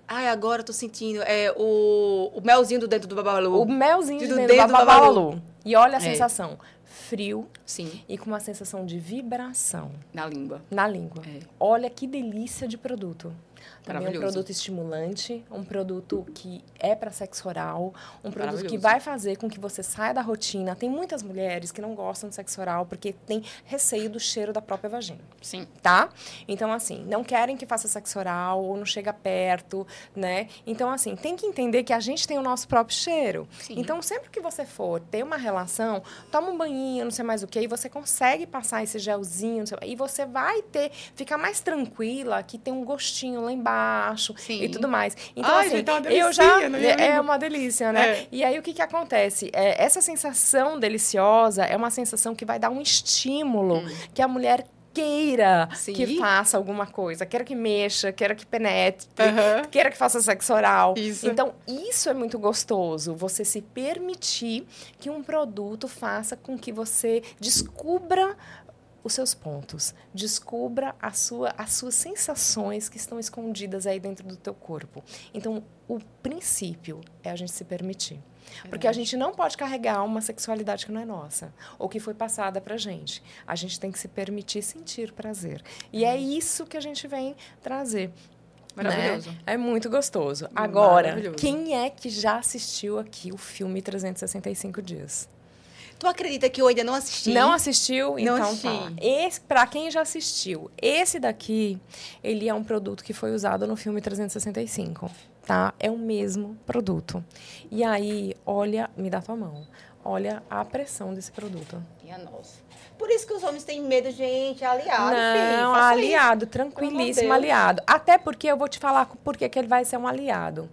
Ai, 0.06 0.28
agora 0.28 0.60
eu 0.60 0.64
tô 0.66 0.72
sentindo. 0.72 1.22
É 1.22 1.54
o, 1.56 2.32
o 2.34 2.40
melzinho 2.44 2.80
do 2.80 2.88
dentro 2.88 3.08
do 3.08 3.14
Babalu. 3.14 3.62
O 3.62 3.64
melzinho 3.70 4.18
de 4.18 4.26
Do 4.26 4.34
dentro, 4.36 4.56
dedo 4.56 4.66
do 4.66 4.66
do 4.68 4.72
babalu. 4.72 5.42
E 5.64 5.76
olha 5.76 5.94
a 5.94 5.96
É. 5.98 6.00
sensação, 6.00 6.58
frio 6.84 7.46
Sim, 7.64 8.02
e 8.08 8.18
com 8.18 8.26
uma 8.26 8.40
sensação 8.40 8.84
de 8.84 8.98
vibração 8.98 9.92
na 10.12 10.26
língua. 10.26 10.62
na 10.70 10.86
língua. 10.88 11.22
É. 11.26 11.40
Olha 11.60 11.88
que 11.88 12.06
delícia 12.06 12.66
de 12.66 12.76
produto. 12.76 13.32
Também 13.84 14.08
um 14.16 14.20
produto 14.20 14.50
estimulante, 14.50 15.44
um 15.50 15.64
produto 15.64 16.26
que 16.34 16.62
é 16.78 16.94
para 16.94 17.10
sexo 17.10 17.48
oral, 17.48 17.92
um 18.24 18.30
produto 18.30 18.64
que 18.66 18.78
vai 18.78 19.00
fazer 19.00 19.36
com 19.36 19.48
que 19.48 19.58
você 19.60 19.82
saia 19.82 20.12
da 20.14 20.22
rotina. 20.22 20.74
Tem 20.74 20.88
muitas 20.88 21.22
mulheres 21.22 21.70
que 21.70 21.80
não 21.80 21.94
gostam 21.94 22.28
de 22.28 22.34
sexo 22.34 22.60
oral 22.60 22.86
porque 22.86 23.12
tem 23.12 23.42
receio 23.64 24.08
do 24.10 24.20
cheiro 24.20 24.52
da 24.52 24.62
própria 24.62 24.88
vagina 24.90 25.20
Sim. 25.40 25.66
tá? 25.82 26.08
Então, 26.46 26.72
assim, 26.72 27.04
não 27.04 27.22
querem 27.24 27.56
que 27.56 27.66
faça 27.66 27.88
sexo 27.88 28.18
oral 28.18 28.62
ou 28.62 28.76
não 28.76 28.84
chega 28.84 29.12
perto, 29.12 29.86
né? 30.14 30.48
Então, 30.66 30.90
assim, 30.90 31.16
tem 31.16 31.36
que 31.36 31.46
entender 31.46 31.84
que 31.84 31.92
a 31.92 32.00
gente 32.00 32.26
tem 32.26 32.38
o 32.38 32.42
nosso 32.42 32.66
próprio 32.68 32.96
cheiro. 32.96 33.48
Sim. 33.60 33.74
Então, 33.78 34.00
sempre 34.02 34.30
que 34.30 34.40
você 34.40 34.64
for 34.64 35.00
ter 35.00 35.22
uma 35.22 35.36
relação, 35.36 36.02
toma 36.30 36.50
um 36.50 36.56
banhinho, 36.56 37.04
não 37.04 37.10
sei 37.10 37.24
mais 37.24 37.42
o 37.42 37.46
que, 37.46 37.60
e 37.60 37.66
você 37.66 37.88
consegue 37.88 38.46
passar 38.46 38.82
esse 38.82 38.98
gelzinho, 38.98 39.66
sei- 39.66 39.78
e 39.82 39.96
você 39.96 40.26
vai 40.26 40.62
ter, 40.62 40.90
ficar 41.14 41.38
mais 41.38 41.60
tranquila, 41.60 42.42
que 42.42 42.58
tem 42.58 42.72
um 42.72 42.84
gostinho 42.84 43.40
lá 43.50 43.52
embaixo 43.52 44.34
Sim. 44.38 44.62
e 44.62 44.68
tudo 44.68 44.88
mais. 44.88 45.16
Então, 45.36 45.50
Ai, 45.54 45.66
assim, 45.66 45.76
gente, 45.78 45.88
é 45.90 45.92
uma 45.92 46.12
eu 46.12 46.32
já. 46.32 46.62
é, 46.62 47.06
É 47.08 47.20
uma 47.20 47.36
delícia, 47.38 47.92
né? 47.92 48.08
É. 48.10 48.28
E 48.30 48.44
aí, 48.44 48.58
o 48.58 48.62
que, 48.62 48.72
que 48.72 48.82
acontece? 48.82 49.50
É, 49.52 49.82
essa 49.82 50.00
sensação 50.00 50.78
deliciosa 50.78 51.64
é 51.64 51.76
uma 51.76 51.90
sensação 51.90 52.34
que 52.34 52.44
vai 52.44 52.58
dar 52.58 52.70
um 52.70 52.80
estímulo 52.80 53.82
que 54.14 54.22
a 54.22 54.28
mulher 54.28 54.64
queira 54.92 55.68
Hum. 55.70 55.74
Sim. 55.76 55.92
que 55.92 56.18
faça 56.18 56.56
alguma 56.56 56.84
coisa, 56.84 57.24
queira 57.24 57.44
que 57.44 57.54
mexa, 57.54 58.10
queira 58.10 58.34
que 58.34 58.44
penetre, 58.44 59.06
Aham. 59.20 59.64
queira 59.70 59.88
que 59.88 59.96
faça 59.96 60.20
sexo 60.20 60.52
oral. 60.52 60.94
Isso. 60.96 61.28
Então, 61.28 61.52
isso 61.68 62.08
é 62.10 62.12
muito 62.12 62.36
gostoso, 62.40 63.14
você 63.14 63.44
se 63.44 63.62
permitir 63.62 64.66
que 64.98 65.08
um 65.08 65.22
produto 65.22 65.86
faça 65.86 66.36
com 66.36 66.58
que 66.58 66.72
você 66.72 67.22
descubra 67.38 68.36
os 69.02 69.12
seus 69.12 69.34
pontos. 69.34 69.94
Descubra 70.14 70.94
a 71.00 71.12
sua, 71.12 71.54
as 71.56 71.72
suas 71.72 71.94
sensações 71.94 72.88
que 72.88 72.96
estão 72.96 73.18
escondidas 73.18 73.86
aí 73.86 73.98
dentro 73.98 74.26
do 74.26 74.36
teu 74.36 74.54
corpo. 74.54 75.02
Então, 75.32 75.62
o 75.88 75.98
princípio 76.22 77.00
é 77.22 77.30
a 77.30 77.36
gente 77.36 77.52
se 77.52 77.64
permitir. 77.64 78.20
Porque 78.68 78.86
a 78.86 78.92
gente 78.92 79.16
não 79.16 79.32
pode 79.32 79.56
carregar 79.56 80.02
uma 80.02 80.20
sexualidade 80.20 80.84
que 80.86 80.92
não 80.92 81.00
é 81.00 81.04
nossa, 81.04 81.54
ou 81.78 81.88
que 81.88 82.00
foi 82.00 82.14
passada 82.14 82.60
pra 82.60 82.76
gente. 82.76 83.22
A 83.46 83.54
gente 83.54 83.78
tem 83.78 83.92
que 83.92 83.98
se 83.98 84.08
permitir 84.08 84.62
sentir 84.62 85.12
prazer. 85.12 85.62
E 85.92 86.04
é 86.04 86.16
isso 86.16 86.66
que 86.66 86.76
a 86.76 86.80
gente 86.80 87.06
vem 87.06 87.36
trazer. 87.62 88.10
Maravilhoso. 88.74 89.30
Né? 89.30 89.38
É 89.46 89.56
muito 89.56 89.90
gostoso. 89.90 90.48
Agora, 90.54 91.32
quem 91.32 91.76
é 91.76 91.90
que 91.90 92.08
já 92.08 92.38
assistiu 92.38 92.98
aqui 92.98 93.32
o 93.32 93.36
filme 93.36 93.82
365 93.82 94.80
Dias? 94.82 95.28
Tu 96.00 96.06
acredita 96.06 96.48
que 96.48 96.62
eu 96.62 96.66
ainda 96.66 96.82
não 96.82 96.94
assisti? 96.94 97.30
Não 97.30 97.52
assistiu? 97.52 98.12
Não 98.12 98.18
Então 98.18 98.36
assisti. 98.36 98.66
tá. 98.66 98.92
Esse, 98.98 99.38
pra 99.42 99.66
quem 99.66 99.90
já 99.90 100.00
assistiu, 100.00 100.70
esse 100.80 101.20
daqui, 101.20 101.78
ele 102.24 102.48
é 102.48 102.54
um 102.54 102.64
produto 102.64 103.04
que 103.04 103.12
foi 103.12 103.32
usado 103.34 103.66
no 103.66 103.76
filme 103.76 104.00
365, 104.00 105.10
tá? 105.46 105.74
É 105.78 105.90
o 105.90 105.98
mesmo 105.98 106.56
produto. 106.64 107.22
E 107.70 107.84
aí, 107.84 108.34
olha, 108.46 108.88
me 108.96 109.10
dá 109.10 109.20
tua 109.20 109.36
mão. 109.36 109.66
Olha 110.02 110.42
a 110.48 110.64
pressão 110.64 111.12
desse 111.12 111.30
produto. 111.30 111.82
Minha 112.02 112.16
nossa. 112.16 112.60
Por 112.96 113.10
isso 113.10 113.26
que 113.26 113.34
os 113.34 113.42
homens 113.42 113.64
têm 113.64 113.82
medo, 113.82 114.10
gente. 114.10 114.64
é 114.64 114.66
Aliado, 114.66 115.16
filho. 115.16 115.62
Não, 115.62 115.74
faça 115.74 115.88
aliado, 115.88 116.46
de 116.46 116.52
tranquilíssimo 116.52 117.30
aliado. 117.30 117.82
Até 117.86 118.16
porque 118.16 118.46
eu 118.46 118.56
vou 118.56 118.68
te 118.68 118.78
falar 118.78 119.04
por 119.22 119.36
que 119.36 119.46
que 119.50 119.58
ele 119.58 119.68
vai 119.68 119.84
ser 119.84 119.98
um 119.98 120.06
aliado. 120.06 120.70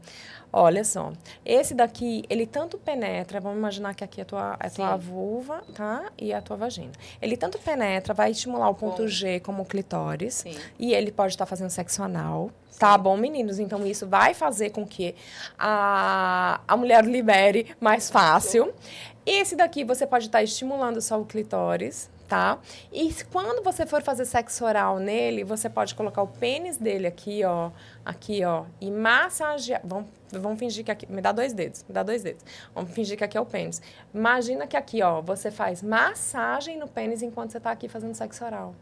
Olha 0.59 0.83
só, 0.83 1.13
esse 1.45 1.75
daqui, 1.75 2.23
ele 2.27 2.47
tanto 2.47 2.79
penetra, 2.79 3.39
vamos 3.39 3.59
imaginar 3.59 3.93
que 3.93 4.03
aqui 4.03 4.21
é 4.21 4.23
a 4.23 4.25
tua, 4.25 4.57
é 4.59 4.65
a 4.65 4.69
tua 4.71 4.97
vulva, 4.97 5.63
tá? 5.75 6.11
E 6.17 6.33
a 6.33 6.41
tua 6.41 6.57
vagina. 6.57 6.93
Ele 7.21 7.37
tanto 7.37 7.59
penetra, 7.59 8.11
vai 8.11 8.31
estimular 8.31 8.67
o 8.67 8.73
ponto 8.73 9.03
Bom. 9.03 9.07
G 9.07 9.39
como 9.39 9.61
o 9.61 9.65
clitóris. 9.65 10.33
Sim. 10.33 10.57
E 10.79 10.95
ele 10.95 11.11
pode 11.11 11.33
estar 11.33 11.45
fazendo 11.45 11.69
sexo 11.69 12.01
anal. 12.01 12.49
Tá 12.79 12.97
bom, 12.97 13.15
meninos? 13.15 13.59
Então, 13.59 13.85
isso 13.85 14.07
vai 14.07 14.33
fazer 14.33 14.71
com 14.71 14.83
que 14.83 15.13
a, 15.59 16.59
a 16.67 16.75
mulher 16.75 17.05
libere 17.05 17.75
mais 17.79 18.09
fácil. 18.09 18.73
Esse 19.27 19.55
daqui, 19.55 19.83
você 19.83 20.07
pode 20.07 20.25
estar 20.25 20.41
estimulando 20.41 20.99
só 21.01 21.21
o 21.21 21.25
clitóris, 21.25 22.09
tá? 22.27 22.59
E 22.91 23.13
quando 23.31 23.63
você 23.63 23.85
for 23.85 24.01
fazer 24.01 24.25
sexo 24.25 24.65
oral 24.65 24.99
nele, 24.99 25.43
você 25.43 25.69
pode 25.69 25.95
colocar 25.95 26.21
o 26.21 26.27
pênis 26.27 26.77
dele 26.77 27.07
aqui, 27.07 27.43
ó. 27.43 27.71
Aqui, 28.05 28.43
ó. 28.43 28.65
E 28.81 28.91
massagear. 28.91 29.81
Vamos, 29.83 30.09
vamos 30.31 30.59
fingir 30.59 30.83
que 30.83 30.91
aqui... 30.91 31.11
Me 31.11 31.21
dá 31.21 31.31
dois 31.31 31.53
dedos. 31.53 31.85
Me 31.87 31.93
dá 31.93 32.03
dois 32.03 32.23
dedos. 32.23 32.43
Vamos 32.75 32.91
fingir 32.91 33.17
que 33.17 33.23
aqui 33.23 33.37
é 33.37 33.41
o 33.41 33.45
pênis. 33.45 33.81
Imagina 34.13 34.67
que 34.67 34.77
aqui, 34.77 35.01
ó, 35.01 35.21
você 35.21 35.49
faz 35.49 35.81
massagem 35.81 36.77
no 36.77 36.87
pênis 36.87 37.21
enquanto 37.21 37.51
você 37.51 37.59
tá 37.59 37.71
aqui 37.71 37.87
fazendo 37.87 38.13
sexo 38.13 38.43
oral 38.45 38.75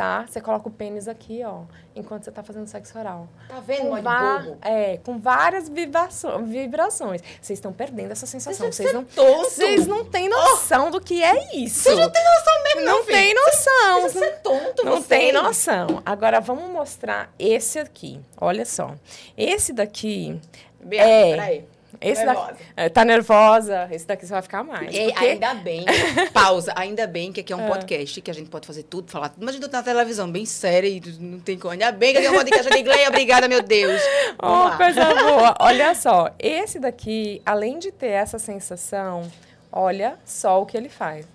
tá? 0.00 0.24
Você 0.26 0.40
coloca 0.40 0.66
o 0.66 0.70
pênis 0.70 1.06
aqui, 1.06 1.42
ó, 1.44 1.64
enquanto 1.94 2.24
você 2.24 2.32
tá 2.32 2.42
fazendo 2.42 2.66
sexo 2.66 2.98
oral. 2.98 3.28
Tá 3.46 3.60
vendo, 3.60 3.90
Com 3.90 4.00
va-? 4.00 4.46
É, 4.62 4.96
com 4.96 5.18
várias 5.18 5.68
vibrações. 5.68 6.48
vibrações. 6.48 7.20
Vocês 7.38 7.58
estão 7.58 7.70
perdendo 7.70 8.10
essa 8.10 8.24
sensação. 8.24 8.72
Vocês 8.72 8.94
não, 8.94 9.04
vocês 9.04 9.86
não 9.86 10.02
têm 10.02 10.26
noção 10.30 10.90
do 10.90 11.02
que 11.02 11.22
é 11.22 11.54
isso. 11.54 11.82
Vocês 11.82 11.98
não 11.98 12.08
têm 12.08 12.24
noção 12.24 12.62
mesmo, 12.64 12.80
não, 12.80 13.04
tem 13.04 13.34
noção. 13.34 14.00
Você 14.02 14.24
é 14.24 14.30
tonto, 14.30 14.86
Não 14.86 15.02
você. 15.02 15.08
tem 15.08 15.32
noção. 15.32 16.02
Agora 16.06 16.40
vamos 16.40 16.70
mostrar 16.70 17.30
esse 17.38 17.78
aqui. 17.78 18.18
Olha 18.40 18.64
só. 18.64 18.94
Esse 19.36 19.70
daqui. 19.74 20.40
Bia, 20.82 21.02
É. 21.02 21.30
peraí. 21.32 21.68
Esse 22.00 22.24
Nervosa. 22.24 22.46
daqui. 22.52 22.62
É, 22.76 22.88
tá 22.88 23.04
nervosa? 23.04 23.88
Esse 23.92 24.06
daqui 24.06 24.24
você 24.26 24.32
vai 24.32 24.40
ficar 24.42 24.64
mais. 24.64 24.94
Ei, 24.94 25.10
porque- 25.12 25.24
ainda 25.26 25.54
bem, 25.54 25.84
pausa, 26.32 26.72
ainda 26.74 27.06
bem 27.06 27.30
que 27.30 27.40
aqui 27.40 27.52
é 27.52 27.56
um 27.56 27.64
É. 27.64 27.68
podcast, 27.68 28.20
que 28.22 28.30
a 28.30 28.34
gente 28.34 28.48
pode 28.48 28.66
fazer 28.66 28.84
tudo, 28.84 29.10
falar 29.10 29.28
tudo. 29.28 29.42
Imagina 29.42 29.68
tu 29.68 29.72
na 29.72 29.82
televisão, 29.82 30.30
bem 30.30 30.46
séria 30.46 30.88
e 30.88 31.00
não 31.20 31.38
tem 31.40 31.58
como. 31.58 31.72
Ainda 31.72 31.92
bem 31.92 32.12
que 32.12 32.18
aqui 32.18 32.26
é 32.26 32.30
um 32.30 32.34
podcast 32.36 32.70
de 32.70 32.78
inglês, 32.78 33.06
obrigada, 33.08 33.46
meu 33.48 33.62
Deus. 33.62 34.00
Vamos 34.40 34.60
Oh, 34.60 34.68
lá. 34.68 34.76
coisa 34.78 35.14
boa. 35.14 35.54
Olha 35.60 35.94
só, 35.94 36.30
esse 36.38 36.78
daqui, 36.78 37.42
além 37.44 37.78
de 37.78 37.92
ter 37.92 38.08
essa 38.08 38.38
sensação, 38.38 39.30
olha 39.70 40.18
só 40.24 40.62
o 40.62 40.64
que 40.66 40.76
ele 40.76 40.88
faz. 40.88 41.26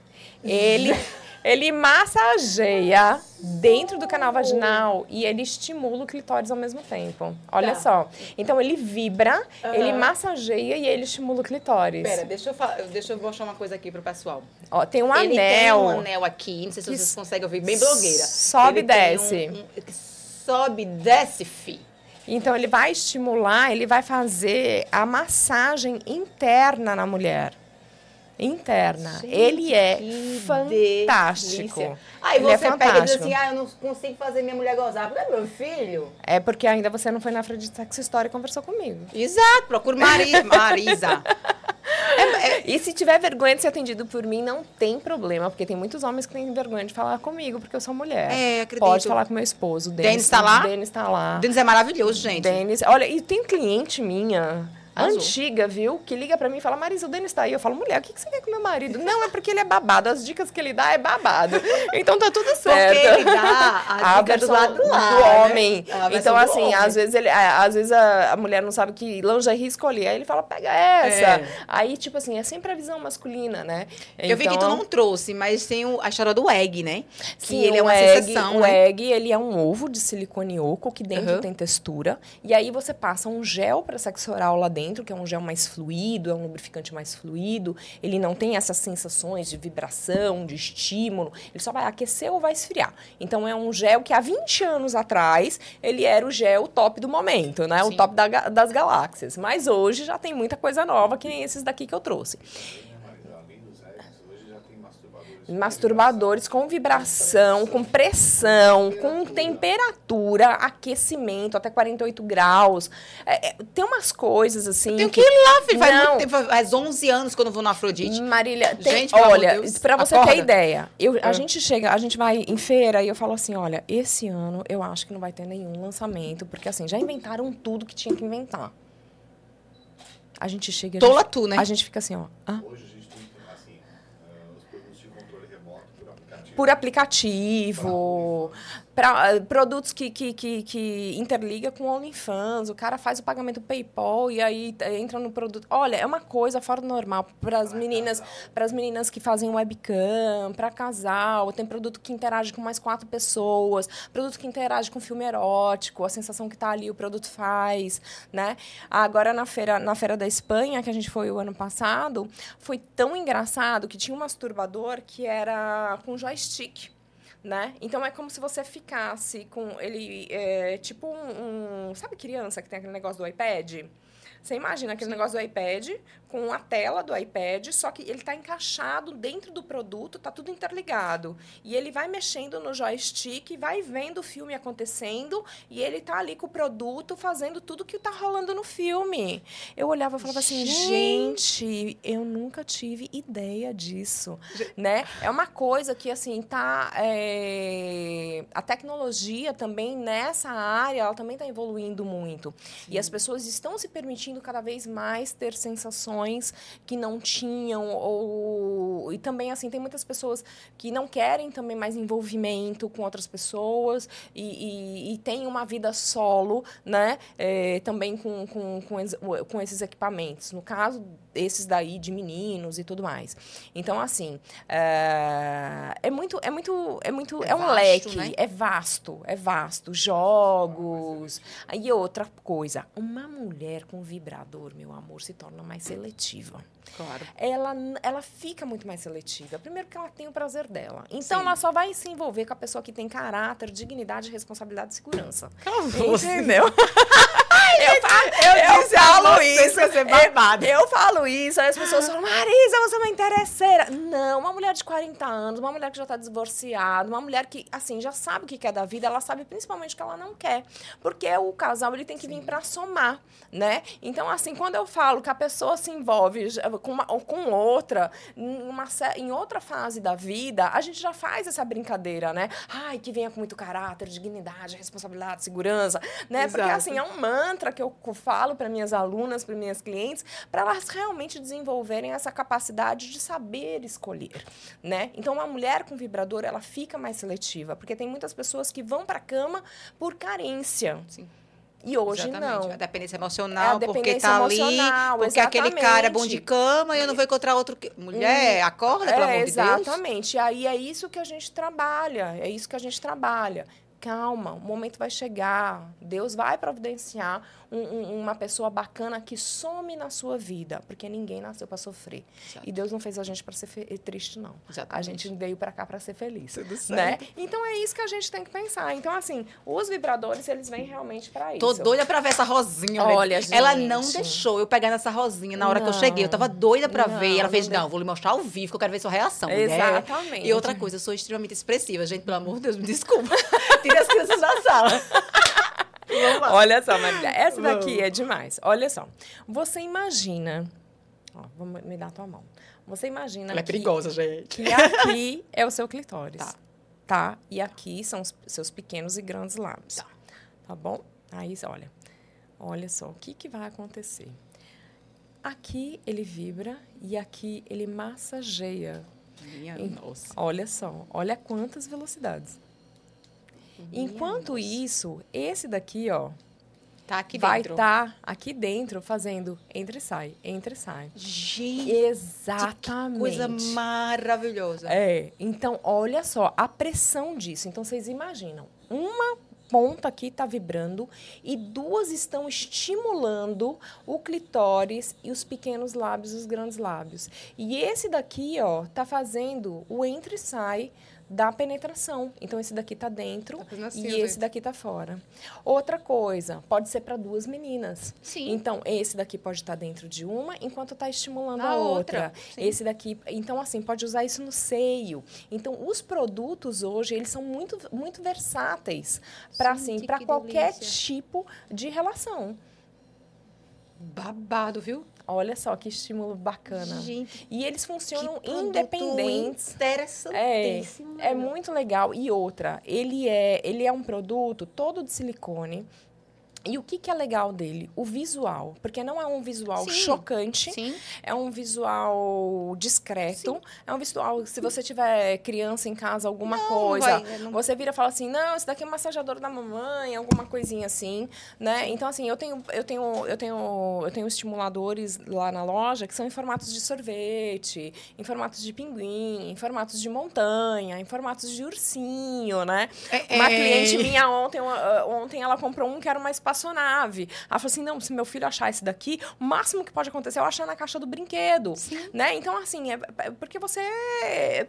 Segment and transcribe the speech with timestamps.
[0.44, 0.94] Ele,
[1.46, 7.36] ele massageia dentro do canal vaginal e ele estimula o clitóris ao mesmo tempo.
[7.52, 7.80] Olha Tá.
[7.80, 8.10] só.
[8.36, 9.76] Então ele vibra, Aham.
[9.76, 12.02] ele massageia e ele estimula o clitóris.
[12.02, 14.42] Pera, deixa eu, falar, deixa eu mostrar uma coisa aqui pro pessoal.
[14.72, 15.54] Ó, tem um Ele anel.
[15.60, 18.26] tem um anel aqui, não sei se vocês conseguem ouvir, bem blogueira.
[18.26, 19.50] sobe e desce.
[19.54, 19.94] um- um-
[20.46, 21.80] sobe e desce, fi.
[22.28, 27.54] Então ele vai estimular, ele vai fazer a massagem interna na mulher.
[28.38, 29.20] Interna.
[29.22, 29.98] Gente, ele é
[30.46, 31.80] fantástico.
[31.80, 31.98] delícia.
[32.22, 34.76] Aí Ele é você pega e diz assim, ah, eu não consigo fazer minha mulher
[34.76, 35.08] gozar.
[35.10, 36.12] Porque é meu filho.
[36.22, 39.00] É porque ainda você não foi na frente de Sexo História e conversou comigo.
[39.14, 41.24] Exato, procura Mari, Marisa.
[42.66, 46.04] E se tiver vergonha de ser atendido por mim, não tem problema, porque tem muitos
[46.04, 48.32] homens que têm vergonha de falar comigo, porque eu sou mulher.
[48.32, 48.86] É, acredito.
[48.86, 49.92] Pode falar com meu esposo.
[49.92, 50.60] Denis tá lá?
[50.60, 51.38] Denis tá lá.
[51.38, 52.44] Denis é maravilhoso, gente.
[52.44, 52.82] Denis.
[52.86, 54.68] Olha, e tem cliente minha.
[54.96, 55.18] Arrasou.
[55.20, 56.00] Antiga, viu?
[56.06, 57.54] Que liga pra mim e fala, Marisa, o Denis tá aí.
[57.54, 58.98] Eu falo, mulher, o que, que você quer com meu marido?
[59.00, 60.08] Não, é porque ele é babado.
[60.10, 61.56] As dicas que ele dá é babado.
[61.94, 62.94] Então tá tudo certo.
[62.94, 65.46] Porque ele dá a dica do lado do né?
[65.46, 65.86] homem.
[65.92, 66.74] A versão Então, assim, homem.
[66.76, 70.08] às vezes, ele, às vezes a, a mulher não sabe que lingerie escolher.
[70.08, 71.42] Aí ele fala, pega essa.
[71.44, 71.48] É.
[71.68, 73.88] Aí, tipo assim, é sempre a visão masculina, né?
[74.18, 77.04] Eu vi que tu Então- não trouxe, mas tem o- a história do egg, né?
[77.40, 78.88] Que Sim, ele é o uma egg, sensação, O né?
[78.88, 81.42] egg, ele é um ovo de silicone oco que dentro Uhum.
[81.42, 82.20] tem textura.
[82.44, 85.42] E aí você passa um gel para sexo oral lá dentro, que é um gel
[85.42, 87.76] mais fluido, é um lubrificante mais fluido.
[88.02, 91.32] Ele não tem essas sensações de vibração, de estímulo.
[91.54, 92.94] Ele só vai aquecer ou vai esfriar.
[93.20, 97.08] Então é um gel que há 20 anos atrás ele era o gel top do
[97.08, 97.84] momento, né?
[97.84, 97.98] O Sim.
[97.98, 99.38] top da das galáxias.
[99.38, 102.38] Mas hoje já tem muita coisa nova, que nem esses daqui que eu trouxe.
[103.04, 104.78] Mas além dos eggs, hoje já tem
[105.48, 106.48] masturbadores.
[106.48, 112.90] Com vibração, com pressão, com temperatura, aquecimento até 48 graus.
[113.26, 114.96] É, é, tem umas coisas assim.
[114.96, 115.80] Tem que ir lá, filho.
[115.80, 116.16] Faz Não.
[116.16, 118.22] muito tempo, faz 11 anos que eu não vou no Afrodite.
[118.22, 120.32] Marília, tem, Gente, olha, pra você acorda.
[120.34, 121.34] ter ideia, eu, a Ah.
[121.34, 124.82] gente chega, a gente vai em feira e eu falo assim, olha, esse ano eu
[124.84, 128.24] acho que não vai ter nenhum lançamento, porque assim, já inventaram tudo que tinha que
[128.24, 128.72] inventar.
[130.40, 131.58] A gente chega a Tola gente, tu, né?
[131.58, 133.20] a gente fica assim, ó, ah, Hoje a gente tem,
[133.54, 135.86] assim, ah, os produtos de controle remoto
[136.56, 138.52] por aplicativo.
[138.96, 143.60] Para produtos que, que, que, que interliga com o OnlyFans, o cara faz o pagamento
[143.60, 145.68] PayPal e aí entra no produto.
[145.70, 148.24] Olha, é uma coisa fora do normal para as meninas,
[148.54, 153.06] para as meninas que fazem webcam, para casal, tem produto que interage com mais quatro
[153.06, 158.02] pessoas, produto que interage com filme erótico, a sensação que tá ali o produto faz,
[158.32, 158.56] né?
[158.90, 162.30] Agora na feira, na feira da Espanha, que a gente foi o ano passado,
[162.60, 166.95] foi tão engraçado que tinha um masturbador que era com joystick
[167.46, 167.76] né?
[167.80, 172.68] Então é como se você ficasse com ele, é, tipo um, um, Sabe criança que
[172.68, 173.86] tem aquele negócio do iPad?
[174.46, 175.18] Você imagina aquele Sim.
[175.18, 175.90] negócio do iPad
[176.28, 180.52] com a tela do iPad, só que ele está encaixado dentro do produto, está tudo
[180.52, 181.36] interligado.
[181.64, 186.36] E ele vai mexendo no joystick, vai vendo o filme acontecendo e ele está ali
[186.36, 189.42] com o produto fazendo tudo que está rolando no filme.
[189.76, 194.38] Eu olhava e falava assim, gente, eu nunca tive ideia disso,
[194.78, 195.06] né?
[195.22, 198.46] É uma coisa que assim tá é...
[198.54, 202.92] a tecnologia também nessa área, ela também está evoluindo muito Sim.
[202.92, 206.54] e as pessoas estão se permitindo cada vez mais ter sensações
[206.86, 210.44] que não tinham ou e também assim tem muitas pessoas
[210.78, 215.94] que não querem também mais envolvimento com outras pessoas e, e, e tem uma vida
[215.94, 217.18] solo, né?
[217.38, 220.52] É, também com, com, com, com esses equipamentos.
[220.52, 221.04] No caso
[221.36, 223.36] esses daí de meninos e tudo mais.
[223.74, 228.32] Então, assim, é, é muito, é muito, é muito, é, é um vasto, leque, né?
[228.38, 229.94] é vasto, é vasto.
[229.94, 231.42] Jogos.
[231.74, 236.64] E outra coisa, uma mulher com vibrador, meu amor, se torna mais seletiva.
[236.96, 237.26] Claro.
[237.36, 239.60] Ela, ela fica muito mais seletiva.
[239.60, 241.04] Primeiro que ela tem o prazer dela.
[241.10, 241.46] Então, Sim.
[241.46, 245.50] ela só vai se envolver com a pessoa que tem caráter, dignidade, responsabilidade e segurança.
[246.24, 246.66] Entendeu?
[247.82, 249.80] eu, falo, eu, eu falo isso.
[250.66, 253.90] Eu, eu falo isso, aí as pessoas falam, Marisa, você é uma interesseira.
[253.92, 257.66] Não, uma mulher de 40 anos, uma mulher que já está divorciada, uma mulher que,
[257.72, 260.34] assim, já sabe o que quer da vida, ela sabe principalmente o que ela não
[260.34, 260.64] quer.
[261.02, 262.40] Porque o casal, ele tem que Sim.
[262.40, 263.20] vir para somar,
[263.52, 263.84] né?
[264.02, 266.48] Então, assim, quando eu falo que a pessoa se envolve
[266.82, 271.14] com uma ou com outra, em, uma, em outra fase da vida, a gente já
[271.14, 272.50] faz essa brincadeira, né?
[272.70, 276.00] Ai, que venha com muito caráter, dignidade, responsabilidade, segurança,
[276.30, 276.44] né?
[276.44, 276.58] Exato.
[276.58, 280.62] Porque, assim, é um mantra que eu falo para minhas alunas, para minhas clientes, para
[280.62, 284.44] elas realmente desenvolverem essa capacidade de saber escolher,
[284.82, 285.12] né?
[285.14, 289.06] Então, uma mulher com vibrador, ela fica mais seletiva, porque tem muitas pessoas que vão
[289.06, 289.64] para a cama
[289.98, 291.00] por carência.
[291.08, 291.28] Sim.
[291.86, 292.66] E hoje exatamente.
[292.66, 292.72] não.
[292.72, 295.40] A dependência emocional, é a dependência porque tá ali, porque exatamente.
[295.40, 297.76] aquele cara é bom de cama e eu não vou encontrar outro.
[297.76, 297.92] Que...
[297.96, 298.68] Mulher, hum.
[298.68, 299.82] acorda, pelo é, amor de Deus.
[299.82, 300.36] Exatamente.
[300.36, 302.36] E aí é isso que a gente trabalha.
[302.42, 303.68] É isso que a gente trabalha
[304.06, 305.92] calma, o momento vai chegar.
[306.00, 307.42] Deus vai providenciar
[307.76, 312.24] um, um, uma pessoa bacana que some na sua vida, porque ninguém nasceu para sofrer.
[312.50, 312.68] Exato.
[312.68, 313.68] E Deus não fez a gente para ser
[314.00, 314.56] triste, não.
[314.70, 315.10] Exatamente.
[315.10, 316.54] A gente veio para cá para ser feliz.
[316.54, 317.22] Tudo certo.
[317.22, 317.28] Né?
[317.38, 318.94] Então é isso que a gente tem que pensar.
[318.96, 321.60] Então, assim, os vibradores, eles vêm realmente para isso.
[321.60, 323.04] Tô doida para ver essa rosinha.
[323.04, 323.54] Olha, gente.
[323.54, 326.24] Ela não deixou eu pegar nessa rosinha na hora não, que eu cheguei.
[326.24, 327.40] Eu tava doida para ver.
[327.40, 329.50] Ela fez, não, não, vou lhe mostrar ao vivo, que eu quero ver sua reação.
[329.50, 330.48] Exatamente.
[330.48, 332.06] E outra coisa, eu sou extremamente expressiva.
[332.06, 333.36] Gente, pelo amor de Deus, me desculpa.
[333.82, 335.02] Tire as crianças da sala.
[336.52, 338.60] Olha só, Marília, essa daqui é demais.
[338.62, 339.08] Olha só.
[339.48, 340.70] Você imagina.
[341.34, 342.44] Ó, vou me dar a tua mão.
[342.88, 343.52] Você imagina.
[343.52, 344.48] Ela é perigosa, gente.
[344.48, 346.38] Que aqui é o seu clitóris.
[346.38, 346.56] Tá.
[347.08, 347.38] Tá?
[347.50, 349.96] E aqui são os seus pequenos e grandes lábios.
[349.96, 350.08] Tá.
[350.68, 351.04] Tá bom?
[351.32, 351.92] Aí, olha.
[352.60, 354.30] Olha só, o que, que vai acontecer?
[355.44, 359.06] Aqui ele vibra e aqui ele massageia.
[359.42, 360.34] Minha nossa.
[360.36, 362.60] Olha só, olha quantas velocidades.
[363.92, 366.32] Enquanto isso, esse daqui, ó,
[367.06, 367.74] tá aqui vai dentro.
[367.74, 371.12] estar tá aqui dentro fazendo entre e sai, entre e sai.
[371.16, 373.20] Gente, exatamente.
[373.20, 374.88] Coisa maravilhosa.
[374.90, 375.32] É.
[375.40, 377.68] Então, olha só a pressão disso.
[377.68, 379.38] Então, vocês imaginam, uma
[379.70, 381.10] ponta aqui está vibrando
[381.44, 387.30] e duas estão estimulando o clitóris e os pequenos lábios, os grandes lábios.
[387.58, 390.92] E esse daqui, ó, tá fazendo o entre e sai
[391.30, 392.32] da penetração.
[392.40, 395.20] Então, esse daqui está dentro tá assim, e esse daqui está fora.
[395.64, 398.14] Outra coisa, pode ser para duas meninas.
[398.22, 398.52] Sim.
[398.52, 402.26] Então, esse daqui pode estar tá dentro de uma enquanto está estimulando a, a outra.
[402.26, 402.34] outra.
[402.58, 405.24] Esse daqui, então assim, pode usar isso no seio.
[405.50, 409.22] Então, os produtos hoje, eles são muito muito versáteis
[409.58, 411.06] para assim, para qualquer delícia.
[411.06, 412.58] tipo de relação.
[414.00, 415.06] Babado, viu?
[415.28, 417.02] Olha só que estímulo bacana.
[417.02, 419.74] Gente, e eles funcionam independentes.
[419.76, 421.20] Interessantíssimo.
[421.20, 422.14] É, é muito legal.
[422.14, 425.86] E outra, ele é, ele é um produto todo de silicone
[426.66, 427.90] e o que, que é legal dele?
[427.96, 428.76] O visual.
[428.82, 429.92] Porque não é um visual Sim.
[429.92, 430.72] chocante.
[430.72, 430.96] Sim.
[431.22, 433.54] É um visual discreto.
[433.54, 433.62] Sim.
[433.86, 434.46] É um visual...
[434.46, 437.20] Se você tiver criança em casa, alguma não, coisa...
[437.20, 437.52] Vai, não...
[437.52, 440.16] Você vira e fala assim, não, esse daqui é um massageador da mamãe.
[440.16, 441.88] Alguma coisinha assim, né?
[441.90, 446.16] Então, assim, eu tenho, eu, tenho, eu, tenho, eu tenho estimuladores lá na loja que
[446.16, 451.52] são em formatos de sorvete, em formatos de pinguim, em formatos de montanha, em formatos
[451.52, 452.90] de ursinho, né?
[453.12, 453.56] É, Uma é...
[453.56, 454.60] cliente minha ontem,
[455.08, 457.30] ontem ela comprou um que era uma espaço espaçonave.
[457.50, 460.40] Ela falou assim: não, se meu filho achar esse daqui, o máximo que pode acontecer
[460.40, 461.76] é eu achar na caixa do brinquedo.
[461.76, 462.10] Sim.
[462.14, 462.36] Né?
[462.36, 463.82] Então, assim, é, é porque você.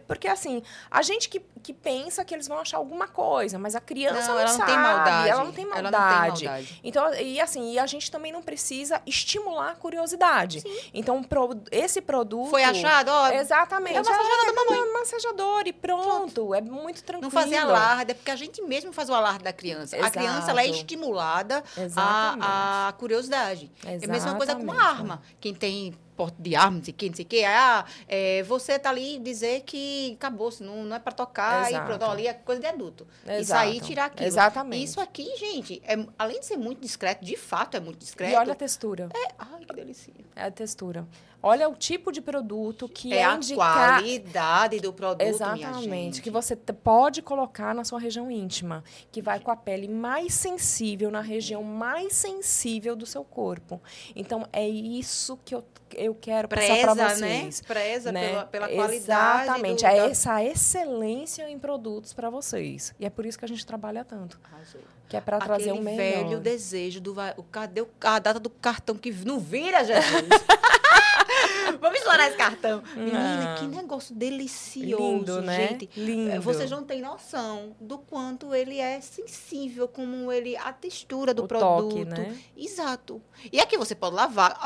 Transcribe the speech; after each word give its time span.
Porque, 0.07 0.27
assim, 0.27 0.61
a 0.91 1.01
gente 1.01 1.29
que, 1.29 1.41
que 1.63 1.73
pensa 1.73 2.23
que 2.23 2.33
eles 2.33 2.47
vão 2.47 2.59
achar 2.59 2.77
alguma 2.77 3.07
coisa, 3.07 3.57
mas 3.57 3.75
a 3.75 3.81
criança 3.81 4.27
não, 4.27 4.35
não 4.35 4.39
ela 4.39 4.47
sabe. 4.49 4.59
Não 4.59 4.67
tem 4.67 4.77
maldade. 4.77 5.29
Ela 5.29 5.43
não 5.43 5.51
tem 5.51 5.65
maldade. 5.65 5.87
Ela 5.87 6.31
não 6.31 6.35
tem 6.35 6.47
maldade. 6.47 6.81
Então, 6.83 7.13
e 7.15 7.39
assim, 7.39 7.73
e 7.73 7.79
a 7.79 7.85
gente 7.85 8.11
também 8.11 8.31
não 8.31 8.41
precisa 8.41 9.01
estimular 9.05 9.71
a 9.71 9.75
curiosidade. 9.75 10.61
Sim. 10.61 10.79
Então, 10.93 11.23
pro, 11.23 11.61
esse 11.71 12.01
produto. 12.01 12.49
Foi 12.49 12.63
achado, 12.63 13.09
ó. 13.09 13.29
Exatamente. 13.29 13.97
É 13.97 14.01
uma 14.01 14.11
massajador 14.11 14.45
da 14.45 14.53
mamãe. 14.53 14.79
É 14.79 14.93
massajador 14.93 15.67
e 15.67 15.73
pronto. 15.73 16.07
pronto. 16.07 16.53
É 16.53 16.61
muito 16.61 17.03
tranquilo. 17.03 17.31
Não 17.33 17.41
fazer 17.41 17.57
alarde, 17.57 18.11
é 18.11 18.13
porque 18.13 18.31
a 18.31 18.35
gente 18.35 18.61
mesmo 18.61 18.91
faz 18.91 19.09
o 19.09 19.13
alarde 19.13 19.43
da 19.43 19.53
criança. 19.53 19.97
Exato. 19.97 20.07
A 20.07 20.21
criança 20.21 20.51
ela 20.51 20.61
é 20.61 20.67
estimulada 20.67 21.63
a, 21.95 22.87
a 22.87 22.93
curiosidade. 22.93 23.71
Exatamente. 23.79 24.05
É 24.05 24.07
a 24.07 24.11
mesma 24.11 24.35
coisa 24.35 24.55
com 24.55 24.71
a 24.71 24.83
arma. 24.83 25.21
Quem 25.39 25.53
tem 25.53 25.93
porte 26.17 26.41
de 26.41 26.55
arma, 26.55 26.77
não 26.77 26.83
sei 26.83 26.93
o 26.93 26.97
que, 26.97 27.09
não 27.09 27.15
sei 27.15 27.25
o 27.25 27.27
que. 27.27 27.43
Ah, 27.45 27.85
é, 28.07 28.41
você 28.43 28.79
tá 28.79 28.89
ali 28.89 29.19
dizer 29.19 29.61
que 29.61 30.13
acabou, 30.13 30.51
não, 30.59 30.83
não 30.83 30.95
é 30.95 30.99
para 30.99 31.11
tocar 31.13 31.69
Exato. 31.69 31.83
e 31.83 31.87
pronto, 31.87 32.11
ali 32.11 32.27
é 32.27 32.33
coisa 32.33 32.59
de 32.59 32.67
adulto. 32.67 33.07
Exato. 33.23 33.41
Isso 33.41 33.53
aí 33.53 33.79
tirar 33.79 34.05
aquilo. 34.05 34.27
Exatamente. 34.27 34.83
Isso 34.83 34.99
aqui, 34.99 35.35
gente, 35.37 35.81
é, 35.85 35.95
além 36.17 36.39
de 36.39 36.45
ser 36.45 36.57
muito 36.57 36.81
discreto, 36.81 37.23
de 37.23 37.37
fato 37.37 37.77
é 37.77 37.79
muito 37.79 37.99
discreto. 37.99 38.33
E 38.33 38.35
olha 38.35 38.53
a 38.53 38.55
textura. 38.55 39.09
É, 39.13 39.33
ai, 39.37 39.63
que 39.63 39.75
delícia. 39.75 40.11
É 40.35 40.45
a 40.45 40.51
textura. 40.51 41.07
Olha 41.41 41.69
o 41.69 41.75
tipo 41.75 42.11
de 42.11 42.19
produto 42.19 42.89
que 42.89 43.13
é, 43.13 43.17
é 43.17 43.23
a 43.23 43.39
qualidade 43.55 44.79
do 44.79 44.91
produto, 44.91 45.21
Exatamente, 45.21 46.21
que 46.21 46.31
você 46.31 46.55
pode 46.55 47.21
colocar 47.21 47.75
na 47.75 47.83
sua 47.83 47.99
região 47.99 48.29
íntima, 48.29 48.83
que 49.11 49.21
vai 49.21 49.39
com 49.39 49.51
a 49.51 49.55
pele 49.55 49.87
mais 49.87 50.33
sensível, 50.33 51.11
na 51.11 51.21
região 51.21 51.63
mais 51.63 52.13
sensível 52.13 52.95
do 52.95 53.05
seu 53.05 53.23
corpo. 53.23 53.79
Então, 54.15 54.47
é 54.51 54.67
isso 54.67 55.37
que 55.45 55.53
eu, 55.53 55.63
eu 55.95 56.15
quero 56.15 56.47
Preza, 56.47 56.73
passar 56.73 56.81
para 56.81 56.95
né? 56.95 57.09
vocês. 57.09 57.61
Né? 57.61 57.67
Preza 57.67 58.11
né? 58.11 58.29
pela, 58.29 58.45
pela 58.45 58.67
qualidade. 58.69 59.43
Exatamente, 59.43 59.83
do... 59.83 59.87
é 59.87 60.09
essa 60.09 60.43
excelência 60.43 61.47
em 61.47 61.59
produtos 61.59 62.13
para 62.13 62.31
vocês. 62.31 62.95
E 62.99 63.05
é 63.05 63.09
por 63.11 63.25
isso 63.25 63.37
que 63.37 63.45
a 63.45 63.47
gente 63.47 63.65
trabalha 63.65 64.03
tanto. 64.03 64.39
Arrasou. 64.43 64.81
Que 65.07 65.15
é 65.15 65.21
para 65.21 65.37
trazer 65.37 65.71
o 65.71 65.81
melhor. 65.81 65.97
velho 65.97 66.39
desejo 66.39 66.99
do... 66.99 67.15
O, 67.37 67.43
cadê 67.43 67.85
a 68.01 68.19
data 68.19 68.39
do 68.39 68.49
cartão 68.49 68.97
que 68.97 69.11
não 69.11 69.39
vira, 69.39 69.83
Jesus? 69.85 70.27
Vamos 71.81 71.99
explorar 71.99 72.27
esse 72.27 72.37
cartão. 72.37 72.81
Menina, 72.95 73.55
que 73.59 73.67
negócio 73.67 74.15
delicioso, 74.15 74.97
Lindo, 74.97 75.41
né? 75.41 75.69
gente. 75.69 75.89
Lindo. 75.95 76.31
É, 76.31 76.39
vocês 76.39 76.69
não 76.69 76.83
têm 76.83 77.01
noção 77.01 77.75
do 77.79 77.97
quanto 77.97 78.53
ele 78.53 78.79
é 78.79 78.99
sensível, 79.01 79.87
como 79.87 80.31
ele 80.31 80.55
a 80.57 80.71
textura 80.71 81.33
do 81.33 81.43
o 81.43 81.47
produto. 81.47 81.89
Toque, 81.89 82.05
né? 82.05 82.37
Exato. 82.55 83.21
E 83.51 83.59
aqui 83.59 83.77
você 83.77 83.93
pode 83.93 84.15
lavar, 84.15 84.59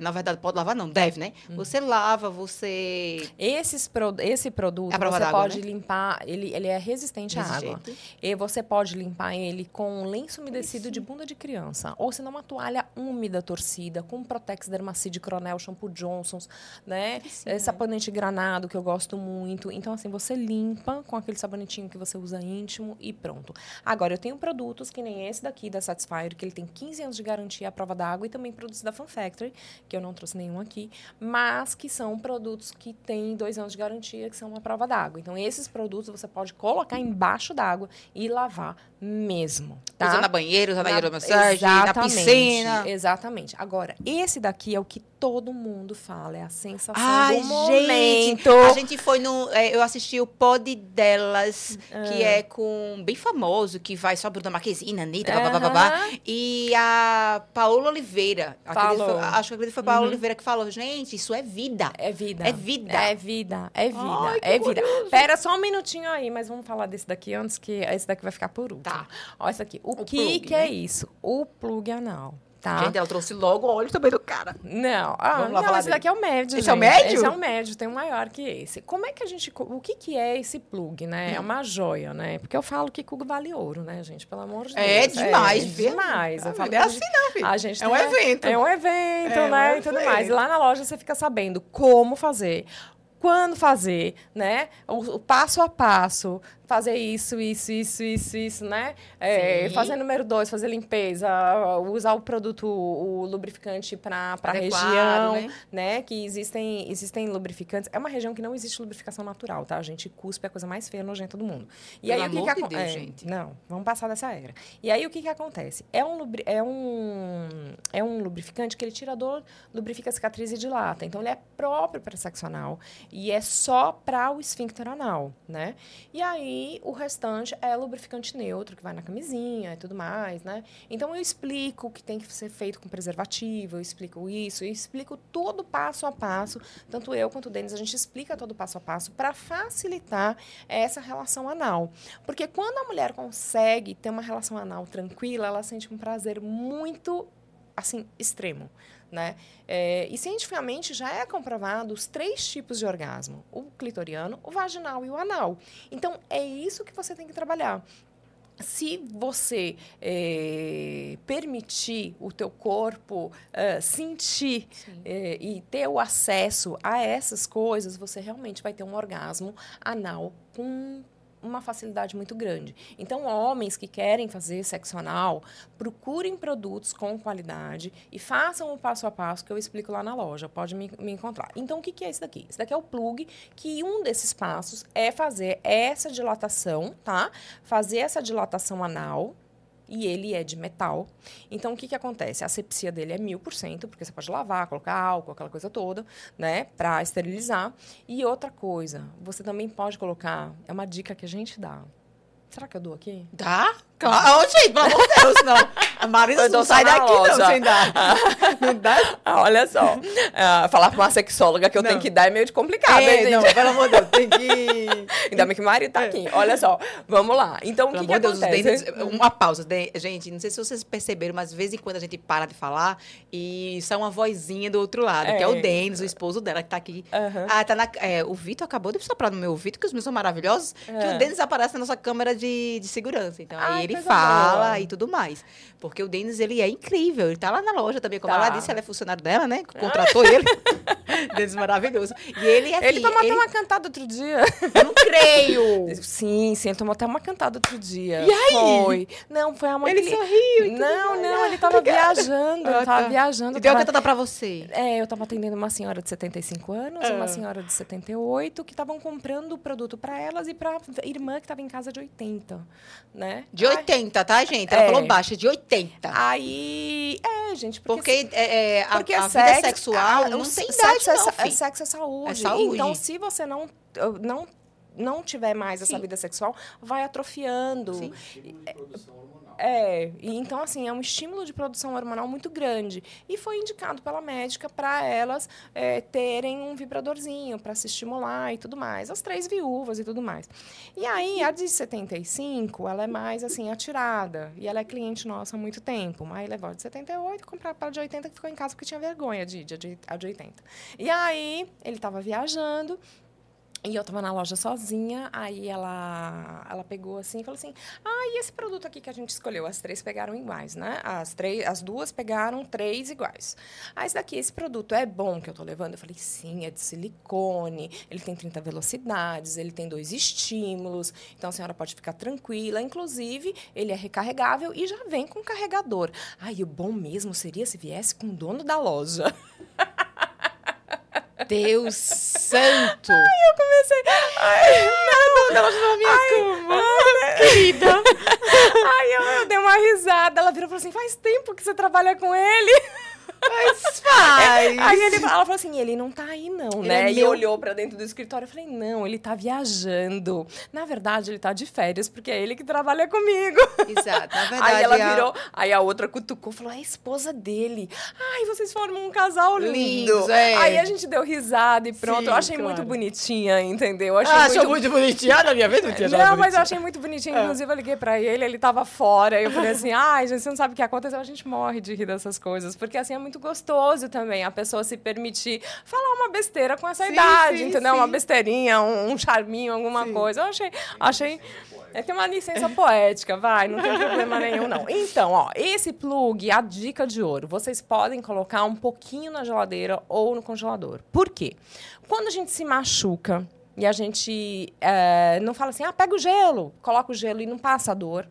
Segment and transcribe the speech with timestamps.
[0.00, 1.32] na verdade pode lavar não, deve, né?
[1.50, 1.56] Hum.
[1.56, 5.66] Você lava, você Esses pro, esse produto é você pode né?
[5.66, 7.80] limpar, ele, ele é resistente Desse à água.
[7.84, 7.98] Jeito.
[8.22, 12.22] E você pode limpar ele com um lenço umedecido de bunda de criança, ou se
[12.22, 15.88] não uma toalha úmida torcida com Protex Dermacide Cronel, shampoo
[16.36, 16.48] Johnson's,
[16.86, 17.20] né?
[17.26, 19.70] Sim, é, sabonete granado, que eu gosto muito.
[19.70, 23.54] Então, assim, você limpa com aquele sabonetinho que você usa íntimo e pronto.
[23.84, 27.16] Agora, eu tenho produtos que nem esse daqui da Satisfyer, que ele tem 15 anos
[27.16, 29.52] de garantia à prova d'água, e também produtos da Fan Factory,
[29.88, 33.78] que eu não trouxe nenhum aqui, mas que são produtos que têm dois anos de
[33.78, 35.20] garantia, que são uma prova d'água.
[35.20, 39.80] Então, esses produtos você pode colocar embaixo d'água e lavar mesmo.
[39.98, 40.08] Tá?
[40.08, 42.88] Usando na banheira, usando na, na massagem, na piscina.
[42.88, 43.54] Exatamente.
[43.58, 48.50] Agora, esse daqui é o que todo mundo fala, é a sensação Ai, do momento.
[48.50, 52.02] a gente foi no, é, eu assisti o pod delas, ah.
[52.02, 55.50] que é com bem famoso, que vai só Bruna Marquezine, Anitta, uhum.
[55.50, 58.56] blá, blá, blá, e a Paola Oliveira.
[58.64, 59.18] Falou.
[59.18, 60.08] Foi, acho que foi a Paola uhum.
[60.08, 61.90] Oliveira que falou, gente, isso é vida.
[61.98, 62.46] É vida.
[62.46, 62.92] É vida.
[62.92, 64.82] É vida, é vida, Ai, é vida.
[64.82, 65.10] Curioso.
[65.10, 68.32] Pera só um minutinho aí, mas vamos falar desse daqui antes, que esse daqui vai
[68.32, 68.82] ficar por último.
[68.82, 69.06] Tá.
[69.38, 69.80] Olha isso aqui.
[69.82, 70.66] O, o que, plug, que é né?
[70.66, 71.08] é isso?
[71.22, 72.34] O plug anal.
[72.66, 72.78] Tá.
[72.78, 74.56] Gente, ela trouxe logo o olho também do cara.
[74.60, 76.58] Não, ah, não, esse daqui é o médio.
[76.58, 76.70] Esse gente.
[76.70, 77.14] é o médio?
[77.14, 78.82] Esse é o médio, tem um maior que esse.
[78.82, 79.52] Como é que a gente.
[79.56, 81.34] O que, que é esse plug, né?
[81.34, 81.44] É hum.
[81.44, 82.40] uma joia, né?
[82.40, 84.26] Porque eu falo que Cugo vale ouro, né, gente?
[84.26, 85.16] Pelo amor de é Deus.
[85.16, 86.44] É demais, é, demais.
[86.44, 87.46] Eu falo, é assim, não, filho.
[87.46, 88.44] A gente é um evento.
[88.46, 89.74] É um evento, é né?
[89.74, 90.28] Um e tudo mais.
[90.28, 92.66] E lá na loja você fica sabendo como fazer
[93.20, 94.68] quando fazer, né?
[94.86, 98.94] O, o, passo a passo, fazer isso, isso, isso, isso, isso, né?
[99.20, 101.28] É, fazer número dois, fazer limpeza,
[101.78, 105.52] usar o produto, o lubrificante para a região, né?
[105.70, 106.02] né?
[106.02, 107.88] Que existem, existem lubrificantes.
[107.92, 109.76] É uma região que não existe lubrificação natural, tá?
[109.78, 111.68] A gente cuspe a coisa mais feia nojenta do mundo.
[112.02, 112.82] E Pelo aí o que, que acontece?
[112.82, 113.26] É, gente.
[113.26, 114.52] Não, vamos passar dessa era.
[114.82, 115.84] E aí o que, que acontece?
[115.92, 116.42] É um, lubri...
[116.44, 117.48] é, um...
[117.92, 121.04] é um lubrificante que ele tira dor, lubrifica a cicatriz e dilata.
[121.04, 122.80] Então ele é próprio para sexo anal
[123.12, 125.76] e é só para o esfíncter anal, né?
[126.12, 130.62] E aí o restante é lubrificante neutro, que vai na camisinha e tudo mais, né?
[130.88, 135.16] Então eu explico que tem que ser feito com preservativo, eu explico isso, eu explico
[135.16, 138.80] todo passo a passo, tanto eu quanto o Denis, a gente explica todo passo a
[138.80, 140.36] passo para facilitar
[140.68, 141.90] essa relação anal.
[142.24, 147.26] Porque quando a mulher consegue ter uma relação anal tranquila, ela sente um prazer muito
[147.76, 148.70] assim extremo
[149.10, 149.36] né?
[149.68, 155.04] É, e cientificamente já é comprovado os três tipos de orgasmo: o clitoriano, o vaginal
[155.04, 155.58] e o anal.
[155.90, 157.84] Então é isso que você tem que trabalhar
[158.60, 164.66] se você é, permitir o teu corpo é, sentir
[165.04, 170.32] é, e ter o acesso a essas coisas, você realmente vai ter um orgasmo anal
[170.54, 171.02] com
[171.46, 172.74] uma facilidade muito grande.
[172.98, 175.42] Então, homens que querem fazer sexo anal,
[175.78, 180.14] procurem produtos com qualidade e façam o passo a passo que eu explico lá na
[180.14, 180.48] loja.
[180.48, 181.50] Pode me, me encontrar.
[181.54, 182.46] Então, o que, que é isso daqui?
[182.48, 187.30] Isso daqui é o plug, que um desses passos é fazer essa dilatação, tá?
[187.62, 189.34] Fazer essa dilatação anal,
[189.88, 191.06] e ele é de metal.
[191.50, 192.42] Então, o que, que acontece?
[192.44, 195.70] A asepsia dele é mil por cento, porque você pode lavar, colocar álcool, aquela coisa
[195.70, 196.04] toda,
[196.36, 197.72] né, para esterilizar.
[198.08, 201.82] E outra coisa, você também pode colocar, é uma dica que a gente dá.
[202.50, 203.26] Será que eu dou aqui?
[203.32, 203.76] Dá?
[203.98, 205.56] Claro, oh, gente, pelo amor de Deus, não.
[205.98, 207.36] A Marisa não sai daqui, loja.
[207.36, 207.92] não, sem dar.
[208.60, 209.18] não dá?
[209.24, 209.96] Ah, olha só.
[209.96, 211.88] Uh, falar pra uma sexóloga que eu não.
[211.88, 214.28] tenho que dar é meio de complicado, é, hein, Não, pelo amor de Deus, tem
[214.28, 214.86] que...
[215.32, 216.06] Ainda bem que o marido tá é.
[216.08, 216.26] aqui.
[216.32, 216.78] Olha só,
[217.08, 217.58] vamos lá.
[217.62, 218.84] Então, pelo o que, que Deus, acontece?
[218.84, 219.66] Dentes, uma pausa.
[219.94, 222.54] Gente, não sei se vocês perceberam, mas de vez em quando a gente para de
[222.54, 222.98] falar
[223.32, 225.36] e sai uma vozinha do outro lado, é.
[225.36, 227.02] que é o Denis, o esposo dela, que tá aqui.
[227.10, 227.46] Uhum.
[227.48, 227.88] Ah, tá na...
[227.96, 230.92] É, o Vitor acabou de soprar no meu ouvido, que os meus são maravilhosos, que
[230.92, 231.16] o é.
[231.16, 233.42] Denis aparece na nossa câmera de, de segurança.
[233.42, 234.80] Então, aí ele fala boa.
[234.80, 235.44] e tudo mais.
[235.78, 237.26] Porque o Denis, ele é incrível.
[237.26, 238.38] Ele tá lá na loja também, como tá.
[238.38, 239.62] ela disse, ela é funcionário dela, né?
[239.78, 240.44] Contratou ele.
[241.36, 242.14] Denis maravilhoso.
[242.40, 243.30] E ele é Ele tomou ele...
[243.30, 244.44] até uma cantada outro dia.
[244.74, 245.96] Eu não creio.
[246.02, 248.22] Sim, sim, ele tomou até uma cantada outro dia.
[248.22, 248.84] E aí?
[248.84, 249.08] Foi.
[249.28, 250.78] Não, foi a mãe Ele sorriu.
[250.78, 252.14] Não, não, ele tava Obrigada.
[252.14, 252.68] viajando.
[252.68, 253.08] Ele tava ah, tá.
[253.08, 253.58] viajando.
[253.58, 253.82] E deu tava...
[253.82, 254.66] a cantada pra você.
[254.70, 257.14] É, eu tava atendendo uma senhora de 75 anos, ah.
[257.14, 261.46] uma senhora de 78, que estavam comprando o produto para elas e pra irmã que
[261.46, 262.60] tava em casa de 80,
[263.14, 263.44] né?
[263.52, 263.75] De 80,
[264.24, 264.72] tá, gente?
[264.72, 264.86] Ela é.
[264.86, 266.10] falou baixa, de 80.
[266.12, 268.24] Aí, é, gente, porque...
[268.24, 271.34] Porque, é, é, porque a, a sexo, vida sexual a, não tem idade, sexo, não,
[271.38, 272.30] é, sexo é saúde.
[272.30, 272.74] É saúde.
[272.74, 273.68] Então, se você não,
[274.20, 274.46] não
[274.96, 276.00] não tiver mais essa Sim.
[276.00, 277.94] vida sexual, vai atrofiando.
[277.94, 278.12] Sim.
[279.58, 283.02] É, é, e então assim, é um estímulo de produção hormonal muito grande.
[283.28, 288.58] E foi indicado pela médica para elas é, terem um vibradorzinho para se estimular e
[288.58, 289.10] tudo mais.
[289.10, 290.48] As três viúvas e tudo mais.
[290.96, 294.52] E aí, a de 75, ela é mais assim, atirada.
[294.56, 296.26] E ela é cliente nossa há muito tempo.
[296.32, 298.86] Aí levou a de 78 e comprar para de 80 que ficou em casa porque
[298.86, 300.62] tinha vergonha de, de, de, a de 80.
[300.98, 302.98] E aí, ele estava viajando
[303.86, 307.72] e eu tava na loja sozinha, aí ela, ela pegou assim e falou assim:
[308.04, 309.64] Ah, e esse produto aqui que a gente escolheu?
[309.64, 311.00] As três pegaram iguais, né?
[311.04, 313.56] As, três, as duas pegaram três iguais.
[313.94, 315.92] Ah, esse daqui, esse produto é bom que eu tô levando?
[315.92, 321.50] Eu falei: Sim, é de silicone, ele tem 30 velocidades, ele tem dois estímulos, então
[321.50, 322.82] a senhora pode ficar tranquila.
[322.82, 326.10] Inclusive, ele é recarregável e já vem com carregador.
[326.40, 329.32] Ah, e o bom mesmo seria se viesse com o dono da loja.
[331.46, 333.12] Deus santo!
[333.12, 334.02] Ai, eu comecei.
[334.36, 336.82] Ai, não, ela na minha ai, cama.
[337.22, 337.86] Ai, querida.
[338.98, 340.40] Ai, eu, eu dei uma risada.
[340.40, 342.82] Ela virou e falou assim: faz tempo que você trabalha com ele.
[343.48, 344.78] Mas faz.
[344.78, 347.06] Aí ele, ela falou assim: ele não tá aí, não, ele né?
[347.06, 347.28] É e meu...
[347.28, 348.44] olhou pra dentro do escritório.
[348.44, 350.46] Eu falei: não, ele tá viajando.
[350.72, 353.58] Na verdade, ele tá de férias, porque é ele que trabalha comigo.
[353.88, 354.34] Exato.
[354.34, 354.72] Na verdade.
[354.72, 355.62] Aí ela virou, a...
[355.62, 357.88] aí a outra cutucou falou: é a esposa dele.
[358.18, 359.72] Ai, vocês formam um casal lindo.
[359.72, 360.54] Lindos, é.
[360.56, 362.22] Aí a gente deu risada e pronto.
[362.22, 362.74] Sim, eu achei claro.
[362.74, 364.14] muito bonitinha, entendeu?
[364.14, 364.58] Eu achei ah, muito...
[364.58, 365.36] achou muito bonitinha?
[365.36, 367.42] Ah, na minha vez não tinha Não, mas eu achei muito bonitinha.
[367.42, 369.40] Inclusive, eu liguei pra ele, ele tava fora.
[369.40, 371.18] Eu falei assim: ai, gente, você não sabe o que aconteceu.
[371.18, 372.76] A gente morre de rir dessas coisas.
[372.76, 377.06] Porque assim é muito gostoso também a pessoa se permitir falar uma besteira com essa
[377.06, 377.92] sim, idade, sim, entendeu?
[377.92, 377.98] Sim.
[377.98, 380.40] Uma besteirinha, um, um charminho, alguma coisa.
[380.40, 380.70] Eu achei.
[380.98, 381.40] achei
[381.96, 384.84] é que é uma licença poética, vai, não tem problema nenhum, não.
[384.86, 390.02] Então, ó, esse plug, a dica de ouro, vocês podem colocar um pouquinho na geladeira
[390.06, 391.00] ou no congelador.
[391.10, 391.56] Por quê?
[392.06, 393.46] Quando a gente se machuca,
[393.76, 397.46] e a gente é, não fala assim, ah, pega o gelo, coloca o gelo e
[397.46, 398.26] não passa a dor.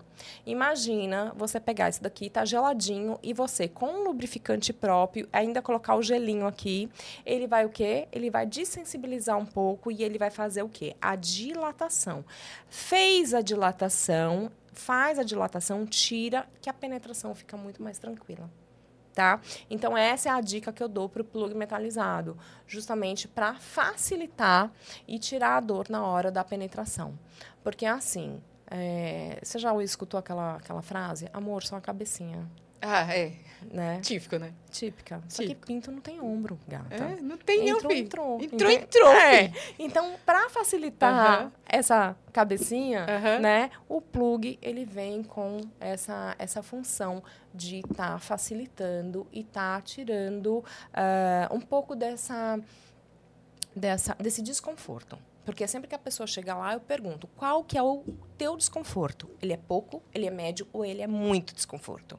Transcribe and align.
Imagina 0.46 1.32
você 1.36 1.60
pegar 1.60 1.89
isso 1.89 2.02
daqui, 2.02 2.30
tá 2.30 2.43
geladinho, 2.43 3.20
e 3.22 3.34
você, 3.34 3.68
com 3.68 3.88
um 3.88 4.04
lubrificante 4.04 4.74
próprio, 4.74 5.28
ainda 5.32 5.62
colocar 5.62 5.96
o 5.96 6.02
gelinho 6.02 6.48
aqui, 6.48 6.89
ele 7.26 7.46
vai 7.46 7.66
o 7.66 7.70
quê? 7.70 8.08
Ele 8.12 8.30
vai 8.30 8.46
desensibilizar 8.46 9.38
um 9.38 9.46
pouco 9.46 9.91
e 9.91 10.04
ele 10.04 10.18
vai 10.18 10.32
fazer 10.32 10.64
o 10.64 10.70
quê? 10.70 10.96
A 11.02 11.16
dilatação. 11.16 12.26
Fez 12.68 13.34
a 13.34 13.41
dilatação, 13.41 14.52
faz 14.74 15.20
a 15.20 15.24
dilatação, 15.24 15.86
tira, 15.86 16.48
que 16.62 16.70
a 16.70 16.74
penetração 16.74 17.36
fica 17.36 17.56
muito 17.56 17.84
mais 17.84 18.00
tranquila 18.00 18.50
tá? 19.16 19.39
Então, 19.70 19.97
essa 19.97 20.28
é 20.30 20.32
a 20.32 20.41
dica 20.41 20.74
que 20.74 20.84
eu 20.84 20.89
dou 20.89 21.07
para 21.07 21.22
o 21.22 21.26
plug 21.26 21.55
metalizado, 21.55 22.38
justamente 22.68 23.28
para 23.28 23.55
facilitar 23.55 24.70
e 25.07 25.18
tirar 25.18 25.55
a 25.55 25.59
dor 25.61 25.88
na 25.89 26.05
hora 26.05 26.30
da 26.30 26.43
penetração. 26.43 27.18
Porque, 27.63 27.86
assim, 27.86 28.41
é, 28.70 29.39
você 29.41 29.57
já 29.57 29.74
escutou 29.82 30.20
aquela, 30.20 30.57
aquela 30.57 30.82
frase? 30.82 31.30
Amor, 31.32 31.63
só 31.63 31.78
a 31.78 31.82
cabecinha. 31.82 32.45
Ah, 32.82 33.16
é. 33.16 33.34
Né? 33.72 33.99
Típico, 34.01 34.38
né? 34.38 34.53
Típica. 34.70 35.16
Típico. 35.18 35.34
Só 35.34 35.43
que 35.43 35.55
pinto 35.55 35.91
não 35.91 36.01
tem 36.01 36.22
ombro, 36.22 36.59
gata. 36.68 36.95
É, 36.95 37.22
não 37.22 37.38
tem 37.38 37.70
entrou, 37.70 37.84
não, 37.84 37.91
entrou, 37.91 38.41
entrou. 38.41 38.72
Entrou, 38.72 39.11
é. 39.13 39.51
Então, 39.78 40.16
para 40.26 40.49
facilitar 40.49 41.51
essa 41.66 42.16
cabecinha, 42.32 43.05
né, 43.41 43.70
o 43.88 44.01
plug 44.01 44.57
ele 44.61 44.86
vem 44.86 45.24
com 45.24 45.61
essa, 45.80 46.36
essa 46.38 46.61
função 46.61 47.24
de 47.53 47.78
estar 47.80 48.13
tá 48.13 48.20
facilitando 48.20 49.28
e 49.32 49.41
estar 49.41 49.78
tá 49.78 49.82
tirando 49.82 50.57
uh, 50.57 51.55
um 51.55 51.61
pouco 51.61 51.95
dessa, 51.95 52.59
dessa, 53.76 54.16
desse 54.20 54.41
desconforto. 54.41 55.18
Porque 55.45 55.68
sempre 55.68 55.88
que 55.88 55.93
a 55.93 55.99
pessoa 55.99 56.26
chega 56.26 56.55
lá, 56.55 56.74
eu 56.74 56.80
pergunto, 56.80 57.28
qual 57.38 57.63
que 57.63 57.78
é 57.78 57.84
o 57.84 58.03
teu 58.36 58.57
desconforto? 58.57 59.30
Ele 59.39 59.53
é 59.53 59.57
pouco, 59.57 60.01
ele 60.11 60.26
é 60.26 60.32
médio 60.32 60.68
ou 60.74 60.84
ele 60.84 61.03
é 61.03 61.07
muito 61.07 61.53
desconforto? 61.53 62.18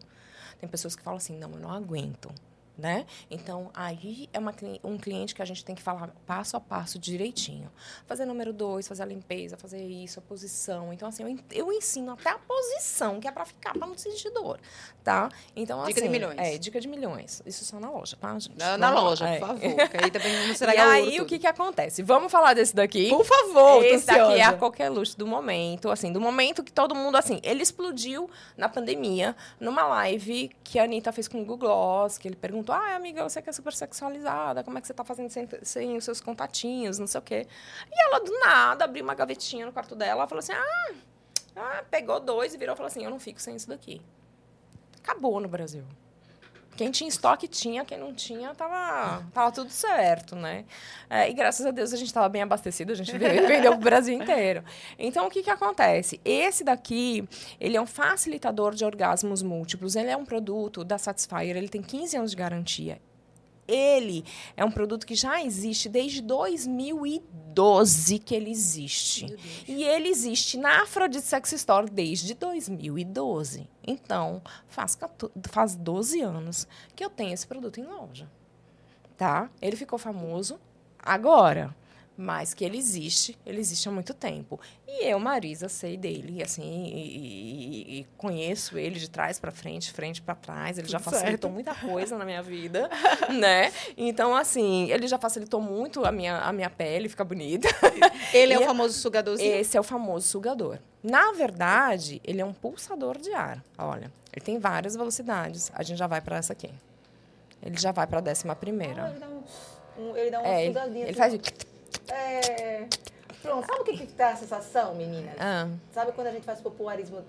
Tem 0.58 0.68
pessoas 0.68 0.96
que 0.96 1.02
falam 1.02 1.18
assim, 1.18 1.36
não, 1.36 1.50
eu 1.52 1.58
não 1.58 1.72
aguento 1.72 2.30
né? 2.76 3.06
Então, 3.30 3.70
aí 3.74 4.28
é 4.32 4.38
uma, 4.38 4.54
um 4.84 4.98
cliente 4.98 5.34
que 5.34 5.42
a 5.42 5.44
gente 5.44 5.64
tem 5.64 5.74
que 5.74 5.82
falar 5.82 6.10
passo 6.26 6.56
a 6.56 6.60
passo 6.60 6.98
direitinho. 6.98 7.70
Fazer 8.06 8.26
número 8.26 8.52
dois, 8.52 8.86
fazer 8.86 9.02
a 9.02 9.06
limpeza, 9.06 9.56
fazer 9.56 9.82
isso, 9.82 10.18
a 10.18 10.22
posição. 10.22 10.92
Então, 10.92 11.08
assim, 11.08 11.22
eu, 11.22 11.38
eu 11.52 11.72
ensino 11.72 12.12
até 12.12 12.30
a 12.30 12.38
posição, 12.38 13.18
que 13.20 13.26
é 13.26 13.32
para 13.32 13.44
ficar, 13.44 13.72
para 13.72 13.86
não 13.86 13.96
sentir 13.96 14.30
dor, 14.30 14.58
tá? 15.02 15.30
Então, 15.54 15.84
dica 15.84 16.00
assim, 16.00 16.06
de 16.06 16.12
milhões. 16.12 16.38
É, 16.38 16.58
dica 16.58 16.80
de 16.80 16.88
milhões. 16.88 17.42
Isso 17.46 17.64
só 17.64 17.80
na 17.80 17.90
loja, 17.90 18.16
tá, 18.20 18.38
gente? 18.38 18.58
Na, 18.58 18.76
na 18.76 18.90
loja, 18.90 19.26
é. 19.26 19.38
por 19.38 19.48
favor. 19.48 19.88
Que 19.88 20.04
aí 20.04 20.10
também 20.10 20.46
não 20.46 20.54
será 20.54 20.74
E 20.74 20.78
aí, 20.78 21.20
o 21.20 21.26
que 21.26 21.38
que 21.38 21.46
acontece? 21.46 22.02
Vamos 22.02 22.30
falar 22.30 22.54
desse 22.54 22.74
daqui? 22.74 23.08
Por 23.08 23.24
favor, 23.24 23.84
Esse 23.84 24.06
daqui 24.06 24.34
é 24.34 24.44
a 24.44 24.52
qualquer 24.52 24.90
luxo 24.90 25.16
do 25.16 25.26
momento, 25.26 25.90
assim, 25.90 26.12
do 26.12 26.20
momento 26.20 26.62
que 26.62 26.72
todo 26.72 26.94
mundo, 26.94 27.16
assim, 27.16 27.40
ele 27.42 27.62
explodiu 27.62 28.28
na 28.56 28.68
pandemia, 28.68 29.34
numa 29.58 29.86
live 29.86 30.50
que 30.62 30.78
a 30.78 30.84
Anitta 30.84 31.12
fez 31.12 31.26
com 31.28 31.40
o 31.40 31.44
Google 31.44 31.56
Gloss, 31.56 32.18
que 32.18 32.28
ele 32.28 32.36
perguntou 32.36 32.65
perguntou: 32.66 32.74
ah, 32.74 32.96
amiga, 32.96 33.22
você 33.22 33.40
que 33.40 33.48
é 33.48 33.52
super 33.52 33.72
sexualizada, 33.72 34.64
como 34.64 34.76
é 34.76 34.80
que 34.80 34.86
você 34.86 34.94
tá 34.94 35.04
fazendo 35.04 35.30
sem, 35.30 35.48
sem 35.62 35.96
os 35.96 36.04
seus 36.04 36.20
contatinhos, 36.20 36.98
não 36.98 37.06
sei 37.06 37.18
o 37.20 37.22
quê. 37.22 37.46
E 37.90 38.02
ela, 38.04 38.18
do 38.20 38.32
nada, 38.40 38.84
abriu 38.84 39.04
uma 39.04 39.14
gavetinha 39.14 39.64
no 39.64 39.72
quarto 39.72 39.94
dela 39.94 40.26
falou 40.26 40.40
assim: 40.40 40.52
ah 40.52 40.94
Ah, 41.54 41.84
pegou 41.90 42.20
dois 42.20 42.54
e 42.54 42.58
virou 42.58 42.74
e 42.74 42.76
falou 42.76 42.88
assim: 42.88 43.04
eu 43.04 43.10
não 43.10 43.20
fico 43.20 43.40
sem 43.40 43.54
isso 43.54 43.68
daqui. 43.68 44.02
Acabou 44.98 45.40
no 45.40 45.48
Brasil. 45.48 45.84
Quem 46.76 46.90
tinha 46.90 47.08
estoque 47.08 47.48
tinha, 47.48 47.84
quem 47.84 47.98
não 47.98 48.12
tinha, 48.12 48.54
tava, 48.54 49.24
tava 49.32 49.50
tudo 49.50 49.70
certo, 49.70 50.36
né? 50.36 50.64
É, 51.08 51.30
e 51.30 51.32
graças 51.32 51.64
a 51.64 51.70
Deus 51.70 51.92
a 51.92 51.96
gente 51.96 52.08
estava 52.08 52.28
bem 52.28 52.42
abastecido, 52.42 52.92
a 52.92 52.94
gente 52.94 53.10
vendeu 53.16 53.72
o 53.72 53.78
Brasil 53.78 54.14
inteiro. 54.14 54.62
Então, 54.98 55.26
o 55.26 55.30
que, 55.30 55.42
que 55.42 55.50
acontece? 55.50 56.20
Esse 56.24 56.62
daqui, 56.62 57.26
ele 57.58 57.76
é 57.76 57.80
um 57.80 57.86
facilitador 57.86 58.74
de 58.74 58.84
orgasmos 58.84 59.42
múltiplos. 59.42 59.96
Ele 59.96 60.10
é 60.10 60.16
um 60.16 60.24
produto 60.24 60.84
da 60.84 60.98
Satisfyer, 60.98 61.56
ele 61.56 61.68
tem 61.68 61.82
15 61.82 62.16
anos 62.16 62.30
de 62.30 62.36
garantia 62.36 63.00
ele 63.66 64.24
é 64.56 64.64
um 64.64 64.70
produto 64.70 65.06
que 65.06 65.14
já 65.14 65.42
existe 65.42 65.88
desde 65.88 66.20
2012 66.22 68.18
que 68.18 68.34
ele 68.34 68.50
existe. 68.50 69.26
E 69.66 69.84
ele 69.84 70.08
existe 70.08 70.56
na 70.56 70.82
Aphrodite 70.82 71.24
Sex 71.24 71.52
Store 71.52 71.90
desde 71.90 72.34
2012. 72.34 73.68
Então, 73.86 74.42
faz, 74.68 74.98
faz 75.48 75.76
12 75.76 76.20
anos 76.20 76.68
que 76.94 77.04
eu 77.04 77.10
tenho 77.10 77.32
esse 77.34 77.46
produto 77.46 77.80
em 77.80 77.84
loja. 77.84 78.30
Tá? 79.16 79.50
Ele 79.60 79.76
ficou 79.76 79.98
famoso 79.98 80.60
agora 80.98 81.74
mas 82.16 82.54
que 82.54 82.64
ele 82.64 82.78
existe, 82.78 83.36
ele 83.44 83.58
existe 83.60 83.88
há 83.88 83.92
muito 83.92 84.14
tempo. 84.14 84.58
E 84.86 85.04
eu, 85.04 85.18
Marisa, 85.18 85.68
sei 85.68 85.96
dele, 85.96 86.42
assim, 86.42 86.86
e, 86.86 87.16
e, 87.96 88.00
e 88.00 88.04
conheço 88.16 88.78
ele 88.78 88.98
de 88.98 89.10
trás 89.10 89.38
para 89.38 89.52
frente, 89.52 89.92
frente 89.92 90.22
para 90.22 90.34
trás. 90.34 90.78
Ele 90.78 90.86
Tudo 90.86 90.92
já 90.92 90.98
facilitou 90.98 91.50
certo. 91.50 91.50
muita 91.50 91.74
coisa 91.86 92.16
na 92.16 92.24
minha 92.24 92.42
vida, 92.42 92.88
né? 93.28 93.72
Então, 93.96 94.34
assim, 94.34 94.90
ele 94.90 95.06
já 95.06 95.18
facilitou 95.18 95.60
muito 95.60 96.04
a 96.04 96.12
minha, 96.12 96.38
a 96.38 96.52
minha 96.52 96.70
pele, 96.70 97.08
fica 97.08 97.24
bonita. 97.24 97.68
Ele 98.32 98.52
é 98.52 98.58
o 98.58 98.64
famoso 98.64 98.98
sugadorzinho? 98.98 99.54
Esse 99.54 99.76
é 99.76 99.80
o 99.80 99.82
famoso 99.82 100.26
sugador. 100.26 100.78
Na 101.02 101.32
verdade, 101.32 102.20
ele 102.24 102.40
é 102.40 102.44
um 102.44 102.52
pulsador 102.52 103.18
de 103.18 103.32
ar. 103.32 103.62
Olha, 103.78 104.12
ele 104.32 104.44
tem 104.44 104.58
várias 104.58 104.96
velocidades. 104.96 105.70
A 105.74 105.82
gente 105.82 105.98
já 105.98 106.06
vai 106.06 106.20
para 106.20 106.36
essa 106.36 106.52
aqui. 106.52 106.70
Ele 107.62 107.76
já 107.78 107.92
vai 107.92 108.06
para 108.06 108.18
a 108.18 108.20
décima 108.20 108.54
primeira. 108.56 109.04
Ah, 109.04 109.10
ele 109.10 109.18
dá 109.18 109.28
um, 109.28 110.16
ele 110.16 110.30
dá 110.30 110.40
uma 110.40 110.48
é, 110.48 110.66
sugadinha. 110.66 111.00
Ele, 111.04 111.10
ele 111.10 111.16
faz... 111.16 111.34
É... 112.08 112.86
Pronto, 113.42 113.66
sabe 113.66 113.80
o 113.80 113.84
que, 113.84 114.06
que 114.06 114.12
dá 114.14 114.30
a 114.30 114.36
sensação, 114.36 114.94
meninas? 114.94 115.34
Ah. 115.38 115.68
Sabe 115.92 116.12
quando 116.12 116.28
a 116.28 116.32
gente 116.32 116.44
faz 116.44 116.60
popularismo 116.60 117.22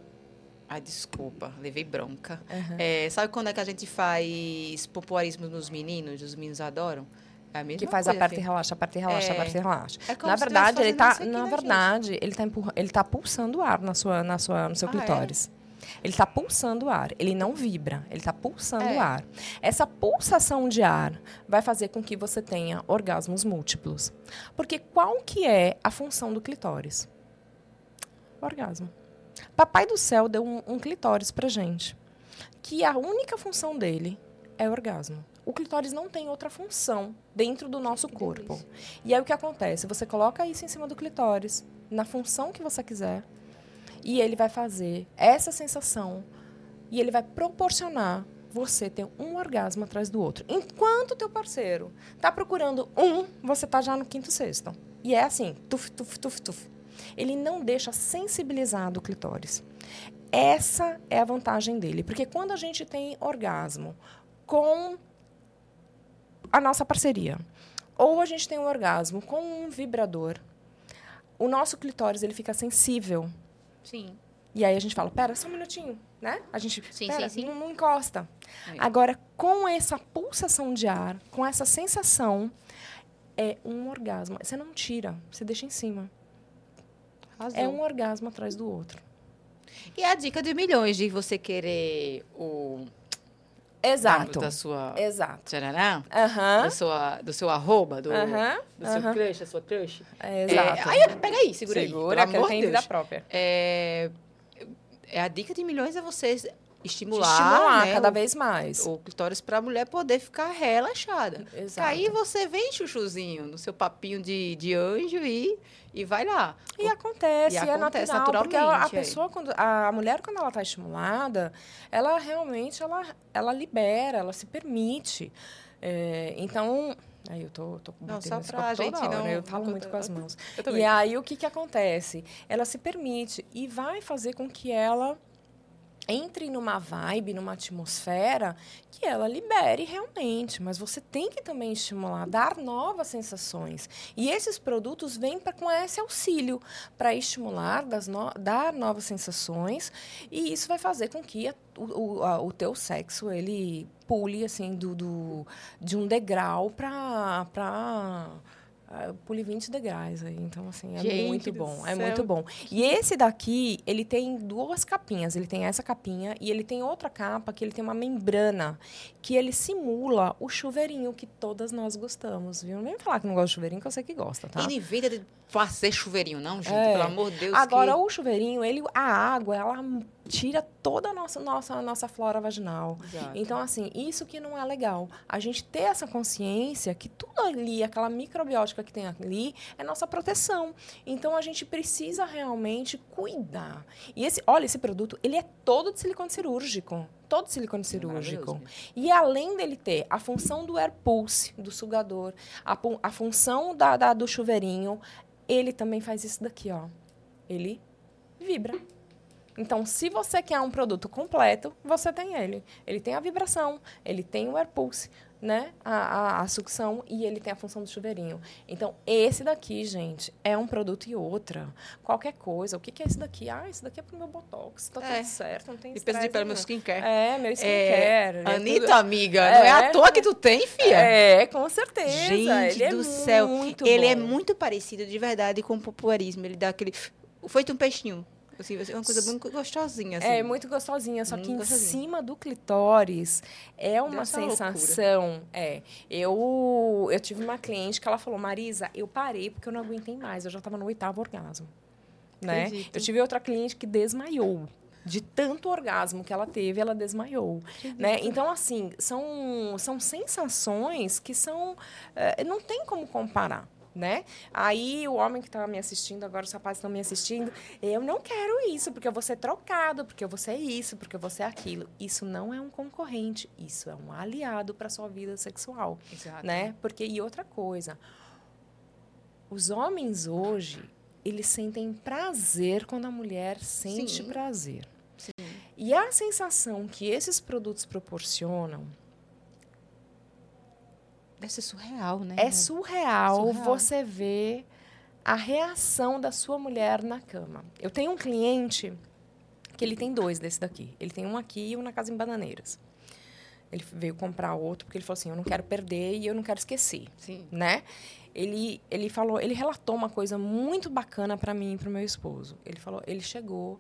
Ai, 0.70 0.82
desculpa, 0.82 1.54
levei 1.62 1.84
bronca. 1.84 2.42
Uhum. 2.50 2.76
É, 2.78 3.10
sabe 3.10 3.32
quando 3.32 3.48
é 3.48 3.54
que 3.54 3.60
a 3.60 3.64
gente 3.64 3.88
faz 3.88 4.86
popularismo 4.88 5.48
nos 5.48 5.70
meninos? 5.70 6.22
Os 6.22 6.36
meninos 6.36 6.60
adoram? 6.60 7.08
É 7.54 7.60
a 7.60 7.64
mesma 7.64 7.80
que 7.80 7.88
faz 7.88 8.06
coisa, 8.06 8.18
aperta 8.18 8.36
e 8.36 8.44
relaxa, 8.44 8.74
aperta 8.74 8.98
e 8.98 9.02
relaxa, 9.02 9.28
é. 9.28 9.32
aperta 9.32 9.58
e 9.58 9.62
relaxa. 9.62 10.00
É 10.10 10.28
na 10.28 10.36
verdade, 10.36 10.82
ele 10.82 10.94
tá, 10.94 11.20
na 11.26 11.46
verdade, 11.46 12.20
ele 12.22 12.36
tá 12.36 12.44
ele 12.76 12.90
tá 12.90 13.04
pulsando 13.04 13.62
ar 13.62 13.80
na 13.80 13.94
sua, 13.94 14.24
na 14.24 14.38
sua, 14.38 14.68
no 14.68 14.76
seu 14.76 14.90
ah, 14.90 14.92
é? 14.92 14.98
clitóris. 14.98 15.50
Ele 16.04 16.14
está 16.14 16.26
pulsando 16.26 16.90
ar, 16.90 17.12
ele 17.18 17.36
não 17.36 17.54
vibra, 17.54 18.06
ele 18.10 18.20
está 18.20 18.34
pulsando 18.34 18.84
é. 18.84 18.98
ar. 18.98 19.24
Essa 19.62 19.86
pulsação 19.86 20.68
de 20.68 20.82
ar 20.82 21.20
vai 21.48 21.62
fazer 21.62 21.90
com 21.90 22.04
que 22.04 22.16
você 22.16 22.42
tenha 22.42 22.84
orgasmos 22.88 23.44
múltiplos. 23.44 24.12
Porque 24.56 24.80
qual 24.80 25.22
que 25.24 25.46
é 25.46 25.78
a 25.84 25.92
função 25.92 26.34
do 26.34 26.42
clitóris? 26.42 27.08
Orgasmo. 28.42 28.90
Papai 29.56 29.86
do 29.86 29.98
céu 29.98 30.28
deu 30.28 30.44
um, 30.44 30.62
um 30.68 30.80
clitóris 30.80 31.32
pra 31.32 31.48
gente, 31.48 31.96
que 32.62 32.84
a 32.84 32.98
única 32.98 33.38
função 33.38 33.78
dele 33.78 34.20
é 34.58 34.70
orgasmo. 34.70 35.24
O 35.46 35.54
clitóris 35.54 35.94
não 35.94 36.10
tem 36.10 36.28
outra 36.28 36.50
função 36.50 37.16
dentro 37.34 37.70
do 37.70 37.80
nosso 37.80 38.10
corpo. 38.10 38.60
E 39.06 39.14
aí 39.14 39.22
o 39.22 39.24
que 39.24 39.32
acontece? 39.32 39.88
Você 39.88 40.06
coloca 40.06 40.46
isso 40.46 40.66
em 40.66 40.68
cima 40.68 40.88
do 40.88 40.96
clitóris, 40.96 41.66
na 41.90 42.04
função 42.04 42.52
que 42.52 42.62
você 42.62 42.84
quiser, 42.84 43.24
e 44.08 44.22
ele 44.22 44.38
vai 44.38 44.47
fazer 44.47 45.05
essa 45.18 45.51
sensação 45.51 46.24
e 46.89 47.01
ele 47.01 47.12
vai 47.12 47.22
proporcionar 47.22 48.26
você 48.49 48.89
ter 48.89 49.05
um 49.20 49.36
orgasmo 49.36 49.84
atrás 49.84 50.10
do 50.10 50.22
outro. 50.22 50.45
Enquanto 50.47 51.14
teu 51.18 51.30
parceiro 51.30 51.91
está 52.16 52.32
procurando 52.32 52.88
um, 52.95 53.26
você 53.43 53.66
está 53.66 53.82
já 53.82 53.97
no 53.97 54.05
quinto 54.05 54.32
sexto. 54.32 54.74
E 55.03 55.14
é 55.14 55.24
assim, 55.24 55.58
tuf, 55.68 55.91
tuf, 55.91 56.18
tuf, 56.18 56.41
tuf. 56.41 56.70
Ele 57.18 57.36
não 57.36 57.60
deixa 57.60 57.91
sensibilizado 57.91 59.01
o 59.01 59.03
clitóris. 59.03 59.62
Essa 60.32 60.99
é 61.10 61.20
a 61.20 61.26
vantagem 61.26 61.78
dele. 61.78 62.01
Porque 62.01 62.26
quando 62.26 62.51
a 62.51 62.55
gente 62.55 62.86
tem 62.86 63.18
orgasmo 63.20 63.93
com 64.45 64.97
a 66.49 66.62
nossa 66.62 66.86
parceria, 66.86 67.38
ou 67.97 68.22
a 68.22 68.26
gente 68.26 68.47
tem 68.47 68.58
um 68.58 68.66
orgasmo 68.66 69.22
com 69.22 69.66
um 69.66 69.70
vibrador, 69.70 70.38
o 71.38 71.49
nosso 71.49 71.78
clitóris 71.78 72.24
ele 72.24 72.34
fica 72.34 72.53
sensível 72.53 73.30
Sim. 73.88 74.18
E 74.54 74.66
aí 74.66 74.76
a 74.76 74.80
gente 74.80 74.94
fala, 74.94 75.10
pera, 75.10 75.34
só 75.34 75.48
um 75.48 75.52
minutinho, 75.52 75.98
né? 76.20 76.42
A 76.52 76.60
gente, 76.60 76.84
sim, 76.92 77.08
pera, 77.08 77.30
sim, 77.30 77.42
sim. 77.42 77.48
Não, 77.48 77.56
não 77.56 77.72
encosta. 77.72 78.28
É. 78.68 78.76
Agora, 78.80 79.18
com 79.38 79.66
essa 79.66 79.98
pulsação 79.98 80.74
de 80.74 80.88
ar, 80.88 81.18
com 81.32 81.46
essa 81.46 81.64
sensação, 81.64 82.52
é 83.38 83.58
um 83.64 83.88
orgasmo. 83.90 84.38
Você 84.44 84.58
não 84.58 84.74
tira, 84.74 85.16
você 85.32 85.46
deixa 85.46 85.66
em 85.66 85.70
cima. 85.70 86.12
É 87.54 87.66
um 87.66 87.80
orgasmo 87.82 88.28
atrás 88.28 88.56
do 88.56 88.70
outro. 88.70 89.02
E 89.96 90.04
a 90.04 90.16
dica 90.16 90.42
de 90.42 90.54
milhões 90.54 90.98
de 90.98 91.08
você 91.08 91.38
querer 91.38 92.26
o 92.36 92.86
Exato. 93.82 94.40
Da 94.40 94.52
sua. 94.52 94.94
Exato. 94.98 95.42
Tcharará, 95.46 96.04
uhum. 96.04 96.64
do, 96.64 96.72
sua, 96.72 97.22
do 97.22 97.34
seu 97.34 97.50
arroba, 97.50 98.02
do, 98.02 98.10
uhum. 98.10 98.58
do 98.78 98.86
seu 98.86 99.02
uhum. 99.02 99.14
crush, 99.14 99.40
da 99.40 99.46
sua 99.46 99.62
crush. 99.62 100.04
É, 100.20 100.44
exato. 100.44 100.90
É, 100.90 100.92
aí, 100.92 101.16
pega 101.16 101.38
aí, 101.38 101.54
segura, 101.54 101.82
segura 101.82 101.82
aí. 101.82 101.88
Segura, 101.88 102.28
que 102.28 102.38
eu 102.38 102.48
tenho 102.48 102.66
vida 102.68 102.82
própria. 102.82 103.26
É, 103.30 104.10
é, 105.08 105.22
a 105.22 105.28
dica 105.28 105.54
de 105.54 105.64
milhões 105.64 105.96
é 105.96 106.02
você 106.02 106.36
estimular, 106.88 107.32
estimular 107.32 107.86
né, 107.86 107.94
cada 107.94 108.10
o, 108.10 108.12
vez 108.12 108.34
mais. 108.34 108.86
O 108.86 108.98
clitóris 108.98 109.40
para 109.40 109.58
a 109.58 109.62
mulher 109.62 109.88
poder 109.88 110.20
ficar 110.20 110.48
relaxada. 110.48 111.46
Exato. 111.54 111.88
Aí 111.88 112.10
você 112.10 112.48
vem 112.48 112.72
chuchuzinho 112.72 113.46
no 113.46 113.58
seu 113.58 113.74
papinho 113.74 114.22
de, 114.22 114.56
de 114.56 114.74
anjo 114.74 115.18
e, 115.18 115.58
e 115.94 116.04
vai 116.04 116.26
lá. 116.26 116.56
E 116.80 116.88
acontece, 116.88 117.56
e 117.56 117.60
é 117.60 117.74
acontece 117.74 118.12
natural, 118.12 118.44
porque 118.44 118.56
a, 118.56 118.84
a 118.84 118.90
pessoa 118.90 119.30
quando 119.30 119.52
a 119.56 119.92
mulher 119.92 120.22
quando 120.22 120.38
ela 120.38 120.50
está 120.50 120.62
estimulada, 120.62 121.54
ela 121.92 122.18
realmente 122.18 122.82
ela, 122.82 123.06
ela 123.34 123.54
libera, 123.54 124.18
ela 124.18 124.34
se 124.34 124.46
permite. 124.46 125.32
É, 125.82 126.34
então 126.38 126.96
Aí 127.30 127.44
eu 127.44 127.50
tô, 127.50 127.80
tô 127.84 127.94
não, 128.00 128.22
só 128.22 128.40
pra 128.40 128.74
gente 128.74 128.96
hora, 128.96 129.10
não... 129.10 129.28
Eu 129.28 129.44
falo 129.44 129.66
muito 129.66 129.90
com 129.90 129.98
as 129.98 130.08
mãos. 130.10 130.38
E 130.74 130.84
aí, 130.84 131.18
o 131.18 131.24
que, 131.24 131.36
que 131.36 131.46
acontece? 131.46 132.24
Ela 132.48 132.64
se 132.64 132.78
permite 132.78 133.46
e 133.54 133.68
vai 133.68 134.02
fazer 134.02 134.34
com 134.34 134.50
que 134.50 134.72
ela 134.72 135.18
entre 136.08 136.49
numa 136.49 136.80
vibe, 136.80 137.34
numa 137.34 137.53
atmosfera 137.53 138.55
que 138.91 139.05
ela 139.05 139.28
libere 139.28 139.84
realmente, 139.84 140.62
mas 140.62 140.78
você 140.78 141.01
tem 141.01 141.30
que 141.30 141.41
também 141.41 141.72
estimular, 141.74 142.28
dar 142.28 142.58
novas 142.58 143.08
sensações. 143.08 143.89
E 144.16 144.30
esses 144.30 144.58
produtos 144.58 145.18
vêm 145.18 145.39
pra, 145.39 145.53
com 145.53 145.70
esse 145.70 145.99
auxílio 145.99 146.62
para 146.97 147.14
estimular, 147.14 147.86
no, 148.08 148.32
dar 148.39 148.74
novas 148.74 149.03
sensações, 149.03 149.91
e 150.32 150.53
isso 150.53 150.68
vai 150.68 150.78
fazer 150.78 151.10
com 151.10 151.22
que 151.22 151.47
a, 151.47 151.55
o, 151.78 152.24
a, 152.24 152.41
o 152.41 152.51
teu 152.51 152.74
sexo 152.74 153.30
ele 153.30 153.88
pule 154.08 154.45
assim 154.45 154.74
do, 154.74 154.95
do 154.95 155.45
de 155.80 155.97
um 155.97 156.08
degrau 156.08 156.72
para 156.72 157.45
pule 159.26 159.44
20 159.44 159.70
degraus 159.70 160.24
aí. 160.24 160.36
Então, 160.36 160.68
assim, 160.70 160.96
é 160.96 161.00
Gente 161.00 161.28
muito 161.28 161.52
bom. 161.52 161.86
É 161.86 161.96
muito 161.96 162.24
bom. 162.24 162.44
E 162.72 162.84
esse 162.84 163.18
daqui, 163.18 163.80
ele 163.86 164.06
tem 164.06 164.38
duas 164.38 164.84
capinhas. 164.84 165.36
Ele 165.36 165.48
tem 165.48 165.66
essa 165.66 165.84
capinha 165.84 166.36
e 166.40 166.50
ele 166.50 166.64
tem 166.64 166.82
outra 166.84 167.10
capa 167.10 167.52
que 167.52 167.64
ele 167.64 167.72
tem 167.72 167.84
uma 167.84 167.94
membrana 167.94 168.80
que 169.22 169.36
ele 169.36 169.52
simula 169.52 170.36
o 170.40 170.48
chuveirinho 170.48 171.12
que 171.14 171.26
todas 171.26 171.72
nós 171.72 171.96
gostamos, 171.96 172.64
viu? 172.64 172.82
Nem 172.82 172.98
falar 172.98 173.20
que 173.20 173.28
não 173.28 173.34
gosta 173.34 173.48
de 173.48 173.54
chuveirinho, 173.56 173.82
que 173.82 173.88
eu 173.88 173.92
sei 173.92 174.04
que 174.04 174.14
gosta, 174.14 174.48
tá? 174.48 174.62
E 174.62 174.68
nem 174.68 174.80
venda 174.80 175.10
de 175.10 175.22
fazer 175.48 175.92
chuveirinho, 175.92 176.40
não, 176.40 176.62
gente? 176.62 176.74
É. 176.74 176.94
Pelo 176.94 177.04
amor 177.04 177.32
de 177.32 177.40
Deus. 177.40 177.54
Agora, 177.54 177.94
que... 177.94 177.98
o 177.98 178.10
chuveirinho, 178.10 178.64
ele, 178.64 178.84
a 178.94 179.02
água, 179.02 179.56
ela 179.56 179.84
tira 180.28 180.62
toda 180.62 181.10
a 181.10 181.14
nossa, 181.14 181.40
nossa, 181.40 181.82
nossa 181.82 182.08
flora 182.08 182.40
vaginal. 182.40 182.98
Exato. 183.04 183.32
Então, 183.36 183.58
assim, 183.58 183.90
isso 183.96 184.26
que 184.26 184.40
não 184.40 184.58
é 184.58 184.64
legal. 184.64 185.10
A 185.28 185.40
gente 185.40 185.64
ter 185.64 185.84
essa 185.84 186.08
consciência 186.08 186.94
que 186.94 187.10
tudo 187.10 187.40
ali, 187.42 187.84
aquela 187.84 188.10
microbiótica 188.10 188.84
que 188.84 188.92
tem 188.92 189.08
ali, 189.08 189.56
é 189.78 189.84
nossa 189.84 190.06
proteção. 190.06 190.74
Então, 191.06 191.36
a 191.36 191.42
gente 191.42 191.66
precisa 191.66 192.26
realmente 192.26 192.98
cuidar. 192.98 193.86
E 194.16 194.26
esse, 194.26 194.42
olha, 194.46 194.66
esse 194.66 194.78
produto, 194.78 195.18
ele 195.24 195.36
é 195.36 195.44
todo 195.64 195.92
de 195.92 196.00
silicone 196.00 196.30
cirúrgico. 196.30 197.08
Todo 197.28 197.48
de 197.48 197.54
silicone 197.54 197.84
cirúrgico. 197.84 198.62
E 198.96 199.12
além 199.12 199.58
dele 199.58 199.76
ter 199.76 200.06
a 200.10 200.20
função 200.20 200.66
do 200.66 200.78
air 200.78 200.94
pulse, 201.04 201.54
do 201.58 201.72
sugador, 201.72 202.34
a, 202.64 202.78
a 203.04 203.12
função 203.12 203.76
da, 203.76 203.98
da, 203.98 204.14
do 204.14 204.28
chuveirinho, 204.28 205.02
ele 205.48 205.74
também 205.74 206.00
faz 206.00 206.24
isso 206.24 206.44
daqui, 206.44 206.72
ó. 206.72 206.88
Ele 207.50 207.82
vibra. 208.40 208.80
Então, 209.58 209.86
se 209.86 210.10
você 210.10 210.41
quer 210.41 210.62
um 210.62 210.70
produto 210.70 211.10
completo, 211.10 211.76
você 211.84 212.14
tem 212.14 212.36
ele. 212.36 212.64
Ele 212.86 212.99
tem 212.99 213.16
a 213.16 213.20
vibração, 213.20 213.82
ele 214.05 214.22
tem 214.24 214.47
o 214.47 214.55
air 214.55 214.68
pulse, 214.68 215.10
né, 215.41 215.72
a, 215.86 215.95
a, 215.95 216.41
a, 216.41 216.47
sucção 216.47 217.03
e 217.08 217.24
ele 217.24 217.39
tem 217.39 217.53
a 217.53 217.55
função 217.55 217.84
do 217.84 217.89
chuveirinho. 217.89 218.41
Então, 218.68 218.95
esse 219.05 219.43
daqui, 219.43 219.84
gente, 219.86 220.34
é 220.43 220.58
um 220.58 220.66
produto 220.66 221.08
e 221.08 221.16
outra. 221.16 221.74
Qualquer 222.03 222.34
coisa. 222.34 222.78
O 222.78 222.80
que, 222.80 222.91
que 222.91 223.03
é 223.03 223.05
esse 223.05 223.18
daqui? 223.18 223.49
Ah, 223.49 223.70
esse 223.70 223.84
daqui 223.84 223.99
é 223.99 224.03
pro 224.03 224.18
meu 224.18 224.28
botox. 224.28 224.89
Tá 224.89 225.01
é. 225.03 225.18
tudo 225.18 225.28
certo, 225.28 225.68
não 225.68 225.78
tem 225.78 225.93
Limpeza 225.93 226.20
de 226.20 226.30
pele, 226.30 226.45
meu 226.45 226.55
skincare. 226.55 227.05
É, 227.05 227.38
meu 227.38 227.51
skincare. 227.51 227.72
É, 227.72 228.43
Anitta, 228.45 228.82
tudo... 228.82 228.93
amiga, 228.93 229.41
é, 229.41 229.60
não 229.60 229.66
é 229.66 229.70
à 229.70 229.91
toa 229.91 230.12
que 230.12 230.22
tu 230.22 230.34
tem, 230.34 230.66
filha? 230.66 230.95
É, 230.95 231.45
com 231.47 231.68
certeza. 231.70 232.10
Gente 232.10 232.82
ele 232.82 232.89
do 232.89 233.01
é 233.01 233.03
céu. 233.03 233.47
Muito 233.47 233.86
ele 233.86 234.08
é 234.08 234.16
bom. 234.16 234.26
muito 234.26 234.55
parecido, 234.55 235.05
de 235.05 235.20
verdade, 235.20 235.62
com 235.62 235.76
o 235.76 235.80
popularismo. 235.80 236.45
Ele 236.45 236.55
dá 236.55 236.70
aquele... 236.70 236.93
Feito 237.47 237.72
um 237.72 237.78
peixinho. 237.78 238.26
Assim, 238.60 238.76
é 238.76 238.95
uma 238.95 239.03
coisa 239.03 239.22
muito 239.24 239.51
gostosinha. 239.51 240.18
Assim. 240.18 240.28
É, 240.28 240.43
muito 240.43 240.68
gostosinha. 240.68 241.24
Só 241.26 241.36
muito 241.36 241.49
que 241.49 241.55
gostosinha. 241.55 241.99
em 241.99 242.03
cima 242.03 242.22
do 242.22 242.36
clitóris 242.36 243.43
é 243.78 244.01
uma 244.01 244.26
sensação. 244.26 245.41
É. 245.53 245.82
Eu, 246.10 247.08
eu 247.12 247.20
tive 247.20 247.43
uma 247.43 247.58
cliente 247.58 248.01
que 248.01 248.08
ela 248.08 248.18
falou, 248.18 248.39
Marisa, 248.39 248.89
eu 248.93 249.08
parei 249.08 249.49
porque 249.49 249.70
eu 249.70 249.74
não 249.74 249.82
aguentei 249.82 250.18
mais. 250.18 250.45
Eu 250.45 250.51
já 250.51 250.58
estava 250.58 250.78
no 250.78 250.86
oitavo 250.86 251.22
orgasmo. 251.22 251.68
Né? 252.41 252.70
Eu 252.93 253.01
tive 253.01 253.20
outra 253.22 253.39
cliente 253.39 253.76
que 253.76 253.86
desmaiou. 253.86 254.68
De 255.05 255.22
tanto 255.22 255.70
orgasmo 255.70 256.22
que 256.22 256.34
ela 256.34 256.45
teve, 256.45 256.82
ela 256.82 256.93
desmaiou. 256.93 257.64
Né? 257.97 258.20
Então, 258.24 258.51
assim, 258.51 258.91
são, 258.99 259.78
são 259.78 260.01
sensações 260.01 261.18
que 261.18 261.34
são. 261.34 261.78
É, 262.14 262.43
não 262.43 262.60
tem 262.60 262.86
como 262.86 263.08
comparar 263.08 263.70
né? 263.98 264.24
Aí 264.54 265.08
o 265.08 265.16
homem 265.16 265.41
que 265.41 265.48
estava 265.48 265.68
me 265.68 265.78
assistindo, 265.78 266.24
agora 266.24 266.45
os 266.45 266.52
rapazes 266.52 266.78
estão 266.78 266.89
me 266.89 267.00
assistindo, 267.00 267.52
eu 267.82 268.02
não 268.02 268.22
quero 268.22 268.70
isso, 268.70 268.91
porque 268.91 269.08
eu 269.08 269.12
vou 269.12 269.22
ser 269.22 269.38
trocado, 269.38 270.06
porque 270.06 270.24
eu 270.24 270.30
vou 270.30 270.38
ser 270.38 270.56
isso, 270.56 270.95
porque 270.95 271.16
eu 271.16 271.20
vou 271.20 271.30
ser 271.30 271.43
aquilo. 271.43 271.89
Isso 272.00 272.26
não 272.26 272.54
é 272.54 272.62
um 272.62 272.70
concorrente, 272.70 273.50
isso 273.58 273.89
é 273.89 273.95
um 273.95 274.12
aliado 274.12 274.74
para 274.74 274.89
sua 274.89 275.08
vida 275.08 275.36
sexual, 275.38 275.98
Exato. 276.12 276.45
né? 276.45 276.76
Porque 276.82 277.06
e 277.06 277.20
outra 277.20 277.43
coisa, 277.43 277.98
os 279.50 279.70
homens 279.70 280.28
hoje, 280.28 280.89
eles 281.24 281.48
sentem 281.48 281.93
prazer 281.93 282.86
quando 282.86 283.06
a 283.06 283.12
mulher 283.12 283.60
sente 283.60 284.24
Sim. 284.24 284.26
prazer. 284.26 284.88
Sim. 285.18 285.32
E 285.76 285.93
a 285.93 286.12
sensação 286.12 286.88
que 286.88 287.08
esses 287.08 287.39
produtos 287.39 287.86
proporcionam 287.86 288.88
Deve 291.40 291.54
ser 291.54 291.62
surreal, 291.62 292.20
né? 292.20 292.36
É 292.38 292.52
surreal, 292.52 293.48
surreal, 293.48 293.64
você 293.64 294.04
ver 294.04 294.66
a 295.24 295.36
reação 295.36 296.20
da 296.20 296.32
sua 296.32 296.58
mulher 296.58 297.04
na 297.04 297.20
cama. 297.20 297.64
Eu 297.80 297.92
tenho 297.92 298.12
um 298.12 298.16
cliente 298.16 298.94
que 299.76 299.86
ele 299.86 299.96
tem 299.96 300.14
dois 300.14 300.40
desse 300.40 300.60
daqui. 300.60 300.96
Ele 301.00 301.12
tem 301.12 301.26
um 301.26 301.38
aqui 301.38 301.72
e 301.72 301.78
um 301.78 301.82
na 301.82 301.92
casa 301.92 302.12
em 302.12 302.18
Bananeiras. 302.18 302.80
Ele 303.72 303.84
veio 303.92 304.16
comprar 304.16 304.56
outro 304.56 304.86
porque 304.86 304.98
ele 304.98 305.06
falou 305.06 305.18
assim: 305.20 305.30
eu 305.30 305.36
não 305.36 305.44
quero 305.44 305.64
perder 305.64 306.18
e 306.18 306.26
eu 306.26 306.34
não 306.34 306.42
quero 306.42 306.58
esquecer, 306.58 307.08
Sim. 307.18 307.46
né? 307.52 307.84
Ele 308.34 308.82
ele 308.90 309.10
falou, 309.10 309.40
ele 309.40 309.54
relatou 309.54 309.96
uma 309.96 310.10
coisa 310.10 310.38
muito 310.38 310.90
bacana 310.90 311.38
para 311.38 311.54
mim 311.54 311.74
e 311.74 311.78
para 311.78 311.90
o 311.90 311.92
meu 311.92 312.04
esposo. 312.04 312.58
Ele 312.66 312.80
falou, 312.80 313.02
ele 313.06 313.22
chegou, 313.22 313.80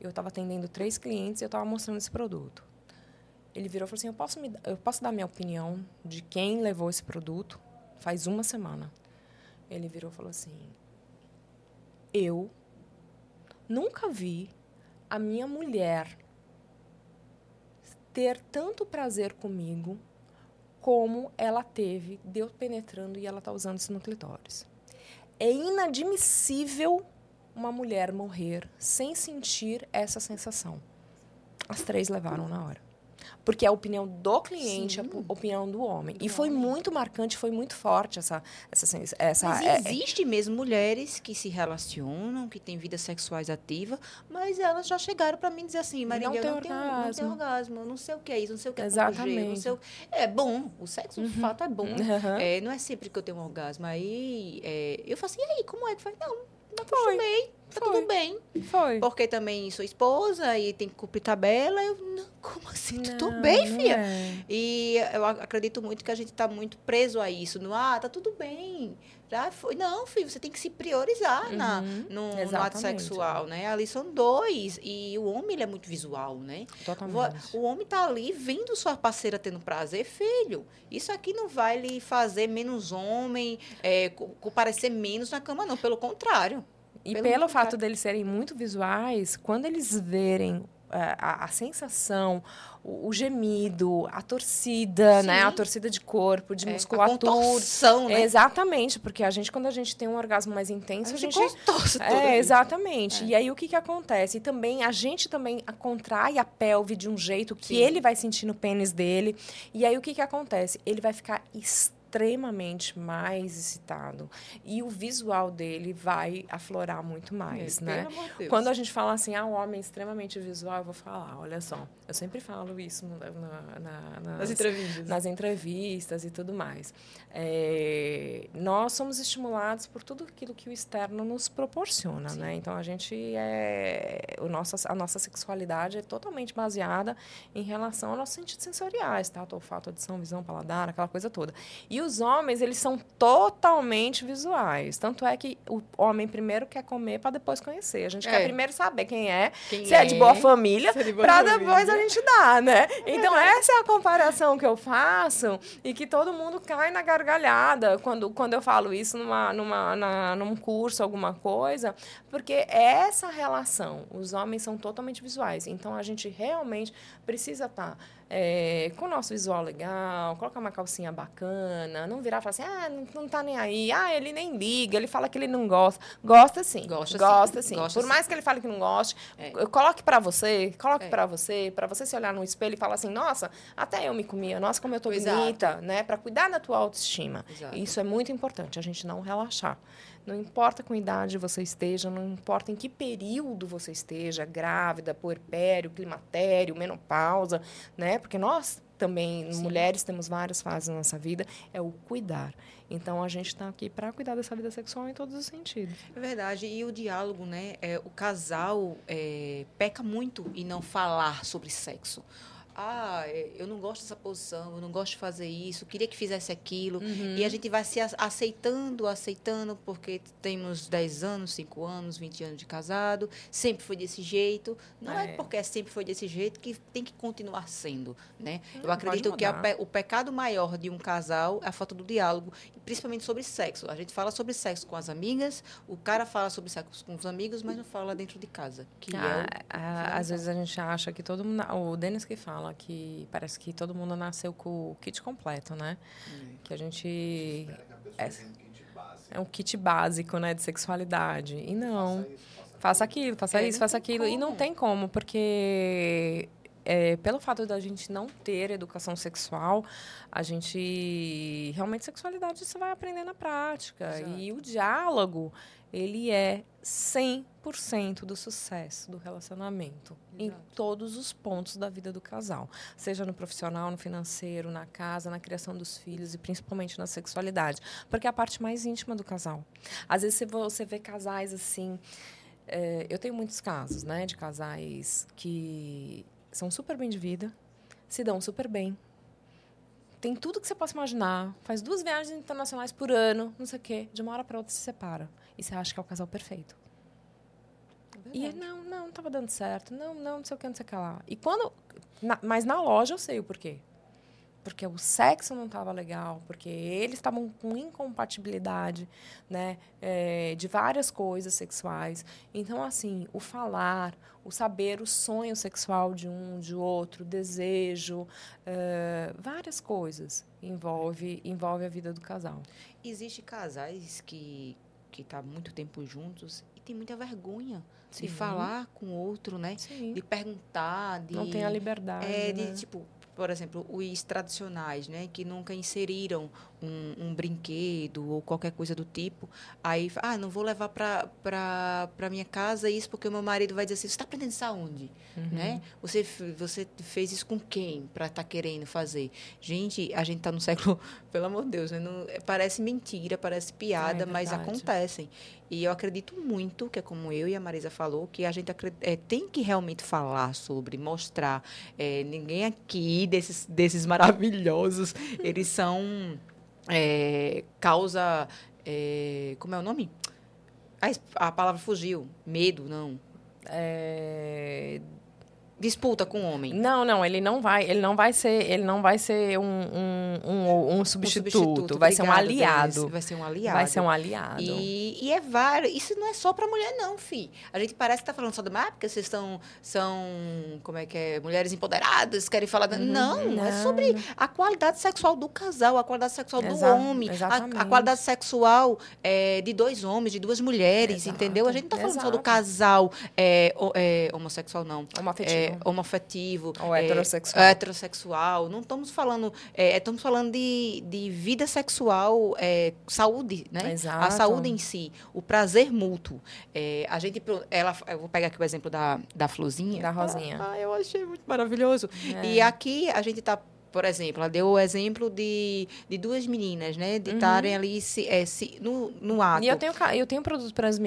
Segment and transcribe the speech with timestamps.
[0.00, 2.64] eu estava atendendo três clientes e eu estava mostrando esse produto.
[3.58, 6.62] Ele virou e falou assim: eu posso, me, eu posso dar minha opinião de quem
[6.62, 7.58] levou esse produto?
[7.98, 8.88] Faz uma semana.
[9.68, 10.52] Ele virou e falou assim:
[12.14, 12.48] eu
[13.68, 14.48] nunca vi
[15.10, 16.16] a minha mulher
[18.12, 19.98] ter tanto prazer comigo
[20.80, 24.68] como ela teve de eu penetrando e ela tá usando isso no clitóris.
[25.40, 27.04] É inadmissível
[27.56, 30.80] uma mulher morrer sem sentir essa sensação.
[31.68, 32.87] As três levaram na hora
[33.44, 35.10] porque é a opinião do cliente, Sim.
[35.28, 36.16] a opinião do homem.
[36.16, 36.60] Do e foi homem.
[36.60, 41.48] muito marcante, foi muito forte essa essa essa Mas é, existe mesmo mulheres que se
[41.48, 43.98] relacionam, que têm vidas sexuais ativas,
[44.28, 47.30] mas elas já chegaram para mim dizer assim, Maria, não, eu não, tenho, não tenho
[47.30, 49.66] orgasmo, não sei o que é isso, não sei o que é Exatamente.
[49.66, 49.78] Não o...
[50.10, 51.26] É bom, o sexo uhum.
[51.26, 51.86] de fato é bom.
[51.86, 52.36] Uhum.
[52.38, 53.86] É, não é sempre que eu tenho um orgasmo.
[53.86, 56.16] Aí é, eu falo assim, e aí, como é que faz?
[56.18, 57.94] Não, não acostumei tá Foi.
[57.94, 58.38] tudo bem.
[58.64, 58.98] Foi.
[58.98, 61.82] Porque também sou esposa e tem que cumprir tabela.
[61.82, 62.98] Eu, não, como assim?
[62.98, 63.96] Não, tudo bem, filha?
[63.96, 64.44] É.
[64.48, 67.58] E eu acredito muito que a gente está muito preso a isso.
[67.58, 68.96] No, ah, tá tudo bem.
[69.30, 69.74] Já foi.
[69.74, 73.66] Não, filho, você tem que se priorizar uhum, na, no, no, ato sexual, né?
[73.66, 74.80] Ali são dois.
[74.82, 76.66] E o homem, ele é muito visual, né?
[76.84, 77.54] Totalmente.
[77.54, 80.04] O, o homem tá ali vendo sua parceira tendo prazer.
[80.06, 84.10] Filho, isso aqui não vai lhe fazer menos homem, é,
[84.54, 85.76] parecer menos na cama, não.
[85.76, 86.64] Pelo contrário.
[87.10, 92.42] E pelo, pelo fato deles serem muito visuais, quando eles verem é, a, a, sensação,
[92.82, 95.26] o, o, gemido, a torcida, Sim.
[95.26, 95.42] né?
[95.42, 97.30] A torcida de corpo, de é, musculatura.
[97.30, 98.22] A contorção, né?
[98.22, 101.38] Exatamente, porque a gente, quando a gente tem um orgasmo mais intenso, a, a gente...
[101.38, 101.56] gente
[102.00, 103.22] é, exatamente.
[103.24, 103.26] É.
[103.26, 104.38] E aí, o que que acontece?
[104.38, 107.76] E também, a gente também contrai a pelve de um jeito que Sim.
[107.76, 109.36] ele vai sentir no pênis dele.
[109.74, 110.80] E aí, o que que acontece?
[110.86, 114.30] Ele vai ficar extremamente extremamente mais excitado
[114.64, 118.08] e o visual dele vai aflorar muito mais, é, né?
[118.48, 121.60] Quando a gente fala assim, ah, o homem é extremamente visual, eu vou falar, olha
[121.60, 125.06] só, eu sempre falo isso na, na, nas, nas, entrevistas.
[125.06, 126.94] nas entrevistas e tudo mais.
[127.30, 132.38] É, nós somos estimulados por tudo aquilo que o externo nos proporciona, Sim.
[132.38, 132.54] né?
[132.54, 137.14] Então a gente é, o nosso, a nossa sexualidade é totalmente baseada
[137.54, 139.46] em relação aos nossos sentidos sensoriais, tá?
[139.52, 141.52] Olfato, audição, visão, paladar, aquela coisa toda.
[141.90, 144.96] E os homens, eles são totalmente visuais.
[144.96, 148.06] Tanto é que o homem primeiro quer comer para depois conhecer.
[148.06, 148.30] A gente é.
[148.30, 151.86] quer primeiro saber quem é, quem se é, é de boa família, é para depois
[151.86, 152.86] a gente dar, né?
[153.06, 157.98] Então, essa é a comparação que eu faço e que todo mundo cai na gargalhada
[157.98, 161.94] quando, quando eu falo isso numa, numa, na, num curso, alguma coisa,
[162.30, 164.04] porque é essa relação.
[164.10, 165.66] Os homens são totalmente visuais.
[165.66, 166.92] Então, a gente realmente
[167.24, 167.92] precisa estar.
[167.92, 167.98] Tá
[168.30, 172.62] é, com o nosso visual legal, colocar uma calcinha bacana, não virar e falar assim,
[172.62, 175.66] ah, não, não tá nem aí, ah, ele nem liga, ele fala que ele não
[175.66, 176.04] gosta.
[176.22, 176.86] Gosta sim.
[176.86, 177.68] Gosta, gosta sim.
[177.70, 177.74] sim.
[177.76, 178.08] Gosta, Por sim.
[178.08, 179.50] mais que ele fale que não goste, é.
[179.66, 181.08] coloque para você, coloque é.
[181.08, 184.24] para você, para você se olhar no espelho e falar assim, nossa, até eu me
[184.24, 185.36] comia, nossa, como eu tô Exato.
[185.36, 186.02] bonita, né?
[186.02, 187.44] Para cuidar da tua autoestima.
[187.50, 187.76] Exato.
[187.76, 189.78] Isso é muito importante, a gente não relaxar.
[190.28, 195.90] Não importa com idade você esteja, não importa em que período você esteja, grávida, puerpério,
[195.90, 197.62] climatério, menopausa,
[197.96, 198.18] né?
[198.18, 199.62] Porque nós também Sim.
[199.62, 202.52] mulheres temos várias fases na nossa vida, é o cuidar.
[202.90, 205.96] Então a gente está aqui para cuidar dessa vida sexual em todos os sentidos.
[206.14, 206.66] É verdade.
[206.66, 207.76] E o diálogo, né?
[207.80, 212.22] É, o casal é, peca muito em não falar sobre sexo
[212.80, 216.16] ah, é, eu não gosto dessa posição, eu não gosto de fazer isso, queria que
[216.16, 217.00] fizesse aquilo.
[217.00, 217.34] Uhum.
[217.36, 222.56] E a gente vai se aceitando, aceitando, porque temos 10 anos, 5 anos, 20 anos
[222.56, 224.78] de casado, sempre foi desse jeito.
[225.00, 228.16] Não é, é porque sempre foi desse jeito que tem que continuar sendo.
[228.38, 228.60] Né?
[228.80, 232.52] Eu acredito que a, o pecado maior de um casal é a falta do diálogo,
[232.84, 233.90] principalmente sobre sexo.
[233.90, 237.26] A gente fala sobre sexo com as amigas, o cara fala sobre sexo com os
[237.26, 238.86] amigos, mas não fala dentro de casa.
[239.00, 241.64] Que ah, é o, às vezes a gente acha que todo mundo.
[241.74, 245.74] O Denis que fala fala que parece que todo mundo nasceu com o kit completo,
[245.74, 245.96] né?
[246.28, 246.56] Hum.
[246.62, 247.68] Que a gente
[248.16, 248.30] é,
[249.30, 251.56] é um kit básico, né, de sexualidade.
[251.56, 252.26] E não.
[252.78, 254.24] Faça aquilo, faça é, isso, faça aquilo.
[254.24, 254.34] Como.
[254.34, 256.48] E não tem como, porque
[256.88, 259.84] é, pelo fato da gente não ter educação sexual,
[260.32, 264.08] a gente realmente sexualidade você vai aprender na prática.
[264.08, 264.38] Exato.
[264.38, 265.52] E o diálogo
[265.92, 270.60] ele é 100% do sucesso do relacionamento Exato.
[270.60, 275.28] em todos os pontos da vida do casal, seja no profissional, no financeiro, na casa,
[275.28, 279.22] na criação dos filhos e principalmente na sexualidade, porque é a parte mais íntima do
[279.24, 279.62] casal.
[280.08, 281.98] Às vezes você vê casais assim,
[282.66, 287.52] é, eu tenho muitos casos, né, de casais que são super bem de vida,
[288.08, 288.96] se dão super bem,
[290.20, 293.82] tem tudo que você possa imaginar, faz duas viagens internacionais por ano, não sei o
[293.82, 295.30] quê, de uma hora para outra se separa.
[295.56, 296.76] E você acha que é o casal perfeito.
[298.26, 299.94] É e não, não, não estava dando certo.
[299.94, 301.22] Não, não, não sei o que, não sei o que lá.
[301.26, 301.72] E quando.
[302.20, 303.78] Na, mas na loja eu sei o porquê.
[304.68, 309.08] Porque o sexo não estava legal, porque eles estavam com incompatibilidade
[309.48, 312.24] né, é, de várias coisas sexuais.
[312.52, 314.14] Então, assim, o falar,
[314.44, 318.26] o saber o sonho sexual de um, de outro, desejo,
[318.66, 322.62] é, várias coisas envolve, envolve a vida do casal.
[323.02, 324.76] Existem casais que
[325.10, 328.26] que está muito tempo juntos e tem muita vergonha Sim.
[328.26, 329.76] de falar com o outro, né?
[329.76, 330.12] Sim.
[330.12, 332.72] De perguntar, de não tem a liberdade, é, de né?
[332.72, 333.04] tipo
[333.38, 336.50] por exemplo, os tradicionais, né, que nunca inseriram
[336.82, 339.48] um, um, brinquedo ou qualquer coisa do tipo,
[339.82, 343.94] aí, ah, não vou levar para minha casa isso porque o meu marido vai dizer
[343.94, 345.10] assim, você está aprendendo isso aonde?
[345.36, 345.48] Uhum.
[345.52, 345.82] Né?
[346.02, 346.22] Você,
[346.56, 349.30] você fez isso com quem para estar tá querendo fazer?
[349.60, 350.98] Gente, a gente está no século,
[351.30, 351.98] pelo amor de Deus, né?
[351.98, 355.28] não, parece mentira, parece piada, é mas acontecem.
[355.70, 358.72] E eu acredito muito, que é como eu e a Marisa falou, que a gente
[359.00, 361.62] é, tem que realmente falar sobre, mostrar.
[361.98, 366.38] É, ninguém aqui desses, desses maravilhosos, eles são
[366.88, 368.48] é, causa.
[368.84, 370.10] É, como é o nome?
[371.00, 372.28] A, a palavra fugiu.
[372.46, 373.18] Medo, não.
[373.66, 375.00] É,
[375.78, 376.72] disputa com o homem.
[376.74, 380.50] Não, não, ele não vai, ele não vai ser, ele não vai ser um, um,
[380.50, 383.08] um, um substituto, substituto vai ser um aliado.
[383.08, 383.76] Vai ser um aliado.
[383.76, 384.60] Vai ser um aliado.
[384.60, 387.50] E, e é vários, isso não é só para mulher não, fi.
[387.72, 390.26] A gente parece que tá falando só do mar, porque vocês estão são
[390.82, 394.98] como é que é, mulheres empoderadas, querem falar, uhum, não, não, é sobre a qualidade
[394.98, 400.02] sexual do casal, a qualidade sexual do homem, a, a, qualidade sexual é, de dois
[400.02, 401.36] homens, de duas mulheres, Exato.
[401.36, 401.68] entendeu?
[401.68, 402.26] A gente não tá falando Exato.
[402.26, 405.06] só do casal é, é, homossexual não.
[405.18, 405.56] Homoafetivo.
[405.56, 406.72] É, homoafetivo.
[406.80, 407.64] Ou é, heterossexual.
[407.64, 408.68] heterossexual.
[408.68, 409.52] Não estamos falando.
[409.74, 413.92] É, estamos falando de, de vida sexual, é, saúde, né?
[413.92, 414.24] Exato.
[414.24, 416.40] A saúde em si, o prazer mútuo.
[416.74, 417.42] É, a gente.
[417.70, 420.02] Ela, eu vou pegar aqui o exemplo da, da Florzinha.
[420.02, 420.58] Da Rosinha.
[420.60, 422.08] Ah, eu achei muito maravilhoso.
[422.42, 422.46] É.
[422.46, 423.58] E aqui a gente está
[423.92, 427.18] por exemplo, ela deu o exemplo de, de duas meninas, né?
[427.18, 427.78] De estarem uhum.
[427.78, 429.64] ali se, é, se, no, no ato.
[429.64, 430.98] E eu tenho, eu tenho produto para os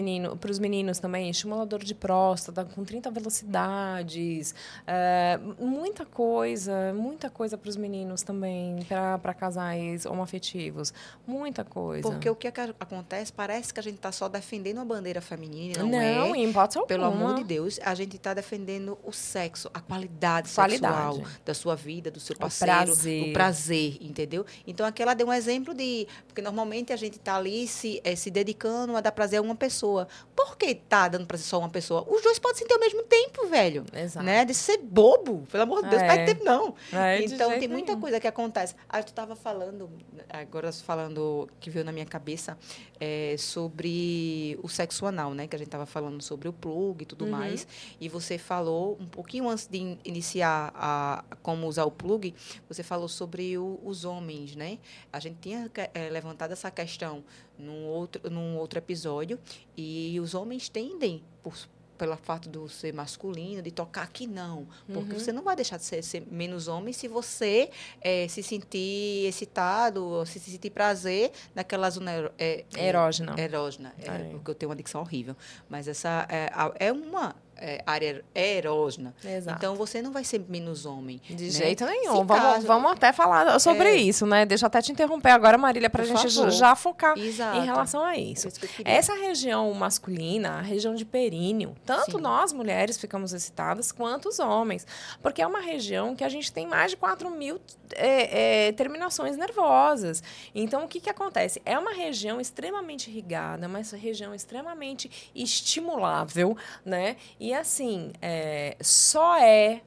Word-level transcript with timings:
os 0.51 0.59
meninos 0.59 0.99
também, 0.99 1.29
estimulador 1.29 1.79
de 1.79 1.95
próstata 1.95 2.65
com 2.65 2.83
30 2.83 3.09
velocidades, 3.11 4.53
é, 4.85 5.39
muita 5.59 6.05
coisa, 6.05 6.93
muita 6.93 7.29
coisa 7.29 7.57
para 7.57 7.69
os 7.69 7.75
meninos 7.75 8.21
também, 8.21 8.85
para 8.87 9.33
casais 9.33 10.05
homoafetivos, 10.05 10.93
muita 11.25 11.63
coisa. 11.63 12.01
Porque 12.01 12.29
o 12.29 12.35
que 12.35 12.47
acontece, 12.47 13.31
parece 13.31 13.73
que 13.73 13.79
a 13.79 13.83
gente 13.83 13.95
está 13.95 14.11
só 14.11 14.27
defendendo 14.27 14.79
a 14.79 14.85
bandeira 14.85 15.21
feminina, 15.21 15.79
não, 15.79 15.89
não 15.89 16.01
é? 16.01 16.15
Não, 16.15 16.35
em 16.35 16.49
hipótese 16.49 16.85
Pelo 16.85 17.05
amor 17.05 17.35
de 17.35 17.43
Deus, 17.43 17.79
a 17.83 17.95
gente 17.95 18.15
está 18.17 18.33
defendendo 18.33 18.97
o 19.03 19.11
sexo, 19.11 19.69
a 19.73 19.79
qualidade, 19.79 20.53
qualidade. 20.53 21.15
sexual 21.15 21.31
da 21.45 21.53
sua 21.53 21.75
vida, 21.75 22.11
do 22.11 22.19
seu 22.19 22.35
parceiro 22.35 22.70
prazer. 22.77 23.29
o 23.29 23.33
prazer, 23.33 23.97
entendeu? 24.01 24.45
Então 24.65 24.85
aqui 24.85 25.01
ela 25.01 25.13
deu 25.13 25.27
um 25.27 25.33
exemplo 25.33 25.73
de. 25.73 26.07
Porque 26.27 26.41
normalmente 26.41 26.91
a 26.93 26.95
gente 26.95 27.17
está 27.17 27.35
ali 27.35 27.67
se, 27.67 28.01
é, 28.03 28.15
se 28.15 28.29
dedicando 28.29 28.95
a 28.95 29.01
dar 29.01 29.11
prazer 29.11 29.39
a 29.39 29.41
uma 29.41 29.55
pessoa. 29.55 30.07
Por 30.35 30.57
que 30.57 30.73
tá 30.75 31.07
dando 31.07 31.25
prazer 31.25 31.45
só 31.45 31.57
a 31.57 31.59
uma 31.59 31.69
pessoa? 31.69 32.05
Os 32.09 32.21
dois 32.21 32.39
podem 32.39 32.57
sentir 32.57 32.73
ao 32.73 32.79
mesmo 32.79 33.03
tempo, 33.03 33.47
velho. 33.47 33.85
Exato. 33.93 34.25
Né? 34.25 34.45
De 34.45 34.53
ser 34.53 34.77
bobo, 34.77 35.45
pelo 35.51 35.63
amor 35.63 35.83
de 35.83 35.89
Deus, 35.89 36.01
é. 36.01 36.07
perde 36.07 36.33
tempo 36.33 36.43
não. 36.43 36.75
É, 36.91 37.23
então 37.23 37.49
tem 37.59 37.67
muita 37.67 37.91
nenhum. 37.91 38.01
coisa 38.01 38.19
que 38.19 38.27
acontece. 38.27 38.75
Aí 38.89 39.03
tu 39.03 39.09
estava 39.09 39.35
falando, 39.35 39.89
agora 40.29 40.71
falando, 40.71 41.49
que 41.59 41.69
veio 41.69 41.85
na 41.85 41.91
minha 41.91 42.05
cabeça, 42.05 42.57
é, 42.99 43.35
sobre 43.37 44.59
o 44.61 44.69
sexo 44.69 45.05
anal, 45.05 45.33
né? 45.33 45.47
Que 45.47 45.55
a 45.55 45.59
gente 45.59 45.67
estava 45.67 45.85
falando 45.85 46.21
sobre 46.21 46.47
o 46.47 46.53
plug 46.53 47.01
e 47.01 47.05
tudo 47.05 47.25
uhum. 47.25 47.31
mais. 47.31 47.67
E 47.99 48.07
você 48.07 48.37
falou 48.37 48.97
um 48.99 49.07
pouquinho 49.07 49.49
antes 49.49 49.67
de 49.67 49.97
iniciar 50.05 50.71
a 50.75 51.23
como 51.41 51.67
usar 51.67 51.85
o 51.85 51.91
plug, 51.91 52.33
você 52.73 52.83
falou 52.83 53.07
sobre 53.07 53.57
o, 53.57 53.79
os 53.83 54.05
homens, 54.05 54.55
né? 54.55 54.79
A 55.11 55.19
gente 55.19 55.37
tinha 55.41 55.69
é, 55.93 56.09
levantado 56.09 56.51
essa 56.51 56.71
questão 56.71 57.23
num 57.57 57.85
outro, 57.85 58.29
num 58.29 58.57
outro 58.57 58.79
episódio 58.79 59.39
e 59.75 60.19
os 60.19 60.33
homens 60.33 60.69
tendem, 60.69 61.23
por, 61.43 61.53
pela 61.97 62.17
fato 62.17 62.49
do 62.49 62.67
ser 62.67 62.93
masculino, 62.93 63.61
de 63.61 63.69
tocar 63.69 64.01
aqui 64.01 64.25
não. 64.25 64.67
Porque 64.91 65.13
uhum. 65.13 65.19
você 65.19 65.31
não 65.31 65.43
vai 65.43 65.55
deixar 65.55 65.77
de 65.77 65.83
ser, 65.83 66.01
ser 66.01 66.25
menos 66.31 66.67
homem 66.67 66.93
se 66.93 67.07
você 67.07 67.69
é, 68.01 68.27
se 68.27 68.41
sentir 68.41 69.27
excitado, 69.27 70.25
se 70.25 70.39
sentir 70.39 70.71
prazer 70.71 71.31
naquela 71.53 71.87
zona 71.89 72.31
é, 72.39 72.65
erógena. 72.75 73.39
Erógena. 73.39 73.93
É, 73.99 74.29
porque 74.31 74.49
eu 74.49 74.55
tenho 74.55 74.69
uma 74.71 74.75
dicção 74.75 75.01
horrível. 75.01 75.35
Mas 75.69 75.87
essa 75.87 76.25
é, 76.27 76.87
é 76.87 76.91
uma 76.91 77.35
é, 77.61 77.83
área 77.85 78.25
erógena. 78.33 79.13
Exato. 79.23 79.57
Então 79.57 79.75
você 79.75 80.01
não 80.01 80.11
vai 80.11 80.23
ser 80.23 80.43
menos 80.49 80.85
homem. 80.85 81.21
De 81.29 81.45
né? 81.45 81.49
jeito 81.51 81.85
nenhum. 81.85 82.25
vamos, 82.25 82.35
caso, 82.35 82.67
vamos 82.67 82.91
até 82.91 83.13
falar 83.13 83.59
sobre 83.59 83.89
é, 83.89 83.95
isso, 83.95 84.25
né? 84.25 84.45
Deixa 84.45 84.65
eu 84.65 84.67
até 84.67 84.81
te 84.81 84.91
interromper 84.91 85.29
agora, 85.29 85.57
Marília, 85.57 85.89
para 85.89 86.01
a 86.01 86.05
gente 86.05 86.33
favor. 86.33 86.49
já 86.49 86.75
focar 86.75 87.17
Exato. 87.17 87.59
em 87.59 87.65
relação 87.65 88.03
a 88.03 88.17
isso. 88.17 88.47
isso 88.47 88.59
Essa 88.83 89.13
região 89.13 89.71
masculina, 89.73 90.57
a 90.57 90.61
região 90.61 90.95
de 90.95 91.05
períneo, 91.05 91.75
tanto 91.85 92.17
Sim. 92.17 92.21
nós 92.21 92.51
mulheres 92.51 92.97
ficamos 92.97 93.31
excitadas 93.31 93.91
quanto 93.91 94.29
os 94.29 94.39
homens. 94.39 94.87
Porque 95.21 95.41
é 95.41 95.47
uma 95.47 95.61
região 95.61 96.15
que 96.15 96.23
a 96.23 96.29
gente 96.29 96.51
tem 96.51 96.65
mais 96.65 96.91
de 96.91 96.97
4 96.97 97.29
mil 97.29 97.61
é, 97.95 98.67
é, 98.67 98.71
terminações 98.71 99.37
nervosas. 99.37 100.23
Então, 100.55 100.83
o 100.85 100.87
que, 100.87 100.99
que 100.99 101.09
acontece? 101.09 101.61
É 101.65 101.77
uma 101.77 101.93
região 101.93 102.41
extremamente 102.41 103.09
irrigada, 103.09 103.67
uma 103.67 103.79
região 103.79 104.33
extremamente 104.33 105.31
estimulável, 105.35 106.57
né? 106.83 107.17
E 107.39 107.50
e 107.51 107.53
assim, 107.53 108.13
é, 108.21 108.77
só 108.79 109.37
é 109.37 109.81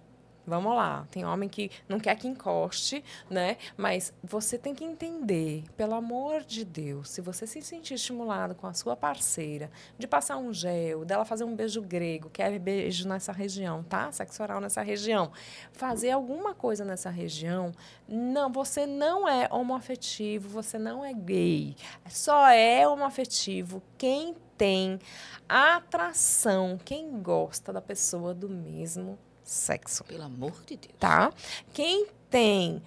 Vamos 0.47 0.77
lá, 0.77 1.07
tem 1.11 1.25
homem 1.25 1.49
que 1.49 1.71
não 1.89 1.99
quer 1.99 2.15
que 2.17 2.29
encoste, 2.29 3.03
né? 3.31 3.57
Mas 3.79 4.13
você 4.23 4.59
tem 4.59 4.75
que 4.75 4.85
entender, 4.85 5.65
pelo 5.75 5.95
amor 5.95 6.43
de 6.43 6.67
Deus, 6.67 7.09
se 7.09 7.23
você 7.23 7.47
se 7.47 7.63
sentir 7.63 7.95
estimulado 7.95 8.55
com 8.55 8.67
a 8.67 8.75
sua 8.75 8.95
parceira, 8.95 9.71
de 9.99 10.07
passar 10.07 10.37
um 10.37 10.53
gel, 10.53 11.03
dela 11.03 11.25
fazer 11.25 11.45
um 11.45 11.57
beijo 11.57 11.81
grego, 11.81 12.29
que 12.29 12.43
é 12.43 12.59
beijo 12.59 13.09
nessa 13.09 13.33
região, 13.33 13.83
tá? 13.85 14.13
Sexo 14.13 14.43
oral 14.43 14.61
nessa 14.61 14.83
região, 14.83 15.33
fazer 15.73 16.11
alguma 16.11 16.55
coisa 16.55 16.85
nessa 16.85 17.09
região, 17.09 17.73
não, 18.07 18.53
você 18.53 18.87
não 18.87 19.27
é 19.27 19.49
homoafetivo, 19.51 20.51
você 20.51 20.79
não 20.79 21.03
é 21.03 21.15
gay. 21.15 21.75
Só 22.11 22.49
é 22.49 22.87
homoafetivo 22.87 23.83
quem 23.97 24.37
tem 24.57 24.99
atração, 25.49 26.79
quem 26.85 27.21
gosta 27.23 27.73
da 27.73 27.81
pessoa 27.81 28.35
do 28.35 28.49
mesmo 28.49 29.19
sexo. 29.43 30.05
Pelo 30.05 30.23
amor 30.23 30.63
de 30.65 30.77
Deus. 30.77 30.95
Tá? 30.99 31.33
Quem 31.73 32.07
tem 32.31 32.83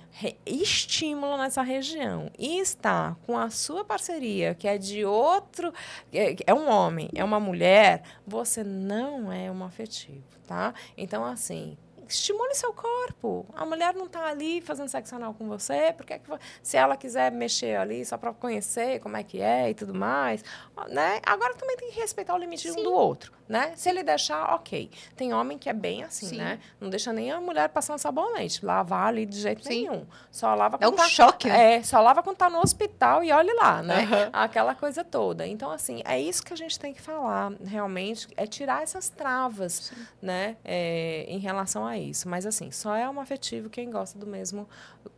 estímulo 0.45 1.37
nessa 1.37 1.61
região 1.61 2.29
e 2.37 2.59
está 2.59 3.15
com 3.25 3.37
a 3.37 3.49
sua 3.49 3.85
parceria, 3.85 4.53
que 4.53 4.67
é 4.67 4.77
de 4.77 5.05
outro, 5.05 5.73
é, 6.11 6.35
é 6.45 6.53
um 6.53 6.69
homem, 6.69 7.09
é 7.15 7.23
uma 7.23 7.39
mulher, 7.39 8.03
você 8.25 8.61
não 8.61 9.31
é 9.31 9.49
um 9.49 9.63
afetivo, 9.63 10.25
tá? 10.45 10.73
Então, 10.97 11.23
assim, 11.23 11.77
estimule 12.13 12.53
seu 12.55 12.73
corpo. 12.73 13.45
A 13.53 13.65
mulher 13.65 13.93
não 13.93 14.05
está 14.05 14.27
ali 14.27 14.61
fazendo 14.61 14.87
sexo 14.87 15.15
anal 15.15 15.33
com 15.33 15.47
você, 15.47 15.93
porque 15.95 16.13
é 16.13 16.19
que, 16.19 16.31
se 16.61 16.77
ela 16.77 16.95
quiser 16.95 17.31
mexer 17.31 17.75
ali 17.77 18.05
só 18.05 18.17
para 18.17 18.33
conhecer 18.33 18.99
como 18.99 19.17
é 19.17 19.23
que 19.23 19.41
é 19.41 19.69
e 19.69 19.73
tudo 19.73 19.93
mais, 19.93 20.43
né? 20.89 21.19
Agora 21.25 21.53
também 21.55 21.77
tem 21.77 21.91
que 21.91 21.99
respeitar 21.99 22.33
o 22.35 22.37
limite 22.37 22.71
Sim. 22.71 22.79
um 22.79 22.83
do 22.83 22.93
outro, 22.93 23.31
né? 23.47 23.73
Se 23.75 23.89
ele 23.89 24.03
deixar, 24.03 24.53
ok. 24.53 24.89
Tem 25.15 25.33
homem 25.33 25.57
que 25.57 25.69
é 25.69 25.73
bem 25.73 26.03
assim, 26.03 26.27
Sim. 26.27 26.37
né? 26.37 26.59
Não 26.79 26.89
deixa 26.89 27.13
nem 27.13 27.31
a 27.31 27.39
mulher 27.39 27.69
passar 27.69 27.95
um 27.95 27.97
sabonete, 27.97 28.65
lavar 28.65 29.07
ali 29.07 29.25
de 29.25 29.39
jeito 29.39 29.63
Sim. 29.63 29.69
nenhum. 29.69 30.05
Só 30.31 30.53
lava 30.53 30.77
quando 30.77 30.83
É 30.83 30.93
um 30.93 30.95
tá, 30.95 31.07
choque, 31.07 31.47
né? 31.47 31.75
É, 31.75 31.83
só 31.83 32.01
lava 32.01 32.21
quando 32.21 32.37
tá 32.37 32.49
no 32.49 32.59
hospital 32.59 33.23
e 33.23 33.31
olhe 33.31 33.53
lá, 33.53 33.81
né? 33.81 34.01
Uhum. 34.01 34.29
Aquela 34.33 34.75
coisa 34.75 35.03
toda. 35.03 35.47
Então, 35.47 35.71
assim, 35.71 36.01
é 36.05 36.19
isso 36.19 36.43
que 36.43 36.53
a 36.53 36.57
gente 36.57 36.79
tem 36.79 36.93
que 36.93 37.01
falar, 37.01 37.53
realmente, 37.65 38.27
é 38.35 38.45
tirar 38.45 38.83
essas 38.83 39.09
travas, 39.09 39.91
né? 40.21 40.57
É, 40.63 41.25
em 41.27 41.39
relação 41.39 41.85
a 41.85 41.97
isso. 41.97 42.27
Mas 42.27 42.45
assim, 42.45 42.71
só 42.71 42.95
é 42.95 43.09
um 43.09 43.19
afetivo 43.19 43.69
quem 43.69 43.89
gosta 43.89 44.17
do 44.19 44.27
mesmo 44.27 44.67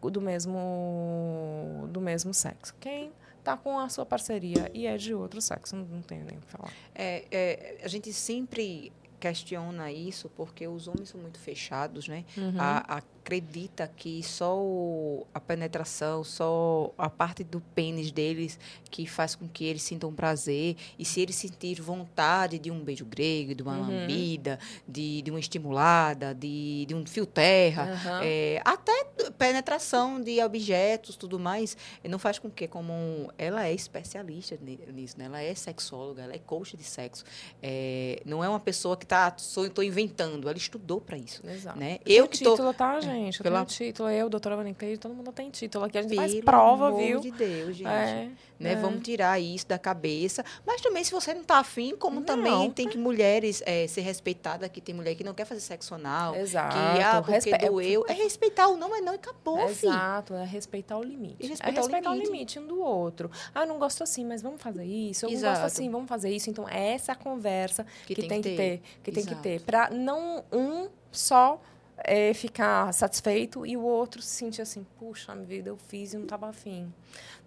do 0.02 0.22
mesmo 0.22 1.88
do 1.90 2.00
mesmo 2.00 2.34
sexo. 2.34 2.74
Quem 2.80 3.12
está 3.50 3.58
com 3.58 3.80
a 3.80 3.90
sua 3.90 4.06
parceria 4.06 4.70
e 4.74 4.86
é 4.86 4.96
de 4.98 5.14
outro 5.14 5.42
sexo, 5.42 5.76
não, 5.76 5.86
não 5.86 6.02
tenho 6.02 6.24
nem 6.26 6.38
o 6.38 6.42
que 6.42 6.52
falar. 6.52 6.72
É, 6.94 7.26
é, 7.32 7.78
a 7.84 7.88
gente 7.88 8.14
sempre 8.14 8.92
questiona 9.20 9.92
isso 9.92 10.30
porque 10.30 10.68
os 10.68 10.88
homens 10.88 11.10
são 11.10 11.20
muito 11.20 11.40
fechados, 11.40 12.08
né? 12.08 12.24
Uhum. 12.38 12.54
A, 12.58 12.98
a 12.98 13.02
acredita 13.30 13.90
que 13.96 14.24
só 14.24 14.58
o, 14.58 15.28
a 15.32 15.40
penetração, 15.40 16.24
só 16.24 16.92
a 16.98 17.08
parte 17.08 17.44
do 17.44 17.62
pênis 17.62 18.12
deles 18.12 18.58
que 18.90 19.06
faz 19.06 19.36
com 19.36 19.48
que 19.48 19.66
eles 19.66 19.84
sintam 19.84 20.12
prazer. 20.12 20.76
E 20.98 21.06
se 21.06 21.22
eles 21.22 21.36
sentir 21.36 21.80
vontade 21.80 22.58
de 22.58 22.72
um 22.72 22.80
beijo 22.80 23.06
grego, 23.06 23.54
de 23.54 23.62
uma 23.62 23.78
uhum. 23.78 23.88
lambida, 23.88 24.58
de, 24.88 25.22
de 25.22 25.30
uma 25.30 25.40
estimulada, 25.40 26.34
de, 26.34 26.86
de 26.88 26.96
um 26.96 27.06
fio 27.06 27.26
terra, 27.26 27.84
uhum. 27.86 28.20
é, 28.24 28.62
até 28.66 29.06
penetração 29.38 30.22
de 30.22 30.42
objetos, 30.42 31.16
tudo 31.16 31.40
mais, 31.40 31.78
não 32.08 32.20
faz 32.20 32.40
com 32.40 32.50
que, 32.50 32.68
como 32.68 33.32
ela 33.38 33.66
é 33.66 33.74
especialista 33.74 34.58
nisso, 34.92 35.18
né? 35.18 35.26
ela 35.26 35.42
é 35.42 35.54
sexóloga, 35.54 36.24
ela 36.24 36.34
é 36.34 36.40
coach 36.40 36.76
de 36.76 36.84
sexo. 36.84 37.24
É, 37.62 38.22
não 38.26 38.44
é 38.44 38.50
uma 38.50 38.60
pessoa 38.60 38.98
que 38.98 39.06
está, 39.06 39.34
estou 39.38 39.84
inventando, 39.84 40.48
ela 40.50 40.58
estudou 40.58 41.00
para 41.00 41.18
isso. 41.18 41.42
Exato. 41.48 41.80
Né? 41.80 42.00
Eu 42.06 42.28
que 42.28 42.38
título, 42.38 42.58
tô, 42.58 42.74
tá, 42.74 43.00
gente? 43.00 43.20
gente. 43.20 43.40
Eu 43.40 43.44
Pela... 43.44 43.66
tenho 43.66 43.68
título. 43.68 44.10
Eu, 44.10 44.30
doutora 44.30 44.56
Vanicleide, 44.56 44.98
todo 44.98 45.14
mundo 45.14 45.32
tem 45.32 45.50
título. 45.50 45.86
Aqui 45.86 45.98
a 45.98 46.02
gente 46.02 46.12
Pelo 46.12 46.22
faz 46.22 46.42
prova, 46.42 46.88
amor 46.88 47.00
viu? 47.00 47.20
de 47.20 47.32
Deus, 47.32 47.76
gente. 47.76 47.88
É, 47.88 48.30
né? 48.60 48.74
É. 48.74 48.76
Vamos 48.76 49.02
tirar 49.04 49.40
isso 49.40 49.68
da 49.68 49.80
cabeça. 49.80 50.44
Mas 50.66 50.82
também, 50.82 51.04
se 51.04 51.12
você 51.12 51.34
não 51.34 51.42
está 51.42 51.60
afim, 51.60 51.96
como 51.96 52.20
não. 52.20 52.26
também 52.26 52.70
tem 52.72 52.88
que 52.88 52.98
mulheres 52.98 53.64
é, 53.66 53.88
ser 53.88 54.02
respeitadas, 54.02 54.70
que 54.70 54.82
tem 54.82 54.94
mulher 54.94 55.16
que 55.16 55.24
não 55.24 55.34
quer 55.34 55.46
fazer 55.46 55.62
sexo 55.62 55.96
anal. 55.96 56.36
Exato. 56.36 56.76
Que, 56.76 57.04
ah, 57.04 57.22
porque 57.22 57.50
Respe... 57.50 57.68
doeu. 57.68 58.06
É 58.08 58.14
respeitar 58.14 58.68
o 58.68 58.78
não, 58.78 58.96
é 58.96 59.02
não 59.02 59.14
e 59.14 59.16
acabou, 59.16 59.60
Exato. 59.70 60.34
É 60.34 60.46
respeitar 60.46 60.98
o 60.98 61.04
limite. 61.04 61.38
E 61.40 61.48
respeitar, 61.48 61.80
é 61.80 61.82
respeitar 61.82 62.10
o, 62.10 62.14
limite. 62.14 62.30
o 62.30 62.34
limite 62.34 62.60
um 62.60 62.68
do 62.68 62.82
outro. 62.82 63.32
Ah, 63.56 63.66
não 63.66 63.80
gosto 63.80 64.04
assim, 64.04 64.26
mas 64.26 64.42
vamos 64.42 64.62
fazer 64.62 64.86
isso. 64.86 65.26
Eu 65.26 65.30
Exato. 65.30 65.46
não 65.46 65.62
gosto 65.62 65.74
assim, 65.74 65.90
vamos 65.90 66.10
fazer 66.10 66.30
isso. 66.30 66.50
Então, 66.50 66.68
é 66.68 66.94
essa 66.94 67.16
conversa 67.16 67.86
que, 68.06 68.16
que 68.16 68.22
tem, 68.22 68.30
tem, 68.30 68.42
que 68.42 68.50
ter. 68.50 68.82
ter 69.04 69.12
que 69.12 69.20
Exato. 69.20 69.42
tem 69.42 69.54
que 69.54 69.60
ter. 69.60 69.66
Para 69.66 69.90
não 69.90 70.44
um 70.52 70.90
só 71.12 71.62
é, 72.04 72.34
ficar 72.34 72.94
satisfeito 72.94 73.66
e 73.66 73.76
o 73.76 73.82
outro 73.82 74.22
se 74.22 74.30
sentir 74.30 74.62
assim, 74.62 74.86
puxa, 74.98 75.34
minha 75.34 75.46
vida, 75.46 75.70
eu 75.70 75.78
fiz 75.78 76.14
e 76.14 76.18
não 76.18 76.24
estava 76.24 76.48
afim. 76.50 76.92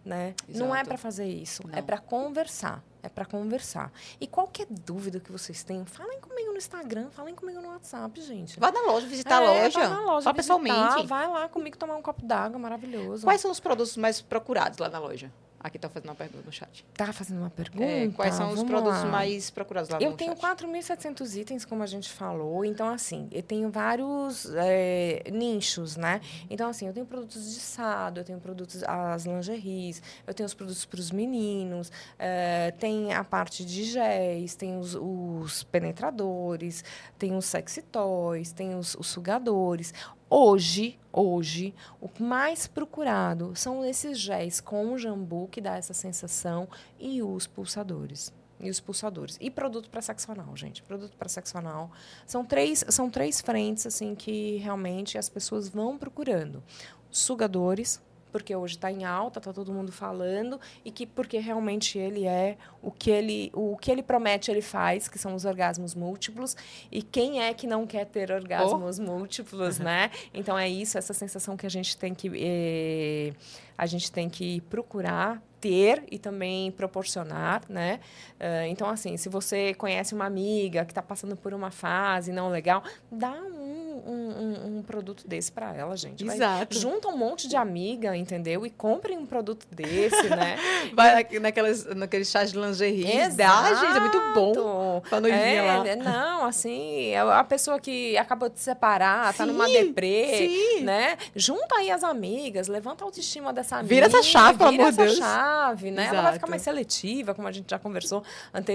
Né? 0.04 0.34
Não 0.48 0.74
é 0.74 0.84
para 0.84 0.96
fazer 0.96 1.26
isso, 1.26 1.62
é 1.64 1.72
não. 1.72 1.78
é 1.78 1.82
para 1.82 1.98
conversar. 1.98 2.82
É 3.04 3.08
para 3.08 3.24
conversar. 3.24 3.92
E 4.20 4.28
qualquer 4.28 4.66
dúvida 4.70 5.18
que 5.18 5.32
vocês 5.32 5.64
tenham, 5.64 5.84
falem 5.84 6.20
comigo 6.20 6.52
no 6.52 6.56
Instagram, 6.56 7.10
falem 7.10 7.34
comigo 7.34 7.60
no 7.60 7.68
WhatsApp, 7.68 8.20
gente. 8.20 8.60
Vá 8.60 8.70
na 8.70 8.80
loja, 8.82 9.06
visitar 9.08 9.42
é, 9.42 9.46
a 9.46 9.50
loja. 9.64 9.78
Vai 9.80 9.88
na 9.88 10.00
loja, 10.00 10.22
só 10.22 10.32
pessoalmente. 10.32 11.06
Vai 11.06 11.26
lá 11.26 11.48
comigo 11.48 11.76
tomar 11.76 11.96
um 11.96 12.02
copo 12.02 12.24
d'água, 12.24 12.60
maravilhoso. 12.60 13.24
Quais 13.24 13.40
são 13.40 13.50
os 13.50 13.58
produtos 13.58 13.96
mais 13.96 14.20
procurados 14.20 14.78
lá 14.78 14.88
na 14.88 15.00
loja? 15.00 15.32
Aqui 15.62 15.76
está 15.76 15.88
fazendo 15.88 16.08
uma 16.08 16.14
pergunta 16.16 16.42
no 16.44 16.52
chat. 16.52 16.84
Está 16.90 17.12
fazendo 17.12 17.38
uma 17.38 17.50
pergunta? 17.50 17.84
É, 17.84 18.08
quais 18.08 18.34
são 18.34 18.52
os 18.52 18.62
produtos 18.64 19.04
lá. 19.04 19.06
mais 19.06 19.48
procurados 19.48 19.90
lá? 19.90 19.98
Eu 20.00 20.14
tenho 20.14 20.34
4.700 20.34 21.36
itens, 21.36 21.64
como 21.64 21.82
a 21.84 21.86
gente 21.86 22.10
falou. 22.10 22.64
Então, 22.64 22.88
assim, 22.88 23.28
eu 23.30 23.42
tenho 23.42 23.70
vários 23.70 24.46
é, 24.56 25.22
nichos, 25.30 25.96
né? 25.96 26.20
Então, 26.50 26.68
assim, 26.68 26.88
eu 26.88 26.92
tenho 26.92 27.06
produtos 27.06 27.54
de 27.54 27.60
sado, 27.60 28.18
eu 28.20 28.24
tenho 28.24 28.40
produtos, 28.40 28.82
as 28.82 29.24
lingeries, 29.24 30.02
eu 30.26 30.34
tenho 30.34 30.46
os 30.46 30.54
produtos 30.54 30.84
para 30.84 30.98
os 30.98 31.12
meninos, 31.12 31.92
é, 32.18 32.72
tem 32.72 33.14
a 33.14 33.22
parte 33.22 33.64
de 33.64 33.84
géis, 33.84 34.56
tem 34.56 34.76
os, 34.76 34.96
os 34.96 35.62
penetradores, 35.64 36.84
tem 37.16 37.36
os 37.36 37.44
sexy 37.44 37.82
toys, 37.82 38.50
tem 38.50 38.74
os, 38.74 38.96
os 38.96 39.06
sugadores. 39.06 39.94
Hoje, 40.34 40.98
hoje, 41.12 41.74
o 42.00 42.08
mais 42.18 42.66
procurado 42.66 43.54
são 43.54 43.84
esses 43.84 44.18
géis 44.18 44.62
com 44.62 44.96
jambu, 44.96 45.46
que 45.46 45.60
dá 45.60 45.76
essa 45.76 45.92
sensação, 45.92 46.66
e 46.98 47.22
os 47.22 47.46
pulsadores. 47.46 48.32
E 48.58 48.70
os 48.70 48.80
pulsadores. 48.80 49.36
E 49.42 49.50
produto 49.50 49.90
para 49.90 50.00
sexo 50.00 50.32
anal, 50.32 50.56
gente. 50.56 50.82
Produto 50.82 51.14
para 51.18 51.28
sexo 51.28 51.58
anal. 51.58 51.90
São 52.26 52.46
três, 52.46 52.82
são 52.88 53.10
três 53.10 53.42
frentes 53.42 53.86
assim 53.86 54.14
que 54.14 54.56
realmente 54.56 55.18
as 55.18 55.28
pessoas 55.28 55.68
vão 55.68 55.98
procurando. 55.98 56.62
Sugadores, 57.10 58.00
porque 58.32 58.56
hoje 58.56 58.74
está 58.76 58.90
em 58.90 59.04
alta, 59.04 59.38
está 59.38 59.52
todo 59.52 59.72
mundo 59.72 59.92
falando, 59.92 60.58
e 60.84 60.90
que 60.90 61.06
porque 61.06 61.38
realmente 61.38 61.98
ele 61.98 62.26
é 62.26 62.56
o 62.82 62.90
que 62.90 63.10
ele, 63.10 63.50
o 63.54 63.76
que 63.76 63.90
ele 63.90 64.02
promete, 64.02 64.50
ele 64.50 64.62
faz, 64.62 65.06
que 65.06 65.18
são 65.18 65.34
os 65.34 65.44
orgasmos 65.44 65.94
múltiplos. 65.94 66.56
E 66.90 67.02
quem 67.02 67.42
é 67.42 67.52
que 67.52 67.66
não 67.66 67.86
quer 67.86 68.06
ter 68.06 68.32
orgasmos 68.32 68.98
oh. 68.98 69.02
múltiplos, 69.02 69.78
uhum. 69.78 69.84
né? 69.84 70.10
Então 70.34 70.58
é 70.58 70.68
isso, 70.68 70.96
essa 70.96 71.12
sensação 71.12 71.56
que 71.56 71.66
a 71.66 71.68
gente 71.68 71.96
tem 71.96 72.14
que 72.14 72.30
eh, 72.34 73.32
a 73.76 73.86
gente 73.86 74.10
tem 74.10 74.30
que 74.30 74.60
procurar 74.62 75.42
ter 75.60 76.04
e 76.10 76.18
também 76.18 76.72
proporcionar, 76.72 77.62
né? 77.68 78.00
Uh, 78.40 78.66
então, 78.68 78.88
assim, 78.88 79.16
se 79.16 79.28
você 79.28 79.72
conhece 79.74 80.12
uma 80.12 80.24
amiga 80.24 80.84
que 80.84 80.90
está 80.90 81.00
passando 81.00 81.36
por 81.36 81.54
uma 81.54 81.70
fase 81.70 82.32
não 82.32 82.48
legal, 82.48 82.82
dá 83.10 83.30
um 83.30 83.81
um, 83.92 84.78
um 84.78 84.82
produto 84.82 85.26
desse 85.26 85.50
para 85.52 85.74
ela, 85.74 85.96
gente. 85.96 86.24
Vai, 86.24 86.36
Exato. 86.36 86.78
junta 86.78 87.08
um 87.08 87.16
monte 87.16 87.46
de 87.48 87.56
amiga, 87.56 88.16
entendeu? 88.16 88.64
E 88.66 88.70
comprem 88.70 89.16
um 89.18 89.26
produto 89.26 89.66
desse, 89.70 90.28
né? 90.28 90.56
Vai 90.94 91.26
naquelas, 91.40 91.84
naqueles 91.94 92.28
chás 92.30 92.52
de 92.52 92.58
lingerie. 92.58 93.28
Dá, 93.36 93.74
gente, 93.74 93.96
é 93.96 94.00
muito 94.00 94.20
bom. 94.34 95.00
Pra 95.08 95.20
noivinha 95.20 95.42
é, 95.44 95.62
lá. 95.62 95.86
é, 95.88 95.96
Não, 95.96 96.44
assim, 96.44 97.08
é 97.08 97.18
a 97.20 97.44
pessoa 97.44 97.78
que 97.80 98.16
acabou 98.16 98.48
de 98.48 98.58
se 98.58 98.64
separar, 98.64 99.32
tá 99.34 99.44
numa 99.46 99.66
Sim, 99.66 99.72
deprê, 99.72 100.48
sim. 100.48 100.80
né? 100.82 101.16
Junta 101.34 101.76
aí 101.76 101.90
as 101.90 102.02
amigas, 102.04 102.68
levanta 102.68 103.04
a 103.04 103.06
autoestima 103.06 103.52
dessa 103.52 103.76
amiga. 103.76 103.94
Vira 103.94 104.06
essa 104.06 104.22
chave, 104.22 104.58
pelo 104.58 104.70
vira 104.70 104.82
amor 104.84 104.92
de 104.92 105.00
essa 105.02 105.06
Deus. 105.14 105.18
chave, 105.18 105.90
né? 105.90 106.02
Ela 106.04 106.12
vai 106.12 106.20
Exato. 106.22 106.34
ficar 106.34 106.46
mais 106.48 106.62
seletiva, 106.62 107.34
como 107.34 107.48
a 107.48 107.52
gente 107.52 107.70
já 107.70 107.78
conversou 107.78 108.22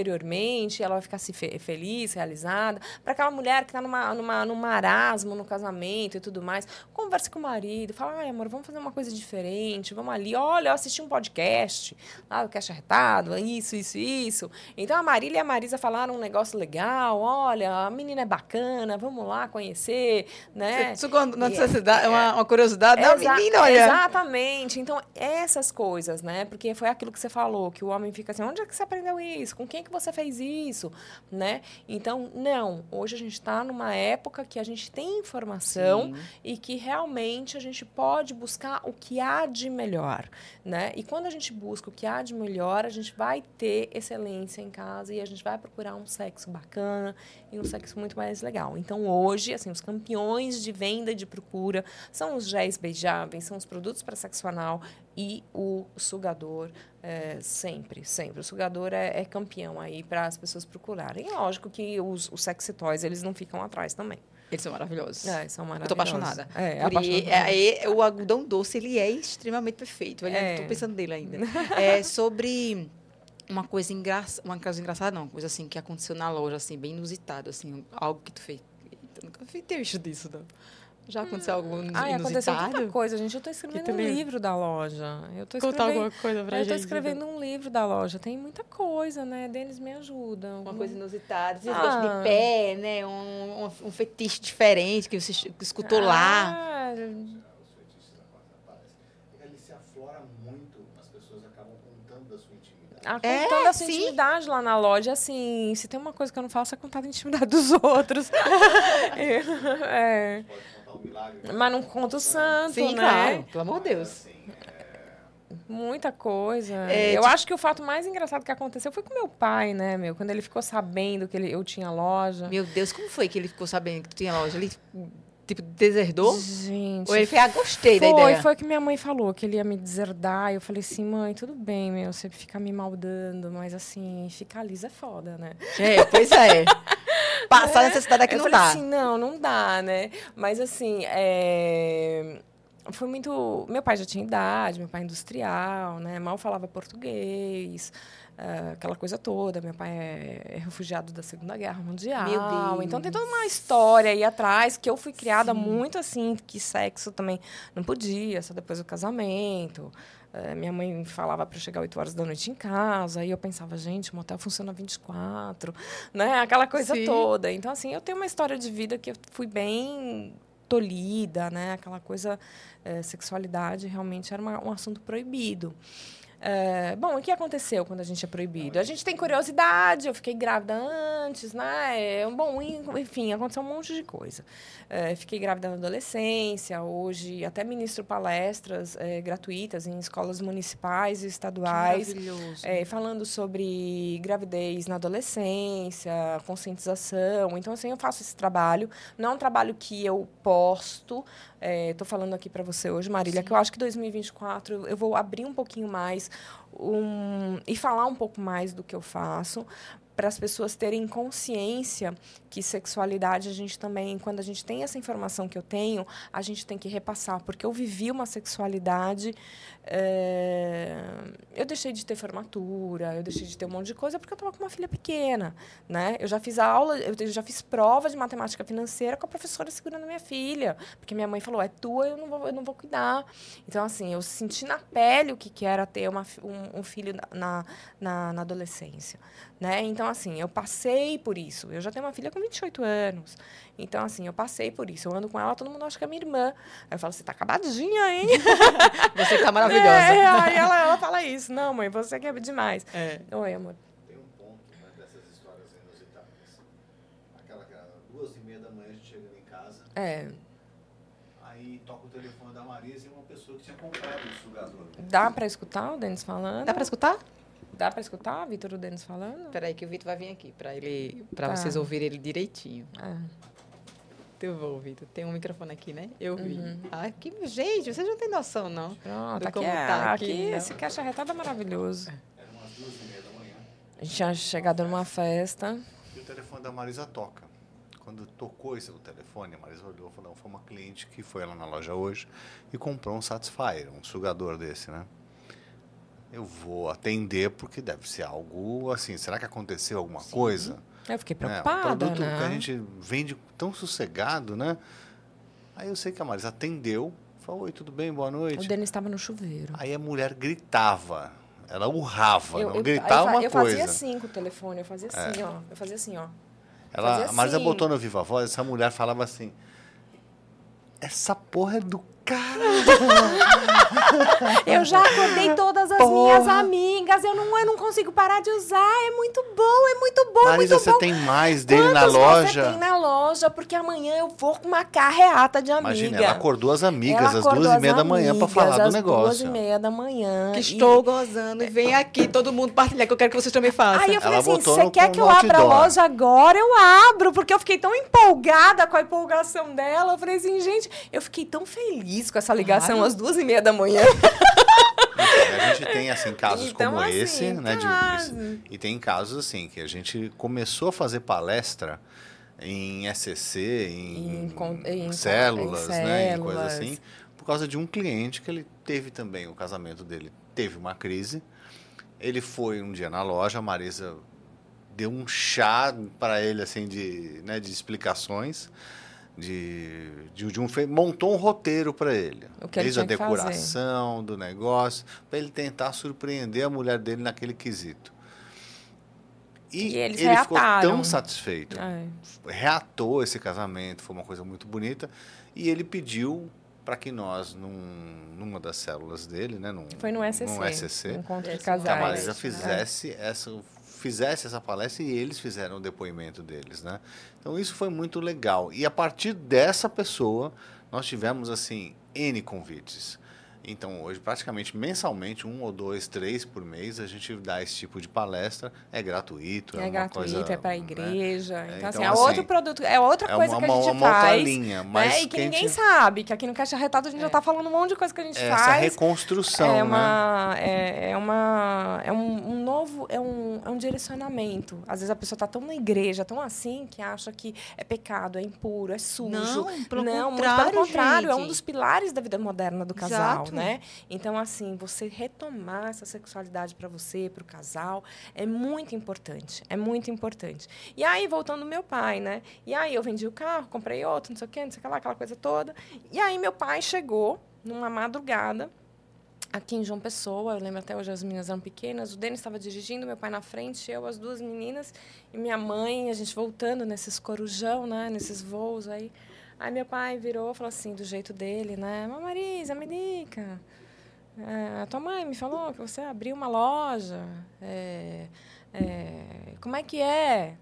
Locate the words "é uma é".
431.10-432.12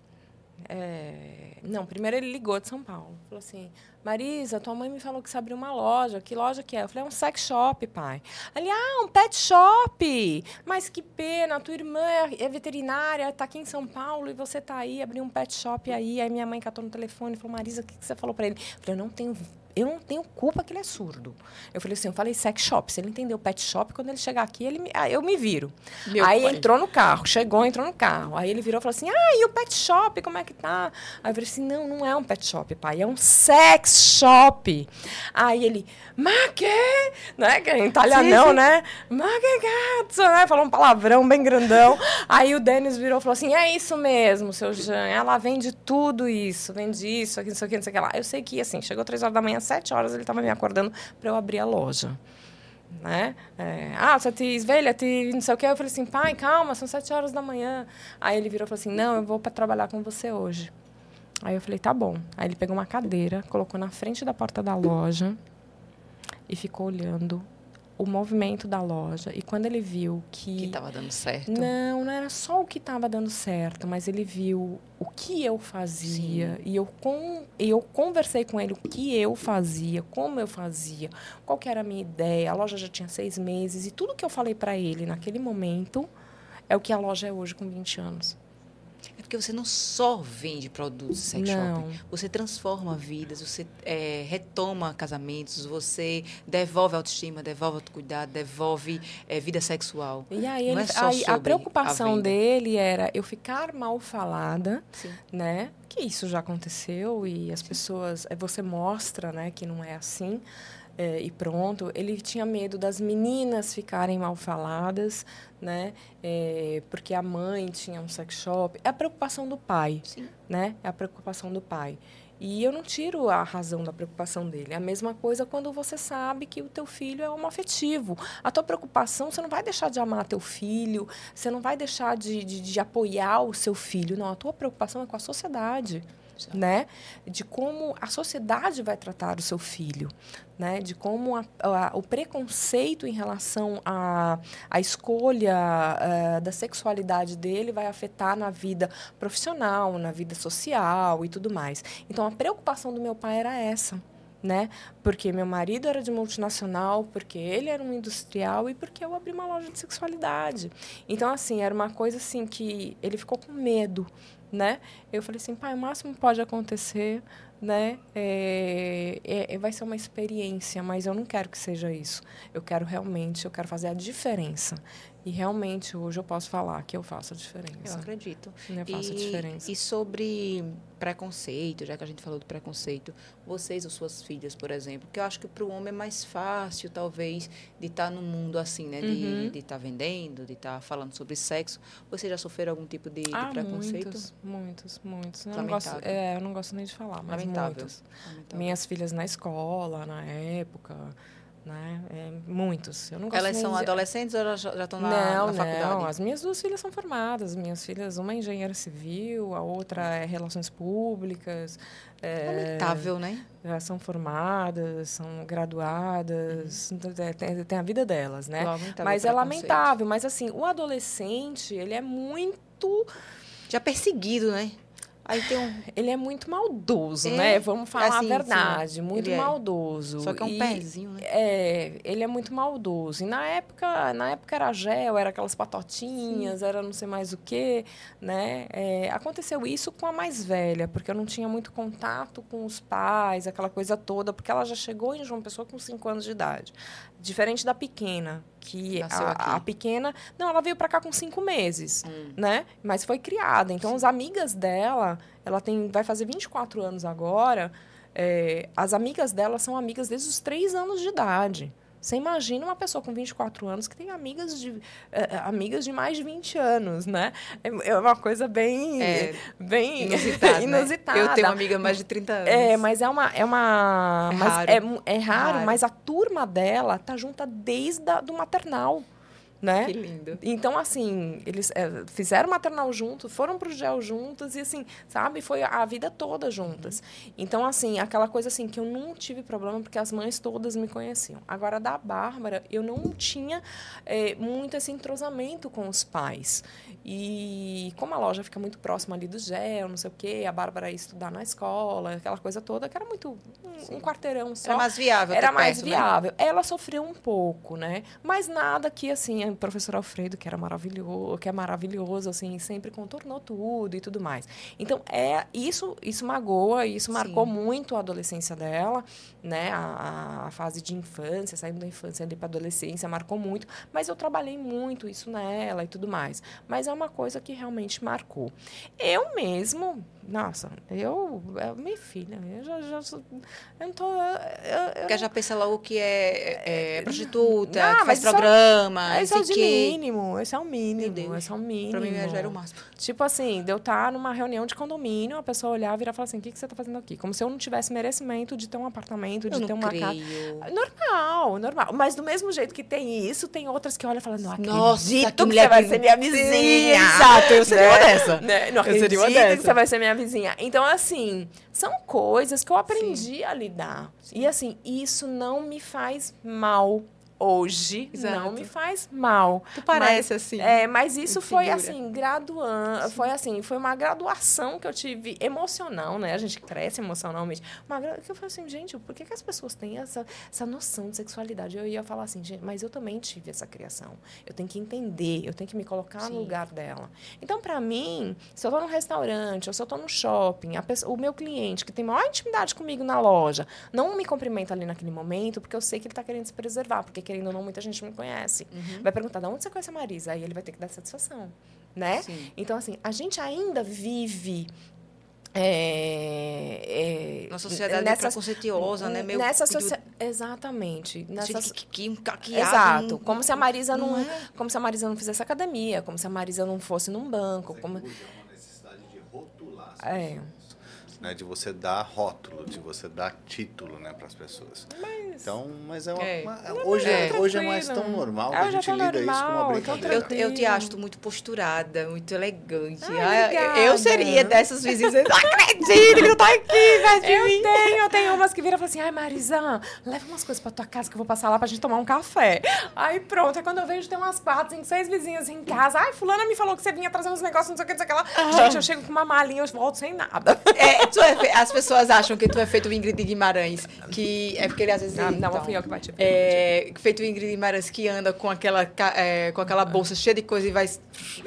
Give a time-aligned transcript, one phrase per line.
[0.69, 1.57] é?
[1.63, 3.19] Não, primeiro ele ligou de São Paulo.
[3.29, 3.71] Falou assim:
[4.07, 6.21] Marisa, tua mãe me falou que você abriu uma loja.
[6.21, 6.85] Que loja que é?
[6.85, 8.23] Eu falei: é um sex shop, pai.
[8.55, 10.45] Ali, ah, um pet shop.
[10.65, 14.59] Mas que pena, tua irmã é, é veterinária, está aqui em São Paulo e você
[14.59, 16.21] está aí, abriu um pet shop aí.
[16.21, 18.47] Aí minha mãe catou no telefone e falou: Marisa, o que, que você falou para
[18.47, 18.55] ele?
[18.55, 19.37] Eu falei: eu não tenho
[19.77, 21.37] eu não tenho culpa que ele é surdo.
[21.75, 22.91] Eu falei assim, eu falei sex shop.
[22.91, 25.71] Se ele entendeu pet shop, quando ele chegar aqui, ele ah, eu me viro.
[26.07, 26.57] Meu aí pai.
[26.57, 28.35] entrou no carro, chegou, entrou no carro.
[28.39, 30.91] Aí ele virou e falou assim, ah, e o pet shop, como é que tá?
[31.23, 34.89] Aí eu falei assim, não, não é um pet shop, pai, é um sex shop.
[35.35, 35.85] Aí ele,
[36.17, 37.13] ma que?
[37.37, 37.61] Né?
[37.61, 38.57] Que é italianão, sim, sim.
[38.57, 38.83] né?
[39.11, 40.47] Ma que gato, né?
[40.47, 41.99] Falou um palavrão bem grandão.
[42.27, 45.07] aí o Denis virou e falou assim, é isso mesmo, seu Jean.
[45.07, 48.01] Ela vende tudo isso, vende isso, aqui, não sei o que, não sei o que
[48.01, 48.11] lá.
[48.15, 50.93] Eu sei que, assim, chegou três horas da manhã, sete horas ele estava me acordando
[51.21, 52.19] para eu abrir a loja.
[53.03, 53.35] Né?
[53.59, 55.67] É, ah, você te velha, te não sei o quê.
[55.67, 57.87] Eu falei assim, pai, calma, são sete horas da manhã.
[58.21, 60.73] Aí ele virou e falou assim, não, eu vou para trabalhar com você hoje.
[61.43, 62.17] Aí eu falei, tá bom.
[62.37, 65.37] Aí ele pegou uma cadeira, colocou na frente da porta da loja
[66.49, 67.43] e ficou olhando
[67.99, 69.33] o movimento da loja.
[69.35, 70.57] E quando ele viu que.
[70.57, 71.51] Que estava dando certo.
[71.51, 75.59] Não, não era só o que estava dando certo, mas ele viu o que eu
[75.59, 76.61] fazia.
[76.65, 81.11] E eu, com, eu conversei com ele o que eu fazia, como eu fazia,
[81.45, 82.51] qual que era a minha ideia.
[82.51, 83.87] A loja já tinha seis meses.
[83.87, 86.09] E tudo que eu falei para ele naquele momento
[86.69, 88.37] é o que a loja é hoje com 20 anos.
[89.27, 91.83] Porque você não só vende produtos sex não.
[91.83, 99.41] shopping, você transforma vidas, você é, retoma casamentos, você devolve autoestima, devolve autocuidado, devolve é,
[99.41, 100.25] vida sexual.
[100.31, 105.11] E aí, ele, é aí a preocupação a dele era eu ficar mal falada, Sim.
[105.33, 105.71] né?
[105.89, 107.67] Que isso já aconteceu e as Sim.
[107.67, 110.41] pessoas, é, você mostra, né, que não é assim
[110.99, 111.91] é, e pronto.
[111.95, 115.27] Ele tinha medo das meninas ficarem mal faladas,
[115.61, 115.93] né?
[116.23, 118.81] É, porque a mãe tinha um sex shop.
[118.83, 120.29] É a preocupação do pai, Sim.
[120.49, 120.75] né?
[120.83, 121.99] É a preocupação do pai.
[122.39, 124.75] E eu não tiro a razão da preocupação dele.
[124.75, 128.17] É a mesma coisa quando você sabe que o teu filho é homoafetivo.
[128.45, 132.15] A tua preocupação, você não vai deixar de amar teu filho, você não vai deixar
[132.15, 134.19] de, de, de apoiar o seu filho.
[134.19, 136.05] Não, a tua preocupação é com a sociedade
[136.53, 136.87] né?
[137.27, 140.09] De como a sociedade vai tratar o seu filho,
[140.59, 140.81] né?
[140.81, 144.39] De como a, a, o preconceito em relação à,
[144.71, 151.29] à escolha uh, da sexualidade dele vai afetar na vida profissional, na vida social e
[151.29, 151.85] tudo mais.
[152.09, 154.01] Então, a preocupação do meu pai era essa.
[154.43, 154.69] Né?
[155.03, 159.33] Porque meu marido era de multinacional, porque ele era um industrial e porque eu abri
[159.33, 160.71] uma loja de sexualidade.
[161.09, 164.07] Então, assim, era uma coisa assim que ele ficou com medo,
[164.57, 164.81] né?
[165.13, 167.23] Eu falei assim, pai, o máximo pode acontecer,
[167.61, 167.99] né?
[168.15, 172.23] É, é, é, vai ser uma experiência, mas eu não quero que seja isso.
[172.53, 174.77] Eu quero realmente, eu quero fazer a diferença.
[175.27, 177.97] E realmente hoje eu posso falar que eu faço a diferença.
[177.97, 178.55] Eu acredito.
[178.71, 179.73] Eu faço e, a diferença.
[179.73, 180.65] E sobre
[181.01, 183.13] preconceito, já que a gente falou do preconceito,
[183.45, 186.25] vocês ou suas filhas, por exemplo, que eu acho que para o homem é mais
[186.25, 187.51] fácil, talvez,
[187.81, 189.01] de estar tá no mundo assim, né?
[189.01, 189.47] De uhum.
[189.47, 191.81] estar tá vendendo, de estar tá falando sobre sexo.
[192.09, 194.05] Vocês já sofreram algum tipo de, ah, de preconceito?
[194.05, 195.47] Muitos, muitos, muitos.
[195.47, 197.75] Eu não, gosto, é, eu não gosto nem de falar, mas Lamentável.
[197.79, 198.05] muitos.
[198.29, 198.59] Lamentável.
[198.59, 200.95] Minhas filhas na escola, na época
[201.67, 202.01] né?
[202.11, 203.11] É, muitos.
[203.11, 203.79] Eu não gosto Elas são de...
[203.79, 205.85] adolescentes ou elas já estão na, não, na faculdade?
[205.85, 207.57] Não, as minhas duas filhas são formadas.
[207.57, 211.79] Minhas filhas, uma é engenheira civil, a outra é relações públicas.
[212.23, 213.45] É, Lamentável, né?
[213.65, 216.99] Já são formadas, são graduadas, uhum.
[217.37, 218.65] tem, tem, a vida delas, né?
[219.05, 220.07] Mas é lamentável.
[220.07, 223.07] Mas assim, o adolescente, ele é muito
[223.69, 224.71] já perseguido, né?
[225.29, 225.75] Aí tem um...
[225.97, 227.59] Ele é muito maldoso, é, né?
[227.59, 228.93] Vamos falar assim, a verdade.
[228.93, 229.37] Sim, muito é.
[229.37, 230.21] maldoso.
[230.21, 231.21] Só que é um e, pezinho, né?
[231.25, 233.25] É, ele é muito maldoso.
[233.25, 236.65] E na época, na época era gel, era aquelas patotinhas, sim.
[236.65, 237.85] era não sei mais o quê,
[238.21, 238.67] né?
[238.73, 242.79] É, aconteceu isso com a mais velha, porque eu não tinha muito contato com os
[242.79, 246.31] pais, aquela coisa toda, porque ela já chegou em João Pessoa com 5 anos de
[246.31, 246.73] idade.
[247.21, 250.15] Diferente da pequena, que a, a, pequena.
[250.39, 252.33] Não, ela veio para cá com cinco meses, hum.
[252.37, 252.67] né?
[252.83, 253.73] Mas foi criada.
[253.73, 253.97] Então, Sim.
[253.97, 257.73] as amigas dela, ela tem, vai fazer 24 anos agora.
[258.15, 261.73] É, as amigas dela são amigas desde os três anos de idade.
[262.07, 264.81] Você imagina uma pessoa com 24 anos que tem amigas de, uh,
[265.43, 267.33] amigas de mais de 20 anos, né?
[267.65, 270.63] É, é uma coisa bem, é, bem inusitada.
[270.63, 271.19] inusitada.
[271.19, 271.25] Né?
[271.25, 272.49] Eu tenho uma amiga mais de 30 anos.
[272.49, 273.33] É, mas é uma.
[273.35, 274.71] É, uma, é raro.
[275.05, 279.03] É, é raro, raro, mas a turma dela tá junta desde a, do maternal
[279.61, 279.87] né?
[279.87, 280.39] Que lindo.
[280.43, 285.41] Então, assim, eles é, fizeram maternal juntos, foram pro gel juntos e, assim, sabe?
[285.41, 287.01] Foi a vida toda juntas.
[287.01, 287.33] Uhum.
[287.39, 290.89] Então, assim, aquela coisa, assim, que eu não tive problema porque as mães todas me
[290.89, 291.41] conheciam.
[291.47, 293.63] Agora, da Bárbara, eu não tinha
[294.05, 296.63] é, muito esse entrosamento com os pais.
[297.05, 300.51] E como a loja fica muito próxima ali do gel, não sei o quê, a
[300.51, 304.71] Bárbara ia estudar na escola, aquela coisa toda, que era muito um, um quarteirão só.
[304.71, 305.37] Era mais viável.
[305.37, 305.97] Era mais perto, né?
[305.97, 306.31] viável.
[306.33, 306.45] Né?
[306.45, 308.03] Ela sofreu um pouco, né?
[308.23, 312.91] Mas nada que, assim, o professor Alfredo, que era maravilhoso, que é maravilhoso, assim, sempre
[312.91, 314.49] contornou tudo e tudo mais.
[314.79, 317.53] Então, é isso, isso magoa, isso marcou Sim.
[317.53, 319.05] muito a adolescência dela,
[319.43, 319.71] né?
[319.73, 323.67] A, a fase de infância, saindo da infância ali para adolescência, marcou muito.
[323.93, 326.43] Mas eu trabalhei muito isso nela e tudo mais.
[326.69, 328.53] Mas é uma coisa que realmente marcou.
[328.99, 331.43] Eu mesmo nossa, eu.
[331.57, 332.81] É minha filha, eu já.
[332.81, 334.05] já eu não tô.
[334.11, 339.21] Eu, Porque já pensa logo que é, é, é prostituta, não, que faz programa.
[339.21, 339.61] Esse é o de que...
[339.61, 340.39] mínimo.
[340.39, 341.37] Esse é o mínimo.
[341.37, 341.91] Esse é o mínimo.
[341.93, 342.81] Pra mim já era o máximo.
[342.97, 346.25] Tipo assim, de eu estar numa reunião de condomínio, a pessoa olhar, virar e falar
[346.25, 347.17] assim: o que, que você tá fazendo aqui?
[347.17, 350.03] Como se eu não tivesse merecimento de ter um apartamento, de eu ter uma creio.
[350.61, 350.75] casa.
[350.75, 351.89] Normal, normal.
[351.93, 354.75] Mas do mesmo jeito que tem isso, tem outras que olham e falam: não acredito
[354.75, 356.97] Nossa, que, que você vai ser minha vizinha.
[356.97, 357.89] Exato, eu seria né?
[357.89, 358.41] uma dessa.
[358.41, 358.71] Né?
[358.73, 360.57] Não acredito que você vai ser minha vizinha.
[360.59, 363.45] Então, assim, são coisas que eu aprendi Sim.
[363.45, 364.13] a lidar.
[364.23, 364.41] Sim.
[364.41, 367.03] E, assim, isso não me faz mal
[367.39, 368.35] hoje Exato.
[368.35, 369.63] não me faz mal.
[369.75, 370.61] Tu parece mas, assim.
[370.61, 376.19] É, mas isso foi assim, graduando, foi assim, foi uma graduação que eu tive emocional,
[376.19, 376.33] né?
[376.33, 377.63] A gente cresce emocionalmente.
[377.87, 381.11] Uma que eu falei assim, gente, por que, que as pessoas têm essa, essa noção
[381.11, 381.77] de sexualidade?
[381.77, 384.15] Eu ia falar assim, gente, mas eu também tive essa criação.
[384.47, 386.33] Eu tenho que entender, eu tenho que me colocar Sim.
[386.33, 387.11] no lugar dela.
[387.43, 391.13] Então, para mim, se eu tô num restaurante, ou se eu tô no shopping, pessoa,
[391.13, 395.11] o meu cliente que tem maior intimidade comigo na loja, não me cumprimenta ali naquele
[395.11, 397.81] momento, porque eu sei que ele está querendo se preservar, porque querendo ou não, muita
[397.81, 398.67] gente me conhece.
[398.73, 399.03] Uhum.
[399.03, 400.33] Vai perguntar, de onde você conhece a Marisa?
[400.33, 401.53] Aí ele vai ter que dar satisfação,
[401.95, 402.23] né?
[402.23, 402.53] Sim.
[402.57, 404.69] Então, assim, a gente ainda vive
[405.53, 409.23] é, é, Uma sociedade nessa, preconceituosa, né?
[409.23, 410.01] Meio nessa socia...
[410.21, 411.27] Exatamente.
[411.29, 411.61] Nessa...
[411.73, 413.19] Que, que, que, Exato.
[413.19, 414.49] Como se a Marisa não, não é.
[414.57, 417.75] como se a Marisa não fizesse academia, como se a Marisa não fosse num banco.
[417.81, 417.99] como...
[417.99, 419.97] É uma necessidade de rotular.
[420.03, 420.41] É
[421.27, 424.87] né, de você dar rótulo, de você dar título, né, para as pessoas.
[425.01, 426.73] Mas, então, mas é, uma, é.
[426.73, 429.59] uma hoje, é, hoje é mais tão normal que a gente lida normal, isso como
[429.59, 430.15] uma brincadeira.
[430.15, 433.05] Eu, eu te acho muito posturada, muito elegante.
[433.11, 437.63] Ai, ah, eu seria dessas vizinhas, não acredito que eu tô aqui, mas Eu mim.
[437.63, 440.71] tenho, eu tenho umas que viram e falam assim, ai, Marisa, leva umas coisas para
[440.71, 442.63] tua casa que eu vou passar lá pra gente tomar um café.
[442.95, 445.99] Aí pronto, é quando eu vejo tem umas quatro, cinco, seis vizinhas em casa.
[445.99, 447.99] Ai, fulana me falou que você vinha trazer uns negócios, não sei o que, não
[447.99, 448.25] sei o que lá.
[448.37, 448.53] Ah.
[448.63, 450.61] Gente, eu chego com uma malinha, eu volto sem nada.
[450.77, 454.69] É, tu é, as pessoas acham que tu é feito o Ingrid Guimarães, que é
[454.69, 455.17] porque ele às vezes...
[455.17, 456.15] Não, não, então, fui eu que bati.
[456.19, 460.43] É, feito o Ingrid Guimarães que anda com aquela, é, com aquela bolsa cheia de
[460.43, 460.89] coisa e vai...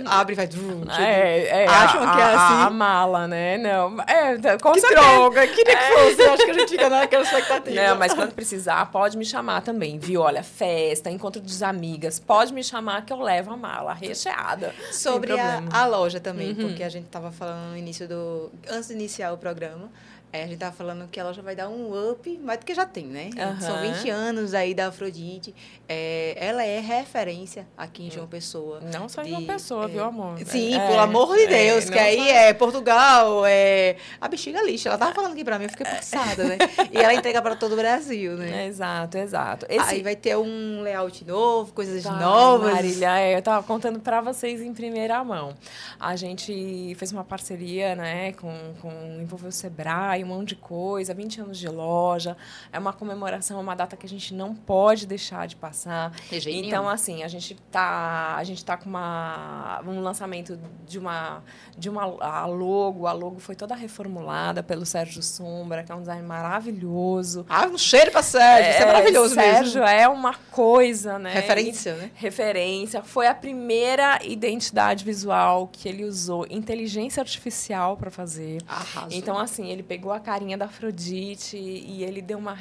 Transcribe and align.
Abre 0.05 0.33
e 0.33 0.35
vai... 0.35 0.49
É, 0.97 1.63
é, 1.63 1.67
acham 1.67 2.03
a, 2.03 2.15
que 2.15 2.21
é 2.21 2.23
assim. 2.23 2.53
A, 2.53 2.65
a, 2.65 2.69
mala, 2.69 3.27
né? 3.27 3.57
Não, 3.57 4.01
é, 4.01 4.57
com 4.57 4.71
que 4.71 4.81
certeza. 4.81 5.01
droga, 5.01 5.47
queria 5.47 5.75
que 5.75 5.93
fosse. 5.93 6.21
Acho 6.21 6.45
que 6.45 6.51
a 6.51 6.53
gente 6.53 6.69
fica 6.69 6.89
naquela 6.89 7.23
expectativa. 7.23 7.75
Não, 7.75 7.97
mas 7.97 8.13
quando 8.13 8.33
precisar, 8.33 8.85
pode 8.91 9.17
me 9.17 9.25
chamar 9.25 9.61
também, 9.61 9.99
viu? 9.99 10.21
Olha, 10.21 10.43
festa, 10.43 11.09
encontro 11.09 11.41
dos 11.41 11.61
amigas, 11.61 12.19
pode 12.19 12.53
me 12.53 12.63
chamar 12.63 13.05
que 13.05 13.13
eu 13.13 13.21
levo 13.21 13.51
a 13.51 13.57
mala 13.57 13.93
recheada. 13.93 14.73
Sobre 14.91 15.39
a, 15.39 15.63
a, 15.71 15.85
loja 15.85 16.19
também, 16.19 16.49
uhum. 16.49 16.67
porque 16.67 16.83
a 16.83 16.89
gente 16.89 17.05
estava 17.05 17.31
falando 17.31 17.71
no 17.71 17.77
início 17.77 18.07
do... 18.07 18.51
Antes 18.69 18.87
de 18.87 18.93
iniciar 18.93 19.33
o 19.33 19.37
programa, 19.37 19.58
programa, 19.59 19.89
é, 20.31 20.43
a 20.43 20.47
gente 20.47 20.59
tava 20.59 20.75
falando 20.75 21.07
que 21.07 21.19
a 21.19 21.23
loja 21.23 21.41
vai 21.41 21.55
dar 21.55 21.69
um 21.69 22.11
up, 22.11 22.37
mais 22.37 22.59
do 22.59 22.65
que 22.65 22.73
já 22.75 22.85
tem, 22.85 23.05
né? 23.05 23.31
Uhum. 23.35 23.61
São 23.61 23.81
20 23.81 24.09
anos 24.09 24.53
aí 24.53 24.75
da 24.75 24.87
Afrodite. 24.87 25.55
É, 25.87 26.35
ela 26.37 26.63
é 26.63 26.79
referência 26.79 27.67
aqui 27.75 28.05
em 28.05 28.11
João 28.11 28.27
Pessoa. 28.27 28.79
Não 28.93 29.09
só 29.09 29.23
em 29.23 29.29
João 29.29 29.45
Pessoa, 29.45 29.85
é, 29.85 29.87
viu, 29.87 30.03
amor? 30.03 30.37
Sim, 30.45 30.75
é, 30.75 30.87
pelo 30.87 30.99
amor 30.99 31.35
de 31.35 31.45
é, 31.45 31.47
Deus, 31.47 31.89
que 31.89 31.97
aí 31.97 32.17
só... 32.17 32.25
é 32.25 32.53
Portugal, 32.53 33.43
é 33.45 33.95
a 34.21 34.27
bexiga 34.27 34.61
lixa. 34.61 34.89
Ela 34.89 34.99
tava 34.99 35.15
falando 35.15 35.31
aqui 35.31 35.43
pra 35.43 35.57
mim, 35.57 35.65
eu 35.65 35.71
fiquei 35.71 35.85
passada, 35.87 36.43
né? 36.43 36.57
E 36.91 36.97
ela 36.97 37.13
entrega 37.13 37.41
para 37.41 37.55
todo 37.55 37.73
o 37.73 37.75
Brasil, 37.75 38.37
né? 38.37 38.67
exato, 38.67 39.17
exato. 39.17 39.65
Esse... 39.67 39.95
Aí 39.95 40.03
vai 40.03 40.15
ter 40.15 40.37
um 40.37 40.81
layout 40.81 41.25
novo, 41.25 41.73
coisas 41.73 42.03
tá, 42.03 42.11
novas. 42.11 42.71
Marília, 42.71 43.19
é, 43.19 43.35
eu 43.35 43.41
tava 43.41 43.65
contando 43.65 43.99
para 43.99 44.21
vocês 44.21 44.61
em 44.61 44.73
primeira 44.73 45.23
mão. 45.23 45.55
A 45.99 46.15
gente 46.15 46.93
fez 46.95 47.11
uma 47.11 47.23
parceria, 47.23 47.95
né, 47.95 48.33
com, 48.33 48.53
com 48.79 48.89
envolveu 49.19 49.49
o 49.49 49.51
Sebrae, 49.51 50.18
um 50.23 50.27
monte 50.27 50.49
de 50.49 50.55
coisa, 50.55 51.13
20 51.13 51.41
anos 51.41 51.57
de 51.57 51.67
loja. 51.67 52.35
É 52.71 52.79
uma 52.79 52.93
comemoração, 52.93 53.57
é 53.57 53.61
uma 53.61 53.75
data 53.75 53.95
que 53.95 54.05
a 54.05 54.09
gente 54.09 54.33
não 54.33 54.53
pode 54.53 55.05
deixar 55.05 55.47
de 55.47 55.55
passar. 55.55 56.11
Então, 56.47 56.87
assim, 56.87 57.23
a 57.23 57.27
gente 57.27 57.55
tá, 57.71 58.35
a 58.35 58.43
gente 58.43 58.63
tá 58.63 58.77
com 58.77 58.89
uma, 58.89 59.81
um 59.85 60.01
lançamento 60.01 60.59
de 60.87 60.99
uma, 60.99 61.43
de 61.77 61.89
uma 61.89 62.03
a 62.19 62.45
logo. 62.45 63.07
A 63.07 63.11
logo 63.11 63.39
foi 63.39 63.55
toda 63.55 63.75
reformulada 63.75 64.63
pelo 64.63 64.85
Sérgio 64.85 65.21
Sombra, 65.21 65.83
que 65.83 65.91
é 65.91 65.95
um 65.95 66.01
design 66.01 66.25
maravilhoso. 66.25 67.45
Ah, 67.49 67.67
um 67.67 67.77
cheiro 67.77 68.11
para 68.11 68.23
Sérgio, 68.23 68.65
é, 68.65 68.73
isso 68.73 68.83
é 68.83 68.85
maravilhoso 68.85 69.33
Sérgio 69.33 69.81
mesmo. 69.81 69.83
é 69.83 70.07
uma 70.07 70.33
coisa, 70.51 71.19
né? 71.19 71.33
Referência, 71.33 71.91
e, 71.91 71.93
né? 71.93 72.11
Referência. 72.15 73.03
Foi 73.03 73.27
a 73.27 73.33
primeira 73.33 74.19
identidade 74.23 75.03
visual 75.03 75.67
que 75.71 75.87
ele 75.87 76.03
usou 76.05 76.45
inteligência 76.49 77.21
artificial 77.21 77.97
para 77.97 78.11
fazer. 78.11 78.61
Arrasou. 78.67 79.17
Então, 79.17 79.37
assim, 79.37 79.69
ele 79.69 79.83
pegou 79.83 80.08
a 80.11 80.19
carinha 80.19 80.57
da 80.57 80.65
Afrodite 80.65 81.57
e 81.57 82.03
ele 82.03 82.21
deu 82.21 82.37
uma, 82.37 82.55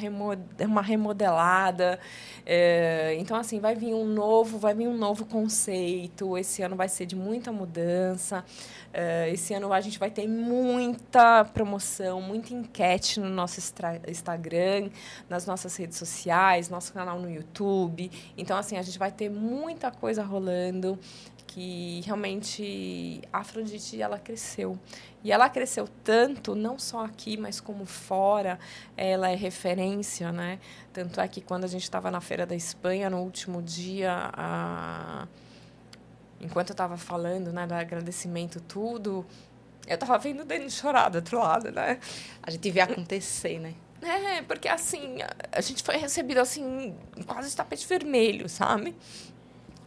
uma 0.60 0.82
remodelada. 0.82 1.98
É, 2.44 3.16
então, 3.18 3.36
assim, 3.36 3.60
vai 3.60 3.74
vir 3.74 3.94
um 3.94 4.06
novo, 4.06 4.58
vai 4.58 4.74
vir 4.74 4.88
um 4.88 4.96
novo 4.96 5.24
conceito. 5.26 6.36
Esse 6.36 6.62
ano 6.62 6.76
vai 6.76 6.88
ser 6.88 7.06
de 7.06 7.16
muita 7.16 7.52
mudança. 7.52 8.44
É, 8.92 9.30
esse 9.30 9.52
ano 9.54 9.72
a 9.72 9.80
gente 9.80 9.98
vai 9.98 10.10
ter 10.10 10.26
muita 10.26 11.44
promoção, 11.44 12.20
muita 12.22 12.54
enquete 12.54 13.20
no 13.20 13.28
nosso 13.28 13.60
Instagram, 14.08 14.90
nas 15.28 15.46
nossas 15.46 15.76
redes 15.76 15.98
sociais, 15.98 16.68
nosso 16.68 16.92
canal 16.92 17.18
no 17.18 17.30
YouTube. 17.30 18.10
Então, 18.36 18.56
assim, 18.56 18.76
a 18.76 18.82
gente 18.82 18.98
vai 18.98 19.12
ter 19.12 19.28
muita 19.28 19.90
coisa 19.90 20.22
rolando 20.22 20.98
que 21.48 22.02
realmente 22.04 23.20
a 23.32 23.38
Afrodite 23.38 24.00
ela 24.00 24.18
cresceu. 24.18 24.78
E 25.24 25.32
ela 25.32 25.48
cresceu 25.48 25.88
tanto, 26.04 26.54
não 26.54 26.78
só 26.78 27.04
aqui, 27.04 27.36
mas 27.36 27.58
como 27.58 27.84
fora, 27.84 28.58
ela 28.96 29.30
é 29.30 29.34
referência, 29.34 30.30
né? 30.30 30.60
Tanto 30.92 31.20
é 31.20 31.26
que 31.26 31.40
quando 31.40 31.64
a 31.64 31.66
gente 31.66 31.82
estava 31.82 32.10
na 32.10 32.20
Feira 32.20 32.46
da 32.46 32.54
Espanha, 32.54 33.10
no 33.10 33.18
último 33.18 33.60
dia, 33.62 34.30
a... 34.32 35.26
enquanto 36.40 36.70
eu 36.70 36.74
estava 36.74 36.96
falando, 36.96 37.52
né, 37.52 37.66
do 37.66 37.74
agradecimento, 37.74 38.60
tudo, 38.60 39.26
eu 39.86 39.94
estava 39.94 40.18
vendo 40.18 40.42
o 40.42 40.44
Denis 40.44 40.74
chorar 40.74 41.08
do 41.08 41.16
outro 41.16 41.38
lado, 41.38 41.72
né? 41.72 41.98
A 42.42 42.50
gente 42.50 42.70
vê 42.70 42.80
acontecer, 42.80 43.58
né? 43.58 43.74
É, 44.00 44.42
porque 44.42 44.68
assim, 44.68 45.18
a 45.50 45.60
gente 45.60 45.82
foi 45.82 45.96
recebido 45.96 46.38
assim, 46.38 46.94
quase 47.26 47.50
de 47.50 47.56
tapete 47.56 47.88
vermelho, 47.88 48.48
sabe? 48.48 48.94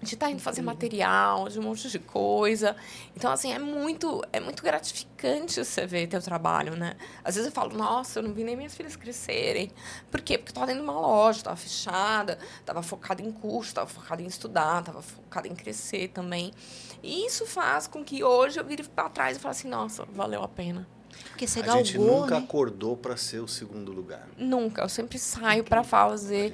A 0.02 0.04
gente 0.04 0.16
está 0.16 0.32
indo 0.32 0.42
fazer 0.42 0.64
material 0.64 1.48
de 1.48 1.60
um 1.60 1.62
monte 1.62 1.88
de 1.88 2.00
coisa. 2.00 2.76
Então, 3.16 3.32
assim, 3.32 3.54
é 3.54 3.60
muito, 3.60 4.24
é 4.34 4.40
muito 4.40 4.64
gratificante 4.64 5.64
você 5.64 5.86
ver 5.86 6.08
teu 6.08 6.20
trabalho, 6.20 6.76
né? 6.76 6.96
Às 7.24 7.36
vezes 7.36 7.50
eu 7.50 7.54
falo, 7.54 7.78
nossa, 7.78 8.18
eu 8.18 8.24
não 8.24 8.34
vi 8.34 8.44
nem 8.44 8.56
minhas 8.56 8.74
filhas 8.74 8.96
crescerem. 8.96 9.70
Por 10.10 10.20
quê? 10.22 10.40
Porque 10.40 10.50
eu 10.50 10.54
estava 10.54 10.66
dentro 10.66 10.82
de 10.82 10.90
uma 10.90 11.00
loja, 11.00 11.38
estava 11.38 11.56
fechada, 11.56 12.40
estava 12.60 12.82
focada 12.82 13.22
em 13.22 13.32
curso, 13.32 13.70
estava 13.70 13.88
focada 13.88 14.24
em 14.24 14.26
estudar, 14.26 14.80
estava 14.80 15.04
focada 15.04 15.48
em 15.48 15.54
crescer 15.54 16.08
também. 16.08 16.52
E 17.04 17.28
isso 17.28 17.46
faz 17.46 17.86
com 17.86 18.04
que 18.04 18.24
hoje 18.24 18.60
eu 18.60 18.66
vire 18.66 18.82
para 18.84 19.08
trás 19.08 19.38
e 19.38 19.40
fale 19.40 19.52
assim, 19.52 19.68
nossa, 19.68 20.04
valeu 20.06 20.42
a 20.42 20.48
pena. 20.48 20.88
Porque 21.30 21.48
você 21.48 21.60
a 21.60 21.64
galgou, 21.64 21.86
gente 21.86 21.98
nunca 21.98 22.40
né? 22.40 22.46
acordou 22.46 22.98
para 22.98 23.18
ser 23.18 23.40
o 23.40 23.48
segundo 23.48 23.92
lugar. 23.92 24.28
Nunca. 24.38 24.82
Eu 24.82 24.90
sempre 24.90 25.18
saio 25.18 25.64
para 25.64 25.84
fazer 25.84 26.54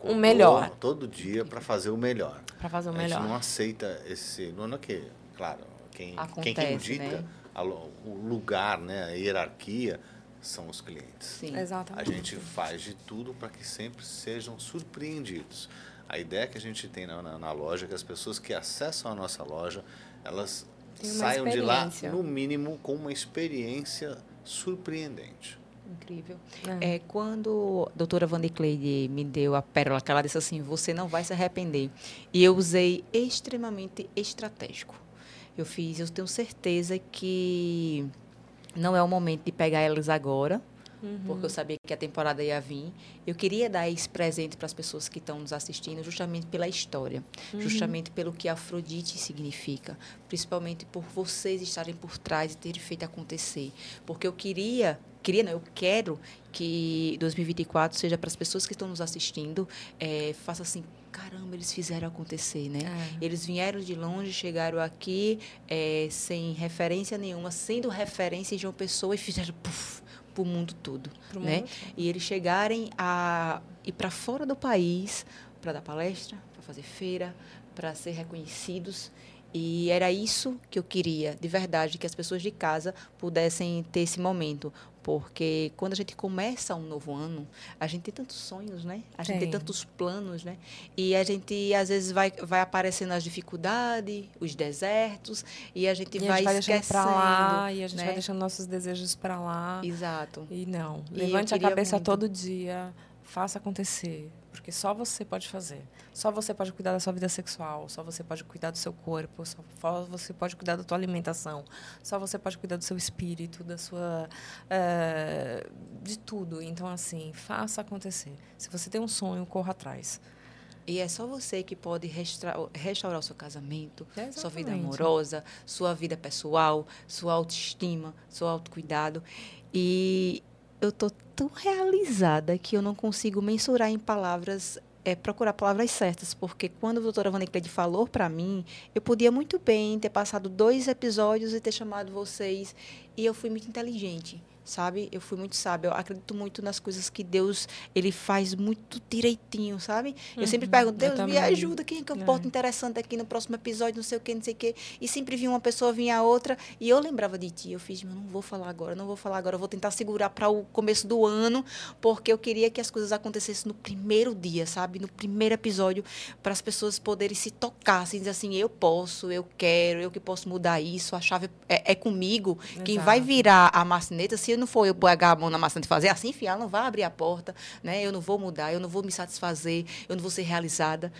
o 0.00 0.14
melhor. 0.14 0.70
Todo 0.70 1.06
dia 1.06 1.44
para 1.44 1.60
fazer 1.60 1.90
o 1.90 1.96
melhor. 1.96 2.40
Para 2.58 2.68
fazer 2.68 2.90
o 2.90 2.92
melhor. 2.92 3.18
A 3.18 3.20
gente 3.20 3.28
não 3.28 3.36
aceita 3.36 4.02
esse. 4.06 4.52
Não 4.52 4.72
é 4.72 4.78
que, 4.78 5.04
claro, 5.36 5.60
quem, 5.90 6.14
Acontece, 6.16 6.54
quem, 6.54 6.78
dita 6.78 7.04
né? 7.04 7.24
a, 7.54 7.62
o 7.62 8.26
lugar, 8.28 8.78
né, 8.78 9.04
a 9.04 9.10
hierarquia, 9.10 10.00
são 10.40 10.68
os 10.68 10.80
clientes. 10.80 11.26
Sim, 11.26 11.56
exatamente. 11.56 12.10
A 12.10 12.12
gente 12.12 12.36
faz 12.36 12.82
de 12.82 12.94
tudo 12.94 13.32
para 13.34 13.48
que 13.48 13.66
sempre 13.66 14.04
sejam 14.04 14.58
surpreendidos. 14.58 15.68
A 16.08 16.18
ideia 16.18 16.46
que 16.46 16.58
a 16.58 16.60
gente 16.60 16.88
tem 16.88 17.06
na, 17.06 17.22
na, 17.22 17.38
na 17.38 17.52
loja 17.52 17.86
é 17.86 17.88
que 17.88 17.94
as 17.94 18.02
pessoas 18.02 18.38
que 18.38 18.52
acessam 18.52 19.10
a 19.10 19.14
nossa 19.14 19.42
loja, 19.44 19.84
elas 20.24 20.66
saiam 21.06 21.44
de 21.46 21.60
lá, 21.60 21.90
no 22.10 22.22
mínimo, 22.22 22.78
com 22.82 22.94
uma 22.94 23.12
experiência 23.12 24.18
surpreendente. 24.44 25.58
Incrível. 25.90 26.36
É. 26.80 26.94
é 26.94 26.98
quando 27.00 27.88
a 27.92 27.96
doutora 27.96 28.26
Cleide 28.54 29.08
me 29.12 29.24
deu 29.24 29.54
a 29.54 29.62
pérola, 29.62 30.00
que 30.00 30.10
ela 30.10 30.22
disse 30.22 30.38
assim, 30.38 30.62
você 30.62 30.94
não 30.94 31.06
vai 31.06 31.22
se 31.22 31.32
arrepender. 31.32 31.90
E 32.32 32.42
eu 32.42 32.56
usei 32.56 33.04
extremamente 33.12 34.08
estratégico. 34.16 34.94
Eu 35.56 35.66
fiz, 35.66 36.00
eu 36.00 36.08
tenho 36.08 36.26
certeza 36.26 36.98
que 36.98 38.06
não 38.74 38.96
é 38.96 39.02
o 39.02 39.08
momento 39.08 39.44
de 39.44 39.52
pegar 39.52 39.80
elas 39.80 40.08
agora, 40.08 40.62
uhum. 41.02 41.20
porque 41.26 41.46
eu 41.46 41.50
sabia 41.50 41.76
que 41.84 41.92
a 41.92 41.96
temporada 41.96 42.42
ia 42.42 42.60
vir. 42.60 42.92
Eu 43.26 43.34
queria 43.34 43.68
dar 43.68 43.88
esse 43.88 44.08
presente 44.08 44.56
para 44.56 44.66
as 44.66 44.72
pessoas 44.72 45.08
que 45.08 45.18
estão 45.18 45.38
nos 45.38 45.52
assistindo, 45.52 46.02
justamente 46.02 46.46
pela 46.46 46.68
história, 46.68 47.22
uhum. 47.52 47.60
justamente 47.60 48.10
pelo 48.10 48.32
que 48.32 48.48
Afrodite 48.48 49.18
significa, 49.18 49.98
principalmente 50.28 50.84
por 50.86 51.02
vocês 51.02 51.60
estarem 51.62 51.94
por 51.94 52.18
trás 52.18 52.54
e 52.54 52.56
terem 52.56 52.80
feito 52.80 53.04
acontecer. 53.04 53.72
Porque 54.06 54.26
eu 54.26 54.32
queria 54.32 54.98
queria, 55.22 55.44
não, 55.44 55.52
eu 55.52 55.62
quero 55.74 56.18
que 56.50 57.16
2024 57.20 57.96
seja 57.96 58.18
para 58.18 58.28
as 58.28 58.36
pessoas 58.36 58.66
que 58.66 58.72
estão 58.72 58.88
nos 58.88 59.00
assistindo, 59.00 59.68
é, 59.98 60.34
faça 60.44 60.62
assim, 60.62 60.84
caramba, 61.10 61.54
eles 61.54 61.72
fizeram 61.72 62.08
acontecer, 62.08 62.68
né? 62.68 62.80
É. 63.20 63.24
Eles 63.24 63.46
vieram 63.46 63.80
de 63.80 63.94
longe, 63.94 64.32
chegaram 64.32 64.80
aqui 64.80 65.38
é, 65.68 66.08
sem 66.10 66.52
referência 66.52 67.16
nenhuma, 67.16 67.50
sendo 67.50 67.88
referência 67.88 68.56
de 68.56 68.66
uma 68.66 68.72
pessoa 68.72 69.14
e 69.14 69.18
fizeram 69.18 69.54
puff, 69.62 70.01
para 70.32 70.42
o 70.42 70.46
mundo 70.46 70.74
todo, 70.82 71.10
Pro 71.30 71.40
né? 71.40 71.58
Mundo. 71.58 71.68
E 71.96 72.08
eles 72.08 72.22
chegarem 72.22 72.90
a 72.96 73.60
ir 73.84 73.92
para 73.92 74.10
fora 74.10 74.46
do 74.46 74.56
país 74.56 75.24
para 75.60 75.72
dar 75.72 75.80
palestra, 75.82 76.36
para 76.52 76.62
fazer 76.62 76.82
feira, 76.82 77.34
para 77.74 77.94
ser 77.94 78.10
reconhecidos. 78.10 79.10
E 79.54 79.90
era 79.90 80.10
isso 80.10 80.58
que 80.70 80.78
eu 80.78 80.82
queria, 80.82 81.36
de 81.38 81.46
verdade, 81.46 81.98
que 81.98 82.06
as 82.06 82.14
pessoas 82.14 82.42
de 82.42 82.50
casa 82.50 82.94
pudessem 83.18 83.84
ter 83.92 84.00
esse 84.00 84.18
momento. 84.18 84.72
Porque 85.02 85.72
quando 85.76 85.92
a 85.92 85.96
gente 85.96 86.14
começa 86.14 86.74
um 86.74 86.82
novo 86.82 87.12
ano, 87.14 87.46
a 87.78 87.86
gente 87.86 88.02
tem 88.02 88.14
tantos 88.14 88.36
sonhos, 88.36 88.84
né? 88.84 89.02
A 89.18 89.24
gente 89.24 89.40
tem 89.40 89.50
tantos 89.50 89.84
planos, 89.84 90.44
né? 90.44 90.56
E 90.96 91.16
a 91.16 91.24
gente, 91.24 91.74
às 91.74 91.88
vezes, 91.88 92.12
vai, 92.12 92.30
vai 92.30 92.60
aparecendo 92.60 93.12
as 93.12 93.24
dificuldades, 93.24 94.26
os 94.40 94.54
desertos, 94.54 95.44
e 95.74 95.88
a 95.88 95.94
gente, 95.94 96.16
e 96.16 96.20
vai, 96.20 96.28
a 96.28 96.36
gente 96.36 96.46
vai 96.46 96.78
esquecendo. 96.78 97.04
Lá, 97.04 97.72
e 97.72 97.82
a 97.82 97.88
gente 97.88 97.98
né? 97.98 98.04
vai 98.04 98.14
deixando 98.14 98.38
nossos 98.38 98.66
desejos 98.66 99.14
para 99.14 99.40
lá. 99.40 99.80
Exato. 99.82 100.46
E 100.50 100.66
não. 100.66 101.04
E 101.10 101.18
Levante 101.18 101.54
a 101.54 101.58
cabeça 101.58 101.96
muito. 101.96 102.04
todo 102.04 102.28
dia, 102.28 102.94
faça 103.22 103.58
acontecer. 103.58 104.30
Porque 104.52 104.70
só 104.70 104.92
você 104.92 105.24
pode 105.24 105.48
fazer. 105.48 105.82
Só 106.12 106.30
você 106.30 106.52
pode 106.52 106.72
cuidar 106.72 106.92
da 106.92 107.00
sua 107.00 107.12
vida 107.12 107.28
sexual, 107.28 107.88
só 107.88 108.02
você 108.02 108.22
pode 108.22 108.44
cuidar 108.44 108.70
do 108.70 108.78
seu 108.78 108.92
corpo, 108.92 109.44
só 109.46 109.62
você 110.04 110.32
pode 110.32 110.54
cuidar 110.54 110.76
da 110.76 110.84
sua 110.86 110.96
alimentação, 110.96 111.64
só 112.02 112.18
você 112.18 112.38
pode 112.38 112.58
cuidar 112.58 112.76
do 112.76 112.84
seu 112.84 112.96
espírito, 112.96 113.64
da 113.64 113.78
sua 113.78 114.28
é, 114.68 115.66
de 116.02 116.18
tudo. 116.18 116.62
Então 116.62 116.86
assim, 116.86 117.32
faça 117.32 117.80
acontecer. 117.80 118.36
Se 118.58 118.68
você 118.68 118.90
tem 118.90 119.00
um 119.00 119.08
sonho, 119.08 119.44
corra 119.46 119.72
atrás. 119.72 120.20
E 120.86 120.98
é 120.98 121.08
só 121.08 121.26
você 121.26 121.62
que 121.62 121.76
pode 121.76 122.08
restaurar, 122.08 122.68
restaurar 122.74 123.18
o 123.18 123.22
seu 123.22 123.36
casamento, 123.36 124.06
é 124.16 124.32
sua 124.32 124.50
vida 124.50 124.72
amorosa, 124.72 125.44
sua 125.64 125.94
vida 125.94 126.16
pessoal, 126.16 126.86
sua 127.06 127.34
autoestima, 127.34 128.14
seu 128.28 128.48
autocuidado. 128.48 129.22
E 129.72 130.42
eu 130.82 130.90
tô 130.90 131.08
tão 131.36 131.48
realizada 131.54 132.58
que 132.58 132.76
eu 132.76 132.82
não 132.82 132.94
consigo 132.94 133.40
mensurar 133.40 133.88
em 133.88 133.98
palavras 133.98 134.78
é, 135.04 135.16
procurar 135.16 135.52
palavras 135.52 135.90
certas, 135.90 136.32
porque 136.32 136.68
quando 136.68 136.98
a 136.98 137.00
doutora 137.00 137.30
Vaniclede 137.30 137.68
falou 137.68 138.06
para 138.06 138.28
mim, 138.28 138.64
eu 138.94 139.02
podia 139.02 139.32
muito 139.32 139.58
bem 139.58 139.98
ter 139.98 140.10
passado 140.10 140.48
dois 140.48 140.86
episódios 140.86 141.52
e 141.52 141.60
ter 141.60 141.72
chamado 141.72 142.12
vocês, 142.12 142.74
e 143.16 143.24
eu 143.24 143.34
fui 143.34 143.50
muito 143.50 143.66
inteligente 143.66 144.40
sabe? 144.64 145.08
Eu 145.10 145.20
fui 145.20 145.38
muito 145.38 145.56
sábia. 145.56 145.88
Eu 145.88 145.94
acredito 145.94 146.34
muito 146.34 146.62
nas 146.62 146.78
coisas 146.78 147.10
que 147.10 147.24
Deus 147.24 147.68
ele 147.94 148.12
faz 148.12 148.54
muito 148.54 149.00
direitinho, 149.08 149.80
sabe? 149.80 150.14
Eu 150.36 150.46
sempre 150.46 150.66
uhum. 150.66 150.70
pergunto, 150.70 150.98
Deus, 150.98 151.20
me 151.20 151.38
ajuda, 151.38 151.84
quem 151.84 151.98
é 151.98 152.02
que 152.02 152.12
eu 152.12 152.16
é. 152.16 152.24
boto 152.24 152.46
interessante 152.46 152.98
aqui 152.98 153.16
no 153.16 153.24
próximo 153.24 153.54
episódio, 153.54 153.96
não 153.96 154.02
sei 154.02 154.18
o 154.18 154.20
que, 154.20 154.34
não 154.34 154.42
sei 154.42 154.54
o 154.54 154.56
que. 154.56 154.74
E 155.00 155.08
sempre 155.08 155.36
vinha 155.36 155.50
uma 155.50 155.60
pessoa, 155.60 155.92
vinha 155.92 156.18
a 156.18 156.22
outra, 156.22 156.56
e 156.80 156.88
eu 156.88 156.98
lembrava 157.00 157.38
de 157.38 157.50
ti. 157.50 157.72
Eu 157.72 157.80
fiz, 157.80 158.02
mas 158.02 158.14
não 158.14 158.22
vou 158.22 158.42
falar 158.42 158.68
agora, 158.68 158.94
não 158.94 159.06
vou 159.06 159.16
falar 159.16 159.38
agora, 159.38 159.56
eu 159.56 159.58
vou 159.58 159.68
tentar 159.68 159.90
segurar 159.90 160.30
para 160.30 160.48
o 160.48 160.64
começo 160.72 161.06
do 161.06 161.26
ano, 161.26 161.64
porque 162.00 162.32
eu 162.32 162.38
queria 162.38 162.70
que 162.70 162.80
as 162.80 162.90
coisas 162.90 163.12
acontecessem 163.12 163.68
no 163.68 163.74
primeiro 163.74 164.34
dia, 164.34 164.66
sabe? 164.66 164.98
No 164.98 165.08
primeiro 165.08 165.54
episódio, 165.54 166.04
para 166.42 166.52
as 166.52 166.60
pessoas 166.60 166.98
poderem 166.98 167.34
se 167.34 167.50
tocar, 167.50 168.02
assim, 168.02 168.18
dizer 168.18 168.30
assim, 168.30 168.54
eu 168.54 168.68
posso, 168.68 169.30
eu 169.30 169.46
quero, 169.56 170.00
eu 170.00 170.10
que 170.10 170.20
posso 170.20 170.48
mudar 170.48 170.80
isso, 170.80 171.16
a 171.16 171.20
chave 171.20 171.50
é, 171.68 171.92
é 171.92 171.94
comigo. 171.94 172.58
Exato. 172.64 172.82
Quem 172.82 172.98
vai 172.98 173.20
virar 173.20 173.70
a 173.72 173.84
marcineta, 173.84 174.36
se 174.36 174.51
eu 174.52 174.58
não 174.58 174.66
for 174.66 174.86
eu 174.86 174.94
pegar 174.94 175.30
a 175.32 175.36
mão 175.36 175.50
na 175.50 175.58
maçã 175.58 175.80
e 175.82 175.86
fazer 175.86 176.08
assim, 176.08 176.28
enfiar, 176.28 176.58
não 176.58 176.68
vai 176.68 176.82
abrir 176.82 177.02
a 177.02 177.10
porta, 177.10 177.54
né? 177.82 178.02
Eu 178.02 178.12
não 178.12 178.20
vou 178.20 178.38
mudar, 178.38 178.72
eu 178.72 178.80
não 178.80 178.88
vou 178.88 179.02
me 179.02 179.10
satisfazer, 179.10 179.84
eu 180.08 180.16
não 180.16 180.22
vou 180.22 180.30
ser 180.30 180.42
realizada. 180.42 181.12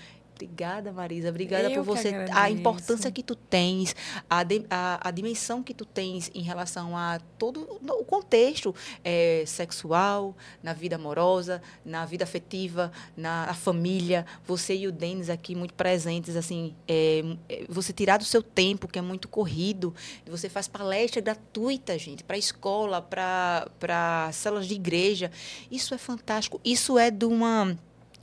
Obrigada, 0.42 0.92
Marisa. 0.92 1.28
Obrigada 1.28 1.70
Eu 1.70 1.84
por 1.84 1.96
você. 1.96 2.12
A 2.32 2.50
importância 2.50 3.10
que 3.12 3.22
tu 3.22 3.36
tens, 3.36 3.94
a, 4.28 4.42
de, 4.42 4.66
a, 4.68 5.08
a, 5.08 5.10
dimensão 5.12 5.62
que 5.62 5.72
tu 5.72 5.84
tens 5.84 6.32
em 6.34 6.42
relação 6.42 6.96
a 6.96 7.20
todo 7.38 7.60
o 7.80 8.04
contexto 8.04 8.74
é, 9.04 9.44
sexual, 9.46 10.36
na 10.60 10.72
vida 10.72 10.96
amorosa, 10.96 11.62
na 11.84 12.04
vida 12.04 12.24
afetiva, 12.24 12.90
na 13.16 13.54
família. 13.54 14.26
Você 14.44 14.74
e 14.74 14.88
o 14.88 14.92
Denis 14.92 15.30
aqui 15.30 15.54
muito 15.54 15.74
presentes, 15.74 16.34
assim, 16.34 16.74
é, 16.88 17.22
você 17.68 17.92
tirar 17.92 18.18
do 18.18 18.24
seu 18.24 18.42
tempo, 18.42 18.88
que 18.88 18.98
é 18.98 19.02
muito 19.02 19.28
corrido, 19.28 19.94
você 20.26 20.48
faz 20.48 20.66
palestra 20.66 21.20
gratuita, 21.20 21.96
gente, 21.96 22.24
para 22.24 22.36
escola, 22.36 23.00
para 23.00 24.30
células 24.32 24.66
de 24.66 24.74
igreja. 24.74 25.30
Isso 25.70 25.94
é 25.94 25.98
fantástico. 25.98 26.60
Isso 26.64 26.98
é 26.98 27.12
de 27.12 27.26
uma 27.26 27.76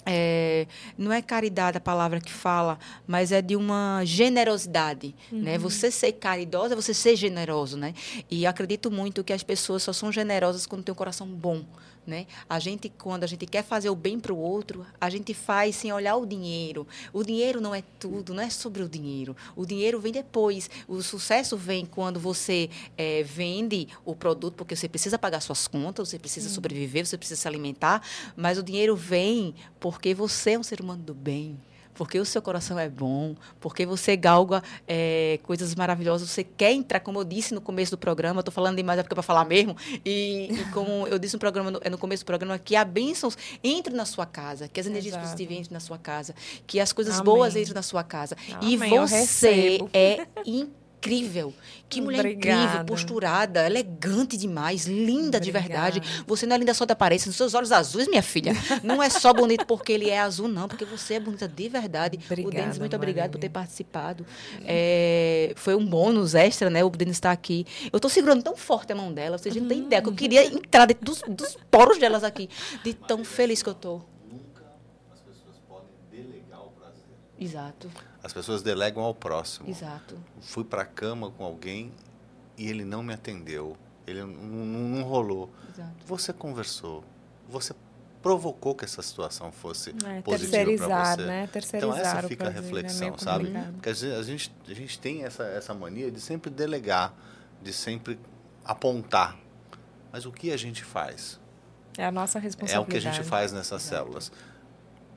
é, 0.05 0.65
não 0.97 1.11
é 1.11 1.21
caridade 1.21 1.77
a 1.77 1.81
palavra 1.81 2.19
que 2.19 2.31
fala, 2.31 2.79
mas 3.05 3.31
é 3.31 3.41
de 3.41 3.55
uma 3.55 4.01
generosidade, 4.05 5.15
né? 5.31 5.37
uhum. 5.37 5.43
né? 5.43 5.57
Você 5.57 5.91
ser 5.91 6.13
caridosa, 6.13 6.75
você 6.75 6.93
ser 6.93 7.15
generoso, 7.15 7.77
né? 7.77 7.93
E 8.29 8.45
acredito 8.45 8.89
muito 8.89 9.23
que 9.23 9.33
as 9.33 9.43
pessoas 9.43 9.83
só 9.83 9.93
são 9.93 10.11
generosas 10.11 10.65
quando 10.65 10.83
têm 10.83 10.93
um 10.93 10.95
coração 10.95 11.27
bom, 11.27 11.63
né? 12.05 12.25
A 12.49 12.59
gente, 12.59 12.89
quando 12.89 13.23
a 13.23 13.27
gente 13.27 13.45
quer 13.45 13.63
fazer 13.63 13.89
o 13.89 13.95
bem 13.95 14.19
para 14.19 14.33
o 14.33 14.37
outro, 14.37 14.85
a 14.99 15.09
gente 15.09 15.33
faz 15.33 15.75
sem 15.75 15.91
olhar 15.91 16.15
o 16.15 16.25
dinheiro. 16.25 16.87
O 17.13 17.23
dinheiro 17.23 17.61
não 17.61 17.73
é 17.73 17.83
tudo, 17.99 18.33
não 18.33 18.43
é 18.43 18.49
sobre 18.49 18.81
o 18.81 18.89
dinheiro. 18.89 19.35
O 19.55 19.65
dinheiro 19.65 19.99
vem 19.99 20.11
depois. 20.11 20.69
O 20.87 21.01
sucesso 21.01 21.55
vem 21.55 21.85
quando 21.85 22.19
você 22.19 22.69
é, 22.97 23.23
vende 23.23 23.87
o 24.03 24.15
produto, 24.15 24.55
porque 24.55 24.75
você 24.75 24.89
precisa 24.89 25.17
pagar 25.17 25.41
suas 25.41 25.67
contas, 25.67 26.09
você 26.09 26.19
precisa 26.19 26.49
sobreviver, 26.49 27.05
você 27.05 27.17
precisa 27.17 27.39
se 27.39 27.47
alimentar. 27.47 28.01
Mas 28.35 28.57
o 28.57 28.63
dinheiro 28.63 28.95
vem 28.95 29.53
porque 29.79 30.13
você 30.13 30.51
é 30.51 30.59
um 30.59 30.63
ser 30.63 30.81
humano 30.81 31.03
do 31.03 31.13
bem 31.13 31.59
porque 31.99 32.17
o 32.17 32.23
seu 32.23 32.41
coração 32.41 32.79
é 32.79 32.87
bom, 32.87 33.35
porque 33.59 33.85
você 33.85 34.15
galga 34.15 34.63
é, 34.87 35.37
coisas 35.43 35.75
maravilhosas, 35.75 36.29
você 36.29 36.45
quer 36.45 36.71
entrar, 36.71 37.01
como 37.01 37.19
eu 37.19 37.25
disse 37.25 37.53
no 37.53 37.59
começo 37.59 37.91
do 37.91 37.97
programa, 37.97 38.39
estou 38.39 38.53
falando 38.53 38.77
demais 38.77 38.99
é 38.99 39.03
porque 39.03 39.13
é 39.13 39.15
para 39.15 39.21
falar 39.21 39.43
mesmo, 39.43 39.75
e, 40.05 40.47
e, 40.49 40.65
como 40.71 41.05
eu 41.07 41.19
disse 41.19 41.33
no 41.33 41.41
programa 41.41 41.71
no, 41.71 41.81
no, 41.91 41.97
começo 41.97 42.23
do 42.23 42.25
programa, 42.25 42.57
que 42.57 42.73
a 42.73 42.85
bênçãos 42.85 43.37
entre 43.61 43.93
na 43.93 44.05
sua 44.05 44.25
casa, 44.25 44.69
que 44.69 44.79
as 44.79 44.87
energias 44.87 45.11
Exato. 45.13 45.25
positivas 45.25 45.57
entrem 45.57 45.73
na 45.73 45.81
sua 45.81 45.97
casa, 45.97 46.33
que 46.65 46.79
as 46.79 46.93
coisas 46.93 47.15
Amém. 47.15 47.25
boas 47.25 47.57
entrem 47.57 47.75
na 47.75 47.81
sua 47.81 48.01
casa. 48.01 48.37
Amém. 48.49 48.71
E 48.71 48.77
você 48.77 49.79
é 49.91 50.25
incrível 50.45 50.79
incrível. 50.99 51.53
Que 51.87 52.01
mulher 52.01 52.19
Obrigada. 52.19 52.61
incrível, 52.61 52.85
posturada, 52.85 53.65
elegante 53.65 54.37
demais, 54.37 54.85
linda 54.85 55.37
Obrigada. 55.37 55.45
de 55.45 55.51
verdade. 55.51 56.23
Você 56.27 56.45
não 56.45 56.55
é 56.55 56.59
linda 56.59 56.73
só 56.73 56.85
da 56.85 56.93
aparência, 56.93 57.27
nos 57.27 57.35
seus 57.35 57.55
olhos 57.55 57.71
azuis, 57.71 58.07
minha 58.07 58.21
filha. 58.21 58.53
Não 58.83 59.01
é 59.01 59.09
só 59.09 59.33
bonito 59.33 59.65
porque 59.65 59.93
ele 59.93 60.09
é 60.09 60.19
azul, 60.19 60.47
não, 60.47 60.67
porque 60.67 60.85
você 60.85 61.15
é 61.15 61.19
bonita 61.19 61.47
de 61.47 61.67
verdade. 61.67 62.19
Obrigada, 62.25 62.47
o 62.47 62.51
Denis, 62.51 62.79
muito 62.79 62.95
obrigado 62.95 63.31
por 63.31 63.39
ter 63.39 63.49
participado. 63.49 64.25
É, 64.65 65.53
foi 65.55 65.73
um 65.73 65.85
bônus 65.85 66.35
extra, 66.35 66.69
né? 66.69 66.83
O 66.83 66.89
Denis 66.89 67.15
está 67.15 67.31
aqui. 67.31 67.65
Eu 67.91 67.97
estou 67.97 68.09
segurando 68.09 68.43
tão 68.43 68.55
forte 68.55 68.93
a 68.93 68.95
mão 68.95 69.11
dela, 69.11 69.37
vocês 69.37 69.55
não 69.55 69.67
têm 69.67 69.79
ideia, 69.79 70.01
que 70.01 70.09
eu 70.09 70.13
queria 70.13 70.45
entrar 70.45 70.85
dentro 70.85 71.05
dos, 71.05 71.21
dos 71.27 71.57
poros 71.71 71.97
delas 71.97 72.23
aqui, 72.23 72.49
de 72.83 72.93
tão 72.93 73.25
feliz 73.25 73.63
que 73.63 73.69
eu 73.69 73.73
estou. 73.73 74.05
Nunca 74.31 74.63
as 75.11 75.19
pessoas 75.21 75.55
podem 75.67 75.89
delegar 76.11 76.61
o 76.61 76.69
prazer. 76.71 77.03
Exato. 77.39 77.89
As 78.21 78.33
pessoas 78.33 78.61
delegam 78.61 79.01
ao 79.03 79.15
próximo. 79.15 79.69
Exato. 79.69 80.17
Fui 80.41 80.63
para 80.63 80.81
a 80.81 80.85
cama 80.85 81.31
com 81.31 81.45
alguém 81.45 81.91
e 82.57 82.67
ele 82.67 82.83
não 82.83 83.01
me 83.01 83.13
atendeu. 83.13 83.77
Ele 84.05 84.21
não, 84.23 84.33
não, 84.33 85.03
rolou. 85.03 85.49
Exato. 85.73 86.05
Você 86.05 86.33
conversou. 86.33 87.03
Você 87.47 87.73
provocou 88.21 88.75
que 88.75 88.83
essa 88.83 89.01
situação 89.01 89.51
fosse 89.51 89.95
é, 90.05 90.21
positiva 90.21 90.87
para 90.87 91.15
você. 91.15 91.21
Né? 91.21 91.47
Terceirizar 91.47 91.97
então 91.97 92.17
essa 92.19 92.27
fica 92.27 92.47
a 92.47 92.49
né? 92.49 92.59
reflexão, 92.59 93.15
é 93.15 93.17
sabe? 93.17 93.53
Porque 93.73 93.89
a 93.89 94.23
gente, 94.23 94.51
a 94.67 94.73
gente 94.73 94.99
tem 94.99 95.23
essa, 95.23 95.43
essa 95.43 95.73
mania 95.73 96.11
de 96.11 96.19
sempre 96.19 96.49
delegar, 96.49 97.13
de 97.61 97.71
sempre 97.71 98.19
apontar. 98.65 99.37
Mas 100.11 100.25
o 100.25 100.31
que 100.31 100.51
a 100.51 100.57
gente 100.57 100.83
faz? 100.83 101.39
É 101.97 102.05
a 102.05 102.11
nossa 102.11 102.39
responsabilidade. 102.39 102.83
É 102.83 102.97
o 102.97 103.01
que 103.01 103.07
a 103.07 103.11
gente 103.11 103.23
faz 103.23 103.53
nessas 103.53 103.83
Exato. 103.83 104.03
células 104.03 104.31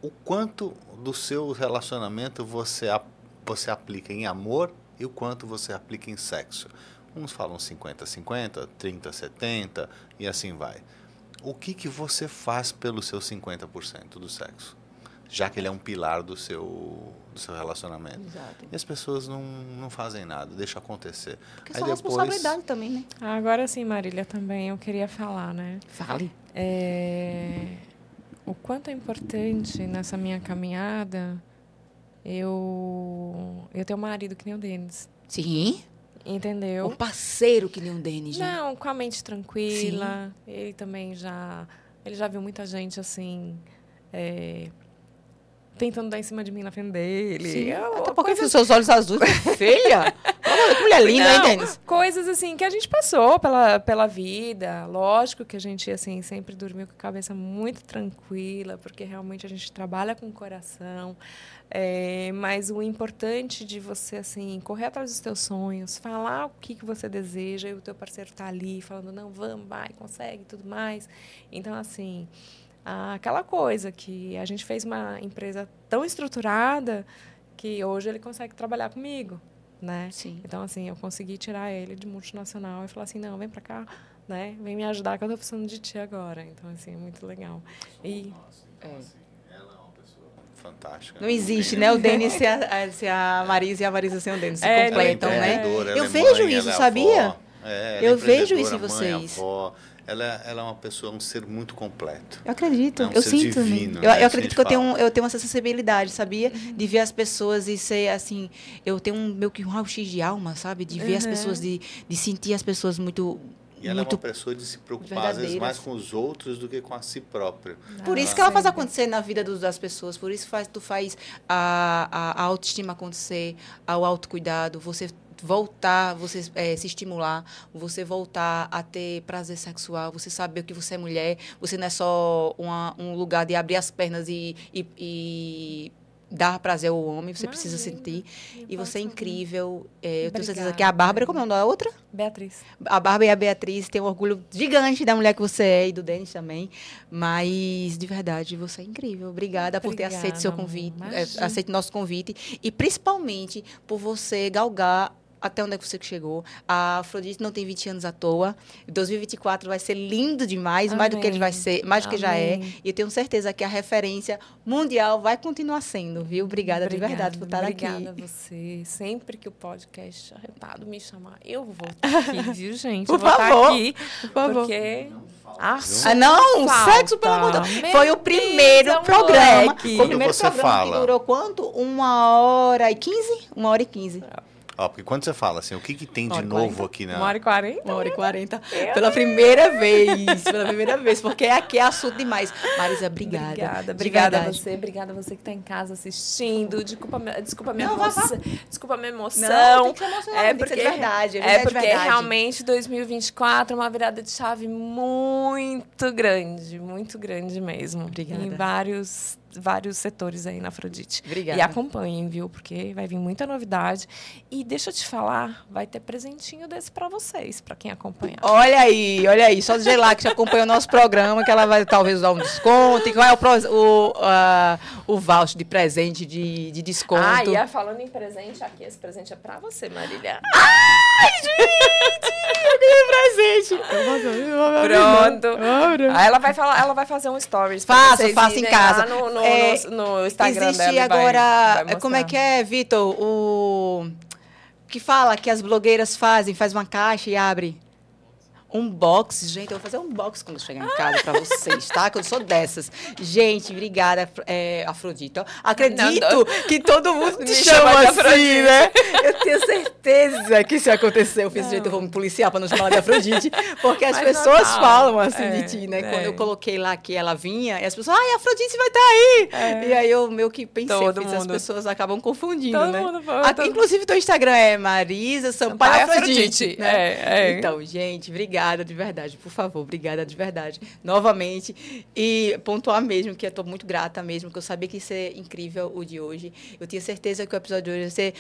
o 0.03 0.11
quanto 0.11 0.75
do 0.99 1.15
seu 1.15 1.53
relacionamento 1.53 2.45
você, 2.45 2.89
você 3.47 3.71
aplica 3.71 4.13
em 4.13 4.27
amor 4.27 4.73
e 4.99 5.07
o 5.07 5.09
quanto 5.09 5.47
você 5.47 5.73
aplica 5.73 6.11
em 6.11 6.17
sexo. 6.17 6.69
Uns 7.15 7.31
falam 7.31 7.57
50-50, 7.57 8.69
30-70 8.81 9.89
e 10.19 10.27
assim 10.27 10.55
vai. 10.55 10.83
O 11.43 11.55
que, 11.55 11.73
que 11.73 11.89
você 11.89 12.27
faz 12.27 12.73
pelo 12.73 13.03
seu 13.03 13.21
50% 13.21 14.19
do 14.19 14.29
sexo? 14.29 14.77
Já 15.29 15.49
que 15.49 15.59
ele 15.59 15.67
é 15.67 15.71
um 15.71 15.79
pilar 15.79 16.23
do 16.23 16.37
seu, 16.37 17.15
do 17.33 17.41
seu 17.41 17.55
relacionamento. 17.55 18.21
Exato. 18.21 18.67
E 18.71 18.77
as 18.77 18.85
pessoas 18.85 19.29
não, 19.29 19.43
não 19.43 19.89
fazem 19.89 20.25
nada, 20.25 20.55
deixa 20.55 20.79
acontecer. 20.79 21.39
Porque 21.57 21.73
é 21.73 21.79
sua 21.79 21.87
depois... 21.87 22.03
responsabilidade 22.03 22.63
também, 22.63 22.91
né? 22.91 23.05
Agora 23.21 23.67
sim, 23.67 23.85
Marília, 23.85 24.25
também 24.25 24.69
eu 24.69 24.79
queria 24.79 25.09
falar, 25.09 25.55
né? 25.55 25.81
Fale. 25.89 26.31
É... 26.55 27.79
O 28.45 28.55
quanto 28.55 28.89
é 28.89 28.93
importante 28.93 29.87
nessa 29.87 30.17
minha 30.17 30.41
caminhada 30.41 31.43
eu 32.25 33.69
eu 33.75 33.85
tenho 33.85 33.99
um 33.99 34.03
marido 34.03 34.35
que 34.37 34.45
nem 34.45 34.55
o 34.55 34.59
Denis. 34.59 35.09
Sim. 35.29 35.83
Entendeu? 36.25 36.87
Um 36.87 36.95
parceiro 36.95 37.69
que 37.69 37.81
nem 37.81 37.91
o 37.91 37.99
Denis, 37.99 38.39
né? 38.39 38.57
Não, 38.57 38.77
com 38.77 38.89
a 38.89 38.95
mente 38.95 39.23
tranquila. 39.25 40.33
Sim. 40.45 40.53
Ele 40.53 40.73
também 40.73 41.15
já 41.15 41.67
ele 42.05 42.15
já 42.15 42.29
viu 42.29 42.41
muita 42.41 42.67
gente 42.67 42.99
assim 43.01 43.57
é, 44.13 44.71
tentando 45.83 46.11
dar 46.11 46.19
em 46.19 46.23
cima 46.23 46.45
de 46.45 46.53
mim 46.53 46.63
na 46.63 46.71
frente 46.71 46.93
dele. 46.93 47.49
Sim. 47.49 47.71
É 47.71 47.77
Até 47.77 48.13
porque 48.13 48.35
coisas... 48.35 48.53
seus 48.53 48.71
olhos 48.71 48.89
azuis, 48.91 49.21
feia. 49.57 50.13
que 50.13 50.83
mulher 50.83 51.05
linda, 51.05 51.39
Não, 51.39 51.49
hein, 51.49 51.57
Denis? 51.59 51.81
Coisas 51.85 52.29
assim 52.29 52.57
que 52.57 52.65
a 52.65 52.71
gente 52.71 52.89
passou 52.89 53.41
pela, 53.41 53.81
pela 53.81 54.07
vida. 54.07 54.87
Lógico 54.87 55.45
que 55.45 55.57
a 55.57 55.61
gente 55.61 55.91
assim 55.91 56.23
sempre 56.23 56.55
dormiu 56.55 56.87
com 56.87 56.93
a 56.93 56.97
cabeça 56.97 57.35
muito 57.35 57.83
tranquila, 57.83 58.79
porque 58.79 59.03
realmente 59.03 59.45
a 59.45 59.49
gente 59.49 59.73
trabalha 59.73 60.15
com 60.15 60.29
o 60.29 60.33
coração. 60.33 61.17
É, 61.69 62.31
mas 62.33 62.71
o 62.71 62.83
importante 62.83 63.65
de 63.65 63.81
você 63.81 64.17
assim 64.17 64.61
correr 64.61 64.85
atrás 64.85 65.11
dos 65.11 65.21
teus 65.21 65.41
sonhos, 65.41 65.97
falar 65.97 66.47
o 66.47 66.51
que, 66.61 66.75
que 66.75 66.85
você 66.85 67.09
deseja 67.09 67.69
e 67.71 67.73
o 67.73 67.81
teu 67.81 67.95
parceiro 67.95 68.29
está 68.29 68.47
ali 68.47 68.83
falando 68.83 69.11
não, 69.11 69.31
vamos, 69.31 69.67
vai, 69.67 69.89
consegue, 69.99 70.45
tudo 70.45 70.69
mais. 70.69 71.09
Então 71.51 71.75
assim, 71.75 72.29
aquela 72.85 73.43
coisa 73.43 73.93
que 73.93 74.37
a 74.37 74.45
gente 74.45 74.65
fez 74.65 74.85
uma 74.85 75.19
empresa 75.21 75.69
tão 75.89 76.05
estruturada 76.05 77.07
que 77.57 77.85
hoje 77.85 78.09
ele 78.09 78.19
consegue 78.19 78.55
trabalhar 78.55 78.91
comigo, 78.91 79.41
né? 79.81 80.09
Sim. 80.11 80.41
Então 80.45 80.63
assim, 80.63 80.89
eu 80.89 80.97
consegui 80.97 81.39
tirar 81.39 81.71
ele 81.71 81.95
de 81.95 82.07
multinacional 82.07 82.85
e 82.85 82.89
falar 82.89 83.05
assim, 83.05 83.19
não, 83.19 83.39
vem 83.39 83.49
para 83.49 83.61
cá, 83.61 83.87
né? 84.27 84.57
Vem 84.61 84.75
me 84.75 84.85
ajudar 84.85 85.19
que 85.19 85.25
eu 85.25 85.29
tô 85.29 85.37
precisando 85.37 85.67
de 85.67 85.79
ti 85.79 85.99
agora. 85.99 86.43
Então 86.43 86.69
assim, 86.71 86.95
é 86.95 86.97
muito 86.97 87.25
legal. 87.27 87.63
E 88.03 88.33
é. 88.81 88.87
Ela 89.55 89.75
é 89.75 89.79
uma 89.79 89.93
pessoa 89.93 90.27
fantástica. 90.57 91.21
Não 91.21 91.29
existe, 91.29 91.77
né? 91.77 91.93
O 91.93 91.99
Denis 91.99 92.33
se 92.33 92.47
a, 92.47 92.91
se 92.91 93.07
a 93.07 93.45
Marisa 93.47 93.83
e 93.83 93.87
a 93.87 93.91
Marisa 93.91 94.21
sem 94.21 94.33
o 94.33 94.41
Denis 94.41 94.61
se 94.61 94.67
é, 94.67 94.89
completam, 94.89 95.31
é 95.31 95.41
né? 95.41 95.63
Eu 95.97 96.09
vejo 96.09 96.49
isso, 96.49 96.73
sabia? 96.73 97.37
É, 97.65 98.01
eu 98.03 98.17
vejo 98.19 98.57
isso 98.57 98.75
em 98.75 98.79
vocês. 98.79 99.39
Mãe, 99.39 99.47
avó, 99.47 99.75
ela, 100.07 100.25
ela 100.45 100.63
é 100.63 100.65
uma 100.65 100.75
pessoa, 100.75 101.13
um 101.13 101.21
ser 101.21 101.47
muito 101.47 101.75
completo. 101.75 102.41
Eu 102.45 102.53
acredito, 102.53 103.03
é 103.03 103.07
um 103.07 103.13
eu 103.13 103.23
sinto. 103.23 103.63
Divino, 103.63 103.99
eu, 103.99 104.11
né? 104.11 104.23
eu 104.23 104.27
acredito 104.27 104.55
que 104.55 104.61
eu 104.61 104.65
tenho, 104.65 104.97
eu 104.97 105.11
tenho 105.11 105.27
essa 105.27 105.39
sensibilidade, 105.39 106.11
sabia? 106.11 106.51
Uhum. 106.53 106.75
De 106.75 106.87
ver 106.87 106.99
as 106.99 107.13
pessoas 107.13 107.69
e 107.69 107.79
ser 107.79 108.09
assim. 108.09 108.51
Eu 108.85 108.99
tenho 108.99 109.17
um, 109.17 109.35
meio 109.35 109.51
que 109.51 109.65
um 109.65 109.69
raio-x 109.69 110.09
de 110.09 110.21
alma, 110.21 110.57
sabe? 110.57 110.85
De 110.85 110.99
ver 110.99 111.13
uhum. 111.13 111.19
as 111.19 111.27
pessoas, 111.27 111.61
de, 111.61 111.81
de 112.09 112.17
sentir 112.17 112.55
as 112.55 112.63
pessoas 112.63 112.99
muito. 112.99 113.39
E 113.81 113.89
ela 113.89 114.03
muito 114.03 114.13
é 114.13 114.17
uma 114.17 114.23
pessoa 114.23 114.55
de 114.55 114.65
se 114.65 114.79
preocupar, 114.79 115.27
às 115.27 115.39
vezes, 115.39 115.57
mais 115.57 115.79
com 115.79 115.91
os 115.91 116.13
outros 116.13 116.57
do 116.57 116.69
que 116.69 116.81
com 116.81 116.95
a 116.95 117.03
si 117.03 117.21
própria. 117.21 117.77
Por 118.05 118.17
isso 118.17 118.33
que 118.35 118.41
ela 118.41 118.53
faz 118.53 118.65
acontecer 118.65 119.09
na 119.09 119.21
vida 119.21 119.43
dos, 119.43 119.61
das 119.61 119.77
pessoas. 119.77 120.17
Por 120.17 120.31
isso 120.31 120.47
faz, 120.47 120.69
tu 120.69 120.81
faz 120.81 121.17
a, 121.49 122.09
a, 122.13 122.43
a 122.43 122.45
autoestima 122.45 122.93
acontecer, 122.93 123.57
o 123.89 124.05
autocuidado. 124.05 124.79
Você 124.79 125.09
voltar, 125.43 126.15
você 126.15 126.51
é, 126.55 126.77
se 126.77 126.87
estimular, 126.87 127.45
você 127.75 128.05
voltar 128.05 128.69
a 128.71 128.83
ter 128.83 129.23
prazer 129.23 129.59
sexual, 129.59 130.13
você 130.13 130.31
saber 130.31 130.63
que 130.63 130.73
você 130.73 130.95
é 130.95 130.99
mulher, 130.99 131.39
você 131.61 131.77
não 131.77 131.87
é 131.87 131.91
só 131.91 132.55
uma, 132.57 132.95
um 132.99 133.15
lugar 133.15 133.45
de 133.45 133.55
abrir 133.55 133.77
as 133.77 133.91
pernas 133.91 134.29
e, 134.29 134.57
e, 134.73 134.87
e 134.97 135.93
dar 136.33 136.59
prazer 136.59 136.91
ao 136.91 137.05
homem, 137.05 137.35
você 137.35 137.47
precisa 137.47 137.77
sentir. 137.77 138.25
E 138.69 138.77
você 138.77 138.99
é 138.99 139.03
incrível. 139.03 139.87
É, 140.03 140.27
eu 140.27 140.31
tenho 140.31 140.45
certeza 140.45 140.73
que 140.73 140.83
a 140.83 140.91
Bárbara, 140.91 141.27
como 141.27 141.39
é 141.39 141.43
o 141.43 141.47
nome 141.47 141.61
da 141.61 141.67
outra? 141.67 141.91
Beatriz. 142.13 142.63
A 142.87 142.99
Bárbara 142.99 143.27
e 143.27 143.31
a 143.31 143.37
Beatriz 143.37 143.89
têm 143.89 144.01
um 144.01 144.07
orgulho 144.07 144.43
gigante 144.51 145.05
da 145.05 145.15
mulher 145.15 145.35
que 145.35 145.41
você 145.41 145.63
é 145.63 145.89
e 145.89 145.93
do 145.93 146.03
Denis 146.03 146.33
também. 146.33 146.71
Mas, 147.11 147.99
de 147.99 148.07
verdade, 148.07 148.57
você 148.57 148.81
é 148.81 148.85
incrível. 148.85 149.29
Obrigada, 149.29 149.77
Obrigada 149.77 149.81
por 149.81 149.95
ter 149.95 150.05
aceito 150.05 150.41
seu 150.41 150.53
convite, 150.53 150.97
é, 151.13 151.45
aceito 151.45 151.71
nosso 151.71 151.93
convite. 151.93 152.59
E 152.63 152.73
principalmente 152.73 153.63
por 153.87 153.99
você 153.99 154.49
galgar 154.49 155.15
até 155.43 155.63
onde 155.65 155.75
é 155.75 155.79
que 155.79 155.87
você 155.87 155.99
chegou. 156.01 156.45
A 156.67 156.99
Afrodite 157.01 157.43
não 157.43 157.51
tem 157.51 157.67
20 157.67 157.89
anos 157.91 158.05
à 158.05 158.13
toa. 158.13 158.57
2024 158.89 159.69
vai 159.69 159.79
ser 159.79 159.95
lindo 159.95 160.47
demais, 160.47 160.89
Amém. 160.93 160.99
mais 160.99 161.11
do 161.11 161.21
que 161.21 161.27
ele 161.27 161.39
vai 161.39 161.53
ser, 161.53 161.85
mais 161.85 162.05
do 162.05 162.11
que 162.11 162.17
já 162.17 162.35
é. 162.35 162.61
E 162.85 162.89
eu 162.89 162.93
tenho 162.93 163.11
certeza 163.11 163.53
que 163.53 163.65
a 163.65 163.69
referência 163.69 164.39
mundial 164.65 165.21
vai 165.21 165.37
continuar 165.37 165.81
sendo, 165.81 166.25
viu? 166.25 166.45
Obrigada, 166.45 166.85
obrigada 166.87 167.09
de 167.09 167.17
verdade 167.17 167.39
por 167.39 167.45
estar 167.45 167.59
obrigada 167.59 167.97
aqui. 167.97 168.09
Obrigada 168.09 168.23
a 168.23 168.27
você. 168.27 168.83
Sempre 168.85 169.37
que 169.37 169.49
o 169.49 169.53
podcast 169.53 170.35
arretado 170.35 170.87
me 170.87 171.01
chamar, 171.01 171.39
eu 171.45 171.65
vou 171.65 171.89
estar 171.91 172.19
aqui, 172.19 172.43
viu, 172.53 172.75
gente? 172.75 173.07
Por 173.07 173.15
eu 173.15 173.19
vou 173.19 173.31
favor. 173.31 173.45
estar 173.45 173.69
aqui. 173.69 173.93
Por 174.23 174.33
favor. 174.33 174.55
Porque 174.55 175.09
ah, 175.59 175.79
não, 176.15 176.67
falta. 176.67 176.93
sexo, 176.93 177.19
pelo 177.19 177.35
amor 177.35 177.61
de 177.61 177.81
Deus. 177.81 177.93
Foi 177.93 178.11
o 178.11 178.17
primeiro 178.17 178.93
Deus, 178.93 179.05
programa. 179.05 179.77
Foi 179.79 180.01
o 180.01 180.09
primeiro 180.09 180.33
você 180.33 180.43
programa 180.51 180.71
fala. 180.71 180.93
que 180.93 180.99
durou 181.01 181.21
quanto? 181.21 181.63
Uma 181.69 182.39
hora 182.41 182.91
e 182.91 182.95
quinze? 182.95 183.49
Uma 183.55 183.71
hora 183.71 183.83
e 183.83 183.87
quinze. 183.87 184.23
Ó, 184.83 184.89
porque 184.89 185.03
quando 185.05 185.25
você 185.25 185.33
fala 185.33 185.61
assim, 185.61 185.75
o 185.75 185.81
que, 185.81 185.95
que 185.95 186.07
tem 186.07 186.29
de 186.29 186.43
novo 186.43 186.77
40. 186.77 186.85
aqui 186.85 187.07
na. 187.07 187.17
Uma 187.17 187.27
hora 187.27 187.39
e 187.39 187.41
quarenta? 187.41 187.83
Uma 187.85 187.95
hora 187.95 188.09
e 188.09 188.11
quarenta. 188.11 188.63
Pela 188.93 189.11
primeira 189.11 189.79
vez. 189.79 190.43
Pela 190.43 190.67
primeira 190.67 190.97
vez. 190.97 191.21
Porque 191.21 191.47
aqui 191.47 191.79
é 191.79 191.83
assunto 191.83 192.17
demais. 192.17 192.53
Marisa, 192.77 193.07
obrigada. 193.07 193.47
Obrigada, 193.47 193.93
obrigada 193.93 194.41
a 194.41 194.53
você. 194.53 194.75
Obrigada 194.75 195.13
a 195.13 195.15
você 195.15 195.31
que 195.37 195.43
está 195.43 195.53
em 195.53 195.63
casa 195.63 195.95
assistindo. 195.95 196.83
Desculpa, 196.83 197.21
desculpa 197.41 197.73
minha 197.73 197.93
emoção. 197.93 198.41
Desculpa 198.69 198.97
minha 198.97 199.11
emoção. 199.11 199.49
Não, 199.49 199.93
tem 199.93 199.95
que 199.95 200.31
é 200.31 200.55
porque, 200.55 200.75
de 200.75 200.83
verdade. 200.83 201.39
É, 201.39 201.55
é 201.55 201.59
porque 201.61 201.79
verdade. 201.79 202.05
realmente 202.05 202.65
2024 202.65 203.75
é 203.75 203.77
uma 203.79 203.89
virada 203.89 204.23
de 204.23 204.31
chave 204.31 204.67
muito 204.67 206.13
grande. 206.13 206.79
Muito 206.81 207.19
grande 207.19 207.61
mesmo. 207.61 208.07
Obrigada. 208.07 208.43
Em 208.43 208.51
vários 208.51 209.39
vários 209.57 209.99
setores 209.99 210.47
aí 210.47 210.61
na 210.61 210.69
Afrodite. 210.69 211.23
Obrigada. 211.25 211.59
E 211.59 211.63
acompanhem, 211.63 212.29
viu? 212.29 212.49
Porque 212.49 212.93
vai 212.95 213.07
vir 213.07 213.19
muita 213.19 213.47
novidade. 213.47 214.07
E 214.51 214.65
deixa 214.65 214.91
eu 214.91 214.95
te 214.95 215.07
falar, 215.07 215.65
vai 215.71 215.87
ter 215.87 216.01
presentinho 216.01 216.69
desse 216.69 216.91
para 216.91 217.09
vocês, 217.09 217.61
para 217.61 217.77
quem 217.77 217.91
acompanhar. 217.91 218.39
Olha 218.43 218.81
aí, 218.81 219.27
olha 219.27 219.47
aí. 219.47 219.63
Só 219.63 219.77
dizer 219.77 219.97
lá 219.97 220.15
que 220.15 220.23
já 220.23 220.33
acompanhou 220.33 220.65
o 220.65 220.67
nosso 220.67 220.89
programa, 220.89 221.45
que 221.45 221.51
ela 221.51 221.67
vai 221.67 221.85
talvez 221.85 222.21
dar 222.21 222.33
um 222.33 222.39
desconto. 222.39 223.09
E 223.09 223.13
qual 223.13 223.27
é 223.27 223.33
o, 223.33 223.37
o, 223.71 224.09
uh, 224.11 224.79
o 225.07 225.19
voucher 225.19 225.59
de 225.59 225.65
presente, 225.65 226.27
de, 226.27 226.71
de 226.71 226.83
desconto? 226.83 227.23
Ah, 227.23 227.45
e 227.45 227.69
falando 227.69 228.01
em 228.01 228.09
presente, 228.09 228.63
aqui, 228.63 228.85
esse 228.85 228.99
presente 228.99 229.33
é 229.33 229.37
para 229.37 229.59
você, 229.59 229.89
Marília. 229.89 230.41
Ai, 230.55 231.31
gente! 231.43 232.33
Eu 232.65 232.79
ganhei 232.79 233.05
presente. 233.07 233.83
Pronto. 234.89 235.49
Aí 236.15 236.27
ela 236.27 236.39
vai, 236.39 236.55
falar, 236.55 236.81
ela 236.81 236.95
vai 236.95 237.07
fazer 237.07 237.29
um 237.29 237.39
stories. 237.39 237.85
Faça, 237.85 238.29
faça 238.31 238.59
em 238.59 238.65
casa. 238.65 239.07
no, 239.07 239.33
no 239.33 239.42
é, 239.45 239.91
no, 239.91 240.21
no, 240.21 240.27
Instagram 240.27 240.71
existe 240.71 240.93
dela. 240.93 241.05
agora. 241.05 241.75
Vai, 241.75 241.85
vai 241.85 242.01
como 242.01 242.17
é 242.17 242.25
que 242.25 242.37
é, 242.37 242.63
Vitor? 242.63 243.17
O. 243.19 244.11
Que 244.89 245.01
fala 245.01 245.37
que 245.37 245.49
as 245.49 245.63
blogueiras 245.63 246.17
fazem, 246.17 246.55
faz 246.55 246.73
uma 246.73 246.85
caixa 246.85 247.31
e 247.31 247.37
abre. 247.37 247.79
Um 248.75 248.89
box, 248.89 249.47
gente, 249.49 249.71
eu 249.71 249.79
vou 249.79 249.81
fazer 249.81 249.99
um 249.99 250.09
box 250.09 250.43
quando 250.43 250.59
chegar 250.59 250.87
em 250.87 250.97
casa 250.97 251.23
para 251.23 251.39
vocês, 251.39 251.89
tá? 251.89 252.09
Que 252.09 252.19
eu 252.19 252.25
sou 252.25 252.41
dessas. 252.41 252.91
Gente, 253.21 253.71
obrigada, 253.71 254.31
é, 254.47 254.83
Afrodita. 254.89 255.45
Acredito 255.63 256.21
não, 256.21 256.39
não. 256.39 256.45
que 256.67 256.81
todo 256.81 257.15
mundo 257.15 257.45
te 257.45 257.55
chama, 257.55 258.01
assim, 258.01 258.63
né? 258.63 258.91
Eu 259.23 259.35
tenho 259.41 259.67
certeza 259.67 260.65
que 260.65 260.77
isso 260.77 260.91
aconteceu. 260.91 261.45
Eu 261.45 261.51
fiz 261.51 261.69
jeito, 261.69 261.87
eu 261.87 261.91
vou 261.91 262.01
me 262.01 262.09
policiar 262.09 262.51
para 262.51 262.61
não 262.61 262.69
chamar 262.69 262.91
de 262.91 262.97
Afrodite, 262.97 263.51
porque 263.83 264.07
as 264.07 264.17
Mas 264.17 264.25
pessoas 264.25 264.63
normal. 264.71 264.81
falam 264.81 265.19
assim 265.19 265.43
é, 265.43 265.51
de 265.51 265.69
ti, 265.69 265.87
né? 265.87 265.99
É. 265.99 266.03
Quando 266.11 266.25
eu 266.25 266.33
coloquei 266.33 266.79
lá 266.79 266.97
que 266.97 267.15
ela 267.15 267.35
vinha, 267.35 267.79
e 267.79 267.85
as 267.85 267.95
pessoas, 267.95 268.17
ai, 268.19 268.35
Afrodite 268.37 268.77
vai 268.79 268.87
estar 268.87 269.01
tá 269.01 269.07
aí. 269.07 269.49
É. 269.53 269.89
E 269.89 269.93
aí 269.93 270.11
eu 270.11 270.31
meio 270.31 270.51
que 270.51 270.65
pensei, 270.65 270.97
todo 270.97 271.21
fiz, 271.21 271.33
as 271.35 271.47
pessoas 271.47 271.87
acabam 271.87 272.19
confundindo, 272.19 272.79
todo 272.79 272.91
né? 272.91 273.01
Mundo, 273.01 273.23
todo... 273.23 273.69
Inclusive, 273.69 274.07
teu 274.07 274.17
Instagram 274.17 274.53
é 274.53 274.79
Marisa 274.79 275.53
Sampaio 275.53 276.05
Afrodite. 276.05 276.33
Afrodite. 276.33 276.77
Né? 276.81 277.13
É, 277.13 277.23
é. 277.27 277.59
Então, 277.59 277.85
gente, 277.85 278.31
obrigada 278.31 278.62
obrigada 278.63 278.85
de 278.85 278.95
verdade, 278.95 279.37
por 279.37 279.51
favor, 279.51 279.81
obrigada 279.81 280.25
de 280.25 280.37
verdade. 280.37 280.81
Novamente. 281.03 282.07
E 282.15 282.59
pontuar 282.65 283.03
mesmo, 283.03 283.35
que 283.35 283.45
eu 283.45 283.51
estou 283.51 283.65
muito 283.65 283.87
grata 283.87 284.23
mesmo, 284.23 284.51
que 284.51 284.59
eu 284.59 284.63
sabia 284.63 284.89
que 284.89 284.97
ia 284.97 285.01
ser 285.01 285.37
incrível 285.37 285.91
o 285.95 286.05
de 286.05 286.21
hoje. 286.21 286.53
Eu 286.79 286.87
tinha 286.87 287.01
certeza 287.01 287.47
que 287.47 287.55
o 287.55 287.57
episódio 287.57 287.85
de 287.85 287.91
hoje 287.91 288.01
ia 288.01 288.11
ser. 288.11 288.35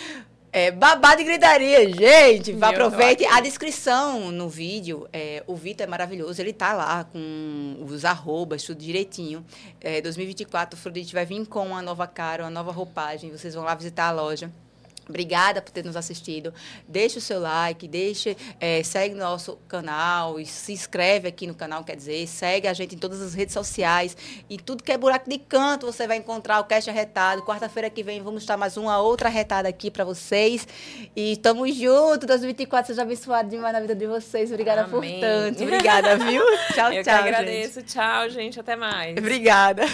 É, 0.54 0.70
babado 0.70 1.22
e 1.22 1.24
gritaria, 1.24 1.90
gente. 1.90 2.52
Meu 2.52 2.68
aproveite 2.68 3.24
a 3.24 3.40
descrição 3.40 4.30
no 4.30 4.50
vídeo. 4.50 5.08
É, 5.10 5.42
o 5.46 5.56
Vitor 5.56 5.86
é 5.86 5.88
maravilhoso. 5.88 6.42
Ele 6.42 6.52
tá 6.52 6.74
lá 6.74 7.04
com 7.04 7.78
os 7.80 8.04
arrobas, 8.04 8.62
tudo 8.62 8.78
direitinho. 8.78 9.44
É, 9.80 10.02
2024, 10.02 10.76
o 10.76 10.78
Afrodite 10.78 11.14
vai 11.14 11.24
vir 11.24 11.46
com 11.46 11.68
uma 11.68 11.80
nova 11.80 12.06
cara, 12.06 12.44
uma 12.44 12.50
nova 12.50 12.70
roupagem. 12.70 13.30
Vocês 13.30 13.54
vão 13.54 13.64
lá 13.64 13.74
visitar 13.74 14.08
a 14.08 14.12
loja. 14.12 14.52
Obrigada 15.08 15.60
por 15.60 15.70
ter 15.70 15.84
nos 15.84 15.96
assistido. 15.96 16.52
Deixe 16.86 17.18
o 17.18 17.20
seu 17.20 17.40
like, 17.40 17.86
deixe, 17.88 18.36
é, 18.60 18.82
segue 18.82 19.14
nosso 19.14 19.56
canal 19.68 20.38
e 20.38 20.46
se 20.46 20.72
inscreve 20.72 21.28
aqui 21.28 21.46
no 21.46 21.54
canal, 21.54 21.84
quer 21.84 21.96
dizer, 21.96 22.26
segue 22.26 22.68
a 22.68 22.72
gente 22.72 22.94
em 22.94 22.98
todas 22.98 23.20
as 23.20 23.34
redes 23.34 23.52
sociais. 23.52 24.16
E 24.48 24.58
tudo 24.58 24.82
que 24.82 24.92
é 24.92 24.98
buraco 24.98 25.28
de 25.28 25.38
canto 25.38 25.86
você 25.86 26.06
vai 26.06 26.16
encontrar 26.16 26.60
o 26.60 26.64
Cast 26.64 26.88
Arretado. 26.88 27.42
Quarta-feira 27.42 27.90
que 27.90 28.02
vem 28.02 28.22
vamos 28.22 28.42
estar 28.42 28.56
mais 28.56 28.76
uma 28.76 28.98
outra 29.00 29.28
retada 29.28 29.68
aqui 29.68 29.90
para 29.90 30.04
vocês. 30.04 30.66
E 31.14 31.32
estamos 31.32 31.74
juntos. 31.74 32.26
2024 32.26 32.88
seja 32.88 33.02
abençoado 33.02 33.48
demais 33.48 33.72
na 33.72 33.80
vida 33.80 33.94
de 33.94 34.06
vocês. 34.06 34.50
Obrigada 34.50 34.82
Amém. 34.82 35.20
por 35.20 35.20
tanto. 35.20 35.62
Obrigada, 35.62 36.16
viu? 36.16 36.42
Tchau, 36.74 36.92
Eu 36.92 37.02
tchau. 37.02 37.14
Eu 37.14 37.20
agradeço. 37.22 37.80
Gente. 37.80 37.92
Tchau, 37.92 38.30
gente. 38.30 38.60
Até 38.60 38.76
mais. 38.76 39.16
Obrigada. 39.16 39.84